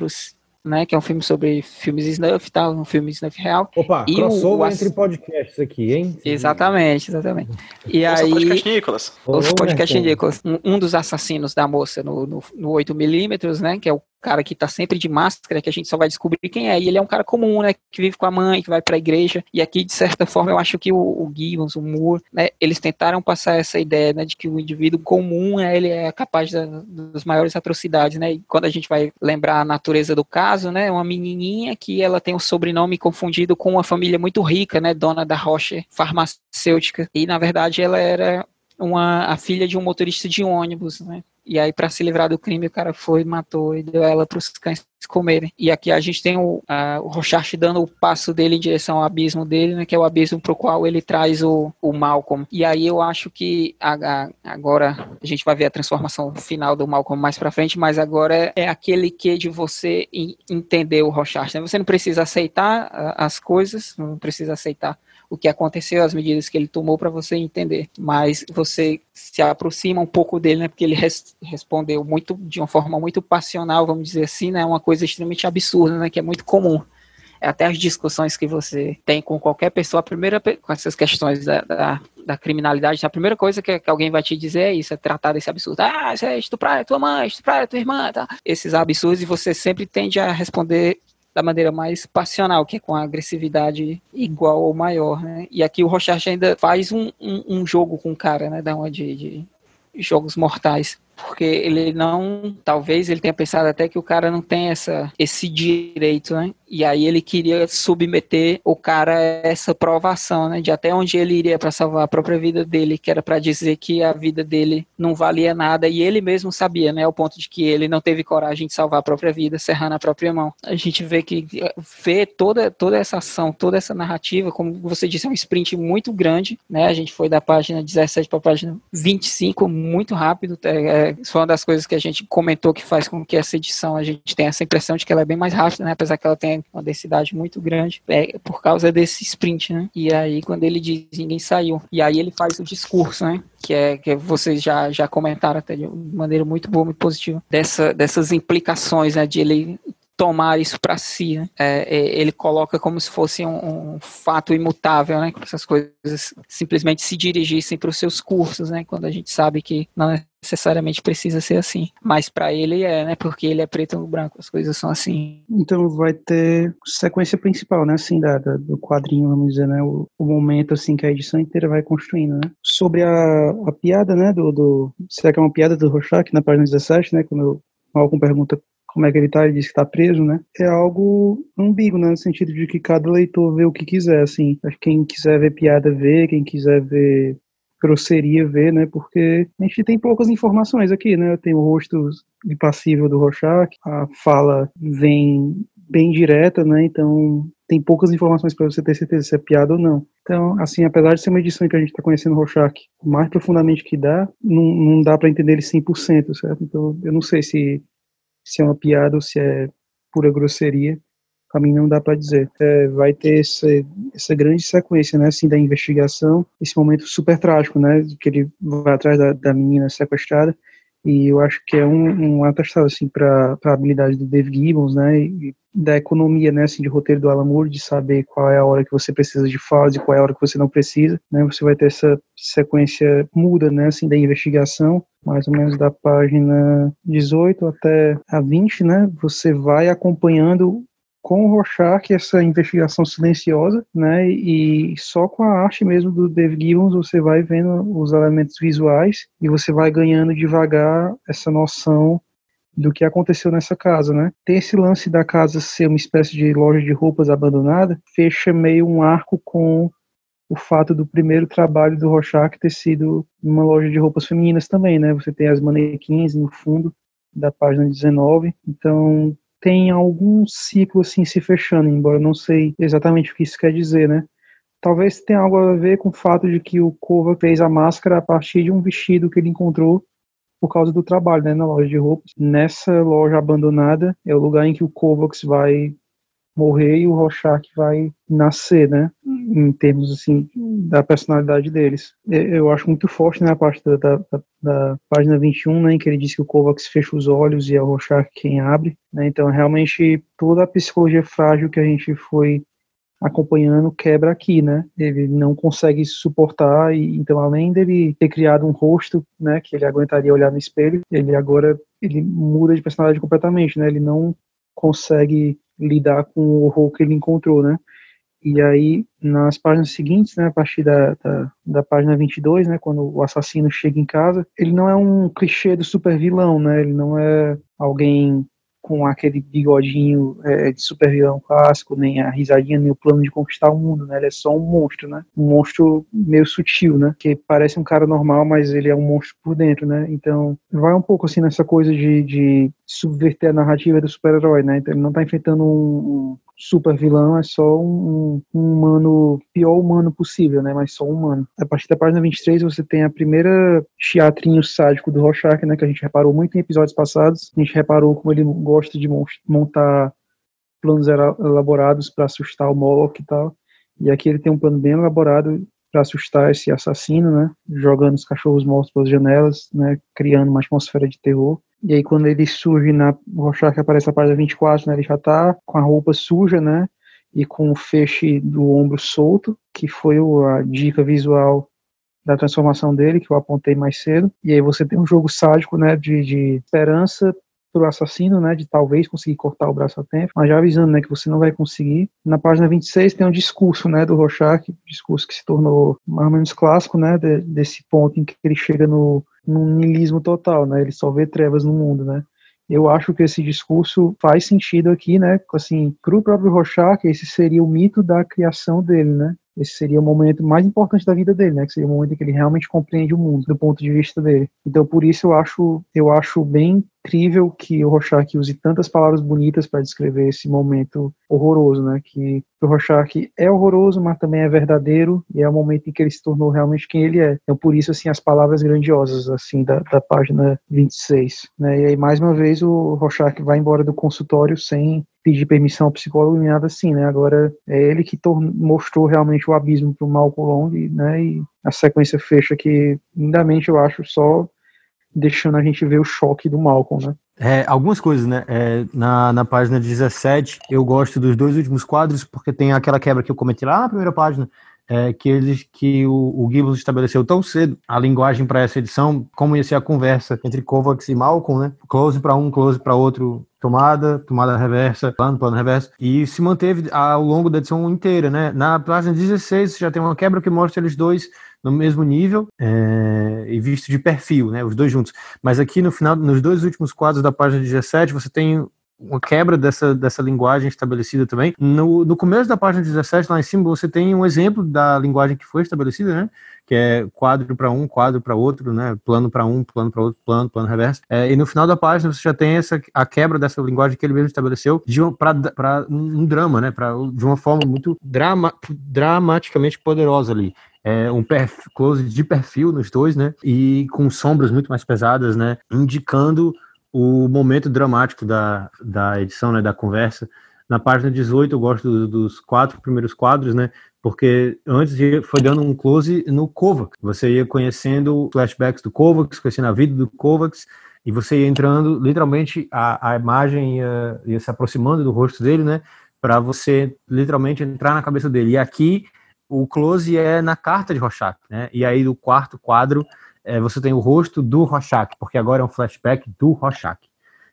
[0.67, 0.85] né?
[0.85, 3.71] Que é um filme sobre filmes snuff, tal, um filme snuff real.
[3.75, 6.19] Opa, e crossover o, entre podcasts aqui, hein?
[6.25, 7.51] Exatamente, exatamente.
[7.87, 8.31] E Ouça aí...
[8.31, 9.13] podcast Nicolas.
[9.25, 10.43] Os podcast Nicolas.
[10.45, 13.79] Um, um, dos assassinos da moça no, no, no 8mm, né?
[13.79, 16.49] Que é o cara que tá sempre de máscara, que a gente só vai descobrir
[16.49, 16.79] quem é.
[16.79, 17.75] E ele é um cara comum, né?
[17.91, 19.45] Que vive com a mãe, que vai pra igreja.
[19.53, 22.49] E aqui, de certa forma, eu acho que o, o Gibbons, o Moore, né?
[22.61, 24.25] Eles tentaram passar essa ideia, né?
[24.25, 28.33] De que o indivíduo comum, né, ele é capaz da, das maiores atrocidades, né?
[28.33, 30.91] E quando a gente vai lembrar a natureza do caso, né?
[30.91, 34.95] Uma menininha que ela tem um sobrenome confundido com uma família muito rica, né?
[34.95, 37.09] Dona da Rocha Farmacêutica.
[37.15, 38.47] E, na verdade, ela era
[38.79, 41.23] uma, a filha de um motorista de ônibus, né?
[41.47, 44.39] E aí, para se livrar do crime, o cara foi, matou e deu ela para
[44.39, 45.53] os cães comerem.
[45.57, 46.61] E aqui a gente tem o,
[47.03, 50.03] o Rochard dando o passo dele em direção ao abismo dele, né, que é o
[50.03, 52.45] abismo pro qual ele traz o, o Malcolm.
[52.51, 56.75] E aí eu acho que a, a, agora a gente vai ver a transformação final
[56.75, 60.09] do Malcolm mais pra frente, mas agora é, é aquele que de você
[60.51, 61.55] entender o Rochard.
[61.55, 61.61] Né?
[61.61, 64.99] Você não precisa aceitar as coisas, não precisa aceitar
[65.29, 67.89] o que aconteceu, as medidas que ele tomou para você entender.
[67.99, 70.69] Mas você se aproxima um pouco dele, né?
[70.69, 74.65] Porque ele res respondeu muito de uma forma muito passional, vamos dizer assim, né?
[74.65, 76.11] Uma coisa extremamente absurda, né?
[76.11, 76.83] Que é muito comum.
[77.41, 81.45] É até as discussões que você tem com qualquer pessoa, a primeira com essas questões
[81.45, 84.95] da, da, da criminalidade, a primeira coisa que, que, alguém vai te dizer é isso,
[84.95, 85.81] é tratar desse absurdo.
[85.81, 88.27] Ah, isso é estuprar tua mãe, estuprar tua irmã, tá?
[88.45, 90.99] Esses absurdos e você sempre tende a responder
[91.37, 95.47] da maneira mais passional, que é com a agressividade igual ou maior, né?
[95.51, 98.63] E aqui o Rochard ainda faz um, um, um, jogo com o cara, né?
[98.63, 99.47] Da de, de
[99.95, 104.69] jogos mortais porque ele não, talvez ele tenha pensado até que o cara não tem
[104.69, 106.53] essa, esse direito, né?
[106.69, 110.61] E aí ele queria submeter o cara a essa provação, né?
[110.61, 113.77] De até onde ele iria para salvar a própria vida dele, que era para dizer
[113.77, 117.05] que a vida dele não valia nada e ele mesmo sabia, né?
[117.05, 119.99] Ao ponto de que ele não teve coragem de salvar a própria vida, serrando a
[119.99, 120.53] própria mão.
[120.65, 121.47] A gente vê que
[122.05, 126.13] vê toda toda essa ação, toda essa narrativa, como você disse, é um sprint muito
[126.13, 126.87] grande, né?
[126.87, 131.41] A gente foi da página 17 para a página 25 muito rápido, é, isso foi
[131.41, 134.35] uma das coisas que a gente comentou que faz com que essa edição a gente
[134.35, 135.93] tenha essa impressão de que ela é bem mais rápida, né?
[135.93, 139.89] Apesar que ela tem uma densidade muito grande, é por causa desse sprint, né?
[139.95, 143.43] E aí, quando ele diz ninguém saiu, e aí ele faz o discurso, né?
[143.61, 147.93] Que é que vocês já, já comentaram até de maneira muito boa, muito positiva, dessa,
[147.93, 149.27] dessas implicações, né?
[149.27, 149.79] De ele
[150.17, 151.39] tomar isso para si.
[151.39, 151.49] Né?
[151.59, 155.33] É, é, ele coloca como se fosse um, um, fato imutável, né?
[155.37, 158.85] Se essas coisas simplesmente se dirigissem para os seus cursos, né?
[158.85, 161.89] Quando a gente sabe que não necessariamente precisa ser assim.
[162.03, 163.15] Mas para ele é, né?
[163.17, 165.43] Porque ele é preto no branco, as coisas são assim.
[165.51, 167.95] Então vai ter sequência principal, né?
[167.95, 169.83] Assim, da, da do quadrinho, vamos dizer, né?
[169.83, 172.51] O, o, momento, assim, que a edição inteira vai construindo, né?
[172.63, 174.33] Sobre a, a piada, né?
[174.33, 177.25] Do, do, será que é uma piada do Rorschach na página 17, né?
[177.25, 177.61] Quando
[177.95, 178.61] algum pergunta
[178.97, 180.41] como é que ele tá, ele diz que tá preso, né?
[180.59, 182.09] É algo ambíguo, né?
[182.09, 184.59] No sentido de que cada leitor vê o que quiser, assim.
[184.81, 186.27] Quem quiser ver piada, vê.
[186.27, 187.37] Quem quiser ver
[187.79, 188.87] grosseria, vê, né?
[188.87, 191.37] Porque a gente tem poucas informações aqui, né?
[191.37, 192.09] Tem o rosto
[192.47, 196.87] impassível do Rorschach, a fala vem bem direta, né?
[196.87, 200.07] Então tem poucas informações para você ter certeza se é piada ou não.
[200.23, 203.29] Então, assim, apesar de ser uma edição que a gente está conhecendo o Rorschach mais
[203.29, 206.65] profundamente que dá, não, não dá para entender ele 100%, certo?
[206.65, 207.83] Então, eu não sei se
[208.47, 209.69] se é uma piada ou se é
[210.13, 210.97] pura grosseria,
[211.51, 212.49] para mim não dá para dizer.
[212.61, 213.67] É, vai ter essa,
[214.15, 218.95] essa grande sequência, né, assim, da investigação, esse momento super trágico, né, que ele vai
[218.95, 220.57] atrás da, da menina sequestrada,
[221.05, 224.95] e eu acho que é um, um atestado, assim, para a habilidade do Dave Gibbons,
[224.95, 228.59] né, e da economia, né, assim, de roteiro do Alan Moore, de saber qual é
[228.59, 230.69] a hora que você precisa de falas e qual é a hora que você não
[230.69, 235.77] precisa, né, você vai ter essa sequência muda, né, assim, da investigação, mais ou menos
[235.77, 240.85] da página 18 até a 20, né, você vai acompanhando
[241.21, 246.55] com o Rorschach essa investigação silenciosa, né, e só com a arte mesmo do Dave
[246.55, 252.21] Gibbons você vai vendo os elementos visuais e você vai ganhando devagar essa noção
[252.77, 254.31] do que aconteceu nessa casa, né?
[254.45, 258.87] Tem esse lance da casa ser uma espécie de loja de roupas abandonada, fecha meio
[258.87, 259.91] um arco com
[260.49, 264.99] o fato do primeiro trabalho do Rorschach ter sido uma loja de roupas femininas também,
[264.99, 265.13] né?
[265.15, 266.93] Você tem as manequins no fundo
[267.35, 273.33] da página 19, então tem algum ciclo assim se fechando, embora eu não sei exatamente
[273.33, 274.25] o que isso quer dizer, né?
[274.81, 278.19] Talvez tenha algo a ver com o fato de que o Kova fez a máscara
[278.19, 280.05] a partir de um vestido que ele encontrou
[280.61, 282.33] por causa do trabalho, né, na loja de roupas.
[282.37, 285.95] Nessa loja abandonada é o lugar em que o Kovacs vai
[286.57, 289.11] morrer e o Rorschach vai nascer, né?
[289.49, 292.15] Em termos assim da personalidade deles.
[292.29, 296.09] Eu acho muito forte né, a parte da, da, da página 21, né, em que
[296.09, 298.99] ele diz que o Kovacs fecha os olhos e é o Rorschach quem abre.
[299.13, 299.29] Né?
[299.29, 302.63] Então, realmente, toda a psicologia frágil que a gente foi
[303.21, 304.85] acompanhando quebra aqui, né?
[304.97, 309.85] Ele não consegue suportar e então além dele ter criado um rosto, né, que ele
[309.85, 313.87] aguentaria olhar no espelho, ele agora ele muda de personalidade completamente, né?
[313.89, 314.35] Ele não
[314.75, 317.79] consegue lidar com o horror que ele encontrou, né?
[318.49, 323.03] E aí, nas páginas seguintes, né, a partir da, da, da, página 22, né, quando
[323.03, 326.81] o assassino chega em casa, ele não é um clichê do super vilão, né?
[326.81, 328.47] Ele não é alguém
[328.81, 333.33] com aquele bigodinho é, de super vilão clássico, nem a risadinha, nem o plano de
[333.33, 334.17] conquistar o mundo, né?
[334.19, 335.25] Ele é só um monstro, né?
[335.37, 337.13] Um monstro meio sutil, né?
[337.19, 340.07] Que parece um cara normal, mas ele é um monstro por dentro, né?
[340.09, 344.79] Então, vai um pouco assim nessa coisa de, de subverter a narrativa do super-herói, né?
[344.79, 349.79] Então, ele não tá enfrentando um, um super vilão, é só um, um, humano, pior
[349.79, 350.73] humano possível, né?
[350.73, 351.49] Mas só um humano.
[351.61, 355.77] A partir da página 23 você tem a primeira teatrinho sádico do Rorschach, né?
[355.77, 357.53] Que a gente reparou muito em episódios passados.
[357.57, 359.09] A gente reparou como ele gosta de
[359.47, 360.13] montar
[360.81, 363.55] planos elaborados para assustar o Moloch e tal.
[364.01, 367.51] E aqui ele tem um plano bem elaborado para assustar esse assassino, né?
[367.69, 369.99] Jogando os cachorros mortos pelas janelas, né?
[370.15, 371.61] Criando uma atmosfera de terror.
[371.83, 374.95] E aí quando ele surge na Rorschach aparece a página 24, né?
[374.95, 376.89] Ele já tá com a roupa suja, né?
[377.35, 381.69] E com o feixe do ombro solto, que foi a dica visual
[382.25, 384.33] da transformação dele, que eu apontei mais cedo.
[384.43, 385.97] E aí você tem um jogo sádico, né?
[385.97, 387.35] De, de esperança
[387.73, 391.01] pro assassino, né, de talvez conseguir cortar o braço a tempo, mas já avisando, né,
[391.01, 392.09] que você não vai conseguir.
[392.25, 396.33] Na página 26 tem um discurso, né, do Rorschach, discurso que se tornou mais ou
[396.33, 400.81] menos clássico, né, de, desse ponto em que ele chega no num niilismo total, né?
[400.81, 402.25] Ele só vê trevas no mundo, né?
[402.69, 405.39] Eu acho que esse discurso faz sentido aqui, né?
[405.55, 409.37] Assim, para o próprio Rorschach, esse seria o mito da criação dele, né?
[409.57, 411.67] Esse seria o momento mais importante da vida dele, né?
[411.67, 414.21] Que seria o momento em que ele realmente compreende o mundo do ponto de vista
[414.21, 414.49] dele.
[414.65, 419.21] Então, por isso eu acho, eu acho bem incrível que o Rorschach use tantas palavras
[419.21, 422.01] bonitas para descrever esse momento horroroso, né?
[422.05, 426.03] Que o Rorschach é horroroso, mas também é verdadeiro e é o momento em que
[426.03, 427.39] ele se tornou realmente quem ele é.
[427.43, 431.81] Então, por isso, assim, as palavras grandiosas, assim, da, da página 26, né?
[431.81, 435.93] E aí, mais uma vez, o Rorschach vai embora do consultório sem pedir permissão ao
[435.93, 437.05] psicólogo nem nada assim, né?
[437.05, 438.17] Agora é ele que
[438.55, 441.21] mostrou realmente o abismo para o Malcolm Long, né?
[441.21, 444.49] E a sequência fecha que, lindamente, eu acho, só
[445.13, 447.15] deixando a gente ver o choque do Malcolm, né?
[447.41, 448.45] É, algumas coisas, né?
[448.47, 453.25] É, na, na página 17, eu gosto dos dois últimos quadros, porque tem aquela quebra
[453.25, 454.49] que eu comentei lá na primeira página,
[454.89, 459.27] é, que eles que o, o Gibbons estabeleceu tão cedo a linguagem para essa edição,
[459.35, 461.73] como ia ser a conversa entre Kovacs e Malcolm, né?
[461.89, 466.89] Close para um, close para outro, tomada, tomada reversa, plano, plano reverso, e se manteve
[466.93, 468.53] ao longo da edição inteira, né?
[468.53, 471.29] Na página 16 você já tem uma quebra que mostra eles dois
[471.65, 474.65] no mesmo nível é, e visto de perfil, né?
[474.65, 475.13] Os dois juntos.
[475.43, 478.65] Mas aqui no final, nos dois últimos quadros da página 17, você tem
[478.99, 481.55] uma quebra dessa, dessa linguagem estabelecida também.
[481.59, 485.37] No, no começo da página 17, lá em cima, você tem um exemplo da linguagem
[485.37, 486.31] que foi estabelecida, né?
[486.67, 488.97] Que é quadro para um, quadro para outro, né?
[489.05, 491.03] Plano para um, plano para outro, plano, plano reverso.
[491.09, 494.05] É, e no final da página você já tem essa, a quebra dessa linguagem que
[494.05, 494.83] ele mesmo estabeleceu
[495.19, 496.71] para um, um drama, né?
[496.71, 500.55] Pra, de uma forma muito drama, dramaticamente poderosa ali.
[500.83, 503.35] É, um perfil, close de perfil nos dois, né?
[503.43, 505.59] E com sombras muito mais pesadas, né?
[505.71, 506.55] Indicando
[506.99, 510.27] o momento dramático da, da edição, né, da conversa.
[510.67, 515.61] Na página 18 eu gosto do, dos quatro primeiros quadros, né, porque antes foi dando
[515.61, 516.97] um close no Kovacs.
[517.03, 520.67] Você ia conhecendo flashbacks do Kovacs, conhecendo a vida do Kovacs,
[521.05, 525.63] e você ia entrando, literalmente, a, a imagem ia, ia se aproximando do rosto dele,
[525.63, 525.83] né,
[526.19, 528.53] para você literalmente entrar na cabeça dele.
[528.53, 529.05] E aqui
[529.51, 533.05] o close é na carta de Rorschach, né, e aí do quarto quadro
[533.47, 536.99] é, você tem o rosto do Rorschach, porque agora é um flashback do Rorschach,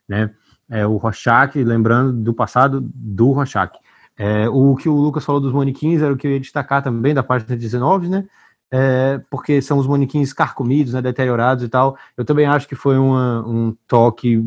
[0.09, 0.31] né?
[0.69, 3.77] É, o Rorschach, lembrando do passado do Rorschach.
[4.17, 7.13] É, o que o Lucas falou dos manequins era o que eu ia destacar também
[7.13, 8.25] da página 19, né?
[8.71, 11.95] É, porque são os manequins carcomidos, né, deteriorados e tal.
[12.17, 14.43] Eu também acho que foi uma, um toque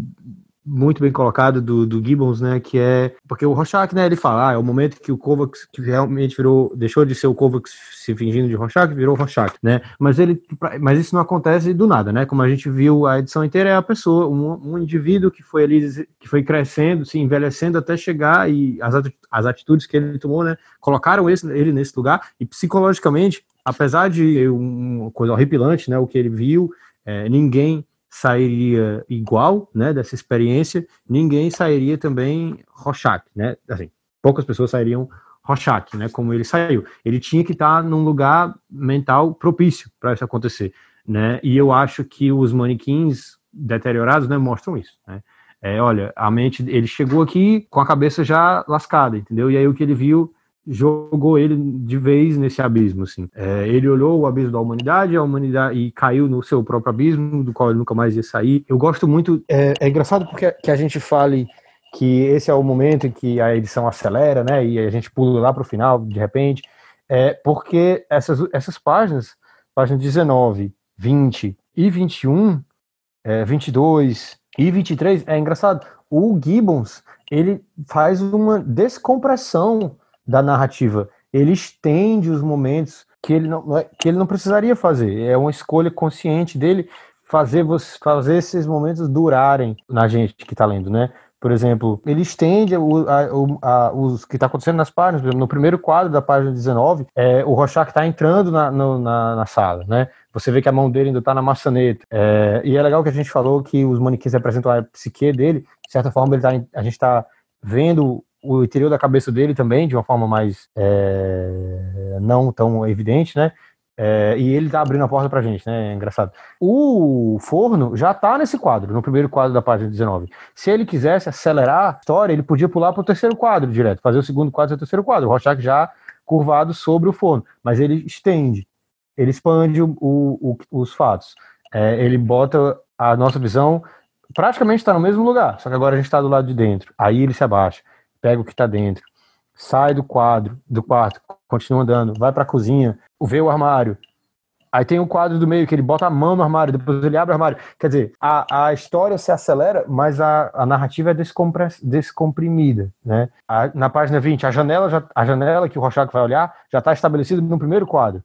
[0.66, 4.48] muito bem colocado do, do Gibbons, né, que é, porque o Rorschach, né, ele fala,
[4.48, 7.72] ah, é o momento que o Kovacs, que realmente virou, deixou de ser o Kovacs
[7.94, 10.42] se fingindo de Rorschach, virou Rorschach, né, mas ele,
[10.80, 13.76] mas isso não acontece do nada, né, como a gente viu a edição inteira, é
[13.76, 18.50] a pessoa, um, um indivíduo que foi ali, que foi crescendo, se envelhecendo até chegar
[18.50, 18.94] e as,
[19.30, 24.48] as atitudes que ele tomou, né, colocaram esse, ele nesse lugar, e psicologicamente, apesar de
[24.48, 26.72] uma coisa horripilante, né, o que ele viu,
[27.04, 27.86] é, ninguém
[28.16, 33.90] sairia igual, né, dessa experiência, ninguém sairia também Rorschach, né, assim,
[34.22, 35.06] poucas pessoas sairiam
[35.42, 36.82] Rorschach, né, como ele saiu.
[37.04, 40.72] Ele tinha que estar num lugar mental propício para isso acontecer,
[41.06, 45.22] né, e eu acho que os manequins deteriorados, né, mostram isso, né,
[45.60, 49.68] é, olha, a mente, ele chegou aqui com a cabeça já lascada, entendeu, e aí
[49.68, 50.32] o que ele viu
[50.66, 53.28] jogou ele de vez nesse abismo, assim.
[53.34, 57.44] É, ele olhou o abismo da humanidade, a humanidade e caiu no seu próprio abismo,
[57.44, 58.64] do qual ele nunca mais ia sair.
[58.68, 59.42] Eu gosto muito.
[59.48, 61.46] É, é engraçado porque que a gente fale
[61.94, 64.64] que esse é o momento em que a edição acelera, né?
[64.66, 66.62] E a gente pula lá para o final, de repente.
[67.08, 69.36] É porque essas, essas páginas,
[69.74, 72.60] páginas 19, 20 e 21,
[73.24, 75.86] é, 22 e 23, é engraçado.
[76.10, 81.08] o Gibbons, ele faz uma descompressão da narrativa.
[81.32, 85.22] Ele estende os momentos que ele não, é, que ele não precisaria fazer.
[85.22, 86.88] É uma escolha consciente dele
[87.24, 91.12] fazer, você, fazer esses momentos durarem na gente que está lendo, né?
[91.38, 93.28] Por exemplo, ele estende o, a,
[93.62, 95.22] a, os que está acontecendo nas páginas.
[95.22, 99.36] Exemplo, no primeiro quadro da página 19, é, o Rorschach está entrando na, no, na,
[99.36, 100.08] na, sala, né?
[100.32, 102.04] Você vê que a mão dele ainda está na maçaneta.
[102.10, 105.60] É, e é legal que a gente falou que os manequins representam a psique dele.
[105.86, 107.24] De certa forma, tá, a gente está
[107.62, 113.36] vendo o interior da cabeça dele também, de uma forma mais é, não tão evidente,
[113.36, 113.52] né?
[113.98, 115.92] É, e ele tá abrindo a porta pra gente, né?
[115.92, 116.30] É engraçado.
[116.60, 120.28] O forno já tá nesse quadro, no primeiro quadro da página 19.
[120.54, 124.22] Se ele quisesse acelerar a história, ele podia pular pro terceiro quadro direto, fazer o
[124.22, 125.28] segundo quadro e o terceiro quadro.
[125.28, 125.90] O Rorschach já
[126.24, 128.66] curvado sobre o forno, mas ele estende,
[129.16, 131.34] ele expande o, o, os fatos.
[131.72, 133.82] É, ele bota a nossa visão
[134.34, 136.92] praticamente está no mesmo lugar, só que agora a gente está do lado de dentro.
[136.98, 137.82] Aí ele se abaixa,
[138.20, 139.04] pega o que está dentro,
[139.54, 143.96] sai do quadro, do quarto, continua andando, vai para a cozinha, vê o armário.
[144.70, 147.16] Aí tem um quadro do meio que ele bota a mão no armário, depois ele
[147.16, 147.56] abre o armário.
[147.78, 151.14] Quer dizer, a, a história se acelera, mas a, a narrativa é
[151.82, 152.90] descomprimida.
[153.02, 153.30] Né?
[153.48, 156.80] A, na página 20, a janela, já, a janela que o Rorschach vai olhar já
[156.80, 158.22] está estabelecida no primeiro quadro.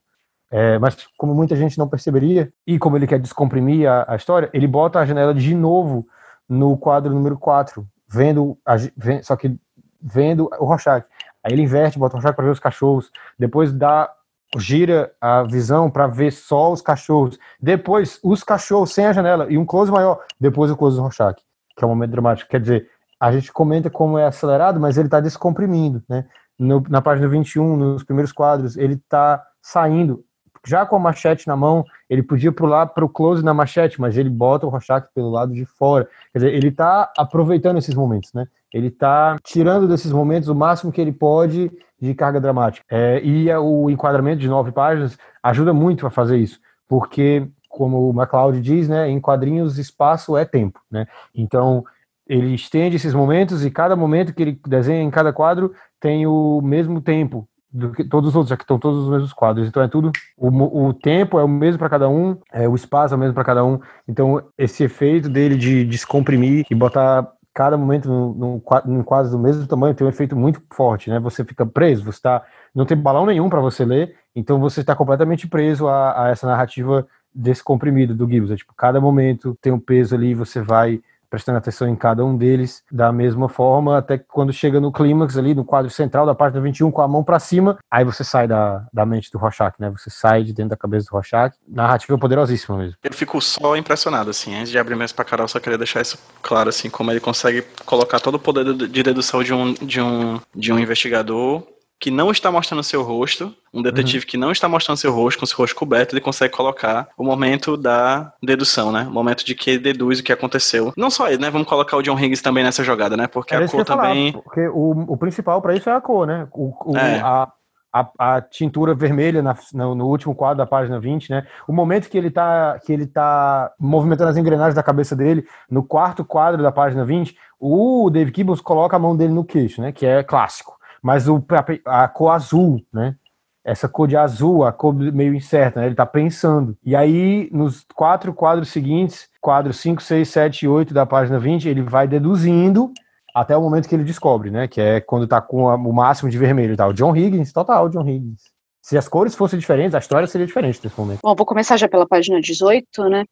[0.52, 4.50] É, mas como muita gente não perceberia, e como ele quer descomprimir a, a, história,
[4.54, 6.06] ele bota a janela de novo
[6.50, 8.76] no quadro número 4, vendo, a,
[9.24, 9.56] só que
[10.02, 11.06] vendo o Rorschach.
[11.44, 14.12] Aí ele inverte, bota o Rorschach para ver os cachorros, depois dá
[14.58, 19.58] gira a visão para ver só os cachorros, depois os cachorros sem a janela e
[19.58, 21.42] um close maior, depois o close do Rorschach,
[21.78, 22.50] que é um momento dramático.
[22.50, 22.90] Quer dizer,
[23.20, 26.26] a gente comenta como é acelerado, mas ele está descomprimindo, né?
[26.60, 30.24] No, na página 21, nos primeiros quadros, ele está saindo
[30.66, 34.18] já com a machete na mão, ele podia pular para o close na machete, mas
[34.18, 36.08] ele bota o Rorschach pelo lado de fora.
[36.32, 38.46] Quer dizer, ele está aproveitando esses momentos, né?
[38.74, 42.86] Ele está tirando desses momentos o máximo que ele pode de carga dramática.
[42.90, 48.14] É, e o enquadramento de nove páginas ajuda muito a fazer isso, porque, como o
[48.14, 51.06] MacLeod diz, né, em quadrinhos espaço é tempo, né?
[51.36, 51.84] Então,
[52.28, 56.62] ele estende esses momentos e cada momento que ele desenha em cada quadro tem o
[56.62, 59.68] mesmo tempo do que todos os outros, já que estão todos os mesmos quadros.
[59.68, 63.14] Então é tudo, o, o tempo é o mesmo para cada um, é, o espaço
[63.14, 63.80] é o mesmo para cada um.
[64.08, 69.68] Então esse efeito dele de descomprimir e botar cada momento num, num quadro do mesmo
[69.68, 71.20] tamanho tem um efeito muito forte, né?
[71.20, 72.44] Você fica preso, você tá,
[72.74, 76.48] não tem balão nenhum para você ler, então você está completamente preso a, a, essa
[76.48, 78.52] narrativa descomprimida do Gibbs.
[78.52, 81.02] É, tipo, cada momento tem um peso ali, você vai
[81.32, 85.38] prestando atenção em cada um deles da mesma forma, até que quando chega no clímax
[85.38, 88.48] ali, no quadro central da página 21, com a mão para cima, aí você sai
[88.48, 89.90] da, da mente do Rorschach, né?
[89.92, 91.56] Você sai de dentro da cabeça do Rorschach.
[91.66, 92.98] Narrativa poderosíssima mesmo.
[93.02, 96.20] Eu fico só impressionado, assim, antes de abrir mesmo pra Carol, só queria deixar isso
[96.42, 100.40] claro, assim, como ele consegue colocar todo o poder de dedução de um, de um,
[100.54, 101.64] de um investigador
[102.02, 104.28] que não está mostrando seu rosto, um detetive uhum.
[104.28, 107.78] que não está mostrando seu rosto, com seu rosto coberto, ele consegue colocar o momento
[107.78, 109.04] da dedução, né?
[109.08, 110.92] O momento de que ele deduz o que aconteceu.
[110.98, 111.52] Não só ele, né?
[111.52, 113.28] Vamos colocar o John Higgins também nessa jogada, né?
[113.28, 114.32] Porque Era a cor também.
[114.32, 116.48] Falar, porque o, o principal para isso é a cor, né?
[116.54, 117.20] O, o é.
[117.20, 117.48] a,
[117.94, 121.46] a, a, tintura vermelha na, no, no, último quadro da página 20, né?
[121.68, 125.84] O momento que ele tá que ele tá movimentando as engrenagens da cabeça dele, no
[125.84, 129.92] quarto quadro da página 20, o Dave Gibbons coloca a mão dele no queixo, né?
[129.92, 131.44] Que é clássico mas o,
[131.86, 133.16] a, a cor azul, né?
[133.64, 135.86] Essa cor de azul, a cor meio incerta, né?
[135.86, 136.76] Ele tá pensando.
[136.84, 141.70] E aí, nos quatro quadros seguintes, quadros 5, 6, 7 e 8 da página 20,
[141.70, 142.92] ele vai deduzindo
[143.34, 144.68] até o momento que ele descobre, né?
[144.68, 146.92] Que é quando tá com a, o máximo de vermelho e tal.
[146.92, 148.42] John Higgins, total, John Higgins.
[148.82, 151.20] Se as cores fossem diferentes, a história seria diferente nesse momento.
[151.24, 153.26] Bom, vou começar já pela página 18, né?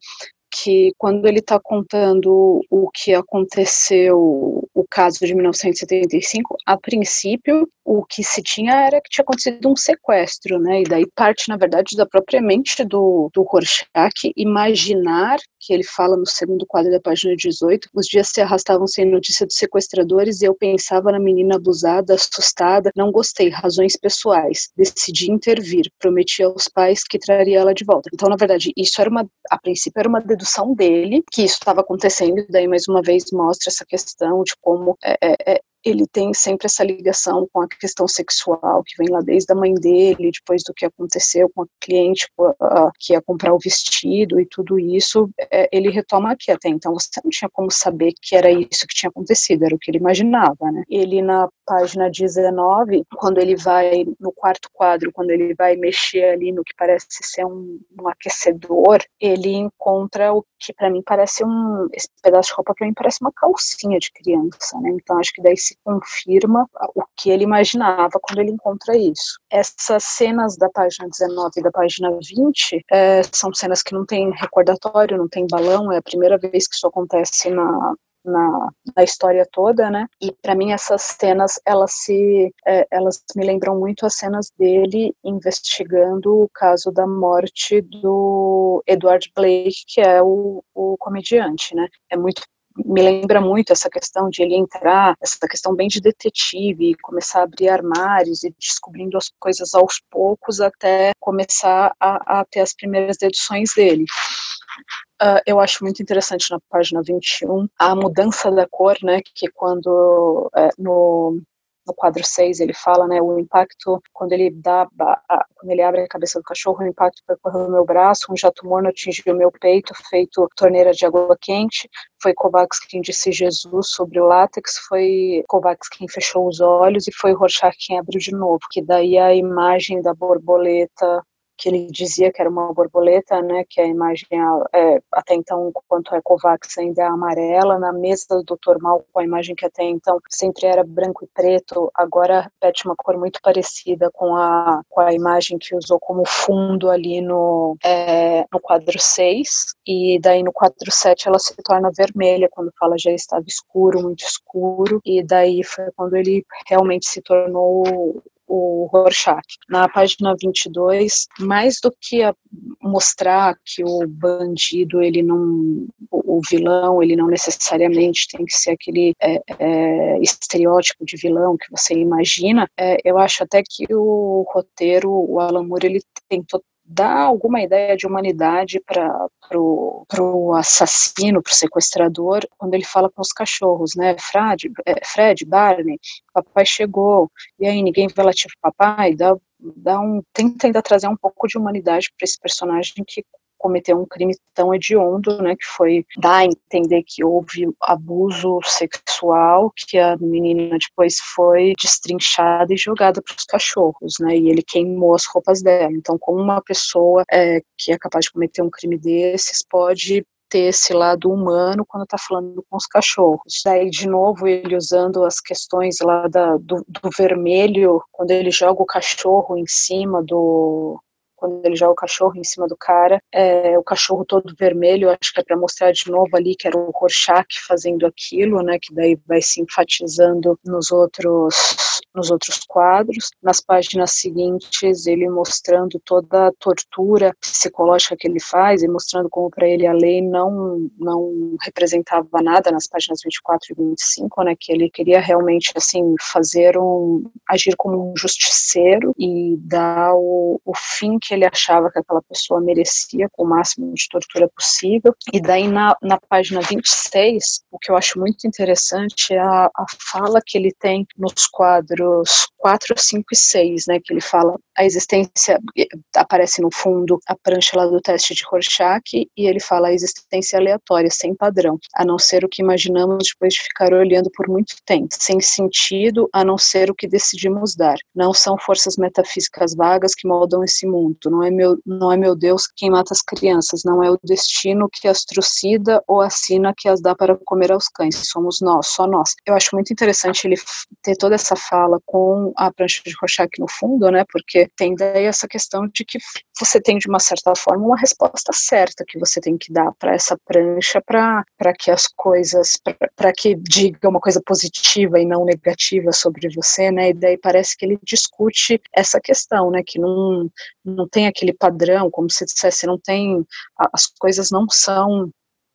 [0.52, 8.06] Que quando ele está contando o que aconteceu o caso de 1975, a princípio, o
[8.06, 10.82] que se tinha era que tinha acontecido um sequestro, né?
[10.82, 16.16] E daí parte, na verdade, da própria mente do, do Rorschach imaginar, que ele fala
[16.16, 20.46] no segundo quadro da página 18, os dias se arrastavam sem notícia dos sequestradores e
[20.46, 27.04] eu pensava na menina abusada, assustada, não gostei, razões pessoais, decidi intervir, prometi aos pais
[27.04, 28.10] que traria ela de volta.
[28.14, 31.82] Então, na verdade, isso era uma, a princípio era uma dedução dele, que isso estava
[31.82, 36.06] acontecendo, e daí mais uma vez mostra essa questão de como é, é, é, ele
[36.08, 40.32] tem sempre essa ligação com a questão sexual, que vem lá desde a mãe dele,
[40.32, 42.28] depois do que aconteceu com a cliente
[43.00, 46.94] que ia comprar o vestido e tudo isso, é, ele retoma aqui até então.
[46.94, 49.98] Você não tinha como saber que era isso que tinha acontecido, era o que ele
[49.98, 50.84] imaginava, né?
[50.90, 56.52] Ele, na página 19, quando ele vai no quarto quadro, quando ele vai mexer ali
[56.52, 61.88] no que parece ser um, um aquecedor, ele encontra o que para mim parece um.
[61.94, 64.90] Esse pedaço de roupa para mim parece uma calcinha de criança, né?
[64.92, 69.40] Então acho que daí se confirma o que ele imaginava quando ele encontra isso.
[69.50, 74.32] Essas cenas da página 19 e da página 20 é, são cenas que não tem
[74.32, 77.94] recordatório, não tem balão, é a primeira vez que isso acontece na,
[78.26, 80.08] na, na, história toda, né?
[80.22, 85.16] E para mim essas cenas elas se é, elas me lembram muito as cenas dele
[85.24, 91.88] investigando o caso da morte do Edward Blake, que é o, o comediante, né?
[92.10, 92.42] É muito
[92.86, 97.44] me lembra muito essa questão de ele entrar, essa questão bem de detetive, começar a
[97.44, 103.18] abrir armários e descobrindo as coisas aos poucos até começar a, a ter as primeiras
[103.18, 104.06] deduções dele.
[105.22, 110.50] Uh, eu acho muito interessante na página 21 a mudança da cor, né, que quando
[110.56, 111.42] é, no
[111.90, 114.88] no quadro 6 ele fala, né, o impacto quando ele dá,
[115.30, 118.66] a, quando ele abre a cabeça do cachorro, o impacto percorreu meu braço, um jato
[118.66, 121.90] morno atingiu o meu peito, feito torneira de água quente,
[122.22, 127.12] foi Kovacs quem disse Jesus sobre o látex, foi Kovacs quem fechou os olhos e
[127.14, 131.24] foi Rorschach quem abriu de novo, que daí a imagem da borboleta
[131.60, 134.28] que ele dizia que era uma borboleta, né, que a imagem
[134.74, 138.82] é, até então, quanto é Kovacs, ainda é amarela, na mesa do Dr.
[138.82, 142.96] Mal, com a imagem que até então sempre era branco e preto, agora repete uma
[142.96, 148.46] cor muito parecida com a, com a imagem que usou como fundo ali no, é,
[148.52, 153.12] no quadro 6, e daí no quadro 7 ela se torna vermelha, quando fala já
[153.12, 157.84] estava escuro, muito escuro, e daí foi quando ele realmente se tornou
[158.50, 159.46] o Rorschach.
[159.70, 162.22] Na página 22, mais do que
[162.82, 169.14] mostrar que o bandido, ele não, o vilão, ele não necessariamente tem que ser aquele
[169.22, 175.12] é, é, estereótipo de vilão que você imagina, é, eu acho até que o roteiro,
[175.12, 176.62] o Alan Moore, ele tentou
[176.92, 183.22] dá alguma ideia de humanidade para o assassino, para o sequestrador, quando ele fala com
[183.22, 184.16] os cachorros, né?
[184.20, 186.00] Fred, é, Fred, Barney,
[186.34, 191.08] papai chegou, e aí ninguém vai latir pro papai, dá, dá um, tenta ainda trazer
[191.08, 193.24] um pouco de humanidade para esse personagem que
[193.60, 199.72] cometeu um crime tão hediondo, né, que foi dar a entender que houve abuso sexual,
[199.76, 205.14] que a menina depois foi destrinchada e jogada para os cachorros, né, e ele queimou
[205.14, 205.92] as roupas dela.
[205.92, 210.70] Então, como uma pessoa é, que é capaz de cometer um crime desses pode ter
[210.70, 213.62] esse lado humano quando está falando com os cachorros.
[213.64, 218.82] Daí, de novo, ele usando as questões lá da, do, do vermelho, quando ele joga
[218.82, 221.00] o cachorro em cima do,
[221.40, 225.34] quando ele joga o cachorro em cima do cara, é, o cachorro todo vermelho, acho
[225.34, 228.94] que é para mostrar de novo ali que era o Rorschach fazendo aquilo, né, que
[228.94, 231.56] daí vai se enfatizando nos outros
[232.14, 233.30] nos outros quadros.
[233.42, 239.50] Nas páginas seguintes, ele mostrando toda a tortura psicológica que ele faz e mostrando como
[239.50, 244.72] para ele a lei não não representava nada nas páginas 24 e 25, né, que
[244.72, 251.18] ele queria realmente assim fazer um agir como um justiceiro e dar o, o fim
[251.20, 255.14] que ele achava que aquela pessoa merecia com o máximo de tortura possível.
[255.34, 259.86] E daí na, na página 26, o que eu acho muito interessante é a, a
[260.12, 264.86] fala que ele tem nos quadros 4, 5 e 6, né, que ele fala a
[264.86, 265.60] existência,
[266.16, 270.60] aparece no fundo a prancha lá do teste de Rorschach, e ele fala a existência
[270.60, 274.76] aleatória, sem padrão, a não ser o que imaginamos depois de ficar olhando por muito
[274.86, 277.96] tempo, sem sentido, a não ser o que decidimos dar.
[278.14, 282.36] Não são forças metafísicas vagas que moldam esse mundo, não é meu, não é meu
[282.36, 286.74] Deus quem mata as crianças, não é o destino que as trucida ou a sina
[286.78, 289.34] que as dá para comer aos cães, somos nós, só nós.
[289.46, 290.56] Eu acho muito interessante ele
[291.02, 295.26] ter toda essa fala com a prancha de Rorschach no fundo, né, porque tem daí
[295.26, 296.20] essa questão de que
[296.60, 300.14] você tem, de uma certa forma, uma resposta certa que você tem que dar para
[300.14, 302.74] essa prancha para que as coisas,
[303.16, 307.78] para que diga uma coisa positiva e não negativa sobre você, né, e daí parece
[307.78, 310.50] que ele discute essa questão, né, que não,
[310.84, 313.46] não tem aquele padrão, como se dissesse, não tem,
[313.94, 315.30] as coisas não são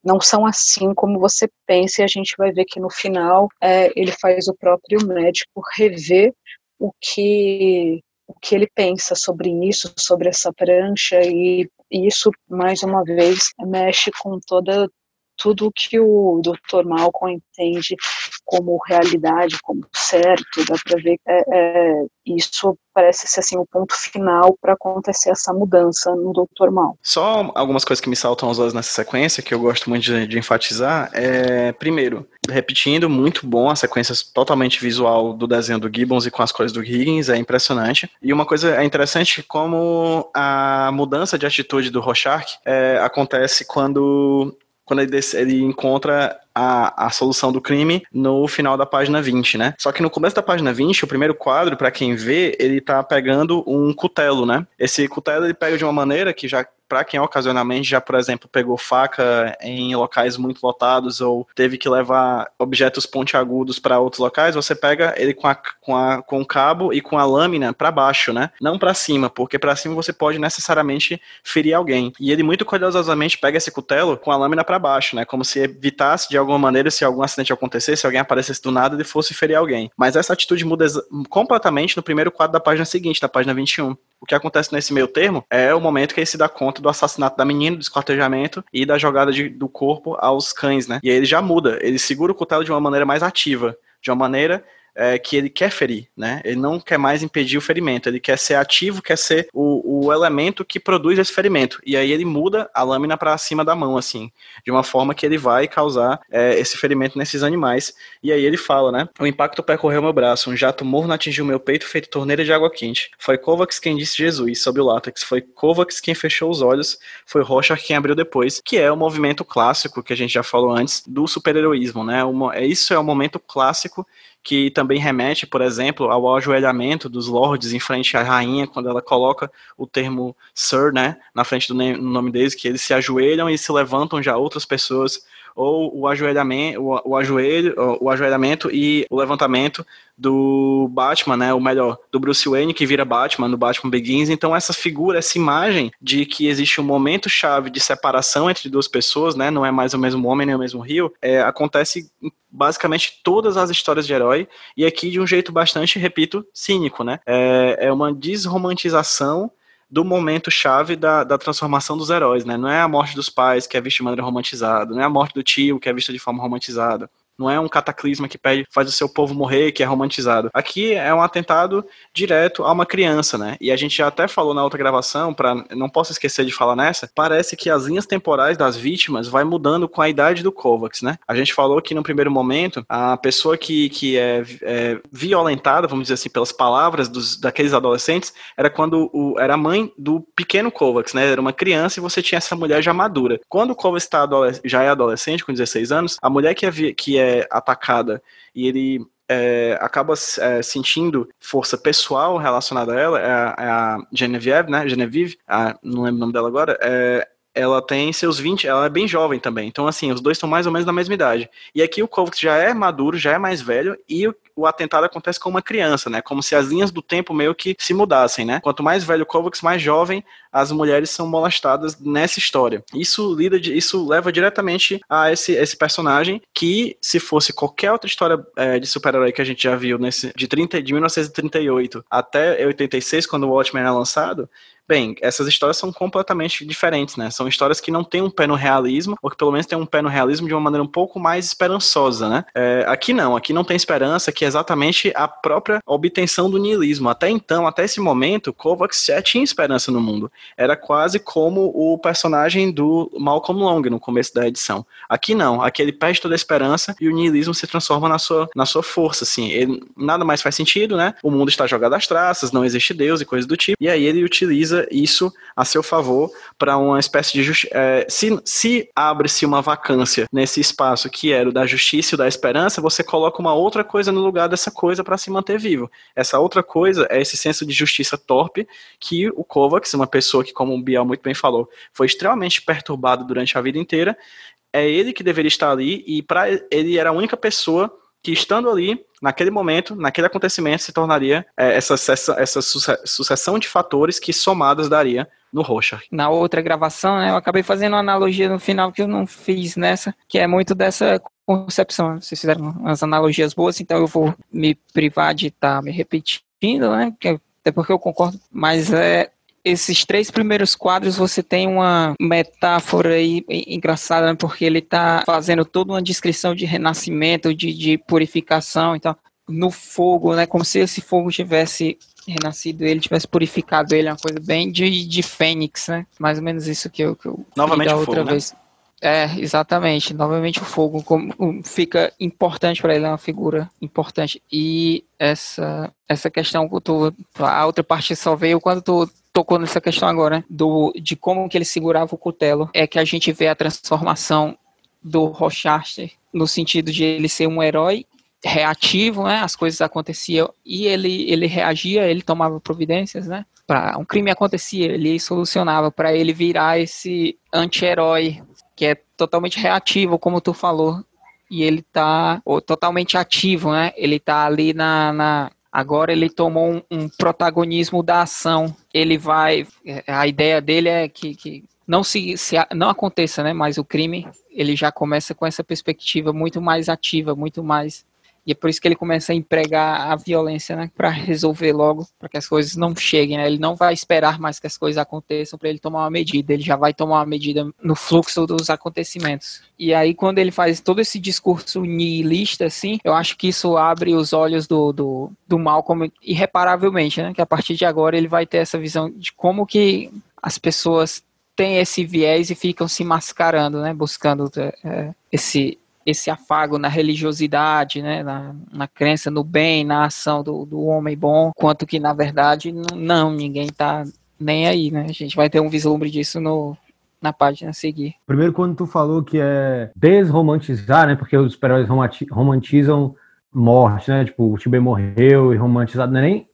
[0.05, 3.91] não são assim como você pensa, e a gente vai ver que no final é,
[3.99, 6.35] ele faz o próprio médico rever
[6.79, 12.83] o que o que ele pensa sobre isso, sobre essa prancha, e, e isso, mais
[12.83, 14.89] uma vez, mexe com toda
[15.37, 16.87] tudo que o Dr.
[16.87, 17.97] Malcolm entende
[18.45, 23.94] como realidade, como certo, dá para ver é, é, isso parece ser assim o ponto
[23.94, 26.70] final para acontecer essa mudança no Dr.
[26.70, 26.97] Mal.
[27.02, 30.26] Só algumas coisas que me saltam aos olhos nessa sequência que eu gosto muito de,
[30.26, 36.26] de enfatizar é primeiro repetindo muito bom a sequência totalmente visual do desenho do Gibbons
[36.26, 40.90] e com as cores do Higgins é impressionante e uma coisa é interessante como a
[40.92, 47.52] mudança de atitude do Rorschach é, acontece quando quando ele, ele encontra a, a solução
[47.52, 49.74] do crime no final da página 20, né?
[49.78, 53.02] Só que no começo da página 20, o primeiro quadro, para quem vê, ele tá
[53.02, 54.66] pegando um cutelo, né?
[54.78, 58.49] Esse cutelo ele pega de uma maneira que já para quem ocasionalmente já, por exemplo,
[58.49, 64.55] pegou faca em locais muito lotados ou teve que levar objetos pontiagudos para outros locais,
[64.55, 67.91] você pega ele com, a, com, a, com o cabo e com a lâmina para
[67.91, 68.50] baixo, né?
[68.60, 72.12] Não para cima, porque para cima você pode necessariamente ferir alguém.
[72.20, 75.24] E ele muito cuidadosamente pega esse cutelo com a lâmina para baixo, né?
[75.24, 78.94] Como se evitasse de alguma maneira, se algum acidente acontecesse, se alguém aparecesse do nada,
[78.94, 79.90] ele fosse ferir alguém.
[79.97, 80.86] Mas essa atitude muda
[81.28, 83.97] completamente no primeiro quadro da página seguinte, da página 21.
[84.20, 86.89] O que acontece nesse meio termo é o momento que ele se dá conta do
[86.89, 91.00] assassinato da menina, do esquartejamento e da jogada de, do corpo aos cães, né?
[91.02, 94.10] E aí ele já muda, ele segura o cutelo de uma maneira mais ativa, de
[94.10, 94.64] uma maneira
[94.94, 96.40] é, que ele quer ferir, né?
[96.44, 100.12] Ele não quer mais impedir o ferimento, ele quer ser ativo, quer ser o, o
[100.12, 101.81] elemento que produz esse ferimento.
[101.84, 104.31] E aí ele muda a lâmina para cima da mão, assim,
[104.64, 107.94] de uma forma que ele vai causar é, esse ferimento nesses animais.
[108.23, 109.08] E aí ele fala, né?
[109.18, 112.70] O impacto percorreu meu braço, um jato morno atingiu meu peito feito torneira de água
[112.70, 113.10] quente.
[113.18, 117.42] Foi Kovacs quem disse Jesus sobre o látex, foi Kovacs quem fechou os olhos, foi
[117.42, 121.02] Rocha quem abriu depois, que é o movimento clássico que a gente já falou antes
[121.06, 122.23] do super-heroísmo, né?
[122.24, 124.06] Uma, isso é o momento clássico
[124.44, 129.00] que também remete, por exemplo, ao ajoelhamento dos lords em frente à rainha, quando ela
[129.00, 133.56] coloca o termo Sir, né, na frente do nome deles, que eles se ajoelham e
[133.56, 135.24] se levantam já outras pessoas
[135.55, 141.60] ou o ajoelhamento, o, o, ajoelho, o ajoelhamento e o levantamento do Batman, né, ou
[141.60, 144.28] melhor, do Bruce Wayne que vira Batman no Batman Begins.
[144.28, 148.89] Então essa figura, essa imagem de que existe um momento chave de separação entre duas
[148.89, 152.31] pessoas, né, não é mais o mesmo homem nem o mesmo rio, é, acontece em
[152.55, 157.18] basicamente todas as histórias de herói e aqui de um jeito bastante, repito, cínico, né?
[157.26, 159.50] É, é uma desromantização
[159.94, 162.56] do momento chave da, da transformação dos heróis, né?
[162.56, 165.08] Não é a morte dos pais que é vista de maneira romantizada, não é a
[165.08, 167.08] morte do tio que é vista de forma romantizada.
[167.39, 170.51] Não é um cataclisma que pede, faz o seu povo morrer, que é romantizado.
[170.53, 173.57] Aqui é um atentado direto a uma criança, né?
[173.61, 176.77] E a gente já até falou na outra gravação, para não posso esquecer de falar
[176.77, 181.03] nessa, parece que as linhas temporais das vítimas vai mudando com a idade do Kovacs,
[181.03, 181.19] né?
[181.27, 186.05] A gente falou que no primeiro momento, a pessoa que, que é, é violentada, vamos
[186.05, 190.71] dizer assim, pelas palavras dos, daqueles adolescentes, era quando o, era a mãe do pequeno
[190.71, 191.31] Kovacs, né?
[191.31, 193.41] Era uma criança e você tinha essa mulher já madura.
[193.49, 194.25] Quando o Kovacs tá
[194.65, 198.23] já é adolescente, com 16 anos, a mulher que é, que é é atacada
[198.55, 203.99] e ele é, acaba é, sentindo força pessoal relacionada a ela, é a, é a
[204.12, 204.89] Genevieve, né?
[204.89, 208.91] Genevieve, a, não lembro o nome dela agora, é, ela tem seus 20, ela é
[208.91, 209.69] bem jovem também.
[209.69, 211.49] Então, assim, os dois estão mais ou menos na mesma idade.
[211.75, 215.05] E aqui o Kovacs já é maduro, já é mais velho, e o, o, atentado
[215.05, 216.20] acontece com uma criança, né?
[216.20, 218.60] Como se as linhas do tempo meio que se mudassem, né?
[218.60, 222.84] Quanto mais velho Kovacs, mais jovem as mulheres são molestadas nessa história.
[222.94, 228.39] Isso lida isso leva diretamente a esse, esse personagem que, se fosse qualquer outra história
[228.57, 233.26] é, de super-herói que a gente já viu nesse, de, 30, de 1938 até 86,
[233.26, 234.49] quando o Watchmen é lançado,
[234.86, 237.31] Bem, essas histórias são completamente diferentes, né?
[237.31, 239.86] São histórias que não têm um pé no realismo, ou que pelo menos têm um
[239.86, 242.44] pé no realismo de uma maneira um pouco mais esperançosa, né?
[242.55, 247.08] É, aqui não, aqui não tem esperança, é exatamente a própria obtenção do niilismo.
[247.08, 250.31] Até então, até esse momento, Kovacs já tinha esperança no mundo.
[250.56, 254.84] Era quase como o personagem do Malcolm Long no começo da edição.
[255.08, 258.48] Aqui não, aqui ele perde toda a esperança e o niilismo se transforma na sua,
[258.55, 259.50] na sua força, assim.
[259.50, 261.14] Ele, nada mais faz sentido, né?
[261.23, 263.76] O mundo está jogado às traças, não existe Deus e coisas do tipo.
[263.81, 267.68] E aí ele utiliza isso a seu favor para uma espécie de.
[267.73, 272.28] É, se, se abre-se uma vacância nesse espaço que era o da justiça e da
[272.28, 275.91] esperança, você coloca uma outra coisa no lugar dessa coisa para se manter vivo.
[276.15, 278.67] Essa outra coisa é esse senso de justiça torpe
[278.99, 283.25] que o Kovacs, uma pessoa que, como o Biel muito bem falou, foi extremamente perturbado
[283.25, 284.17] durante a vida inteira,
[284.73, 288.70] é ele que deveria estar ali e para ele era a única pessoa que estando
[288.70, 294.33] ali, naquele momento, naquele acontecimento, se tornaria é, essa, essa, essa sucessão de fatores que
[294.33, 296.01] somadas daria no Rocha.
[296.11, 299.77] Na outra gravação, né, eu acabei fazendo uma analogia no final que eu não fiz
[299.77, 302.19] nessa, que é muito dessa concepção.
[302.19, 306.91] Vocês fizeram umas analogias boas, então eu vou me privar de estar tá me repetindo,
[306.97, 307.15] né?
[307.61, 309.31] Até porque eu concordo, mas é
[309.65, 314.34] esses três primeiros quadros você tem uma metáfora aí engraçada, né?
[314.34, 319.17] porque ele está fazendo toda uma descrição de renascimento, de, de purificação e tal,
[319.49, 320.47] no fogo, né?
[320.47, 325.23] Como se esse fogo tivesse renascido ele, tivesse purificado ele, uma coisa bem de, de
[325.23, 326.07] fênix, né?
[326.18, 328.33] Mais ou menos isso que eu, que eu Novamente o outra fogo, né?
[328.33, 328.52] vez.
[328.52, 328.59] Né?
[329.02, 330.15] É, exatamente.
[330.15, 334.43] Novamente o fogo como, fica importante para ele, é uma figura importante.
[334.51, 339.81] E essa essa questão que tu, a outra parte só veio quando tu tocou nessa
[339.81, 343.49] questão agora, do de como que ele segurava o cutelo, é que a gente vê
[343.49, 344.57] a transformação
[345.03, 348.07] do Rochester no sentido de ele ser um herói
[348.43, 349.41] reativo, né?
[349.41, 353.45] As coisas aconteciam e ele ele reagia, ele tomava providências, né?
[353.67, 358.41] Para um crime acontecia, ele solucionava para ele virar esse anti-herói
[358.77, 361.05] que é totalmente reativo, como tu falou,
[361.51, 363.93] e ele tá ou, totalmente ativo, né?
[363.97, 368.73] Ele tá ali na, na agora ele tomou um, um, protagonismo da ação.
[368.93, 369.67] Ele vai,
[370.07, 373.53] a ideia dele é que, que não se, se não aconteça, né?
[373.53, 378.07] Mas o crime ele já começa com essa perspectiva muito mais ativa, muito mais
[378.47, 382.06] e é por isso que ele começa a empregar a violência, né, para resolver logo,
[382.18, 383.47] para que as coisas não cheguem, né?
[383.47, 386.62] Ele não vai esperar mais que as coisas aconteçam para ele tomar uma medida, ele
[386.62, 389.62] já vai tomar uma medida no fluxo dos acontecimentos.
[389.78, 394.14] E aí quando ele faz todo esse discurso nihilista assim, eu acho que isso abre
[394.14, 397.32] os olhos do, do, do mal como irreparavelmente, né?
[397.32, 400.10] Que a partir de agora ele vai ter essa visão de como que
[400.42, 401.23] as pessoas
[401.56, 403.94] têm esse viés e ficam se mascarando, né?
[403.94, 404.50] Buscando
[404.84, 410.65] é, esse esse afago na religiosidade, né, na, na crença no bem, na ação do,
[410.65, 414.05] do homem bom, quanto que na verdade não, ninguém está
[414.39, 415.07] nem aí, né?
[415.08, 416.76] A gente vai ter um vislumbre disso no,
[417.20, 418.15] na página a seguir.
[418.26, 421.16] Primeiro, quando tu falou que é desromantizar, né?
[421.16, 421.89] Porque os super-heróis
[422.31, 423.16] romantizam
[423.52, 424.24] morte, né?
[424.24, 426.12] Tipo, o Tibet morreu e romantizado.
[426.12, 426.49] Não é nem.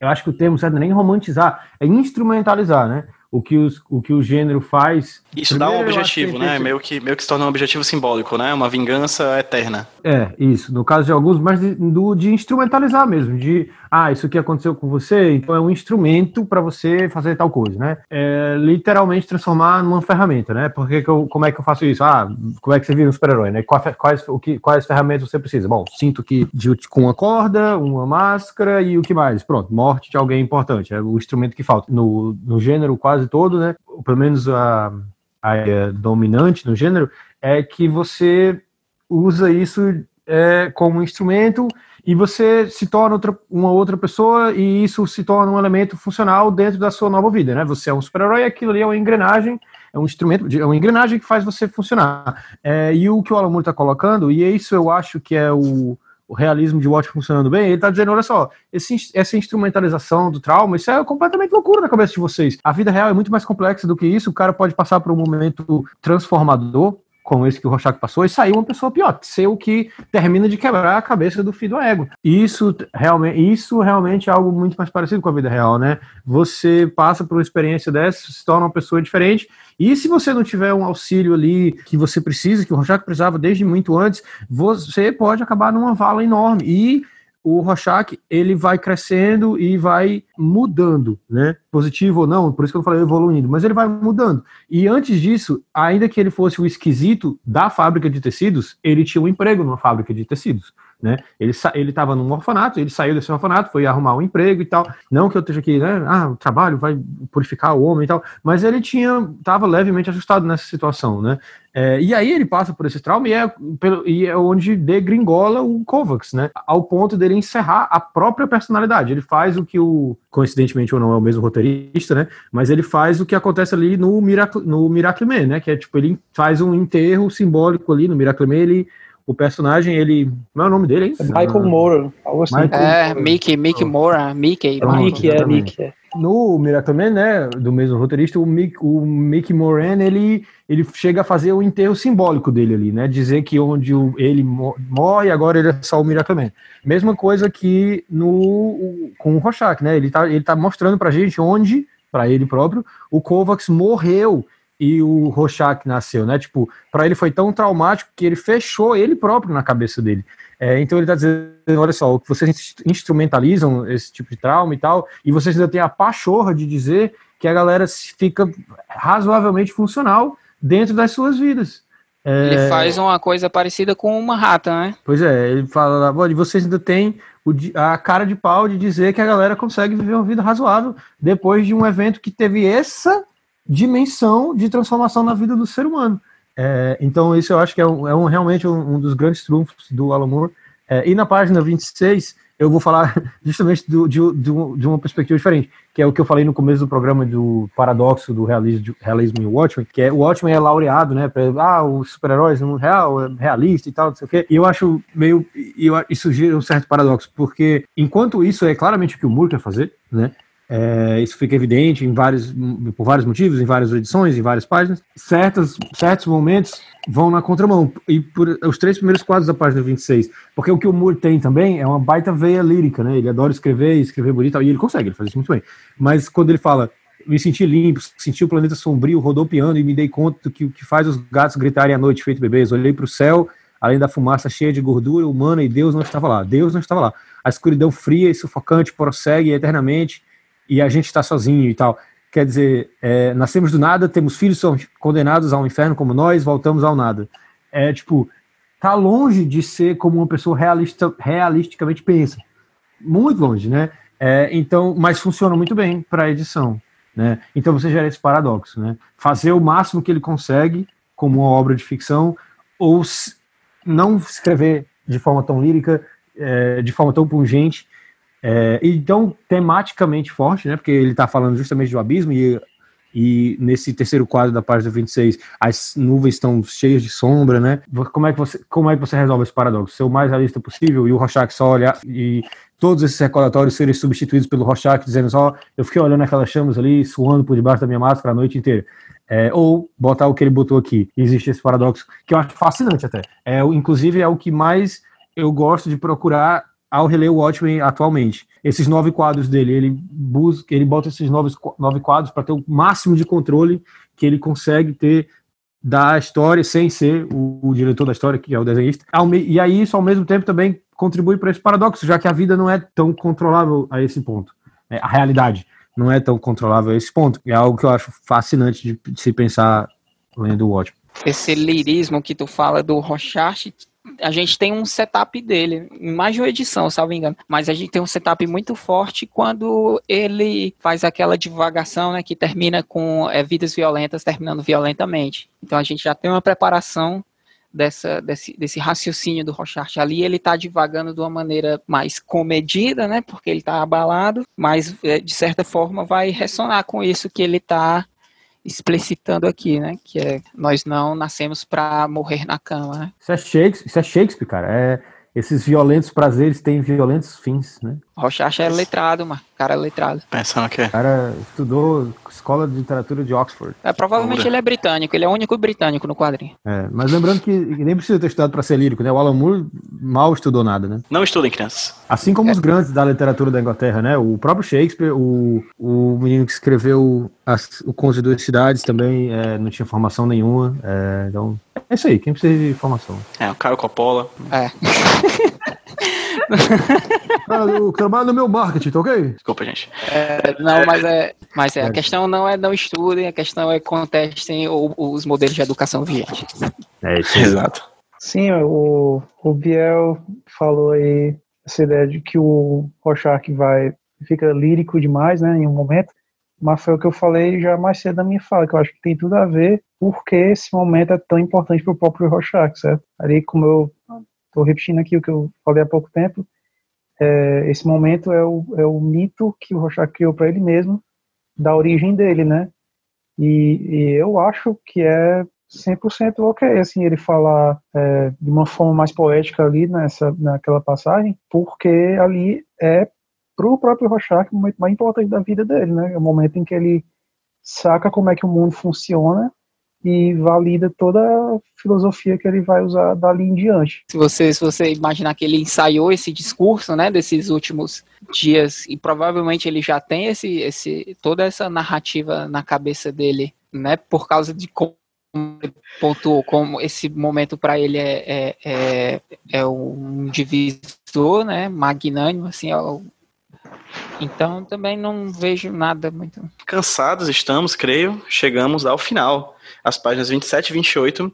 [0.00, 3.08] Eu acho que o termo certo não é nem romantizar, é instrumentalizar, né?
[3.30, 5.22] O que, os, o que o gênero faz.
[5.36, 6.58] Isso dá um objetivo, né?
[6.58, 8.52] Meio que, meio que se torna um objetivo simbólico, né?
[8.54, 9.88] Uma vingança eterna.
[10.02, 10.72] É, isso.
[10.72, 14.74] No caso de alguns, mas de, do, de instrumentalizar mesmo, de ah, isso aqui aconteceu
[14.74, 17.96] com você, então é um instrumento para você fazer tal coisa, né?
[18.10, 20.68] É, literalmente transformar numa ferramenta, né?
[20.68, 22.04] Porque que eu, como é que eu faço isso?
[22.04, 22.28] Ah,
[22.60, 23.62] como é que você vira um super-herói, né?
[23.62, 25.66] Quais, o que, quais ferramentas você precisa?
[25.66, 29.42] Bom, sinto que de, com uma corda, uma máscara e o que mais?
[29.42, 31.90] Pronto, morte de alguém importante, é o instrumento que falta.
[31.90, 33.74] No, no gênero quase todo, né?
[34.04, 34.92] Pelo menos a,
[35.40, 37.10] a, a dominante no gênero
[37.40, 38.60] é que você
[39.08, 41.66] usa isso é, como instrumento
[42.06, 46.52] e você se torna outra, uma outra pessoa e isso se torna um elemento funcional
[46.52, 47.64] dentro da sua nova vida, né?
[47.64, 49.58] Você é um super-herói, aquilo ali é uma engrenagem,
[49.92, 52.44] é um instrumento, é uma engrenagem que faz você funcionar.
[52.62, 55.50] É, e o que o Alan Moore está colocando, e isso eu acho que é
[55.50, 60.30] o, o realismo de Watch funcionando bem, ele está dizendo, olha só, esse, essa instrumentalização
[60.30, 62.56] do trauma, isso é completamente loucura na cabeça de vocês.
[62.62, 65.10] A vida real é muito mais complexa do que isso, o cara pode passar por
[65.10, 69.48] um momento transformador, como esse que o Rorschach passou, e saiu uma pessoa pior, ser
[69.48, 72.08] o que termina de quebrar a cabeça do filho do ego.
[72.22, 75.98] Isso realmente, isso realmente é algo muito mais parecido com a vida real, né?
[76.24, 79.48] Você passa por uma experiência dessa, se torna uma pessoa diferente,
[79.78, 83.38] e se você não tiver um auxílio ali que você precisa, que o Rorschach precisava
[83.38, 86.62] desde muito antes, você pode acabar numa vala enorme.
[86.64, 87.02] E
[87.48, 91.54] o Rorschach, ele vai crescendo e vai mudando, né?
[91.70, 94.44] Positivo ou não, por isso que eu falei evoluindo, mas ele vai mudando.
[94.68, 99.22] E antes disso, ainda que ele fosse o esquisito da fábrica de tecidos, ele tinha
[99.22, 100.72] um emprego numa fábrica de tecidos.
[101.00, 101.18] Né?
[101.38, 104.90] Ele ele estava num orfanato, ele saiu desse orfanato, foi arrumar um emprego e tal.
[105.10, 106.02] Não que eu esteja aqui, né?
[106.06, 106.98] Ah, o trabalho vai
[107.30, 111.38] purificar o homem e tal, mas ele tinha estava levemente ajustado nessa situação, né?
[111.74, 115.60] É, e aí ele passa por esse trauma e é, pelo, e é onde degringola
[115.60, 116.50] o Kovacs, né?
[116.66, 119.12] Ao ponto dele encerrar a própria personalidade.
[119.12, 122.28] Ele faz o que o, coincidentemente ou não é o mesmo roteirista, né?
[122.50, 125.60] Mas ele faz o que acontece ali no Miracle, no Miracle Man, né?
[125.60, 128.88] Que é tipo, ele faz um enterro simbólico ali no Miracle Man, ele
[129.26, 130.30] o personagem, ele.
[130.52, 131.14] Como é o nome dele, hein?
[131.18, 132.54] É Michael Moore, algo assim.
[132.54, 134.80] Michael é, Mickey, Mickey Moore, Mickey.
[134.80, 135.92] É, Mickey, é, Mickey, é.
[136.14, 141.24] No Miracle né, do mesmo roteirista, o Mick, o Mickey Moran, ele, ele chega a
[141.24, 143.06] fazer o enterro simbólico dele ali, né?
[143.08, 146.52] Dizer que onde o, ele morre, agora ele é só o Miracle
[146.84, 149.96] Mesma coisa que no, com o Rorschach, né?
[149.96, 154.46] Ele tá, ele tá mostrando pra gente onde, para ele próprio, o Kovacs morreu
[154.78, 156.38] e o Rorschach nasceu, né?
[156.38, 160.24] Tipo, para ele foi tão traumático que ele fechou ele próprio na cabeça dele.
[160.58, 164.78] É, então ele está dizendo, olha só, que vocês instrumentalizam esse tipo de trauma e
[164.78, 168.50] tal, e vocês ainda têm a pachorra de dizer que a galera fica
[168.88, 171.82] razoavelmente funcional dentro das suas vidas.
[172.24, 172.46] É...
[172.46, 174.94] Ele faz uma coisa parecida com uma rata, né?
[175.04, 177.20] Pois é, ele fala, olha, vocês ainda têm
[177.74, 181.64] a cara de pau de dizer que a galera consegue viver uma vida razoável depois
[181.66, 183.24] de um evento que teve essa
[183.68, 186.20] dimensão de transformação na vida do ser humano.
[186.56, 189.44] É, então, isso eu acho que é, um, é um realmente um, um, dos grandes
[189.44, 190.52] trunfos do Alan Moore.
[190.88, 193.14] É, e na página 26, eu vou falar
[193.44, 196.54] justamente do, de, de, de, uma perspectiva diferente, que é o que eu falei no
[196.54, 200.58] começo do programa do paradoxo do realismo, realismo em Watchmen, que é o Watchmen é
[200.58, 201.28] laureado, né?
[201.28, 204.46] Pra, ah, os super-heróis no real, é realista e tal, não sei o quê.
[204.48, 205.44] E eu acho meio.
[205.76, 209.50] Eu, isso gira um certo paradoxo, porque enquanto isso é claramente o que o Moore
[209.50, 210.32] quer fazer, né?
[210.68, 212.52] É, isso fica evidente em vários,
[212.96, 215.02] por vários motivos, em várias edições, em várias páginas.
[215.14, 217.92] Certos, certos momentos vão na contramão.
[218.08, 220.28] E por os três primeiros quadros da página 26.
[220.54, 223.16] Porque o que o Moore tem também é uma baita veia lírica, né?
[223.16, 225.62] Ele adora escrever, escrever bonito, e ele consegue, ele faz isso muito bem.
[225.96, 226.90] Mas quando ele fala,
[227.24, 230.70] me senti limpo, senti o planeta sombrio, rodopiando e me dei conta do que o
[230.70, 232.72] que faz os gatos gritarem à noite feito bebês.
[232.72, 233.48] Olhei para o céu,
[233.80, 236.42] além da fumaça cheia de gordura humana, e Deus não estava lá.
[236.42, 237.14] Deus não estava lá.
[237.44, 240.25] A escuridão fria e sufocante prossegue eternamente
[240.68, 241.98] e a gente está sozinho e tal.
[242.30, 246.84] Quer dizer, é, nascemos do nada, temos filhos são condenados ao inferno como nós, voltamos
[246.84, 247.28] ao nada.
[247.72, 248.28] É tipo,
[248.80, 252.38] tá longe de ser como uma pessoa realista, realisticamente pensa.
[253.00, 253.90] Muito longe, né?
[254.18, 256.80] É, então, mas funciona muito bem para a edição.
[257.14, 257.40] Né?
[257.54, 258.96] Então você gera esse paradoxo, né?
[259.16, 260.86] Fazer o máximo que ele consegue
[261.16, 262.36] como uma obra de ficção,
[262.78, 263.02] ou
[263.84, 266.04] não escrever de forma tão lírica,
[266.36, 267.88] é, de forma tão pungente,
[268.48, 270.76] é, então, tematicamente forte, né?
[270.76, 272.60] Porque ele está falando justamente do abismo e,
[273.12, 277.82] e nesse terceiro quadro da página 26, as nuvens estão cheias de sombra, né?
[278.12, 279.96] Como é que você, como é que você resolve esse paradoxo?
[279.96, 282.44] Ser o mais realista possível e o Rorschach só olhar e
[282.78, 287.04] todos esses recordatórios serem substituídos pelo Rorschach dizendo só, eu fiquei olhando aquelas chamas ali,
[287.04, 288.86] suando por debaixo da minha máscara a noite inteira.
[289.28, 291.08] É, ou botar o que ele botou aqui.
[291.16, 293.22] Existe esse paradoxo que eu acho fascinante até.
[293.44, 295.02] É, inclusive é o que mais
[295.34, 298.46] eu gosto de procurar ao reler o Watchmen atualmente.
[298.62, 302.64] Esses nove quadros dele, ele busca, ele bota esses nove, nove quadros para ter o
[302.66, 303.82] máximo de controle
[304.16, 305.28] que ele consegue ter
[305.82, 309.04] da história sem ser o, o diretor da história, que é o desenhista.
[309.34, 312.56] E aí isso ao mesmo tempo também contribui para esse paradoxo, já que a vida
[312.56, 314.52] não é tão controlável a esse ponto.
[314.88, 315.66] É, a realidade
[315.96, 317.40] não é tão controlável a esse ponto.
[317.46, 319.88] É algo que eu acho fascinante de, de se pensar
[320.36, 321.00] lendo o Watchmen.
[321.24, 323.72] Esse lirismo que tu fala do Rochart
[324.20, 327.36] a gente tem um setup dele, mais de uma edição, salvo engano.
[327.48, 332.36] Mas a gente tem um setup muito forte quando ele faz aquela divagação, né, que
[332.36, 335.48] termina com é, vidas violentas terminando violentamente.
[335.62, 337.24] Então a gente já tem uma preparação
[337.72, 339.98] dessa, desse, desse raciocínio do Rochart.
[339.98, 344.96] Ali ele está divagando de uma maneira mais comedida, né, porque ele está abalado, mas
[345.02, 348.06] é, de certa forma vai ressonar com isso que ele está
[348.66, 349.96] explicitando aqui, né?
[350.02, 352.98] Que é nós não nascemos para morrer na cama.
[352.98, 353.12] Né?
[353.20, 354.66] Isso é Shakespeare, isso é Shakespeare, cara.
[354.70, 355.02] É,
[355.34, 357.98] esses violentos prazeres têm violentos fins, né?
[358.16, 359.40] Rochacha é letrado, mano.
[359.56, 360.22] Cara é letrado.
[360.30, 360.82] Pensando que.
[360.82, 363.74] O cara estudou escola de literatura de Oxford.
[363.82, 364.48] É, provavelmente Pura.
[364.48, 366.52] ele é britânico, ele é o único britânico no quadrinho.
[366.64, 369.10] É, mas lembrando que nem precisa ter estudado para ser lírico, né?
[369.10, 371.00] O Alan Moore mal estudou nada, né?
[371.10, 371.94] Não estudem crianças.
[372.08, 372.52] Assim como é.
[372.52, 374.16] os grandes da literatura da Inglaterra, né?
[374.16, 379.32] O próprio Shakespeare, o, o menino que escreveu as, o Conto de Duas Cidades também
[379.32, 380.76] é, não tinha formação nenhuma.
[380.82, 383.18] É, então, é isso aí, quem precisa de formação?
[383.38, 384.28] É, o Caio Coppola.
[384.50, 384.70] É.
[387.78, 389.22] eu trabalho no meu marketing, tá ok?
[389.32, 389.90] Desculpa, gente.
[390.10, 391.34] É, não, mas é.
[391.54, 395.62] Mas é, a questão não é não estudem, a questão é contestem os modelos de
[395.62, 396.60] educação vigentes.
[397.02, 397.88] É isso, exato.
[398.18, 400.18] Sim, o, o Biel
[400.58, 403.92] falou aí essa ideia de que o Rorschach vai
[404.26, 406.12] fica lírico demais, né, em um momento,
[406.60, 408.92] mas foi o que eu falei já mais cedo da minha fala, que eu acho
[408.92, 412.78] que tem tudo a ver porque esse momento é tão importante para o próprio Rorschach,
[412.78, 413.02] certo?
[413.18, 413.92] Ali, como eu
[414.56, 416.46] estou repetindo aqui o que eu falei há pouco tempo,
[417.20, 421.02] é, esse momento é o, é o mito que o Rorschach criou para ele mesmo,
[421.56, 422.70] da origem dele, né?
[423.38, 428.94] E, e eu acho que é 100% ok, assim, ele falar é, de uma forma
[428.94, 431.88] mais poética ali nessa, naquela passagem, porque
[432.20, 433.08] ali é
[433.54, 436.12] para o próprio Rorschach o momento mais importante da vida dele, né?
[436.12, 437.04] É o momento em que ele
[437.62, 439.52] saca como é que o mundo funciona
[440.04, 444.04] e valida toda a filosofia que ele vai usar dali em diante.
[444.10, 448.96] Se você, se você imaginar que ele ensaiou esse discurso, né, desses últimos dias e
[448.96, 454.54] provavelmente ele já tem esse, esse toda essa narrativa na cabeça dele, né, por causa
[454.54, 454.96] de como
[456.00, 459.20] pontuou como esse momento para ele é, é, é,
[459.52, 463.02] é, um divisor, né, magnânimo, assim, é o
[464.20, 466.42] então também não vejo nada muito.
[466.66, 468.22] Cansados estamos, creio.
[468.28, 469.56] Chegamos ao final.
[469.82, 471.32] As páginas 27 e 28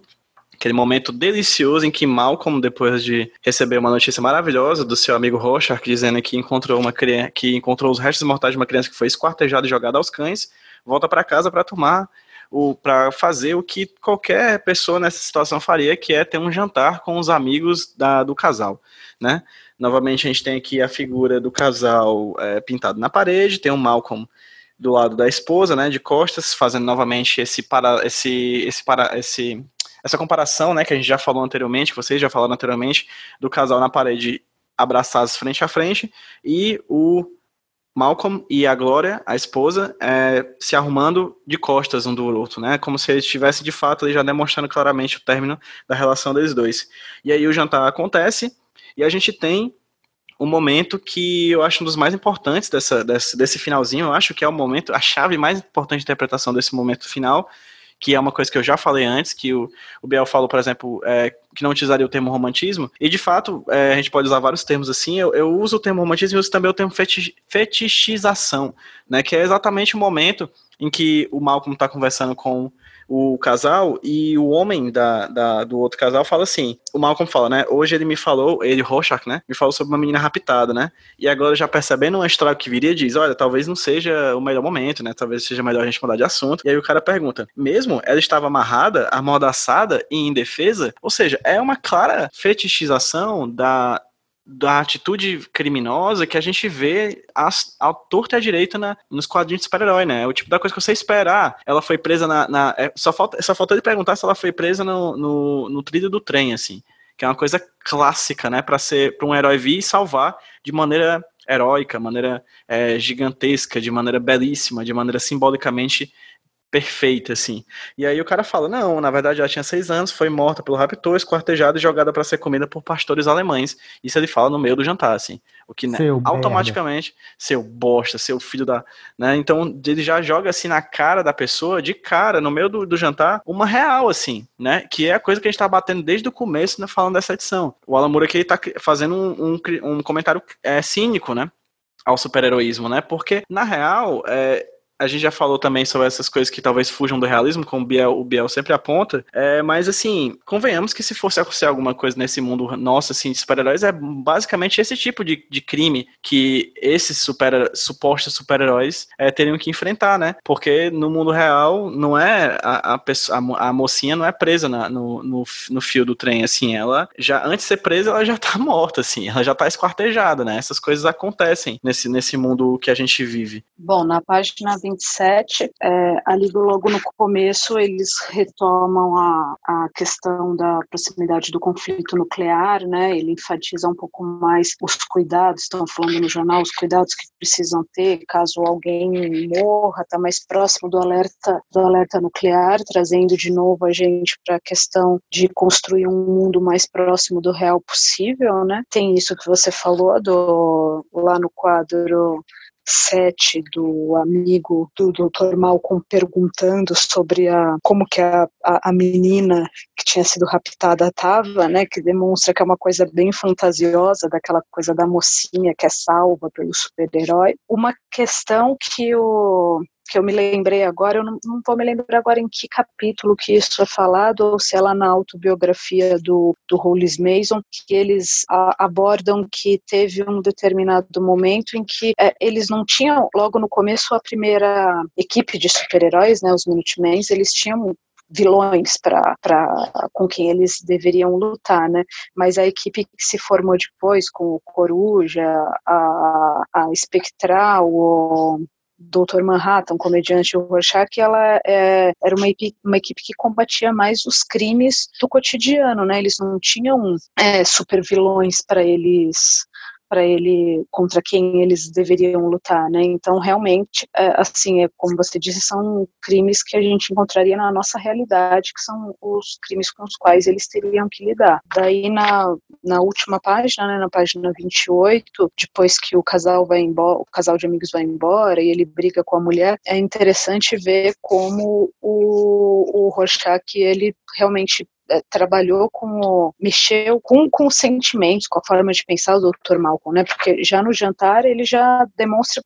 [0.63, 5.37] Aquele momento delicioso em que Malcolm, depois de receber uma notícia maravilhosa do seu amigo
[5.37, 8.95] Rorschach, dizendo que encontrou uma criança, que encontrou os restos mortais de uma criança que
[8.95, 10.53] foi esquartejada e jogada aos cães,
[10.87, 12.09] volta para casa para tomar
[12.81, 17.19] para fazer o que qualquer pessoa nessa situação faria, que é ter um jantar com
[17.19, 18.81] os amigos da, do casal,
[19.21, 19.43] né?
[19.83, 23.77] Novamente a gente tem aqui a figura do casal é, pintado na parede, tem o
[23.77, 24.29] Malcolm
[24.79, 29.61] do lado da esposa, né, de costas, fazendo novamente esse para esse esse para esse
[30.05, 33.09] essa comparação, né, que a gente já falou anteriormente, que vocês já falaram anteriormente,
[33.41, 34.45] do casal na parede
[34.79, 36.13] abraçados frente a frente
[36.45, 37.27] e o
[37.93, 42.79] Malcolm e a Glória, a esposa, é, se arrumando de costas um do outro, né?
[42.79, 46.55] Como se eles estivessem de fato ali já demonstrando claramente o término da relação deles
[46.55, 46.89] dois.
[47.25, 48.62] E aí o jantar acontece
[48.97, 49.75] e a gente tem
[50.39, 54.07] um momento que eu acho um dos mais importantes dessa, desse, desse finalzinho.
[54.07, 57.49] Eu acho que é o momento, a chave mais importante de interpretação desse momento final,
[58.01, 59.71] que é uma coisa que eu já falei antes, que o,
[60.03, 63.65] o Biel falou, por exemplo, é, que não utilizaria o termo romantismo, e de fato,
[63.69, 66.41] é, a gente pode usar vários termos assim, eu, eu uso o termo romantismo e
[66.41, 68.75] uso também o termo fetich, fetichização,
[69.09, 72.73] né, que é exatamente o momento em que o Malcolm está conversando com
[73.15, 77.51] o casal e o homem da, da, do outro casal fala assim: o Malcolm fala,
[77.51, 77.67] né?
[77.69, 79.43] Hoje ele me falou, ele, Rorschach, né?
[79.47, 80.91] Me falou sobre uma menina raptada, né?
[81.19, 84.63] E agora, já percebendo uma história que viria, diz: olha, talvez não seja o melhor
[84.63, 85.13] momento, né?
[85.13, 86.63] Talvez seja melhor a gente mudar de assunto.
[86.65, 90.95] E aí o cara pergunta: mesmo ela estava amarrada, amordaçada e indefesa?
[91.03, 94.01] Ou seja, é uma clara fetichização da
[94.45, 99.27] da atitude criminosa que a gente vê as, ao torto e à direita na, nos
[99.27, 100.23] quadrinhos de super-herói, né?
[100.23, 101.59] É o tipo da coisa que você esperar.
[101.65, 102.49] Ela foi presa na.
[102.49, 105.83] na é, só, falta, só falta ele perguntar se ela foi presa no, no, no
[105.83, 106.83] trilho do trem, assim.
[107.17, 108.63] Que é uma coisa clássica, né?
[108.63, 113.91] Pra, ser, pra um herói vir e salvar de maneira heróica, maneira é, gigantesca, de
[113.91, 116.13] maneira belíssima, de maneira simbolicamente
[116.73, 117.63] perfeita, assim.
[117.99, 120.77] E aí o cara fala, não, na verdade ela tinha seis anos, foi morta pelo
[120.77, 123.77] raptor, esquartejada e jogada para ser comida por pastores alemães.
[124.03, 125.39] Isso ele fala no meio do jantar, assim.
[125.69, 127.35] O que, né, automaticamente, merda.
[127.39, 128.83] seu bosta, seu filho da...
[129.19, 132.87] Né, então ele já joga, assim, na cara da pessoa, de cara, no meio do,
[132.87, 136.03] do jantar, uma real, assim, né, que é a coisa que a gente tá batendo
[136.03, 137.75] desde o começo, né, falando dessa edição.
[137.87, 139.61] O Alan Moore aqui, ele tá fazendo um, um,
[139.93, 141.51] um comentário é, cínico, né,
[142.05, 143.01] ao super-heroísmo, né?
[143.01, 144.67] Porque, na real, é,
[145.03, 147.87] a gente já falou também sobre essas coisas que talvez fujam do realismo, como o
[147.87, 149.25] Biel, o Biel sempre aponta.
[149.33, 153.39] É, mas assim, convenhamos que se fosse acontecer alguma coisa nesse mundo nosso, assim, de
[153.39, 159.59] super-heróis, é basicamente esse tipo de, de crime que esses super, supostos super-heróis é, teriam
[159.59, 160.37] que enfrentar, né?
[160.45, 165.23] Porque no mundo real não é a, a, a mocinha não é presa na, no,
[165.23, 168.57] no, no fio do trem, assim, ela já, antes de ser presa, ela já tá
[168.59, 170.57] morta, assim, ela já tá esquartejada, né?
[170.57, 173.65] Essas coisas acontecem nesse, nesse mundo que a gente vive.
[173.77, 180.55] Bom, na página 20 27, é, ali logo no começo eles retomam a, a questão
[180.57, 183.17] da proximidade do conflito nuclear, né?
[183.17, 187.85] Ele enfatiza um pouco mais os cuidados, estão falando no jornal, os cuidados que precisam
[187.93, 193.85] ter caso alguém morra, está mais próximo do alerta do alerta nuclear, trazendo de novo
[193.85, 198.83] a gente para a questão de construir um mundo mais próximo do real possível, né?
[198.91, 202.45] Tem isso que você falou do lá no quadro
[202.87, 205.57] 7 do amigo do Dr.
[205.57, 211.69] Malcolm perguntando sobre a como que a, a, a menina que tinha sido raptada estava,
[211.69, 215.91] né, que demonstra que é uma coisa bem fantasiosa, daquela coisa da mocinha que é
[215.91, 217.55] salva pelo super-herói.
[217.69, 222.19] Uma questão que o que eu me lembrei agora, eu não, não vou me lembrar
[222.19, 226.55] agora em que capítulo que isso é falado, ou se é lá na autobiografia do,
[226.69, 232.35] do Hollis Mason, que eles a, abordam que teve um determinado momento em que é,
[232.39, 237.51] eles não tinham, logo no começo, a primeira equipe de super-heróis, né, os Minutemens, eles
[237.51, 237.95] tinham
[238.29, 239.35] vilões para
[240.13, 242.03] com quem eles deveriam lutar, né?
[242.35, 245.47] Mas a equipe que se formou depois com o Coruja,
[245.87, 248.65] a, a Espectral, o
[249.11, 249.43] Dr.
[249.43, 255.09] Manhattan, comediante Rorschach, ela é, era uma equipe, uma equipe que combatia mais os crimes
[255.21, 256.19] do cotidiano, né?
[256.19, 259.67] Eles não tinham é, super vilões para eles
[260.13, 263.03] para ele contra quem eles deveriam lutar, né?
[263.03, 267.73] Então realmente, é, assim, é, como você disse, são crimes que a gente encontraria na
[267.73, 271.63] nossa realidade, que são os crimes com os quais eles teriam que lidar.
[271.75, 277.21] Daí na, na última página, né, na página 28, depois que o casal vai embora,
[277.21, 281.15] o casal de amigos vai embora e ele briga com a mulher, é interessante ver
[281.23, 284.87] como o, o Rorschach ele realmente
[285.31, 289.79] trabalhou com mexeu com, com os sentimentos, com a forma de pensar do Dr.
[289.79, 290.25] Malcolm, né?
[290.25, 292.63] Porque já no jantar ele já demonstra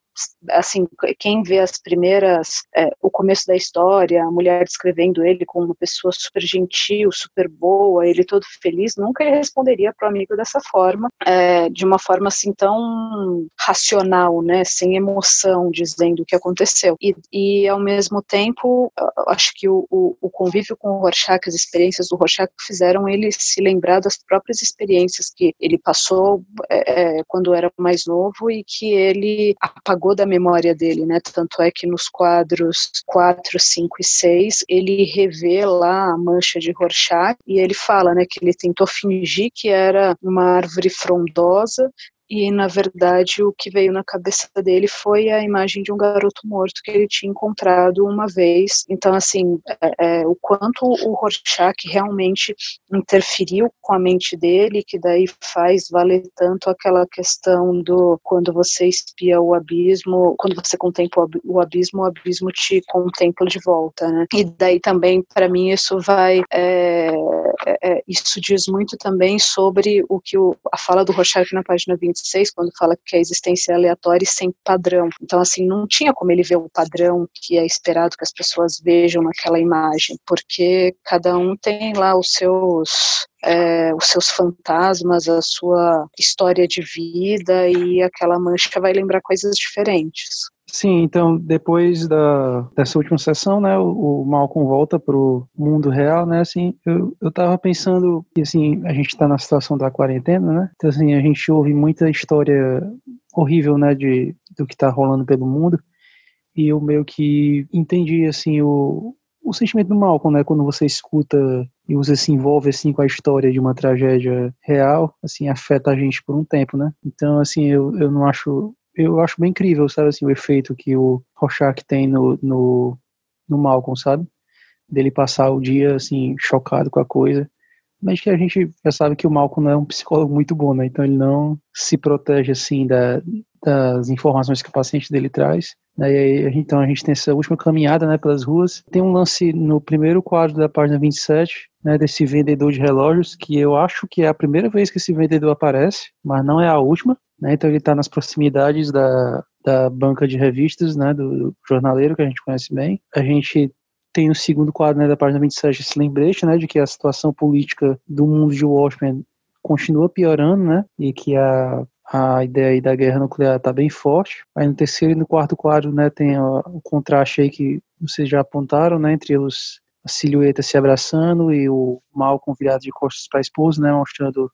[0.50, 0.86] assim,
[1.18, 5.74] quem vê as primeiras, é, o começo da história, a mulher descrevendo ele como uma
[5.74, 10.60] pessoa super gentil, super boa, ele todo feliz, nunca ele responderia para o amigo dessa
[10.60, 16.96] forma, é, de uma forma assim tão racional, né, sem emoção, dizendo o que aconteceu.
[17.00, 18.92] E, e ao mesmo tempo,
[19.28, 23.30] acho que o, o, o convívio com o Rorschach, as experiências do Rorschach fizeram ele
[23.32, 28.64] se lembrar das próprias experiências que ele passou é, é quando era mais novo e
[28.64, 31.18] que ele apagou da memória dele, né?
[31.32, 36.72] Tanto é que nos quadros 4, 5 e 6 ele revê lá a mancha de
[36.72, 41.90] Rorschach e ele fala, né, que ele tentou fingir que era uma árvore frondosa
[42.28, 46.42] e na verdade o que veio na cabeça dele foi a imagem de um garoto
[46.44, 48.84] morto que ele tinha encontrado uma vez.
[48.88, 52.54] Então, assim, é, é, o quanto o Rorschach realmente
[52.92, 58.86] interferiu com a mente dele, que daí faz valer tanto aquela questão do quando você
[58.86, 64.26] espia o abismo, quando você contempla o abismo, o abismo te contempla de volta, né?
[64.34, 67.10] E daí também, para mim, isso vai, é,
[67.66, 71.62] é, é, isso diz muito também sobre o que o, a fala do Rorschach na
[71.62, 75.08] página 20 26, quando fala que a existência é aleatória e sem padrão.
[75.22, 78.80] Então, assim, não tinha como ele ver o padrão que é esperado que as pessoas
[78.82, 85.40] vejam naquela imagem, porque cada um tem lá os seus é, os seus fantasmas, a
[85.40, 90.50] sua história de vida e aquela mancha vai lembrar coisas diferentes.
[90.78, 96.26] Sim, então depois da, dessa última sessão, né, o, o Malcolm volta pro mundo real,
[96.26, 100.52] né, assim, eu, eu tava pensando que, assim, a gente tá na situação da quarentena,
[100.52, 102.82] né, então, assim, a gente ouve muita história
[103.34, 105.80] horrível, né, de, do que tá rolando pelo mundo,
[106.54, 111.38] e eu meio que entendi, assim, o, o sentimento do Malcolm, né, quando você escuta
[111.88, 115.96] e você se envolve, assim, com a história de uma tragédia real, assim, afeta a
[115.96, 119.88] gente por um tempo, né, então, assim, eu, eu não acho eu acho bem incrível,
[119.88, 122.98] sabe, assim, o efeito que o Rorschach tem no, no,
[123.48, 124.26] no Malcolm, sabe?
[124.88, 127.48] Dele passar o dia, assim, chocado com a coisa.
[128.02, 130.86] Mas que a gente já sabe que o Malcolm é um psicólogo muito bom, né?
[130.86, 133.22] Então ele não se protege, assim, da,
[133.62, 135.74] das informações que o paciente dele traz.
[135.96, 136.50] Né?
[136.50, 138.84] então a gente tem essa última caminhada, né, pelas ruas.
[138.90, 143.58] Tem um lance no primeiro quadro da página 27, né, desse vendedor de relógios, que
[143.58, 146.78] eu acho que é a primeira vez que esse vendedor aparece, mas não é a
[146.78, 147.18] última.
[147.40, 147.54] Né?
[147.54, 152.22] Então ele está nas proximidades da, da banca de revistas, né, do, do, jornaleiro que
[152.22, 153.00] a gente conhece bem.
[153.14, 153.72] A gente
[154.12, 157.32] tem o segundo quadro né, da página 27 esse lembrete né, de que a situação
[157.32, 159.24] política do mundo de Watchmen
[159.62, 164.44] continua piorando, né, e que a, a ideia aí da guerra nuclear está bem forte.
[164.56, 168.28] Aí no terceiro e no quarto quadro né, tem ó, o contraste aí que vocês
[168.28, 173.26] já apontaram, né, entre os a silhueta se abraçando e o mal virado de costas
[173.28, 174.48] para a esposa, né, mostrando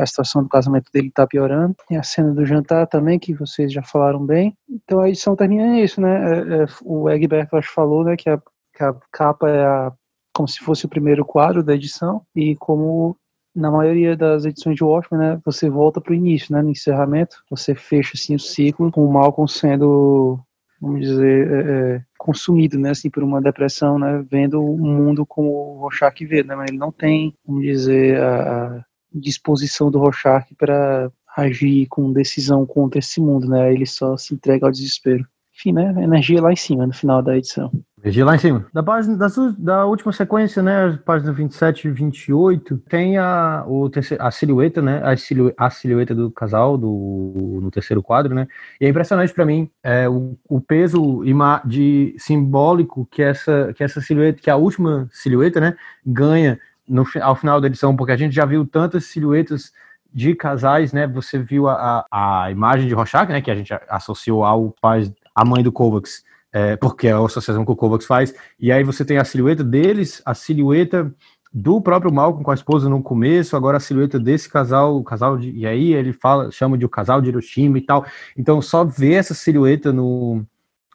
[0.00, 1.76] que a situação do casamento dele está piorando.
[1.86, 4.56] Tem a cena do jantar também, que vocês já falaram bem.
[4.68, 6.32] Então a edição termina isso, né?
[6.32, 8.38] É, é, o Egberto acho falou, né, que a,
[8.74, 9.92] que a capa é a,
[10.34, 13.16] como se fosse o primeiro quadro da edição e como
[13.54, 17.42] na maioria das edições de Watchmen, né, você volta para o início, né, no encerramento,
[17.50, 20.38] você fecha assim o ciclo com o Malcolm sendo,
[20.80, 25.50] vamos dizer, é, é, consumido, né, assim, por uma depressão, né, vendo o mundo como
[25.50, 31.10] o Rorschach vê, né, mas ele não tem, vamos dizer, a, disposição do Rorschach para
[31.36, 33.72] agir com decisão contra esse mundo, né?
[33.72, 35.24] Ele só se entrega ao desespero.
[35.54, 35.94] Enfim, né?
[36.02, 37.70] Energia lá em cima no final da edição.
[38.02, 38.66] Energia lá em cima.
[38.72, 39.26] Da, página, da,
[39.58, 40.86] da última sequência, né?
[40.86, 45.02] As páginas 27 e 28, tem a, o terceiro, a silhueta, né?
[45.04, 48.48] A, silu, a silhueta do casal do, no terceiro quadro, né?
[48.80, 51.22] E é impressionante para mim é, o, o peso
[51.66, 55.76] de simbólico que essa, que essa silhueta, que a última silhueta, né?
[56.06, 56.58] Ganha
[56.90, 59.72] no, ao final da edição, porque a gente já viu tantas silhuetas
[60.12, 61.06] de casais, né?
[61.06, 63.40] Você viu a, a, a imagem de Rorschach, né?
[63.40, 67.64] Que a gente associou ao pai, a mãe do Kovacs, é, porque é a associação
[67.64, 68.34] que o Kovacs faz.
[68.58, 71.14] E aí você tem a silhueta deles, a silhueta
[71.52, 75.36] do próprio Malcolm com a esposa no começo, agora a silhueta desse casal, o casal
[75.36, 78.04] de, e aí ele fala, chama de o casal de Hiroshima e tal.
[78.36, 80.44] Então só ver essa silhueta no,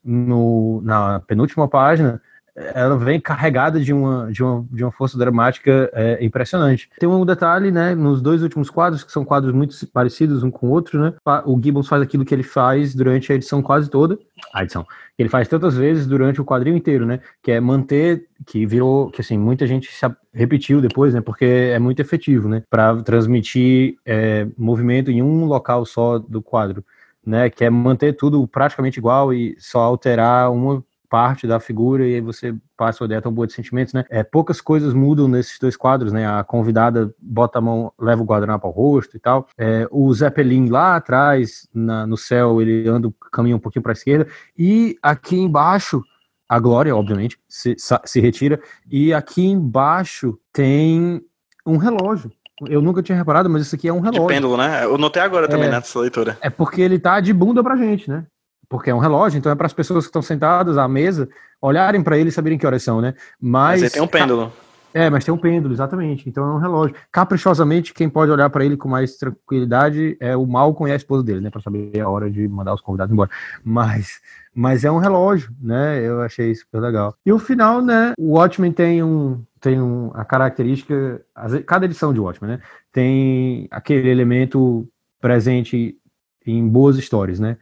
[0.04, 2.22] no na penúltima página
[2.56, 6.90] ela vem carregada de uma, de uma, de uma força dramática é, impressionante.
[6.98, 10.67] Tem um detalhe, né, nos dois últimos quadros, que são quadros muito parecidos um com
[10.67, 11.14] o outro, né,
[11.45, 14.17] o Gibbons faz aquilo que ele faz durante a edição quase toda,
[14.53, 18.25] a edição, que ele faz tantas vezes durante o quadrinho inteiro, né, que é manter,
[18.45, 22.64] que virou, que assim, muita gente se repetiu depois, né, porque é muito efetivo, né,
[22.69, 26.85] para transmitir é, movimento em um local só do quadro,
[27.25, 30.82] né, que é manter tudo praticamente igual e só alterar uma
[31.16, 34.03] parte da figura e aí você passa uma ideia tão boa de sentimentos, né?
[34.10, 36.27] É, poucas coisas mudam nesses dois quadros, né?
[36.27, 39.48] A convidada bota a mão, leva o guardanapo ao rosto e tal.
[39.58, 43.98] É, o Zeppelin lá atrás, na, no céu, ele anda, caminha um pouquinho para a
[44.00, 44.27] esquerda.
[44.60, 46.03] E aqui embaixo,
[46.50, 48.60] a Glória, obviamente, se, se retira.
[48.92, 51.22] E aqui embaixo tem
[51.66, 52.30] um relógio.
[52.68, 54.27] Eu nunca tinha reparado, mas isso aqui é um relógio.
[54.27, 54.84] De pêndulo, né?
[54.84, 55.72] Eu notei agora também É.
[55.72, 56.38] nessa leitura.
[56.42, 58.26] É porque ele tá de bunda pra gente, né?
[58.69, 61.30] Porque é um relógio, então é para as pessoas que estão sentadas à mesa
[61.61, 63.14] olharem para ele e saberem que horas são, né?
[63.40, 64.52] Mas, Mas tem um pêndulo.
[64.94, 66.30] É, mas tem um pêndulo, exatamente.
[66.30, 66.95] Então é um relógio.
[67.11, 71.22] Caprichosamente, quem pode olhar para ele com mais tranquilidade é o Malcolm e a esposa
[71.22, 71.50] dele, né?
[71.50, 73.30] Para saber a hora de mandar os convidados embora.
[73.61, 74.22] Mas,
[74.53, 76.00] mas é um relógio, né?
[76.00, 77.14] Eu achei super legal.
[77.26, 78.14] E o final, né?
[78.18, 81.22] O Watchmen tem um tem um, a característica,
[81.66, 82.61] cada edição de Watchmen, né?
[82.94, 84.88] Tem aquele elemento
[85.19, 85.98] presente
[86.45, 87.58] em boas histórias, né?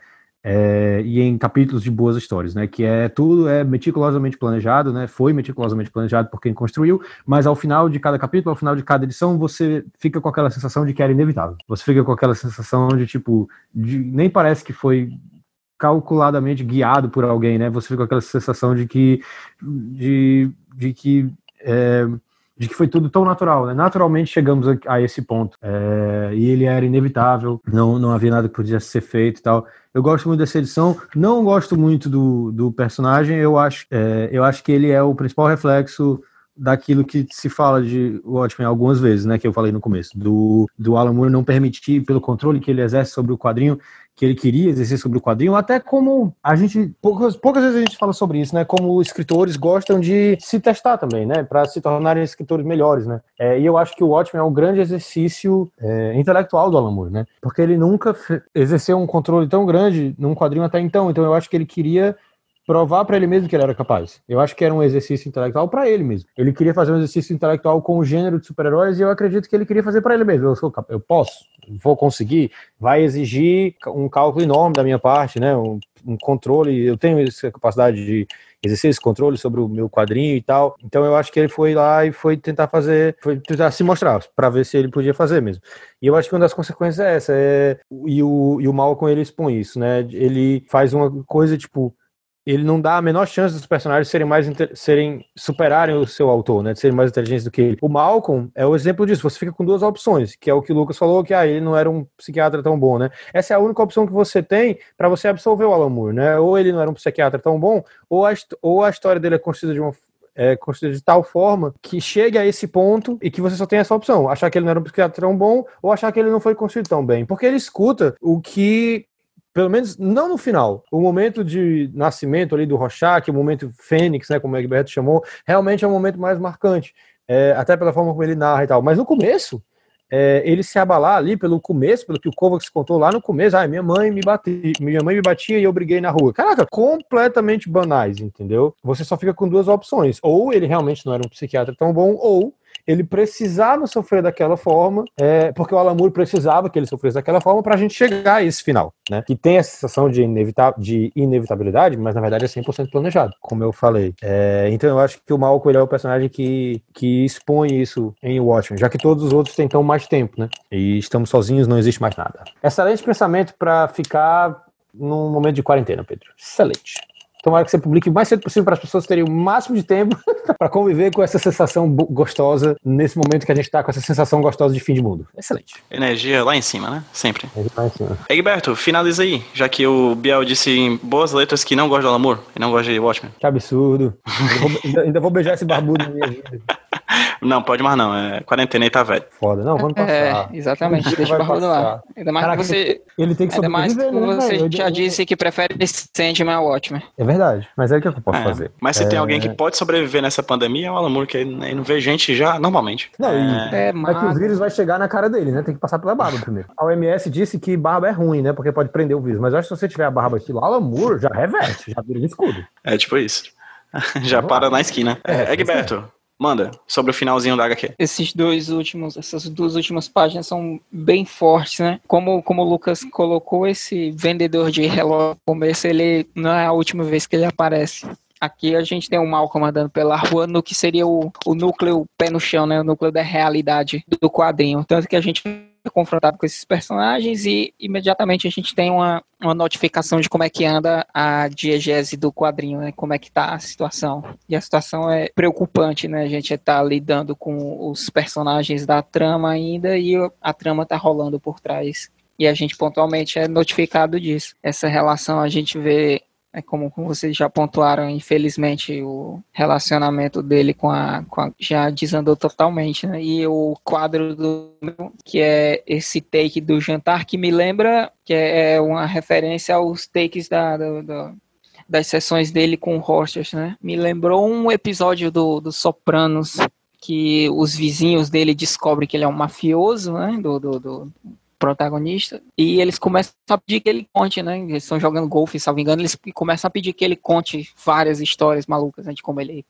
[0.45, 2.67] É, e em capítulos de boas histórias, né?
[2.67, 5.07] Que é tudo é meticulosamente planejado, né?
[5.07, 8.83] Foi meticulosamente planejado por quem construiu, mas ao final de cada capítulo, ao final de
[8.83, 11.55] cada edição, você fica com aquela sensação de que era inevitável.
[11.67, 15.13] Você fica com aquela sensação de tipo, de, nem parece que foi
[15.77, 17.69] calculadamente guiado por alguém, né?
[17.69, 19.21] Você fica com aquela sensação de que
[19.61, 22.05] de, de que é,
[22.57, 23.73] de que foi tudo tão natural, né?
[23.73, 28.47] Naturalmente chegamos a, a esse ponto É, e ele era inevitável, não não havia nada
[28.47, 29.65] que podia ser feito e tal.
[29.93, 33.37] Eu gosto muito dessa edição, não gosto muito do, do personagem.
[33.37, 36.21] Eu acho é, eu acho que ele é o principal reflexo
[36.55, 40.69] daquilo que se fala de Watchmen algumas vezes, né, que eu falei no começo, do,
[40.77, 43.79] do Alan Moore não permitir, pelo controle que ele exerce sobre o quadrinho,
[44.15, 47.85] que ele queria exercer sobre o quadrinho, até como a gente, poucas, poucas vezes a
[47.85, 51.81] gente fala sobre isso, né, como escritores gostam de se testar também, né, para se
[51.81, 55.71] tornarem escritores melhores, né, é, e eu acho que o Watchmen é um grande exercício
[55.79, 58.15] é, intelectual do Alan Moore, né, porque ele nunca
[58.53, 62.15] exerceu um controle tão grande num quadrinho até então, então eu acho que ele queria
[62.65, 64.21] provar para ele mesmo que ele era capaz.
[64.27, 66.27] Eu acho que era um exercício intelectual para ele mesmo.
[66.37, 69.55] Ele queria fazer um exercício intelectual com o gênero de super-heróis e eu acredito que
[69.55, 70.47] ele queria fazer para ele mesmo.
[70.47, 71.45] Eu, sou eu posso,
[71.81, 72.51] vou conseguir.
[72.79, 75.55] Vai exigir um cálculo enorme da minha parte, né?
[75.55, 76.85] Um, um controle.
[76.85, 78.27] Eu tenho essa capacidade de
[78.65, 80.77] exercer esse controle sobre o meu quadrinho e tal.
[80.81, 84.23] Então eu acho que ele foi lá e foi tentar fazer, foi tentar se mostrar
[84.33, 85.61] para ver se ele podia fazer mesmo.
[86.01, 87.33] E eu acho que uma das consequências é essa.
[87.35, 89.99] É, e o e o ele expõe isso, né?
[90.11, 91.93] Ele faz uma coisa tipo
[92.45, 96.63] ele não dá a menor chance dos personagens serem mais serem superarem o seu autor,
[96.63, 97.77] né, de serem mais inteligentes do que ele.
[97.81, 99.23] O Malcolm é o exemplo disso.
[99.23, 101.61] Você fica com duas opções, que é o que o Lucas falou, que ah, ele
[101.61, 103.09] não era um psiquiatra tão bom, né?
[103.33, 106.37] Essa é a única opção que você tem para você absolver o Alan Moore, né?
[106.37, 109.39] Ou ele não era um psiquiatra tão bom, ou a, ou a história dele é
[109.39, 109.93] construída de uma
[110.35, 113.79] é construída de tal forma que chegue a esse ponto e que você só tem
[113.79, 116.31] essa opção, achar que ele não era um psiquiatra tão bom ou achar que ele
[116.31, 119.05] não foi construído tão bem, porque ele escuta o que
[119.53, 120.83] pelo menos não no final.
[120.91, 125.23] O momento de nascimento ali do Rorschach, o momento Fênix, né, como o Egberto chamou,
[125.45, 126.93] realmente é o momento mais marcante,
[127.27, 128.81] é, até pela forma como ele narra e tal.
[128.81, 129.61] Mas no começo,
[130.15, 133.57] é, ele se abalar ali pelo começo, pelo que o Kovacs contou lá no começo,
[133.57, 136.33] ah, minha mãe me batia, minha mãe me batia e eu briguei na rua.
[136.33, 138.75] Caraca, completamente banais, entendeu?
[138.83, 140.19] Você só fica com duas opções.
[140.21, 142.53] Ou ele realmente não era um psiquiatra tão bom, ou
[142.85, 147.39] ele precisava sofrer daquela forma, é, porque o Alan Moore precisava que ele sofresse daquela
[147.39, 149.23] forma para a gente chegar a esse final, né?
[149.25, 153.63] Que tem a sensação de, inevita de inevitabilidade, mas na verdade é 100% planejado, como
[153.63, 154.13] eu falei.
[154.21, 158.13] É, então eu acho que o Malcolm ele é o personagem que, que expõe isso
[158.21, 160.49] em Watchmen, já que todos os outros têm tão mais tempo, né?
[160.71, 162.43] E estamos sozinhos, não existe mais nada.
[162.61, 164.63] Excelente pensamento para ficar
[164.93, 166.29] num momento de quarentena, Pedro.
[166.37, 167.01] Excelente.
[167.43, 169.83] Tomara que você publique o mais cedo possível para as pessoas terem o máximo de
[169.83, 170.17] tempo
[170.57, 174.41] para conviver com essa sensação gostosa nesse momento que a gente está com essa sensação
[174.41, 175.27] gostosa de fim de mundo.
[175.37, 175.75] Excelente.
[175.91, 177.03] Energia lá em cima, né?
[177.11, 177.49] Sempre.
[177.57, 178.17] É lá em cima.
[178.29, 182.17] Egberto, finaliza aí, já que o Biel disse em boas letras que não gosta do
[182.17, 183.33] Moore e não gosta de Watchmen.
[183.37, 184.13] Que absurdo.
[184.25, 186.61] Ainda vou, ainda- ainda vou beijar esse barbudo na minha vida.
[187.41, 189.25] Não, pode mais não, é quarentena e tá velho.
[189.39, 189.63] Foda.
[189.63, 190.49] Não, vamos É, passar.
[190.55, 191.45] exatamente, Ele deixa o lá.
[191.45, 192.01] passar.
[192.15, 194.69] Ainda mais Caraca, que você, Ele tem que ainda mais que sobreviver, né, você velho?
[194.71, 197.03] já disse que prefere Sandman ao Watchmen.
[197.17, 197.67] É verdade.
[197.75, 198.71] Mas é o que eu posso É, fazer.
[198.79, 201.37] Mas se tem É, alguém que pode sobreviver nessa pandemia, é o Alan Moore, que
[201.37, 203.11] ele não vê gente já normalmente.
[203.19, 205.61] Não, É, É, Mas que o vírus vai chegar na cara dele, né?
[205.63, 206.69] Tem que passar pela barba primeiro.
[206.77, 208.53] A OMS disse que barba é ruim, né?
[208.53, 209.39] Porque pode prender o vírus.
[209.41, 212.01] Mas eu acho que se você tiver a barba estilo Alan Moore, já reverte, já
[212.01, 212.63] vira um escudo.
[212.83, 213.43] é tipo isso.
[214.23, 215.19] já para na esquina.
[215.23, 216.03] É, É, Egberto,
[216.43, 217.93] manda, sobre o finalzinho da HQ.
[217.97, 222.01] Esses dois últimos, essas duas últimas páginas são bem fortes, né?
[222.05, 226.73] Como, como o Lucas colocou, esse vendedor de relógio no começo, ele não é a
[226.73, 228.05] última vez que ele aparece.
[228.41, 232.05] Aqui a gente tem o Malcolm andando pela rua no que seria o, o núcleo
[232.17, 232.81] pé no chão, né?
[232.81, 234.83] O núcleo da realidade do quadrinho.
[234.85, 235.41] Tanto que a gente
[235.91, 240.49] confrontado com esses personagens e imediatamente a gente tem uma, uma notificação de como é
[240.49, 242.91] que anda a diegese do quadrinho, né?
[242.91, 244.23] Como é que tá a situação.
[244.47, 246.23] E a situação é preocupante, né?
[246.23, 251.39] A gente está lidando com os personagens da trama ainda e a trama tá rolando
[251.39, 252.09] por trás.
[252.37, 254.55] E a gente pontualmente é notificado disso.
[254.63, 260.91] Essa relação a gente vê é como, vocês já pontuaram, infelizmente, o relacionamento dele com
[260.91, 263.21] a, com a, já desandou totalmente, né?
[263.23, 264.71] E o quadro do
[265.25, 270.05] que é esse take do jantar que me lembra que é, é uma referência aos
[270.05, 271.35] takes da, do, do,
[271.89, 273.75] das sessões dele com o Rosters, né?
[273.81, 276.57] Me lembrou um episódio do, do Sopranos
[277.01, 280.37] que os vizinhos dele descobrem que ele é um mafioso, né?
[280.39, 281.13] Do, do, do
[281.63, 284.59] protagonista, e eles começam a pedir que ele conte, né?
[284.59, 288.67] Eles estão jogando golfe, salvo engano, eles começam a pedir que ele conte várias histórias
[288.67, 289.13] malucas, né?
[289.13, 289.65] De como ele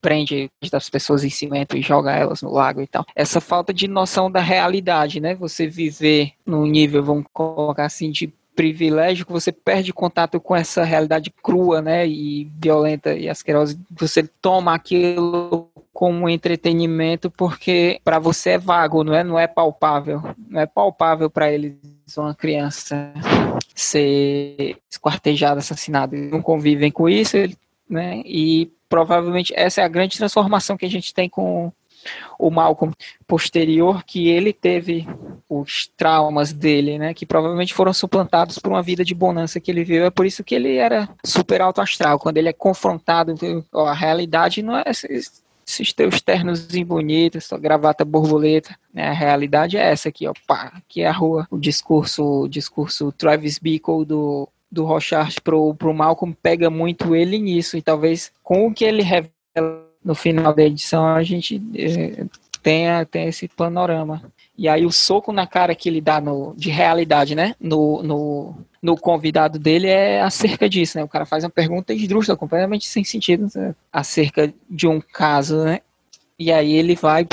[0.00, 3.04] prende as pessoas em cimento e joga elas no lago e tal.
[3.14, 5.34] Essa falta de noção da realidade, né?
[5.34, 10.84] Você viver num nível, vamos colocar assim, de privilégio que você perde contato com essa
[10.84, 13.78] realidade crua, né, e violenta e asquerosa.
[13.90, 20.22] Você toma aquilo como entretenimento porque para você é vago, não é, não é palpável,
[20.48, 21.76] não é palpável para eles
[22.16, 23.12] uma criança
[23.74, 26.16] ser esquartejada, assassinada.
[26.16, 27.36] Eles não convivem com isso,
[27.88, 28.22] né?
[28.24, 31.72] E provavelmente essa é a grande transformação que a gente tem com
[32.38, 32.94] o Malcolm
[33.26, 35.06] posterior, que ele teve
[35.48, 39.84] os traumas dele, né, que provavelmente foram suplantados por uma vida de bonança que ele
[39.84, 40.06] viveu.
[40.06, 42.18] É por isso que ele era super alto astral.
[42.18, 43.34] Quando ele é confrontado,
[43.72, 44.84] ó, a realidade não é
[45.70, 48.76] esses teus ternos bonitos, sua gravata borboleta.
[48.92, 49.08] Né?
[49.08, 50.32] A realidade é essa aqui, ó.
[50.46, 51.46] Pá, aqui é a rua.
[51.50, 57.38] O discurso, o discurso Travis Bickle do, do Rochard pro, pro Malcolm pega muito ele
[57.38, 57.76] nisso.
[57.76, 59.30] E talvez com o que ele revela
[60.04, 62.24] no final da edição a gente é,
[62.62, 64.22] tenha, tenha esse panorama.
[64.60, 67.54] E aí o soco na cara que ele dá no, de realidade, né?
[67.58, 71.02] No, no, no convidado dele é acerca disso, né?
[71.02, 73.74] O cara faz uma pergunta esdrúxula, completamente sem sentido, né?
[73.90, 75.80] acerca de um caso, né?
[76.38, 77.26] E aí ele vai,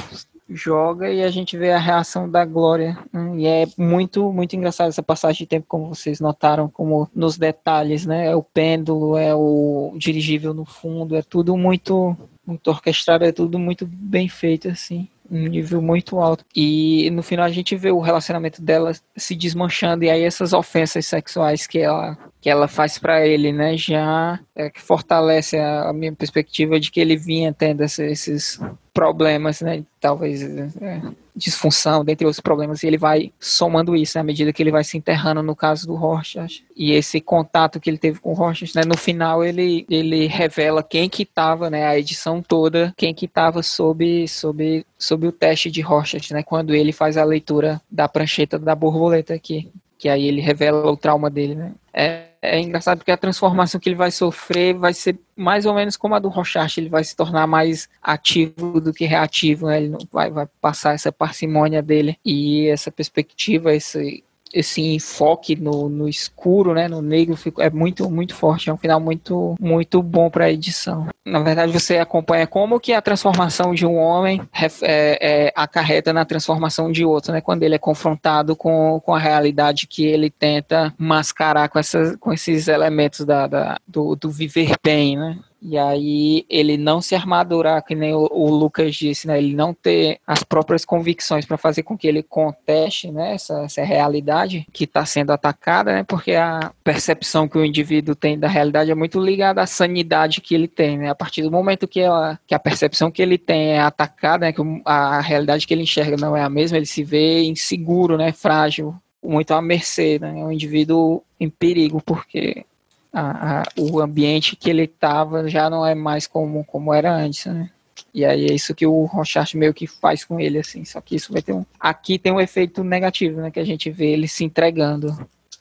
[0.50, 2.98] joga e a gente vê a reação da Glória.
[3.12, 3.40] Né?
[3.40, 8.06] E é muito, muito engraçado essa passagem de tempo, como vocês notaram, como nos detalhes,
[8.06, 8.28] né?
[8.28, 12.16] É o pêndulo, é o dirigível no fundo, é tudo muito,
[12.46, 16.46] muito orquestrado, é tudo muito bem feito, assim um nível muito alto.
[16.56, 21.06] E no final a gente vê o relacionamento dela se desmanchando e aí essas ofensas
[21.06, 25.94] sexuais que ela que ela faz para ele, né, já é, que fortalece a, a,
[25.94, 28.60] minha perspectiva de que ele vinha tendo esses
[28.94, 30.42] problemas, né, talvez
[30.82, 31.02] é,
[31.36, 34.84] disfunção, dentre outros problemas, e ele vai somando isso né, à medida que ele vai
[34.84, 36.64] se enterrando no caso do Rorschach.
[36.76, 40.84] E esse contato que ele teve com o Rorschach, né, no final ele, ele revela
[40.84, 45.72] quem que estava, né, a edição toda, quem que estava sob, sob, sob o teste
[45.72, 50.28] de Rorschach, né, quando ele faz a leitura da prancheta da borboleta aqui que aí
[50.28, 51.72] ele revela o trauma dele, né?
[51.94, 55.98] É, é engraçado porque a transformação que ele vai sofrer vai ser mais ou menos
[55.98, 59.78] como a do Rochard, ele vai se tornar mais ativo do que reativo, né?
[59.82, 66.08] Ele vai, vai passar essa parcimônia dele e essa perspectiva, esse esse enfoque no, no
[66.08, 70.46] escuro, né, no negro, é muito muito forte, é um final muito muito bom para
[70.46, 71.08] a edição.
[71.26, 74.42] Na verdade, você acompanha como que a transformação de um homem
[74.82, 79.20] é, é, acarreta na transformação de outro, né, quando ele é confrontado com, com a
[79.20, 84.74] realidade que ele tenta mascarar com, essa, com esses elementos da, da do, do viver
[84.84, 85.38] bem, né.
[85.62, 89.38] E aí ele não se armadurar, que nem o, o Lucas disse, né?
[89.38, 93.34] Ele não ter as próprias convicções para fazer com que ele conteste, né?
[93.34, 96.04] Essa, essa realidade que está sendo atacada, né?
[96.04, 100.54] Porque a percepção que o indivíduo tem da realidade é muito ligada à sanidade que
[100.54, 101.10] ele tem, né?
[101.10, 104.54] A partir do momento que, ela, que a percepção que ele tem é atacada, né?
[104.54, 108.32] Que a realidade que ele enxerga não é a mesma, ele se vê inseguro, né?
[108.32, 110.40] Frágil, muito à mercê, né?
[110.40, 112.66] É um indivíduo em perigo, porque
[113.12, 117.46] a, a, o ambiente que ele estava já não é mais como, como era antes,
[117.46, 117.70] né?
[118.14, 120.86] E aí é isso que o Rochard meio que faz com ele, assim.
[120.86, 121.66] Só que isso vai ter um.
[121.80, 123.52] Aqui tem um efeito negativo, né?
[123.52, 125.16] Que a gente vê ele se entregando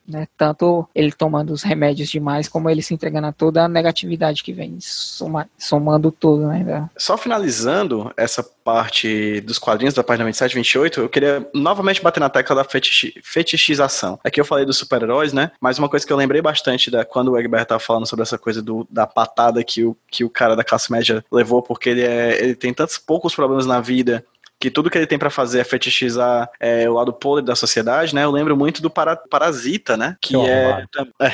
[0.08, 0.26] né?
[0.36, 4.52] Tanto ele tomando os remédios demais, como ele se entregando a toda a negatividade que
[4.52, 6.88] vem soma, somando tudo, né?
[6.96, 12.20] Só finalizando essa parte dos quadrinhos da página 27 e 28, eu queria novamente bater
[12.20, 14.18] na tecla da fetich, fetichização.
[14.24, 15.52] Aqui eu falei dos super-heróis, né?
[15.60, 18.36] Mas uma coisa que eu lembrei bastante da quando o Egbert tava falando sobre essa
[18.36, 22.02] coisa do, da patada que o, que o cara da classe média levou, porque ele,
[22.02, 24.24] é, ele tem tantos poucos problemas na vida
[24.58, 28.14] que tudo que ele tem para fazer é fetichizar é, o lado podre da sociedade,
[28.14, 28.24] né?
[28.24, 30.16] Eu lembro muito do para, Parasita, né?
[30.20, 30.84] Que, que é,
[31.20, 31.32] é,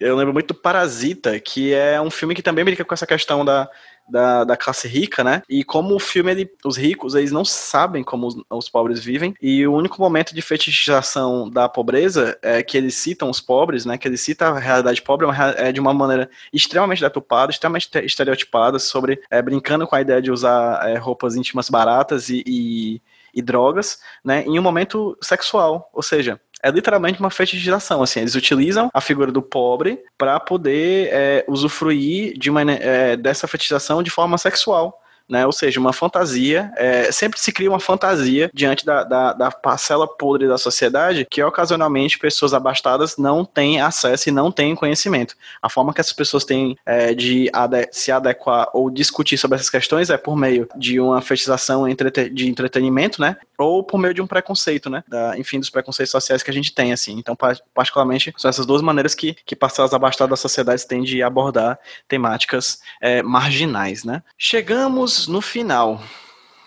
[0.00, 3.44] Eu lembro muito do Parasita, que é um filme que também brinca com essa questão
[3.44, 3.68] da,
[4.10, 5.42] da, da classe rica, né?
[5.48, 9.34] E como o filme, ele, os ricos, eles não sabem como os, os pobres vivem,
[9.40, 13.96] e o único momento de fetichização da pobreza é que eles citam os pobres, né?
[13.96, 19.20] Que eles citam a realidade pobre é de uma maneira extremamente deturpada, extremamente estereotipada, sobre
[19.30, 23.02] é, brincando com a ideia de usar é, roupas íntimas baratas e, e,
[23.34, 24.44] e drogas, né?
[24.44, 29.32] Em um momento sexual, ou seja, é literalmente uma fetichização, assim, eles utilizam a figura
[29.32, 35.00] do pobre para poder é, usufruir de uma, é, dessa fetichização de forma sexual
[35.30, 35.46] né?
[35.46, 40.06] Ou seja, uma fantasia, é, sempre se cria uma fantasia diante da, da, da, parcela
[40.06, 45.36] podre da sociedade que ocasionalmente pessoas abastadas não têm acesso e não têm conhecimento.
[45.62, 49.70] A forma que essas pessoas têm é, de ade se adequar ou discutir sobre essas
[49.70, 51.86] questões é por meio de uma fetichização
[52.32, 53.36] de entretenimento, né?
[53.56, 55.04] Ou por meio de um preconceito, né?
[55.06, 57.18] Da, enfim, dos preconceitos sociais que a gente tem, assim.
[57.18, 57.36] Então,
[57.72, 61.78] particularmente, são essas duas maneiras que, que parcelas abastadas da sociedade têm de abordar
[62.08, 64.22] temáticas é, marginais, né?
[64.36, 66.02] Chegamos no final,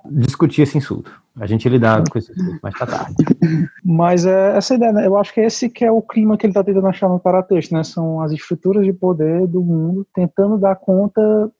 [0.06, 1.12] discutir esse insulto.
[1.40, 3.16] A gente lidar com insulto, mas tá tarde.
[3.84, 5.08] Mas é essa ideia, né?
[5.08, 7.74] Eu acho que esse que é o clima que ele está tentando achar no paratexto,
[7.74, 7.84] né?
[7.84, 11.52] São as estruturas de poder do mundo tentando dar conta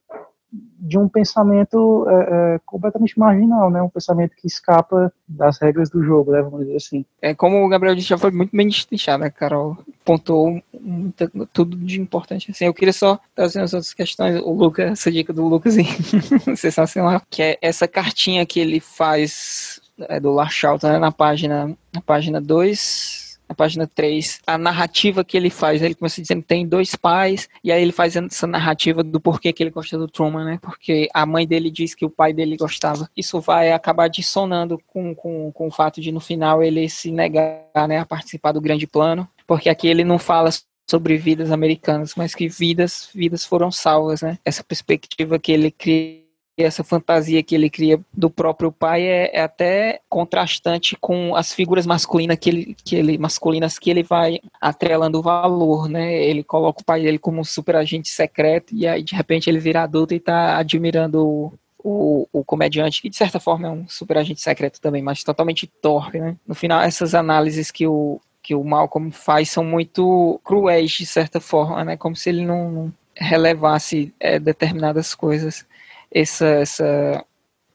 [0.78, 3.82] de um pensamento é, é, completamente marginal, né?
[3.82, 6.42] Um pensamento que escapa das regras do jogo, né?
[6.42, 7.04] Vamos dizer assim.
[7.22, 9.76] É, como o Gabriel disse, já foi muito bem destrinchado, né, Carol?
[10.04, 12.50] Pontuou muita- tudo de importante.
[12.50, 14.40] Assim, eu queria só trazer as outras questões.
[14.42, 15.74] O Lucas, essa dica do Lucas,
[16.56, 17.22] sensacional.
[17.30, 22.40] Que é essa cartinha que ele faz é, do Lachalta, né, na página na página
[22.40, 23.23] 2.
[23.48, 27.48] Na página 3, a narrativa que ele faz, ele começa dizendo que tem dois pais,
[27.62, 30.58] e aí ele faz essa narrativa do porquê que ele gosta do Truman, né?
[30.62, 33.08] Porque a mãe dele diz que o pai dele gostava.
[33.16, 37.88] Isso vai acabar dissonando com, com, com o fato de no final ele se negar
[37.88, 40.50] né, a participar do grande plano, porque aqui ele não fala
[40.88, 44.38] sobre vidas americanas, mas que vidas vidas foram salvas, né?
[44.44, 46.23] Essa perspectiva que ele cria
[46.62, 51.86] essa fantasia que ele cria do próprio pai é, é até contrastante com as figuras
[51.86, 56.14] masculinas que ele, que ele masculinas que ele vai atrelando valor, né?
[56.24, 59.58] Ele coloca o pai dele como um super agente secreto e aí de repente ele
[59.58, 61.52] vira adulto e tá admirando o,
[61.84, 65.66] o, o comediante, que de certa forma é um super agente secreto também, mas totalmente
[65.66, 66.36] torpe, né?
[66.46, 71.40] No final, essas análises que o, que o Malcolm faz são muito cruéis, de certa
[71.40, 71.96] forma, né?
[71.96, 75.66] Como se ele não, não relevasse é, determinadas coisas.
[76.14, 77.24] Essa, essa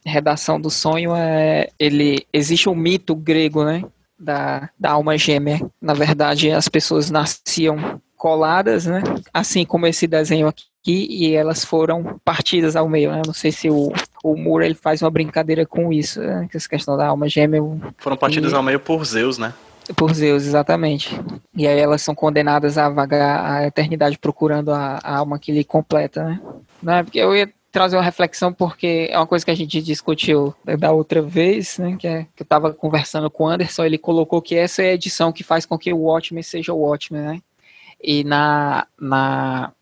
[0.06, 3.84] redação do sonho é ele existe um mito grego, né?
[4.18, 5.60] Da, da alma gêmea.
[5.82, 9.02] Na verdade, as pessoas nasciam coladas, né?
[9.34, 13.22] Assim como esse desenho aqui, e elas foram partidas ao meio, né?
[13.26, 13.94] Não sei se o,
[14.24, 16.48] o Moore ele faz uma brincadeira com isso, né?
[16.54, 17.62] Essa questão da alma gêmea.
[17.98, 19.54] Foram partidas E- ao meio por Zeus, né?
[19.96, 21.20] por Zeus, exatamente.
[21.56, 25.64] E aí elas são condenadas a vagar a eternidade procurando a, a alma que lhe
[25.64, 26.40] completa, né?
[26.84, 27.04] né?
[27.04, 30.92] Porque eu ia trazer uma reflexão porque é uma coisa que a gente discutiu da
[30.92, 31.96] outra vez, né?
[31.98, 34.94] Que, é, que eu estava conversando com o Anderson, ele colocou que essa é a
[34.94, 37.42] edição que faz com que o Watchmen seja o Watchmen, né?
[38.02, 39.74] E na, na,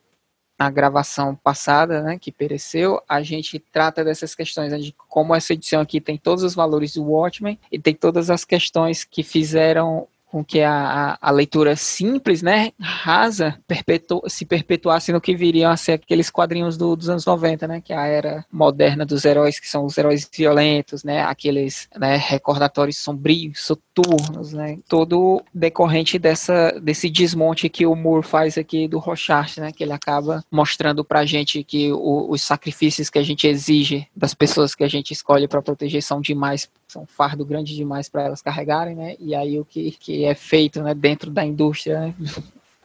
[0.58, 5.54] na gravação passada, né, que pereceu, a gente trata dessas questões, né, de como essa
[5.54, 10.08] edição aqui tem todos os valores do Watchmen e tem todas as questões que fizeram
[10.38, 15.78] com que a, a, leitura simples, né, rasa, perpetu, se perpetuasse no que viriam a
[15.78, 19.60] ser aqueles quadrinhos do, dos anos 90, né, que é a era moderna dos heróis,
[19.60, 23.62] que são os heróis violentos, né, aqueles né, recordatórios sombrios,
[23.98, 29.72] soturnos, né, todo decorrente dessa, desse desmonte que o Moore faz aqui do Rorschach, né,
[29.72, 34.34] que ele acaba mostrando pra gente que o, os sacrifícios que a gente exige das
[34.34, 38.24] pessoas que a gente escolhe para proteger são demais são um fardo grande demais para
[38.24, 39.18] elas carregarem, né?
[39.20, 42.16] E aí o que, que é feito, né, dentro da indústria, né?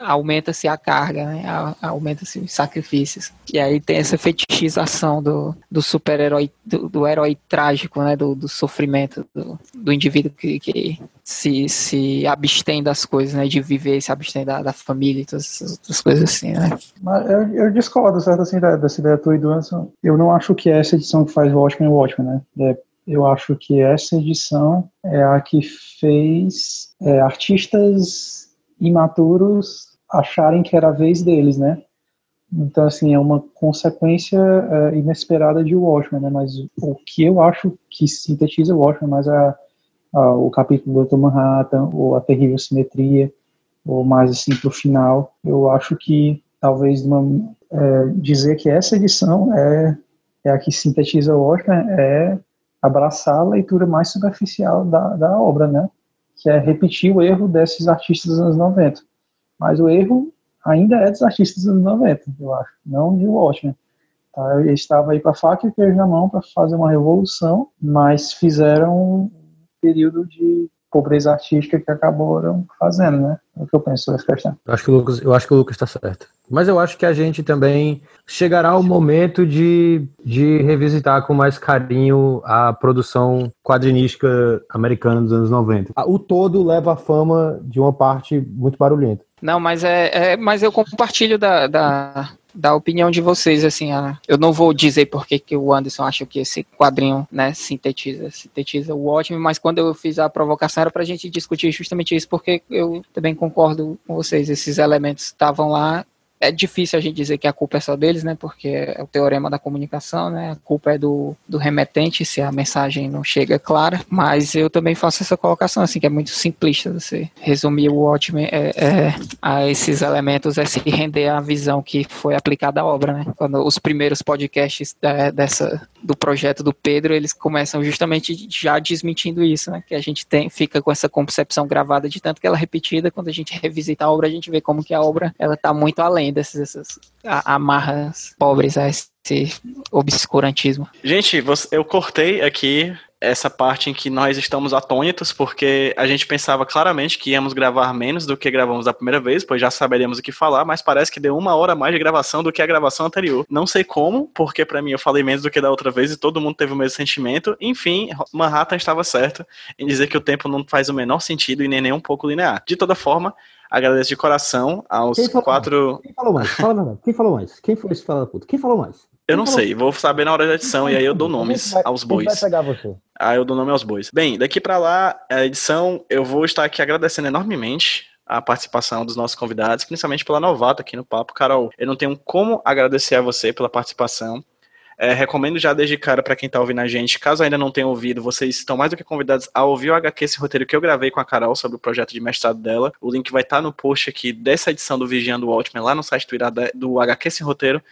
[0.05, 1.45] Aumenta-se a carga, né?
[1.81, 3.33] Aumenta-se os sacrifícios.
[3.53, 8.17] E aí tem essa fetichização do, do super-herói, do, do herói trágico, né?
[8.17, 13.47] Do, do sofrimento do, do indivíduo que, que se, se abstém das coisas, né?
[13.47, 16.71] De viver, se abstém da, da família e todas essas outras coisas assim, né?
[17.29, 19.91] Eu, eu discordo, certo, assim, da- dessa ideia tua e do Anderson.
[20.03, 22.71] Eu não acho que essa edição que faz Watchmen é Watchmen, né?
[22.71, 28.49] É, eu acho que essa edição é a que fez é, artistas
[28.81, 31.83] imaturos acharem que era a vez deles, né?
[32.53, 36.31] Então, assim, é uma consequência é, inesperada de Watchmen, né?
[36.31, 39.55] Mas o que eu acho que sintetiza o Watchmen mais é
[40.15, 41.17] a- o capítulo do Dr.
[41.17, 43.33] Manhattan, ou a terrível simetria,
[43.87, 45.35] ou mais assim pro final.
[45.45, 47.25] Eu acho que talvez uma,
[47.71, 49.99] é, dizer que essa edição é,
[50.45, 52.39] é a que sintetiza o Watchmen é
[52.83, 55.89] abraçar a leitura mais superficial da, da obra, né?
[56.37, 59.01] Que é repetir o erro desses artistas dos anos 90.
[59.63, 60.33] Mas o erro
[60.67, 63.77] ainda é dos artistas dos anos 90, eu acho, não de Watchmen.
[64.35, 64.61] Tá?
[64.61, 68.33] Eles estavam aí com a faca e queijo na mão para fazer uma revolução, mas
[68.33, 69.31] fizeram um
[69.81, 73.39] período de pobreza artística que acabaram fazendo, né?
[73.57, 74.57] É o que eu penso sobre essa questão.
[74.67, 76.27] Eu acho que o Lucas, eu acho que o Lucas está certo.
[76.51, 81.57] Mas eu acho que a gente também chegará o momento de, de revisitar com mais
[81.57, 85.93] carinho a produção quadrinística americana dos anos 90.
[86.07, 89.25] O todo leva a fama de uma parte muito barulhenta.
[89.43, 94.17] Não, mas é, é- mas eu compartilho da, da, da opinião de vocês, assim, a-
[94.29, 98.95] eu não vou dizer porque que o Anderson acha que esse quadrinho, né, sintetiza, sintetiza
[98.95, 102.63] o ótimo, mas quando eu fiz a provocação era pra gente discutir justamente isso, porque
[102.71, 106.05] eu também concordo com vocês, esses elementos estavam lá,
[106.43, 108.37] é difícil a gente dizer que a culpa é só deles, né?
[108.39, 110.51] Porque é o teorema da comunicação, né?
[110.51, 114.01] A culpa é do, do remetente se a mensagem não chega clara.
[114.09, 118.47] Mas eu também faço essa colocação, assim, que é muito simplista você resumir o Watchmen
[118.47, 123.13] é, é, a esses elementos, é se render à visão que foi aplicada à obra,
[123.13, 123.27] né?
[123.37, 129.45] Quando os primeiros podcasts da, dessa, do projeto do Pedro, eles começam justamente já desmentindo
[129.45, 129.85] isso, né?
[129.87, 133.13] Que a gente tem, fica com essa concepção gravada de tanto que ela é repetida,
[133.13, 135.73] quando a gente revisita a obra, a gente vê como que a obra ela tá
[135.73, 136.99] muito além dessas essas
[137.45, 139.12] amarras pobres a esse
[139.91, 140.89] obscurantismo.
[141.03, 146.67] Gente, eu cortei aqui essa parte em que nós estamos atônitos, porque a gente pensava
[146.67, 150.23] claramente que íamos gravar menos do que gravamos da primeira vez, pois já saberíamos o
[150.23, 153.07] que falar, mas parece que deu uma hora mais de gravação do que a gravação
[153.07, 153.47] anterior.
[153.49, 156.17] Não sei como, porque para mim eu falei menos do que da outra vez e
[156.17, 157.57] todo mundo teve o mesmo sentimento.
[157.61, 159.47] Enfim, Manhattan estava certo
[159.79, 162.27] em dizer que o tempo não faz o menor sentido e nem, nem um pouco
[162.27, 162.61] linear.
[162.67, 163.33] De toda forma,
[163.71, 165.93] agradeço de coração aos Quem quatro.
[165.93, 166.03] Mais?
[166.03, 166.49] Quem falou mais?
[166.49, 167.61] Fala Quem falou mais?
[167.61, 168.49] Quem foi esse fala puta?
[168.49, 169.12] Quem falou mais?
[169.27, 172.03] Eu não sei, vou saber na hora da edição e aí eu dou nomes aos
[172.05, 172.27] bois.
[172.27, 172.95] Vai pegar você?
[173.19, 174.11] Aí eu dou nome aos bois.
[174.13, 179.15] Bem, daqui para lá, a edição, eu vou estar aqui agradecendo enormemente a participação dos
[179.15, 181.35] nossos convidados, principalmente pela novata aqui no Papo.
[181.35, 184.45] Carol, eu não tenho como agradecer a você pela participação.
[184.99, 187.87] É, recomendo já desde cara para quem tá ouvindo a gente, caso ainda não tenha
[187.87, 190.81] ouvido, vocês estão mais do que convidados a ouvir o HQ, esse roteiro que eu
[190.81, 192.93] gravei com a Carol sobre o projeto de mestrado dela.
[193.01, 196.03] O link vai estar tá no post aqui dessa edição do Vigiando Watchmen, lá no
[196.03, 196.39] site do,
[196.75, 197.83] do HQ Esse Roteiro,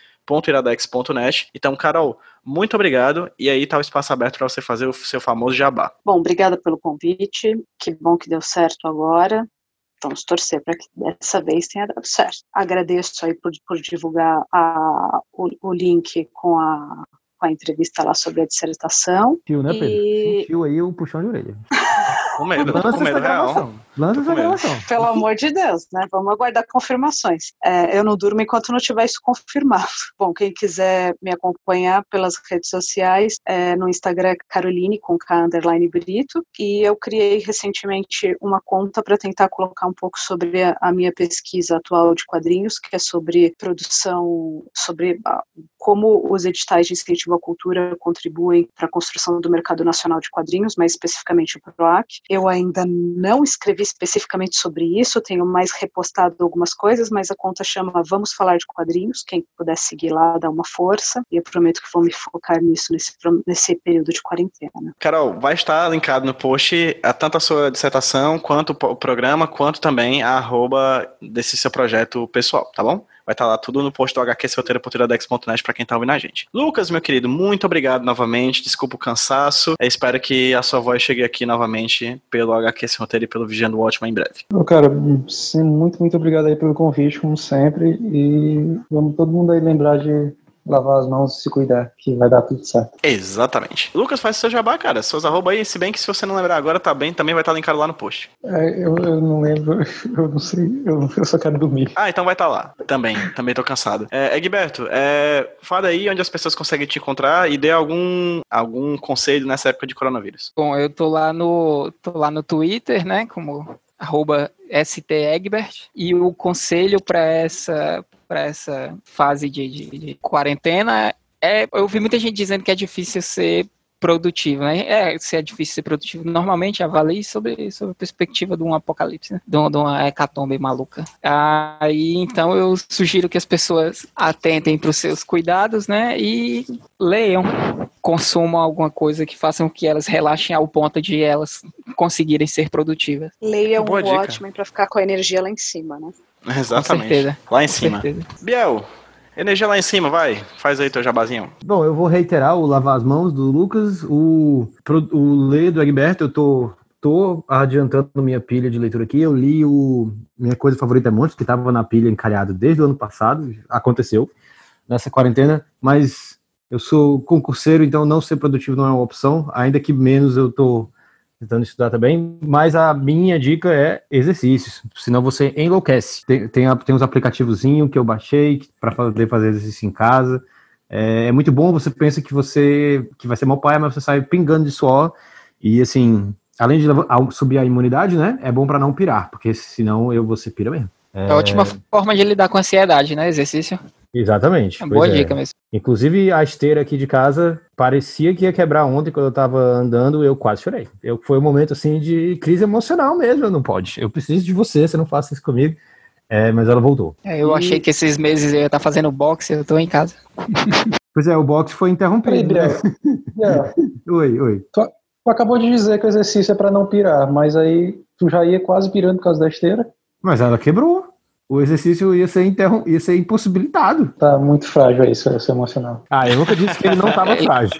[0.48, 1.48] iradex.net.
[1.54, 3.30] Então, Carol, muito obrigado.
[3.38, 5.92] E aí tá o espaço aberto para você fazer o seu famoso jabá.
[6.04, 7.58] Bom, obrigada pelo convite.
[7.78, 9.46] Que bom que deu certo agora.
[10.02, 12.38] Vamos torcer para que dessa vez tenha dado certo.
[12.54, 17.04] Agradeço aí por, por divulgar a, o, o link com a,
[17.38, 19.38] com a entrevista lá sobre a dissertação.
[19.46, 19.88] Fio, né, Pedro?
[19.88, 20.44] E...
[20.46, 21.56] Fio aí o puxão de orelha.
[22.36, 23.70] Com medo, com medo real.
[24.00, 24.70] Lança essa gravação.
[24.88, 26.06] Pelo amor de Deus, né?
[26.10, 27.52] Vamos aguardar confirmações.
[27.62, 29.84] É, eu não durmo enquanto não tiver isso confirmado.
[30.18, 35.86] Bom, quem quiser me acompanhar pelas redes sociais, é, no Instagram Caroline com K underline
[35.88, 36.42] Brito.
[36.58, 41.12] E eu criei recentemente uma conta para tentar colocar um pouco sobre a, a, minha
[41.12, 45.42] pesquisa atual de quadrinhos, que é sobre produção, sobre a,
[45.76, 50.30] como os editais de incentivo à cultura contribuem para a construção do mercado nacional de
[50.30, 52.06] quadrinhos, mais especificamente o PROAC.
[52.28, 57.62] Eu ainda não escrevi especificamente sobre isso, tenho mais repostado algumas coisas, mas a conta
[57.64, 61.82] chama Vamos Falar de Quadrinhos, quem puder seguir lá, dá uma força, e eu prometo
[61.82, 63.12] que vou me focar nisso nesse,
[63.46, 64.94] nesse período de quarentena.
[64.98, 69.80] Carol, vai estar linkado no post a tanto a sua dissertação, quanto o programa, quanto
[69.80, 73.06] também a arroba desse seu projeto pessoal, tá bom?
[73.30, 76.48] Vai estar tá lá tudo no post do hqsroteiro.iradex.net para quem tá ouvindo a gente.
[76.52, 78.60] Lucas, meu querido, muito obrigado novamente.
[78.60, 79.74] Desculpa o cansaço.
[79.78, 83.78] Eu espero que a sua voz chegue aqui novamente pelo HQ Roteiro e pelo Vigiando
[83.78, 84.40] Watchman em breve.
[84.52, 84.90] Oh, cara,
[85.28, 88.00] sim, muito, muito obrigado aí pelo convite, como sempre.
[88.02, 90.32] E vamos todo mundo aí lembrar de
[90.66, 92.98] lavar as mãos e se cuidar, que vai dar tudo certo.
[93.02, 93.90] Exatamente.
[93.94, 95.02] Lucas, faz seu jabá, cara.
[95.02, 97.42] Seus arroba aí, se bem que se você não lembrar agora, tá bem, também vai
[97.42, 98.30] estar linkado lá no post.
[98.44, 99.80] É, eu, eu, não lembro,
[100.16, 101.90] eu não sei, eu, eu, só quero dormir.
[101.96, 102.74] Ah, então vai estar lá.
[102.86, 104.06] Também, também tô cansado.
[104.10, 108.96] É, Egberto, é, fala aí onde as pessoas conseguem te encontrar e dê algum, algum
[108.96, 110.52] conselho nessa época de coronavírus.
[110.56, 114.50] Bom, eu tô lá no, tô lá no Twitter, né, como arroba
[114.82, 121.12] stegbert, e o conselho para essa para essa fase de, de, de, quarentena
[121.42, 123.68] é eu vi muita gente dizendo que é difícil ser
[124.00, 124.78] produtivo, né?
[124.86, 129.34] É, se é difícil ser produtivo, normalmente avalie sobre, sobre a perspectiva de um apocalipse,
[129.34, 129.40] né?
[129.46, 131.04] de, uma, de uma hecatombe maluca.
[131.22, 136.18] Aí, então, eu sugiro que as pessoas atentem para os seus cuidados, né?
[136.18, 136.66] E
[136.98, 137.44] leiam,
[138.00, 141.62] consumam alguma coisa que façam que elas relaxem ao ponto de elas
[141.94, 143.30] conseguirem ser produtivas.
[143.40, 146.10] Leiam o Watchmen para ficar com a energia lá em cima, né?
[146.58, 147.36] Exatamente.
[147.50, 148.02] Lá em cima.
[148.40, 148.82] Biel,
[149.40, 150.44] Energia lá em cima, vai.
[150.58, 151.50] Faz aí teu jabazinho.
[151.64, 154.68] Bom, eu vou reiterar o lavar as mãos do Lucas, o,
[155.12, 156.70] o ler do Egberto, eu tô,
[157.00, 159.18] tô adiantando minha pilha de leitura aqui.
[159.18, 162.84] Eu li o Minha Coisa Favorita é Monstro, que estava na pilha encalhado desde o
[162.84, 164.30] ano passado, aconteceu
[164.86, 166.38] nessa quarentena, mas
[166.70, 170.52] eu sou concurseiro, então não ser produtivo não é uma opção, ainda que menos eu
[170.52, 170.86] tô
[171.40, 176.24] tentando estudar também, mas a minha dica é exercícios, senão você enlouquece.
[176.26, 180.42] Tem, tem, tem uns aplicativozinhos que eu baixei para poder fazer exercício em casa.
[180.88, 184.02] É, é, muito bom, você pensa que você que vai ser mal pai, mas você
[184.02, 185.14] sai pingando de suor
[185.62, 186.86] e assim, além de
[187.30, 188.38] subir a imunidade, né?
[188.42, 190.90] É bom para não pirar, porque senão eu você pira mesmo.
[191.14, 191.26] É...
[191.26, 193.28] é a ótima forma de lidar com a ansiedade, né?
[193.28, 193.78] Exercício.
[194.12, 194.82] Exatamente.
[194.82, 195.10] É boa é.
[195.10, 195.54] dica mesmo.
[195.72, 200.22] Inclusive, a esteira aqui de casa parecia que ia quebrar ontem quando eu tava andando,
[200.22, 200.86] eu quase chorei.
[201.02, 203.98] Eu, foi um momento assim de crise emocional mesmo, não pode.
[203.98, 205.74] Eu preciso de você, você não faça isso comigo.
[206.28, 207.16] É, mas ela voltou.
[207.24, 210.14] É, eu achei que esses meses eu ia estar fazendo boxe, eu tô em casa.
[211.12, 212.54] Pois é, o boxe foi interrompido.
[212.54, 212.68] né?
[213.34, 213.74] Biel,
[214.08, 214.62] Oi, oi.
[214.72, 218.44] tu acabou de dizer que o exercício é pra não pirar, mas aí tu já
[218.44, 219.88] ia quase pirando por causa da esteira.
[220.22, 221.09] Mas ela quebrou.
[221.50, 222.84] O exercício ia ser, interrom...
[222.86, 224.06] ia ser impossibilitado.
[224.16, 226.04] Tá muito frágil aí, seu, seu emocional.
[226.08, 227.76] Ah, eu nunca disse que ele não estava frágil.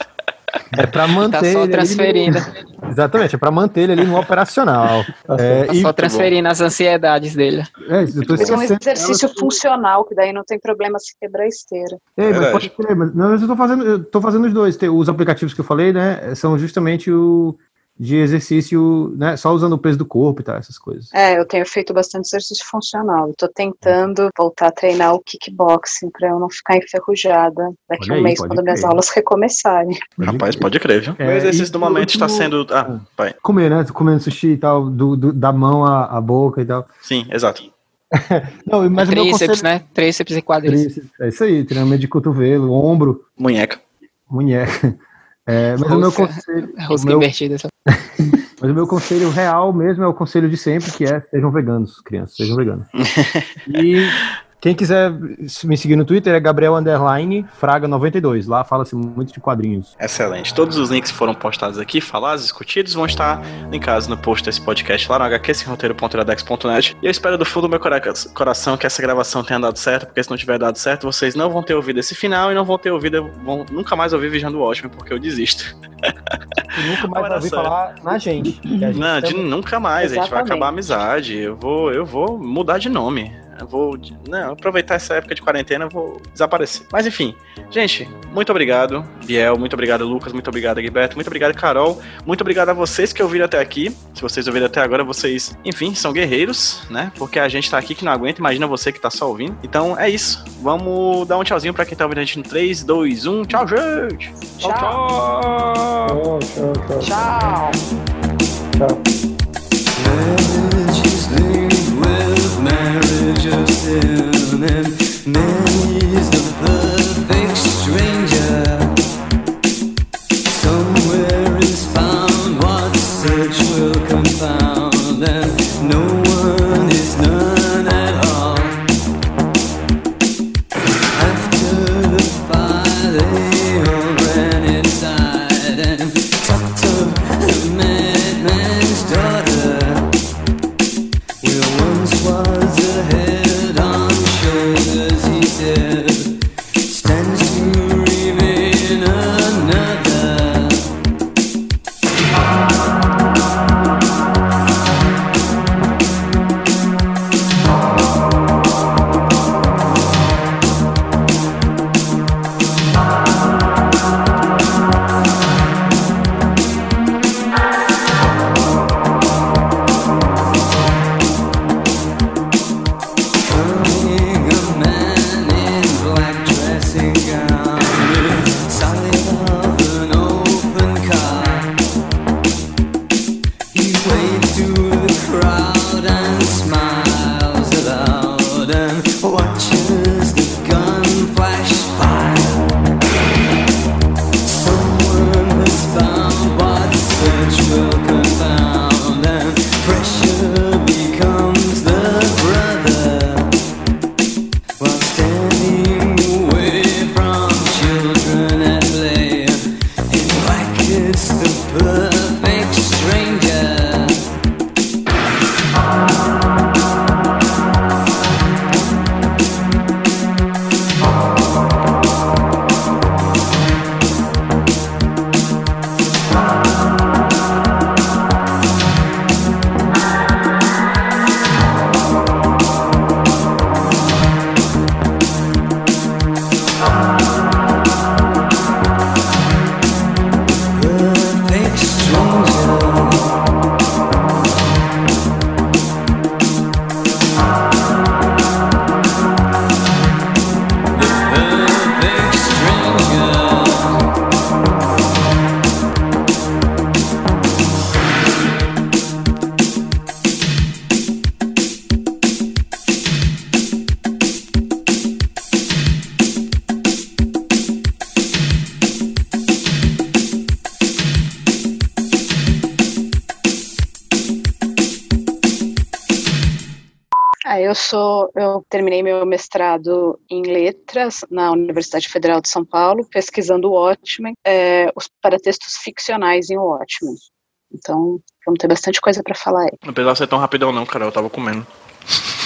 [0.77, 1.39] É pra manter.
[1.39, 5.05] Tá ele só ali transferindo, no- Exatamente, é pra manter ele ali no operacional.
[5.39, 7.63] É, tá e- só transferindo as ansiedades dele.
[7.89, 11.45] é, eu tô Fazer um exercício ela- funcional, que daí não tem problema se quebrar
[11.45, 11.97] a esteira.
[12.17, 14.77] É, mas pode crer, mas, não, mas eu tô fazendo, eu tô fazendo os dois.
[14.93, 17.57] Os aplicativos que eu falei, né, são justamente o
[17.99, 21.13] de exercício, né, só usando o peso do corpo e tal, essas coisas.
[21.13, 23.29] É, eu tenho feito bastante exercício funcional.
[23.29, 28.15] Eu tô tentando voltar a treinar o kickboxing pra eu não ficar enferrujada daqui a
[28.15, 28.91] um mês, pode quando minhas crer.
[28.91, 29.99] aulas recomeçarem.
[30.19, 31.15] Rapaz, pode crer, viu?
[31.19, 32.67] É, Meu exercício do momento está sendo.
[32.71, 33.35] Ah, vai.
[33.43, 36.89] Comer, né, comendo sushi e tal, do, do- da mão à, à boca e tal.
[37.03, 37.63] Sim, exato.
[38.67, 39.63] Não, mas o meu Tríceps, conselho...
[39.63, 39.83] né?
[39.93, 40.95] Tríceps e quadríceps.
[40.95, 43.79] Tríceps, É isso aí, treinamento de cotovelo, ombro, Munheca.
[44.29, 44.99] munheca.
[45.51, 46.75] É, mas o meu conselho...
[46.77, 47.69] o Rosca meu- só.
[48.63, 51.99] Mas o meu conselho real mesmo é o conselho de sempre, que é sejam veganos,
[52.03, 52.87] crianças, sejam veganos.
[53.67, 54.07] e
[54.61, 55.11] quem quiser
[55.65, 58.47] me seguir no Twitter é Gabriel Underline Fraga 92.
[58.47, 59.97] Lá fala-se muito de quadrinhos.
[59.99, 60.53] Excelente.
[60.53, 63.41] Todos os links que foram postados aqui, falados, discutidos, vão estar
[63.71, 66.97] linkados no post desse podcast lá no hqsroteiro.iradex.net.
[67.03, 68.01] E eu espero do fundo do meu cora-
[68.35, 71.51] coração que essa gravação tenha dado certo, porque se não tiver dado certo, vocês não
[71.51, 74.59] vão ter ouvido esse final e não vão ter ouvido, vão nunca mais ouvir Vigiando
[74.59, 75.77] o Watchmen, porque eu desisto.
[76.79, 78.61] E nunca mais vai ouvir falar na gente.
[78.65, 80.53] gente Não, de nunca mais, a gente vai Exatamente.
[80.53, 81.37] acabar a amizade.
[81.37, 83.33] Eu vou, eu vou mudar de nome.
[83.61, 83.99] Eu vou,
[84.29, 86.87] não, aproveitar essa época de quarentena, vou desaparecer.
[86.93, 87.35] Mas enfim,
[87.71, 92.71] gente, muito obrigado, Biel, muito obrigado, Lucas, muito obrigado, Gilberto, muito obrigado, Carol, muito obrigado
[92.71, 93.95] a vocês que ouviram até aqui.
[94.15, 97.13] Se vocês ouviram até agora, vocês, enfim, são guerreiros, né?
[97.17, 99.57] Porque a gente tá aqui que não aguenta, imagina você que tá só ouvindo.
[99.63, 100.45] Então é isso.
[100.63, 103.45] Vamos dar um tchauzinho pra quem tá ouvindo a gente no 3, 2, 1.
[103.45, 104.33] Tchau, gente!
[104.59, 104.73] Tchau.
[104.73, 106.09] tchau.
[106.09, 107.01] Tchau, tchau, tchau.
[107.01, 107.71] Tchau!
[108.89, 109.31] tchau.
[112.93, 118.20] Marriage of sin, and man is the perfect stranger.
[279.51, 285.77] Mestrado em letras na Universidade Federal de São Paulo, pesquisando o Watchmen, é, os paratextos
[285.79, 287.17] ficcionais em Watchmen.
[287.73, 289.73] Então, vamos ter bastante coisa para falar aí.
[289.85, 291.05] Não precisava ser tão rapidão, não, cara.
[291.05, 291.67] Eu tava comendo.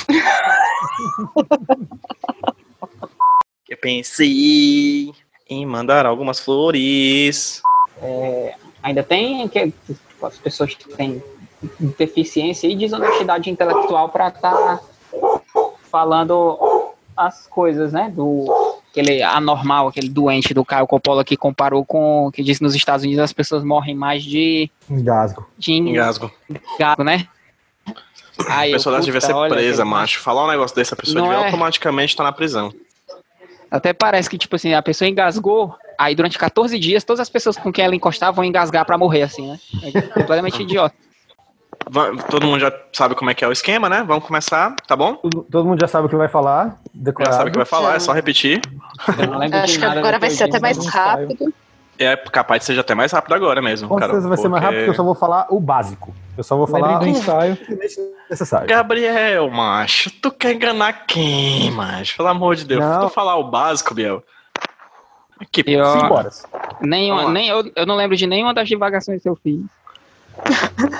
[3.68, 5.12] eu pensei
[5.48, 7.60] em mandar algumas flores.
[8.00, 11.22] É, ainda tem que, tipo, as pessoas que têm
[11.98, 14.80] deficiência e desonestidade intelectual para estar
[15.90, 16.83] falando
[17.16, 18.12] as coisas, né?
[18.14, 22.74] Do aquele anormal, aquele doente do Caio Coppola que comparou com que diz que nos
[22.74, 25.46] Estados Unidos as pessoas morrem mais de, Engasgo.
[25.58, 26.30] de Engasgo.
[26.76, 27.26] engasgo, né?
[28.46, 30.20] A Aí eu, pessoa devia puta, ser olha, presa, macho.
[30.20, 31.44] Falar um negócio desse, a pessoa devia é.
[31.46, 32.72] automaticamente estar na prisão.
[33.70, 37.56] Até parece que, tipo assim, a pessoa engasgou, aí durante 14 dias, todas as pessoas
[37.56, 39.58] com quem ela encostar vão engasgar pra morrer, assim, né?
[39.82, 40.94] É completamente idiota.
[42.30, 44.02] Todo mundo já sabe como é que é o esquema, né?
[44.06, 45.14] Vamos começar, tá bom?
[45.50, 46.66] Todo, mundo já sabe o que vai falar.
[46.68, 47.36] Já Decorado.
[47.36, 48.60] sabe o que vai falar, é só repetir.
[49.18, 51.20] Eu Acho que agora vai eu ser até mais ensaio.
[51.28, 51.52] rápido.
[51.96, 54.06] É capaz de ser até mais rápido agora mesmo, Com cara.
[54.12, 56.12] certeza vai ser mais rápido, porque eu só vou falar o básico.
[56.36, 57.56] Eu só vou falar do ensaio.
[58.28, 58.66] necessário.
[58.66, 62.16] Gabriel, macho, tu quer enganar quem, macho?
[62.16, 62.80] Pelo amor de Deus.
[62.80, 63.02] Não.
[63.02, 64.22] Se tu falar o básico, Biel.
[65.52, 66.44] Que E, Cinco horas.
[66.80, 69.60] Nenhuma, nem, eu, eu não lembro de nenhuma das divagações que eu fiz.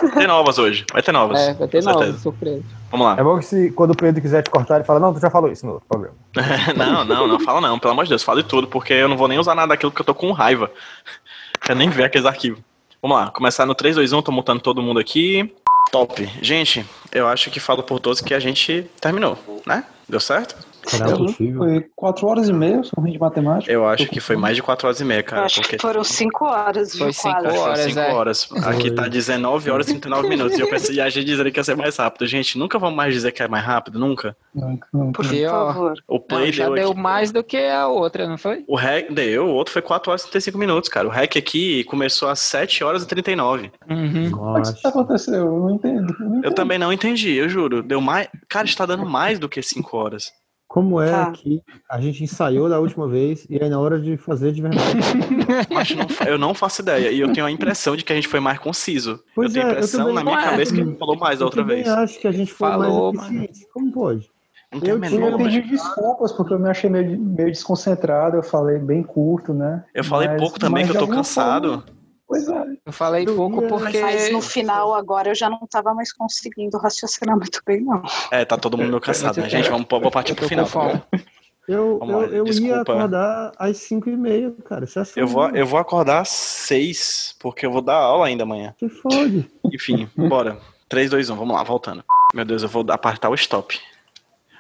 [0.01, 0.85] Vai ter novas hoje.
[0.93, 1.41] Vai ter novas.
[1.41, 2.23] É, vai ter com nova, certeza.
[2.23, 2.65] surpresa.
[2.91, 3.17] Vamos lá.
[3.19, 5.31] É bom que se, quando o Pedro quiser te cortar, ele fala, não, tu já
[5.31, 6.17] falou isso no outro programa.
[6.77, 9.29] não, não, não fala não, pelo amor de Deus, fale tudo, porque eu não vou
[9.29, 10.71] nem usar nada daquilo que eu tô com raiva.
[11.61, 12.61] Quero nem ver aqueles arquivos.
[13.03, 15.53] Vamos lá, começar no 3, 2, 1, tô montando todo mundo aqui.
[15.91, 16.27] Top.
[16.41, 19.85] Gente, eu acho que falo por todos que a gente terminou, né?
[20.09, 20.57] Deu certo?
[20.87, 21.59] Será Eu- possível?
[21.59, 23.73] Foi quatro horas e meia, ruim de matemática.
[23.73, 25.45] Eu acho que foi mais de 4 horas e meia, Eu cara.
[25.45, 27.47] acho porque que foram cinco horas, Foi viu, cinco quase.
[27.59, 27.61] horas.
[27.81, 28.13] Foram 5 é.
[28.13, 28.49] horas.
[28.67, 29.11] Aqui tá Foi.
[29.11, 30.59] 19 horas e 39 minutos.
[30.59, 32.27] E eu pensei, e a gente dizendo que ia ser mais rápido.
[32.27, 34.37] Gente, nunca vamos mais dizer que é mais rápido, nunca.
[34.55, 35.95] Não, não, Por favor.
[36.09, 37.01] O não, play já deu aqui.
[37.01, 38.65] mais do que a outra, não foi?
[38.69, 41.07] O hack deu, o outro foi 4 horas e 35 minutos, cara.
[41.09, 43.71] O hack aqui começou às 7 horas e 39.
[43.89, 44.31] Uhum.
[44.31, 44.89] Como é que isso Nossa.
[44.89, 45.35] aconteceu?
[45.47, 46.15] Eu não entendo.
[46.21, 46.55] Eu, não Eu entendo.
[46.55, 47.83] também não entendi, eu juro.
[47.83, 48.29] Deu mais.
[48.49, 50.33] Cara, está dando mais do que 5 horas.
[50.75, 51.31] Como é Tá.
[51.31, 54.97] que a gente ensaiou da última vez e aí na hora de fazer de verdade?
[55.97, 57.13] Não eu não faço ideia.
[57.13, 59.21] E eu tenho a impressão de que a gente foi mais conciso.
[59.37, 61.17] Pois eu tenho é, a eu impressão na minha Ué, cabeça que a gente falou
[61.17, 61.87] mais da Eu outra vez.
[61.87, 63.69] acho que a gente foi Falou, mais eficiente.
[63.73, 64.29] Como pode?
[64.73, 65.69] Eu Eu tinha- pedi lógica.
[65.69, 69.85] desculpas porque eu me achei meio, meio desconcentrado, eu falei bem curto, né?
[69.95, 71.69] Eu falei Mas- pouco também, mas que eu tô cansado.
[71.69, 71.85] forma-
[72.27, 72.65] Pois é.
[72.87, 74.01] Eu falei pouco ia- porque.
[74.01, 78.03] Mas no final, agora, eu já não tava mais conseguindo raciocinar muito bem, não.
[78.31, 79.69] É, tá todo mundo cansado, né, gente?
[79.69, 80.67] Vamos, vamos partir pro final.
[80.67, 81.03] fome.
[81.67, 84.85] Eu, eu, eu ia acordar às 5 e meia, cara.
[84.85, 88.27] Isso é Eu vou, assim, eu vou acordar às 6, porque eu vou dar aula
[88.27, 88.75] ainda amanhã.
[88.77, 89.51] Que fode.
[89.73, 90.59] Enfim, bora.
[90.91, 92.05] 3, 2, 1, vamos lá, voltando.
[92.35, 93.81] Meu Deus, eu vou apertar o stop.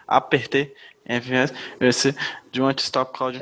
[0.06, 0.74] Apertei.
[1.06, 2.12] FS, esse,
[2.50, 3.38] do you want to stop, Claudio?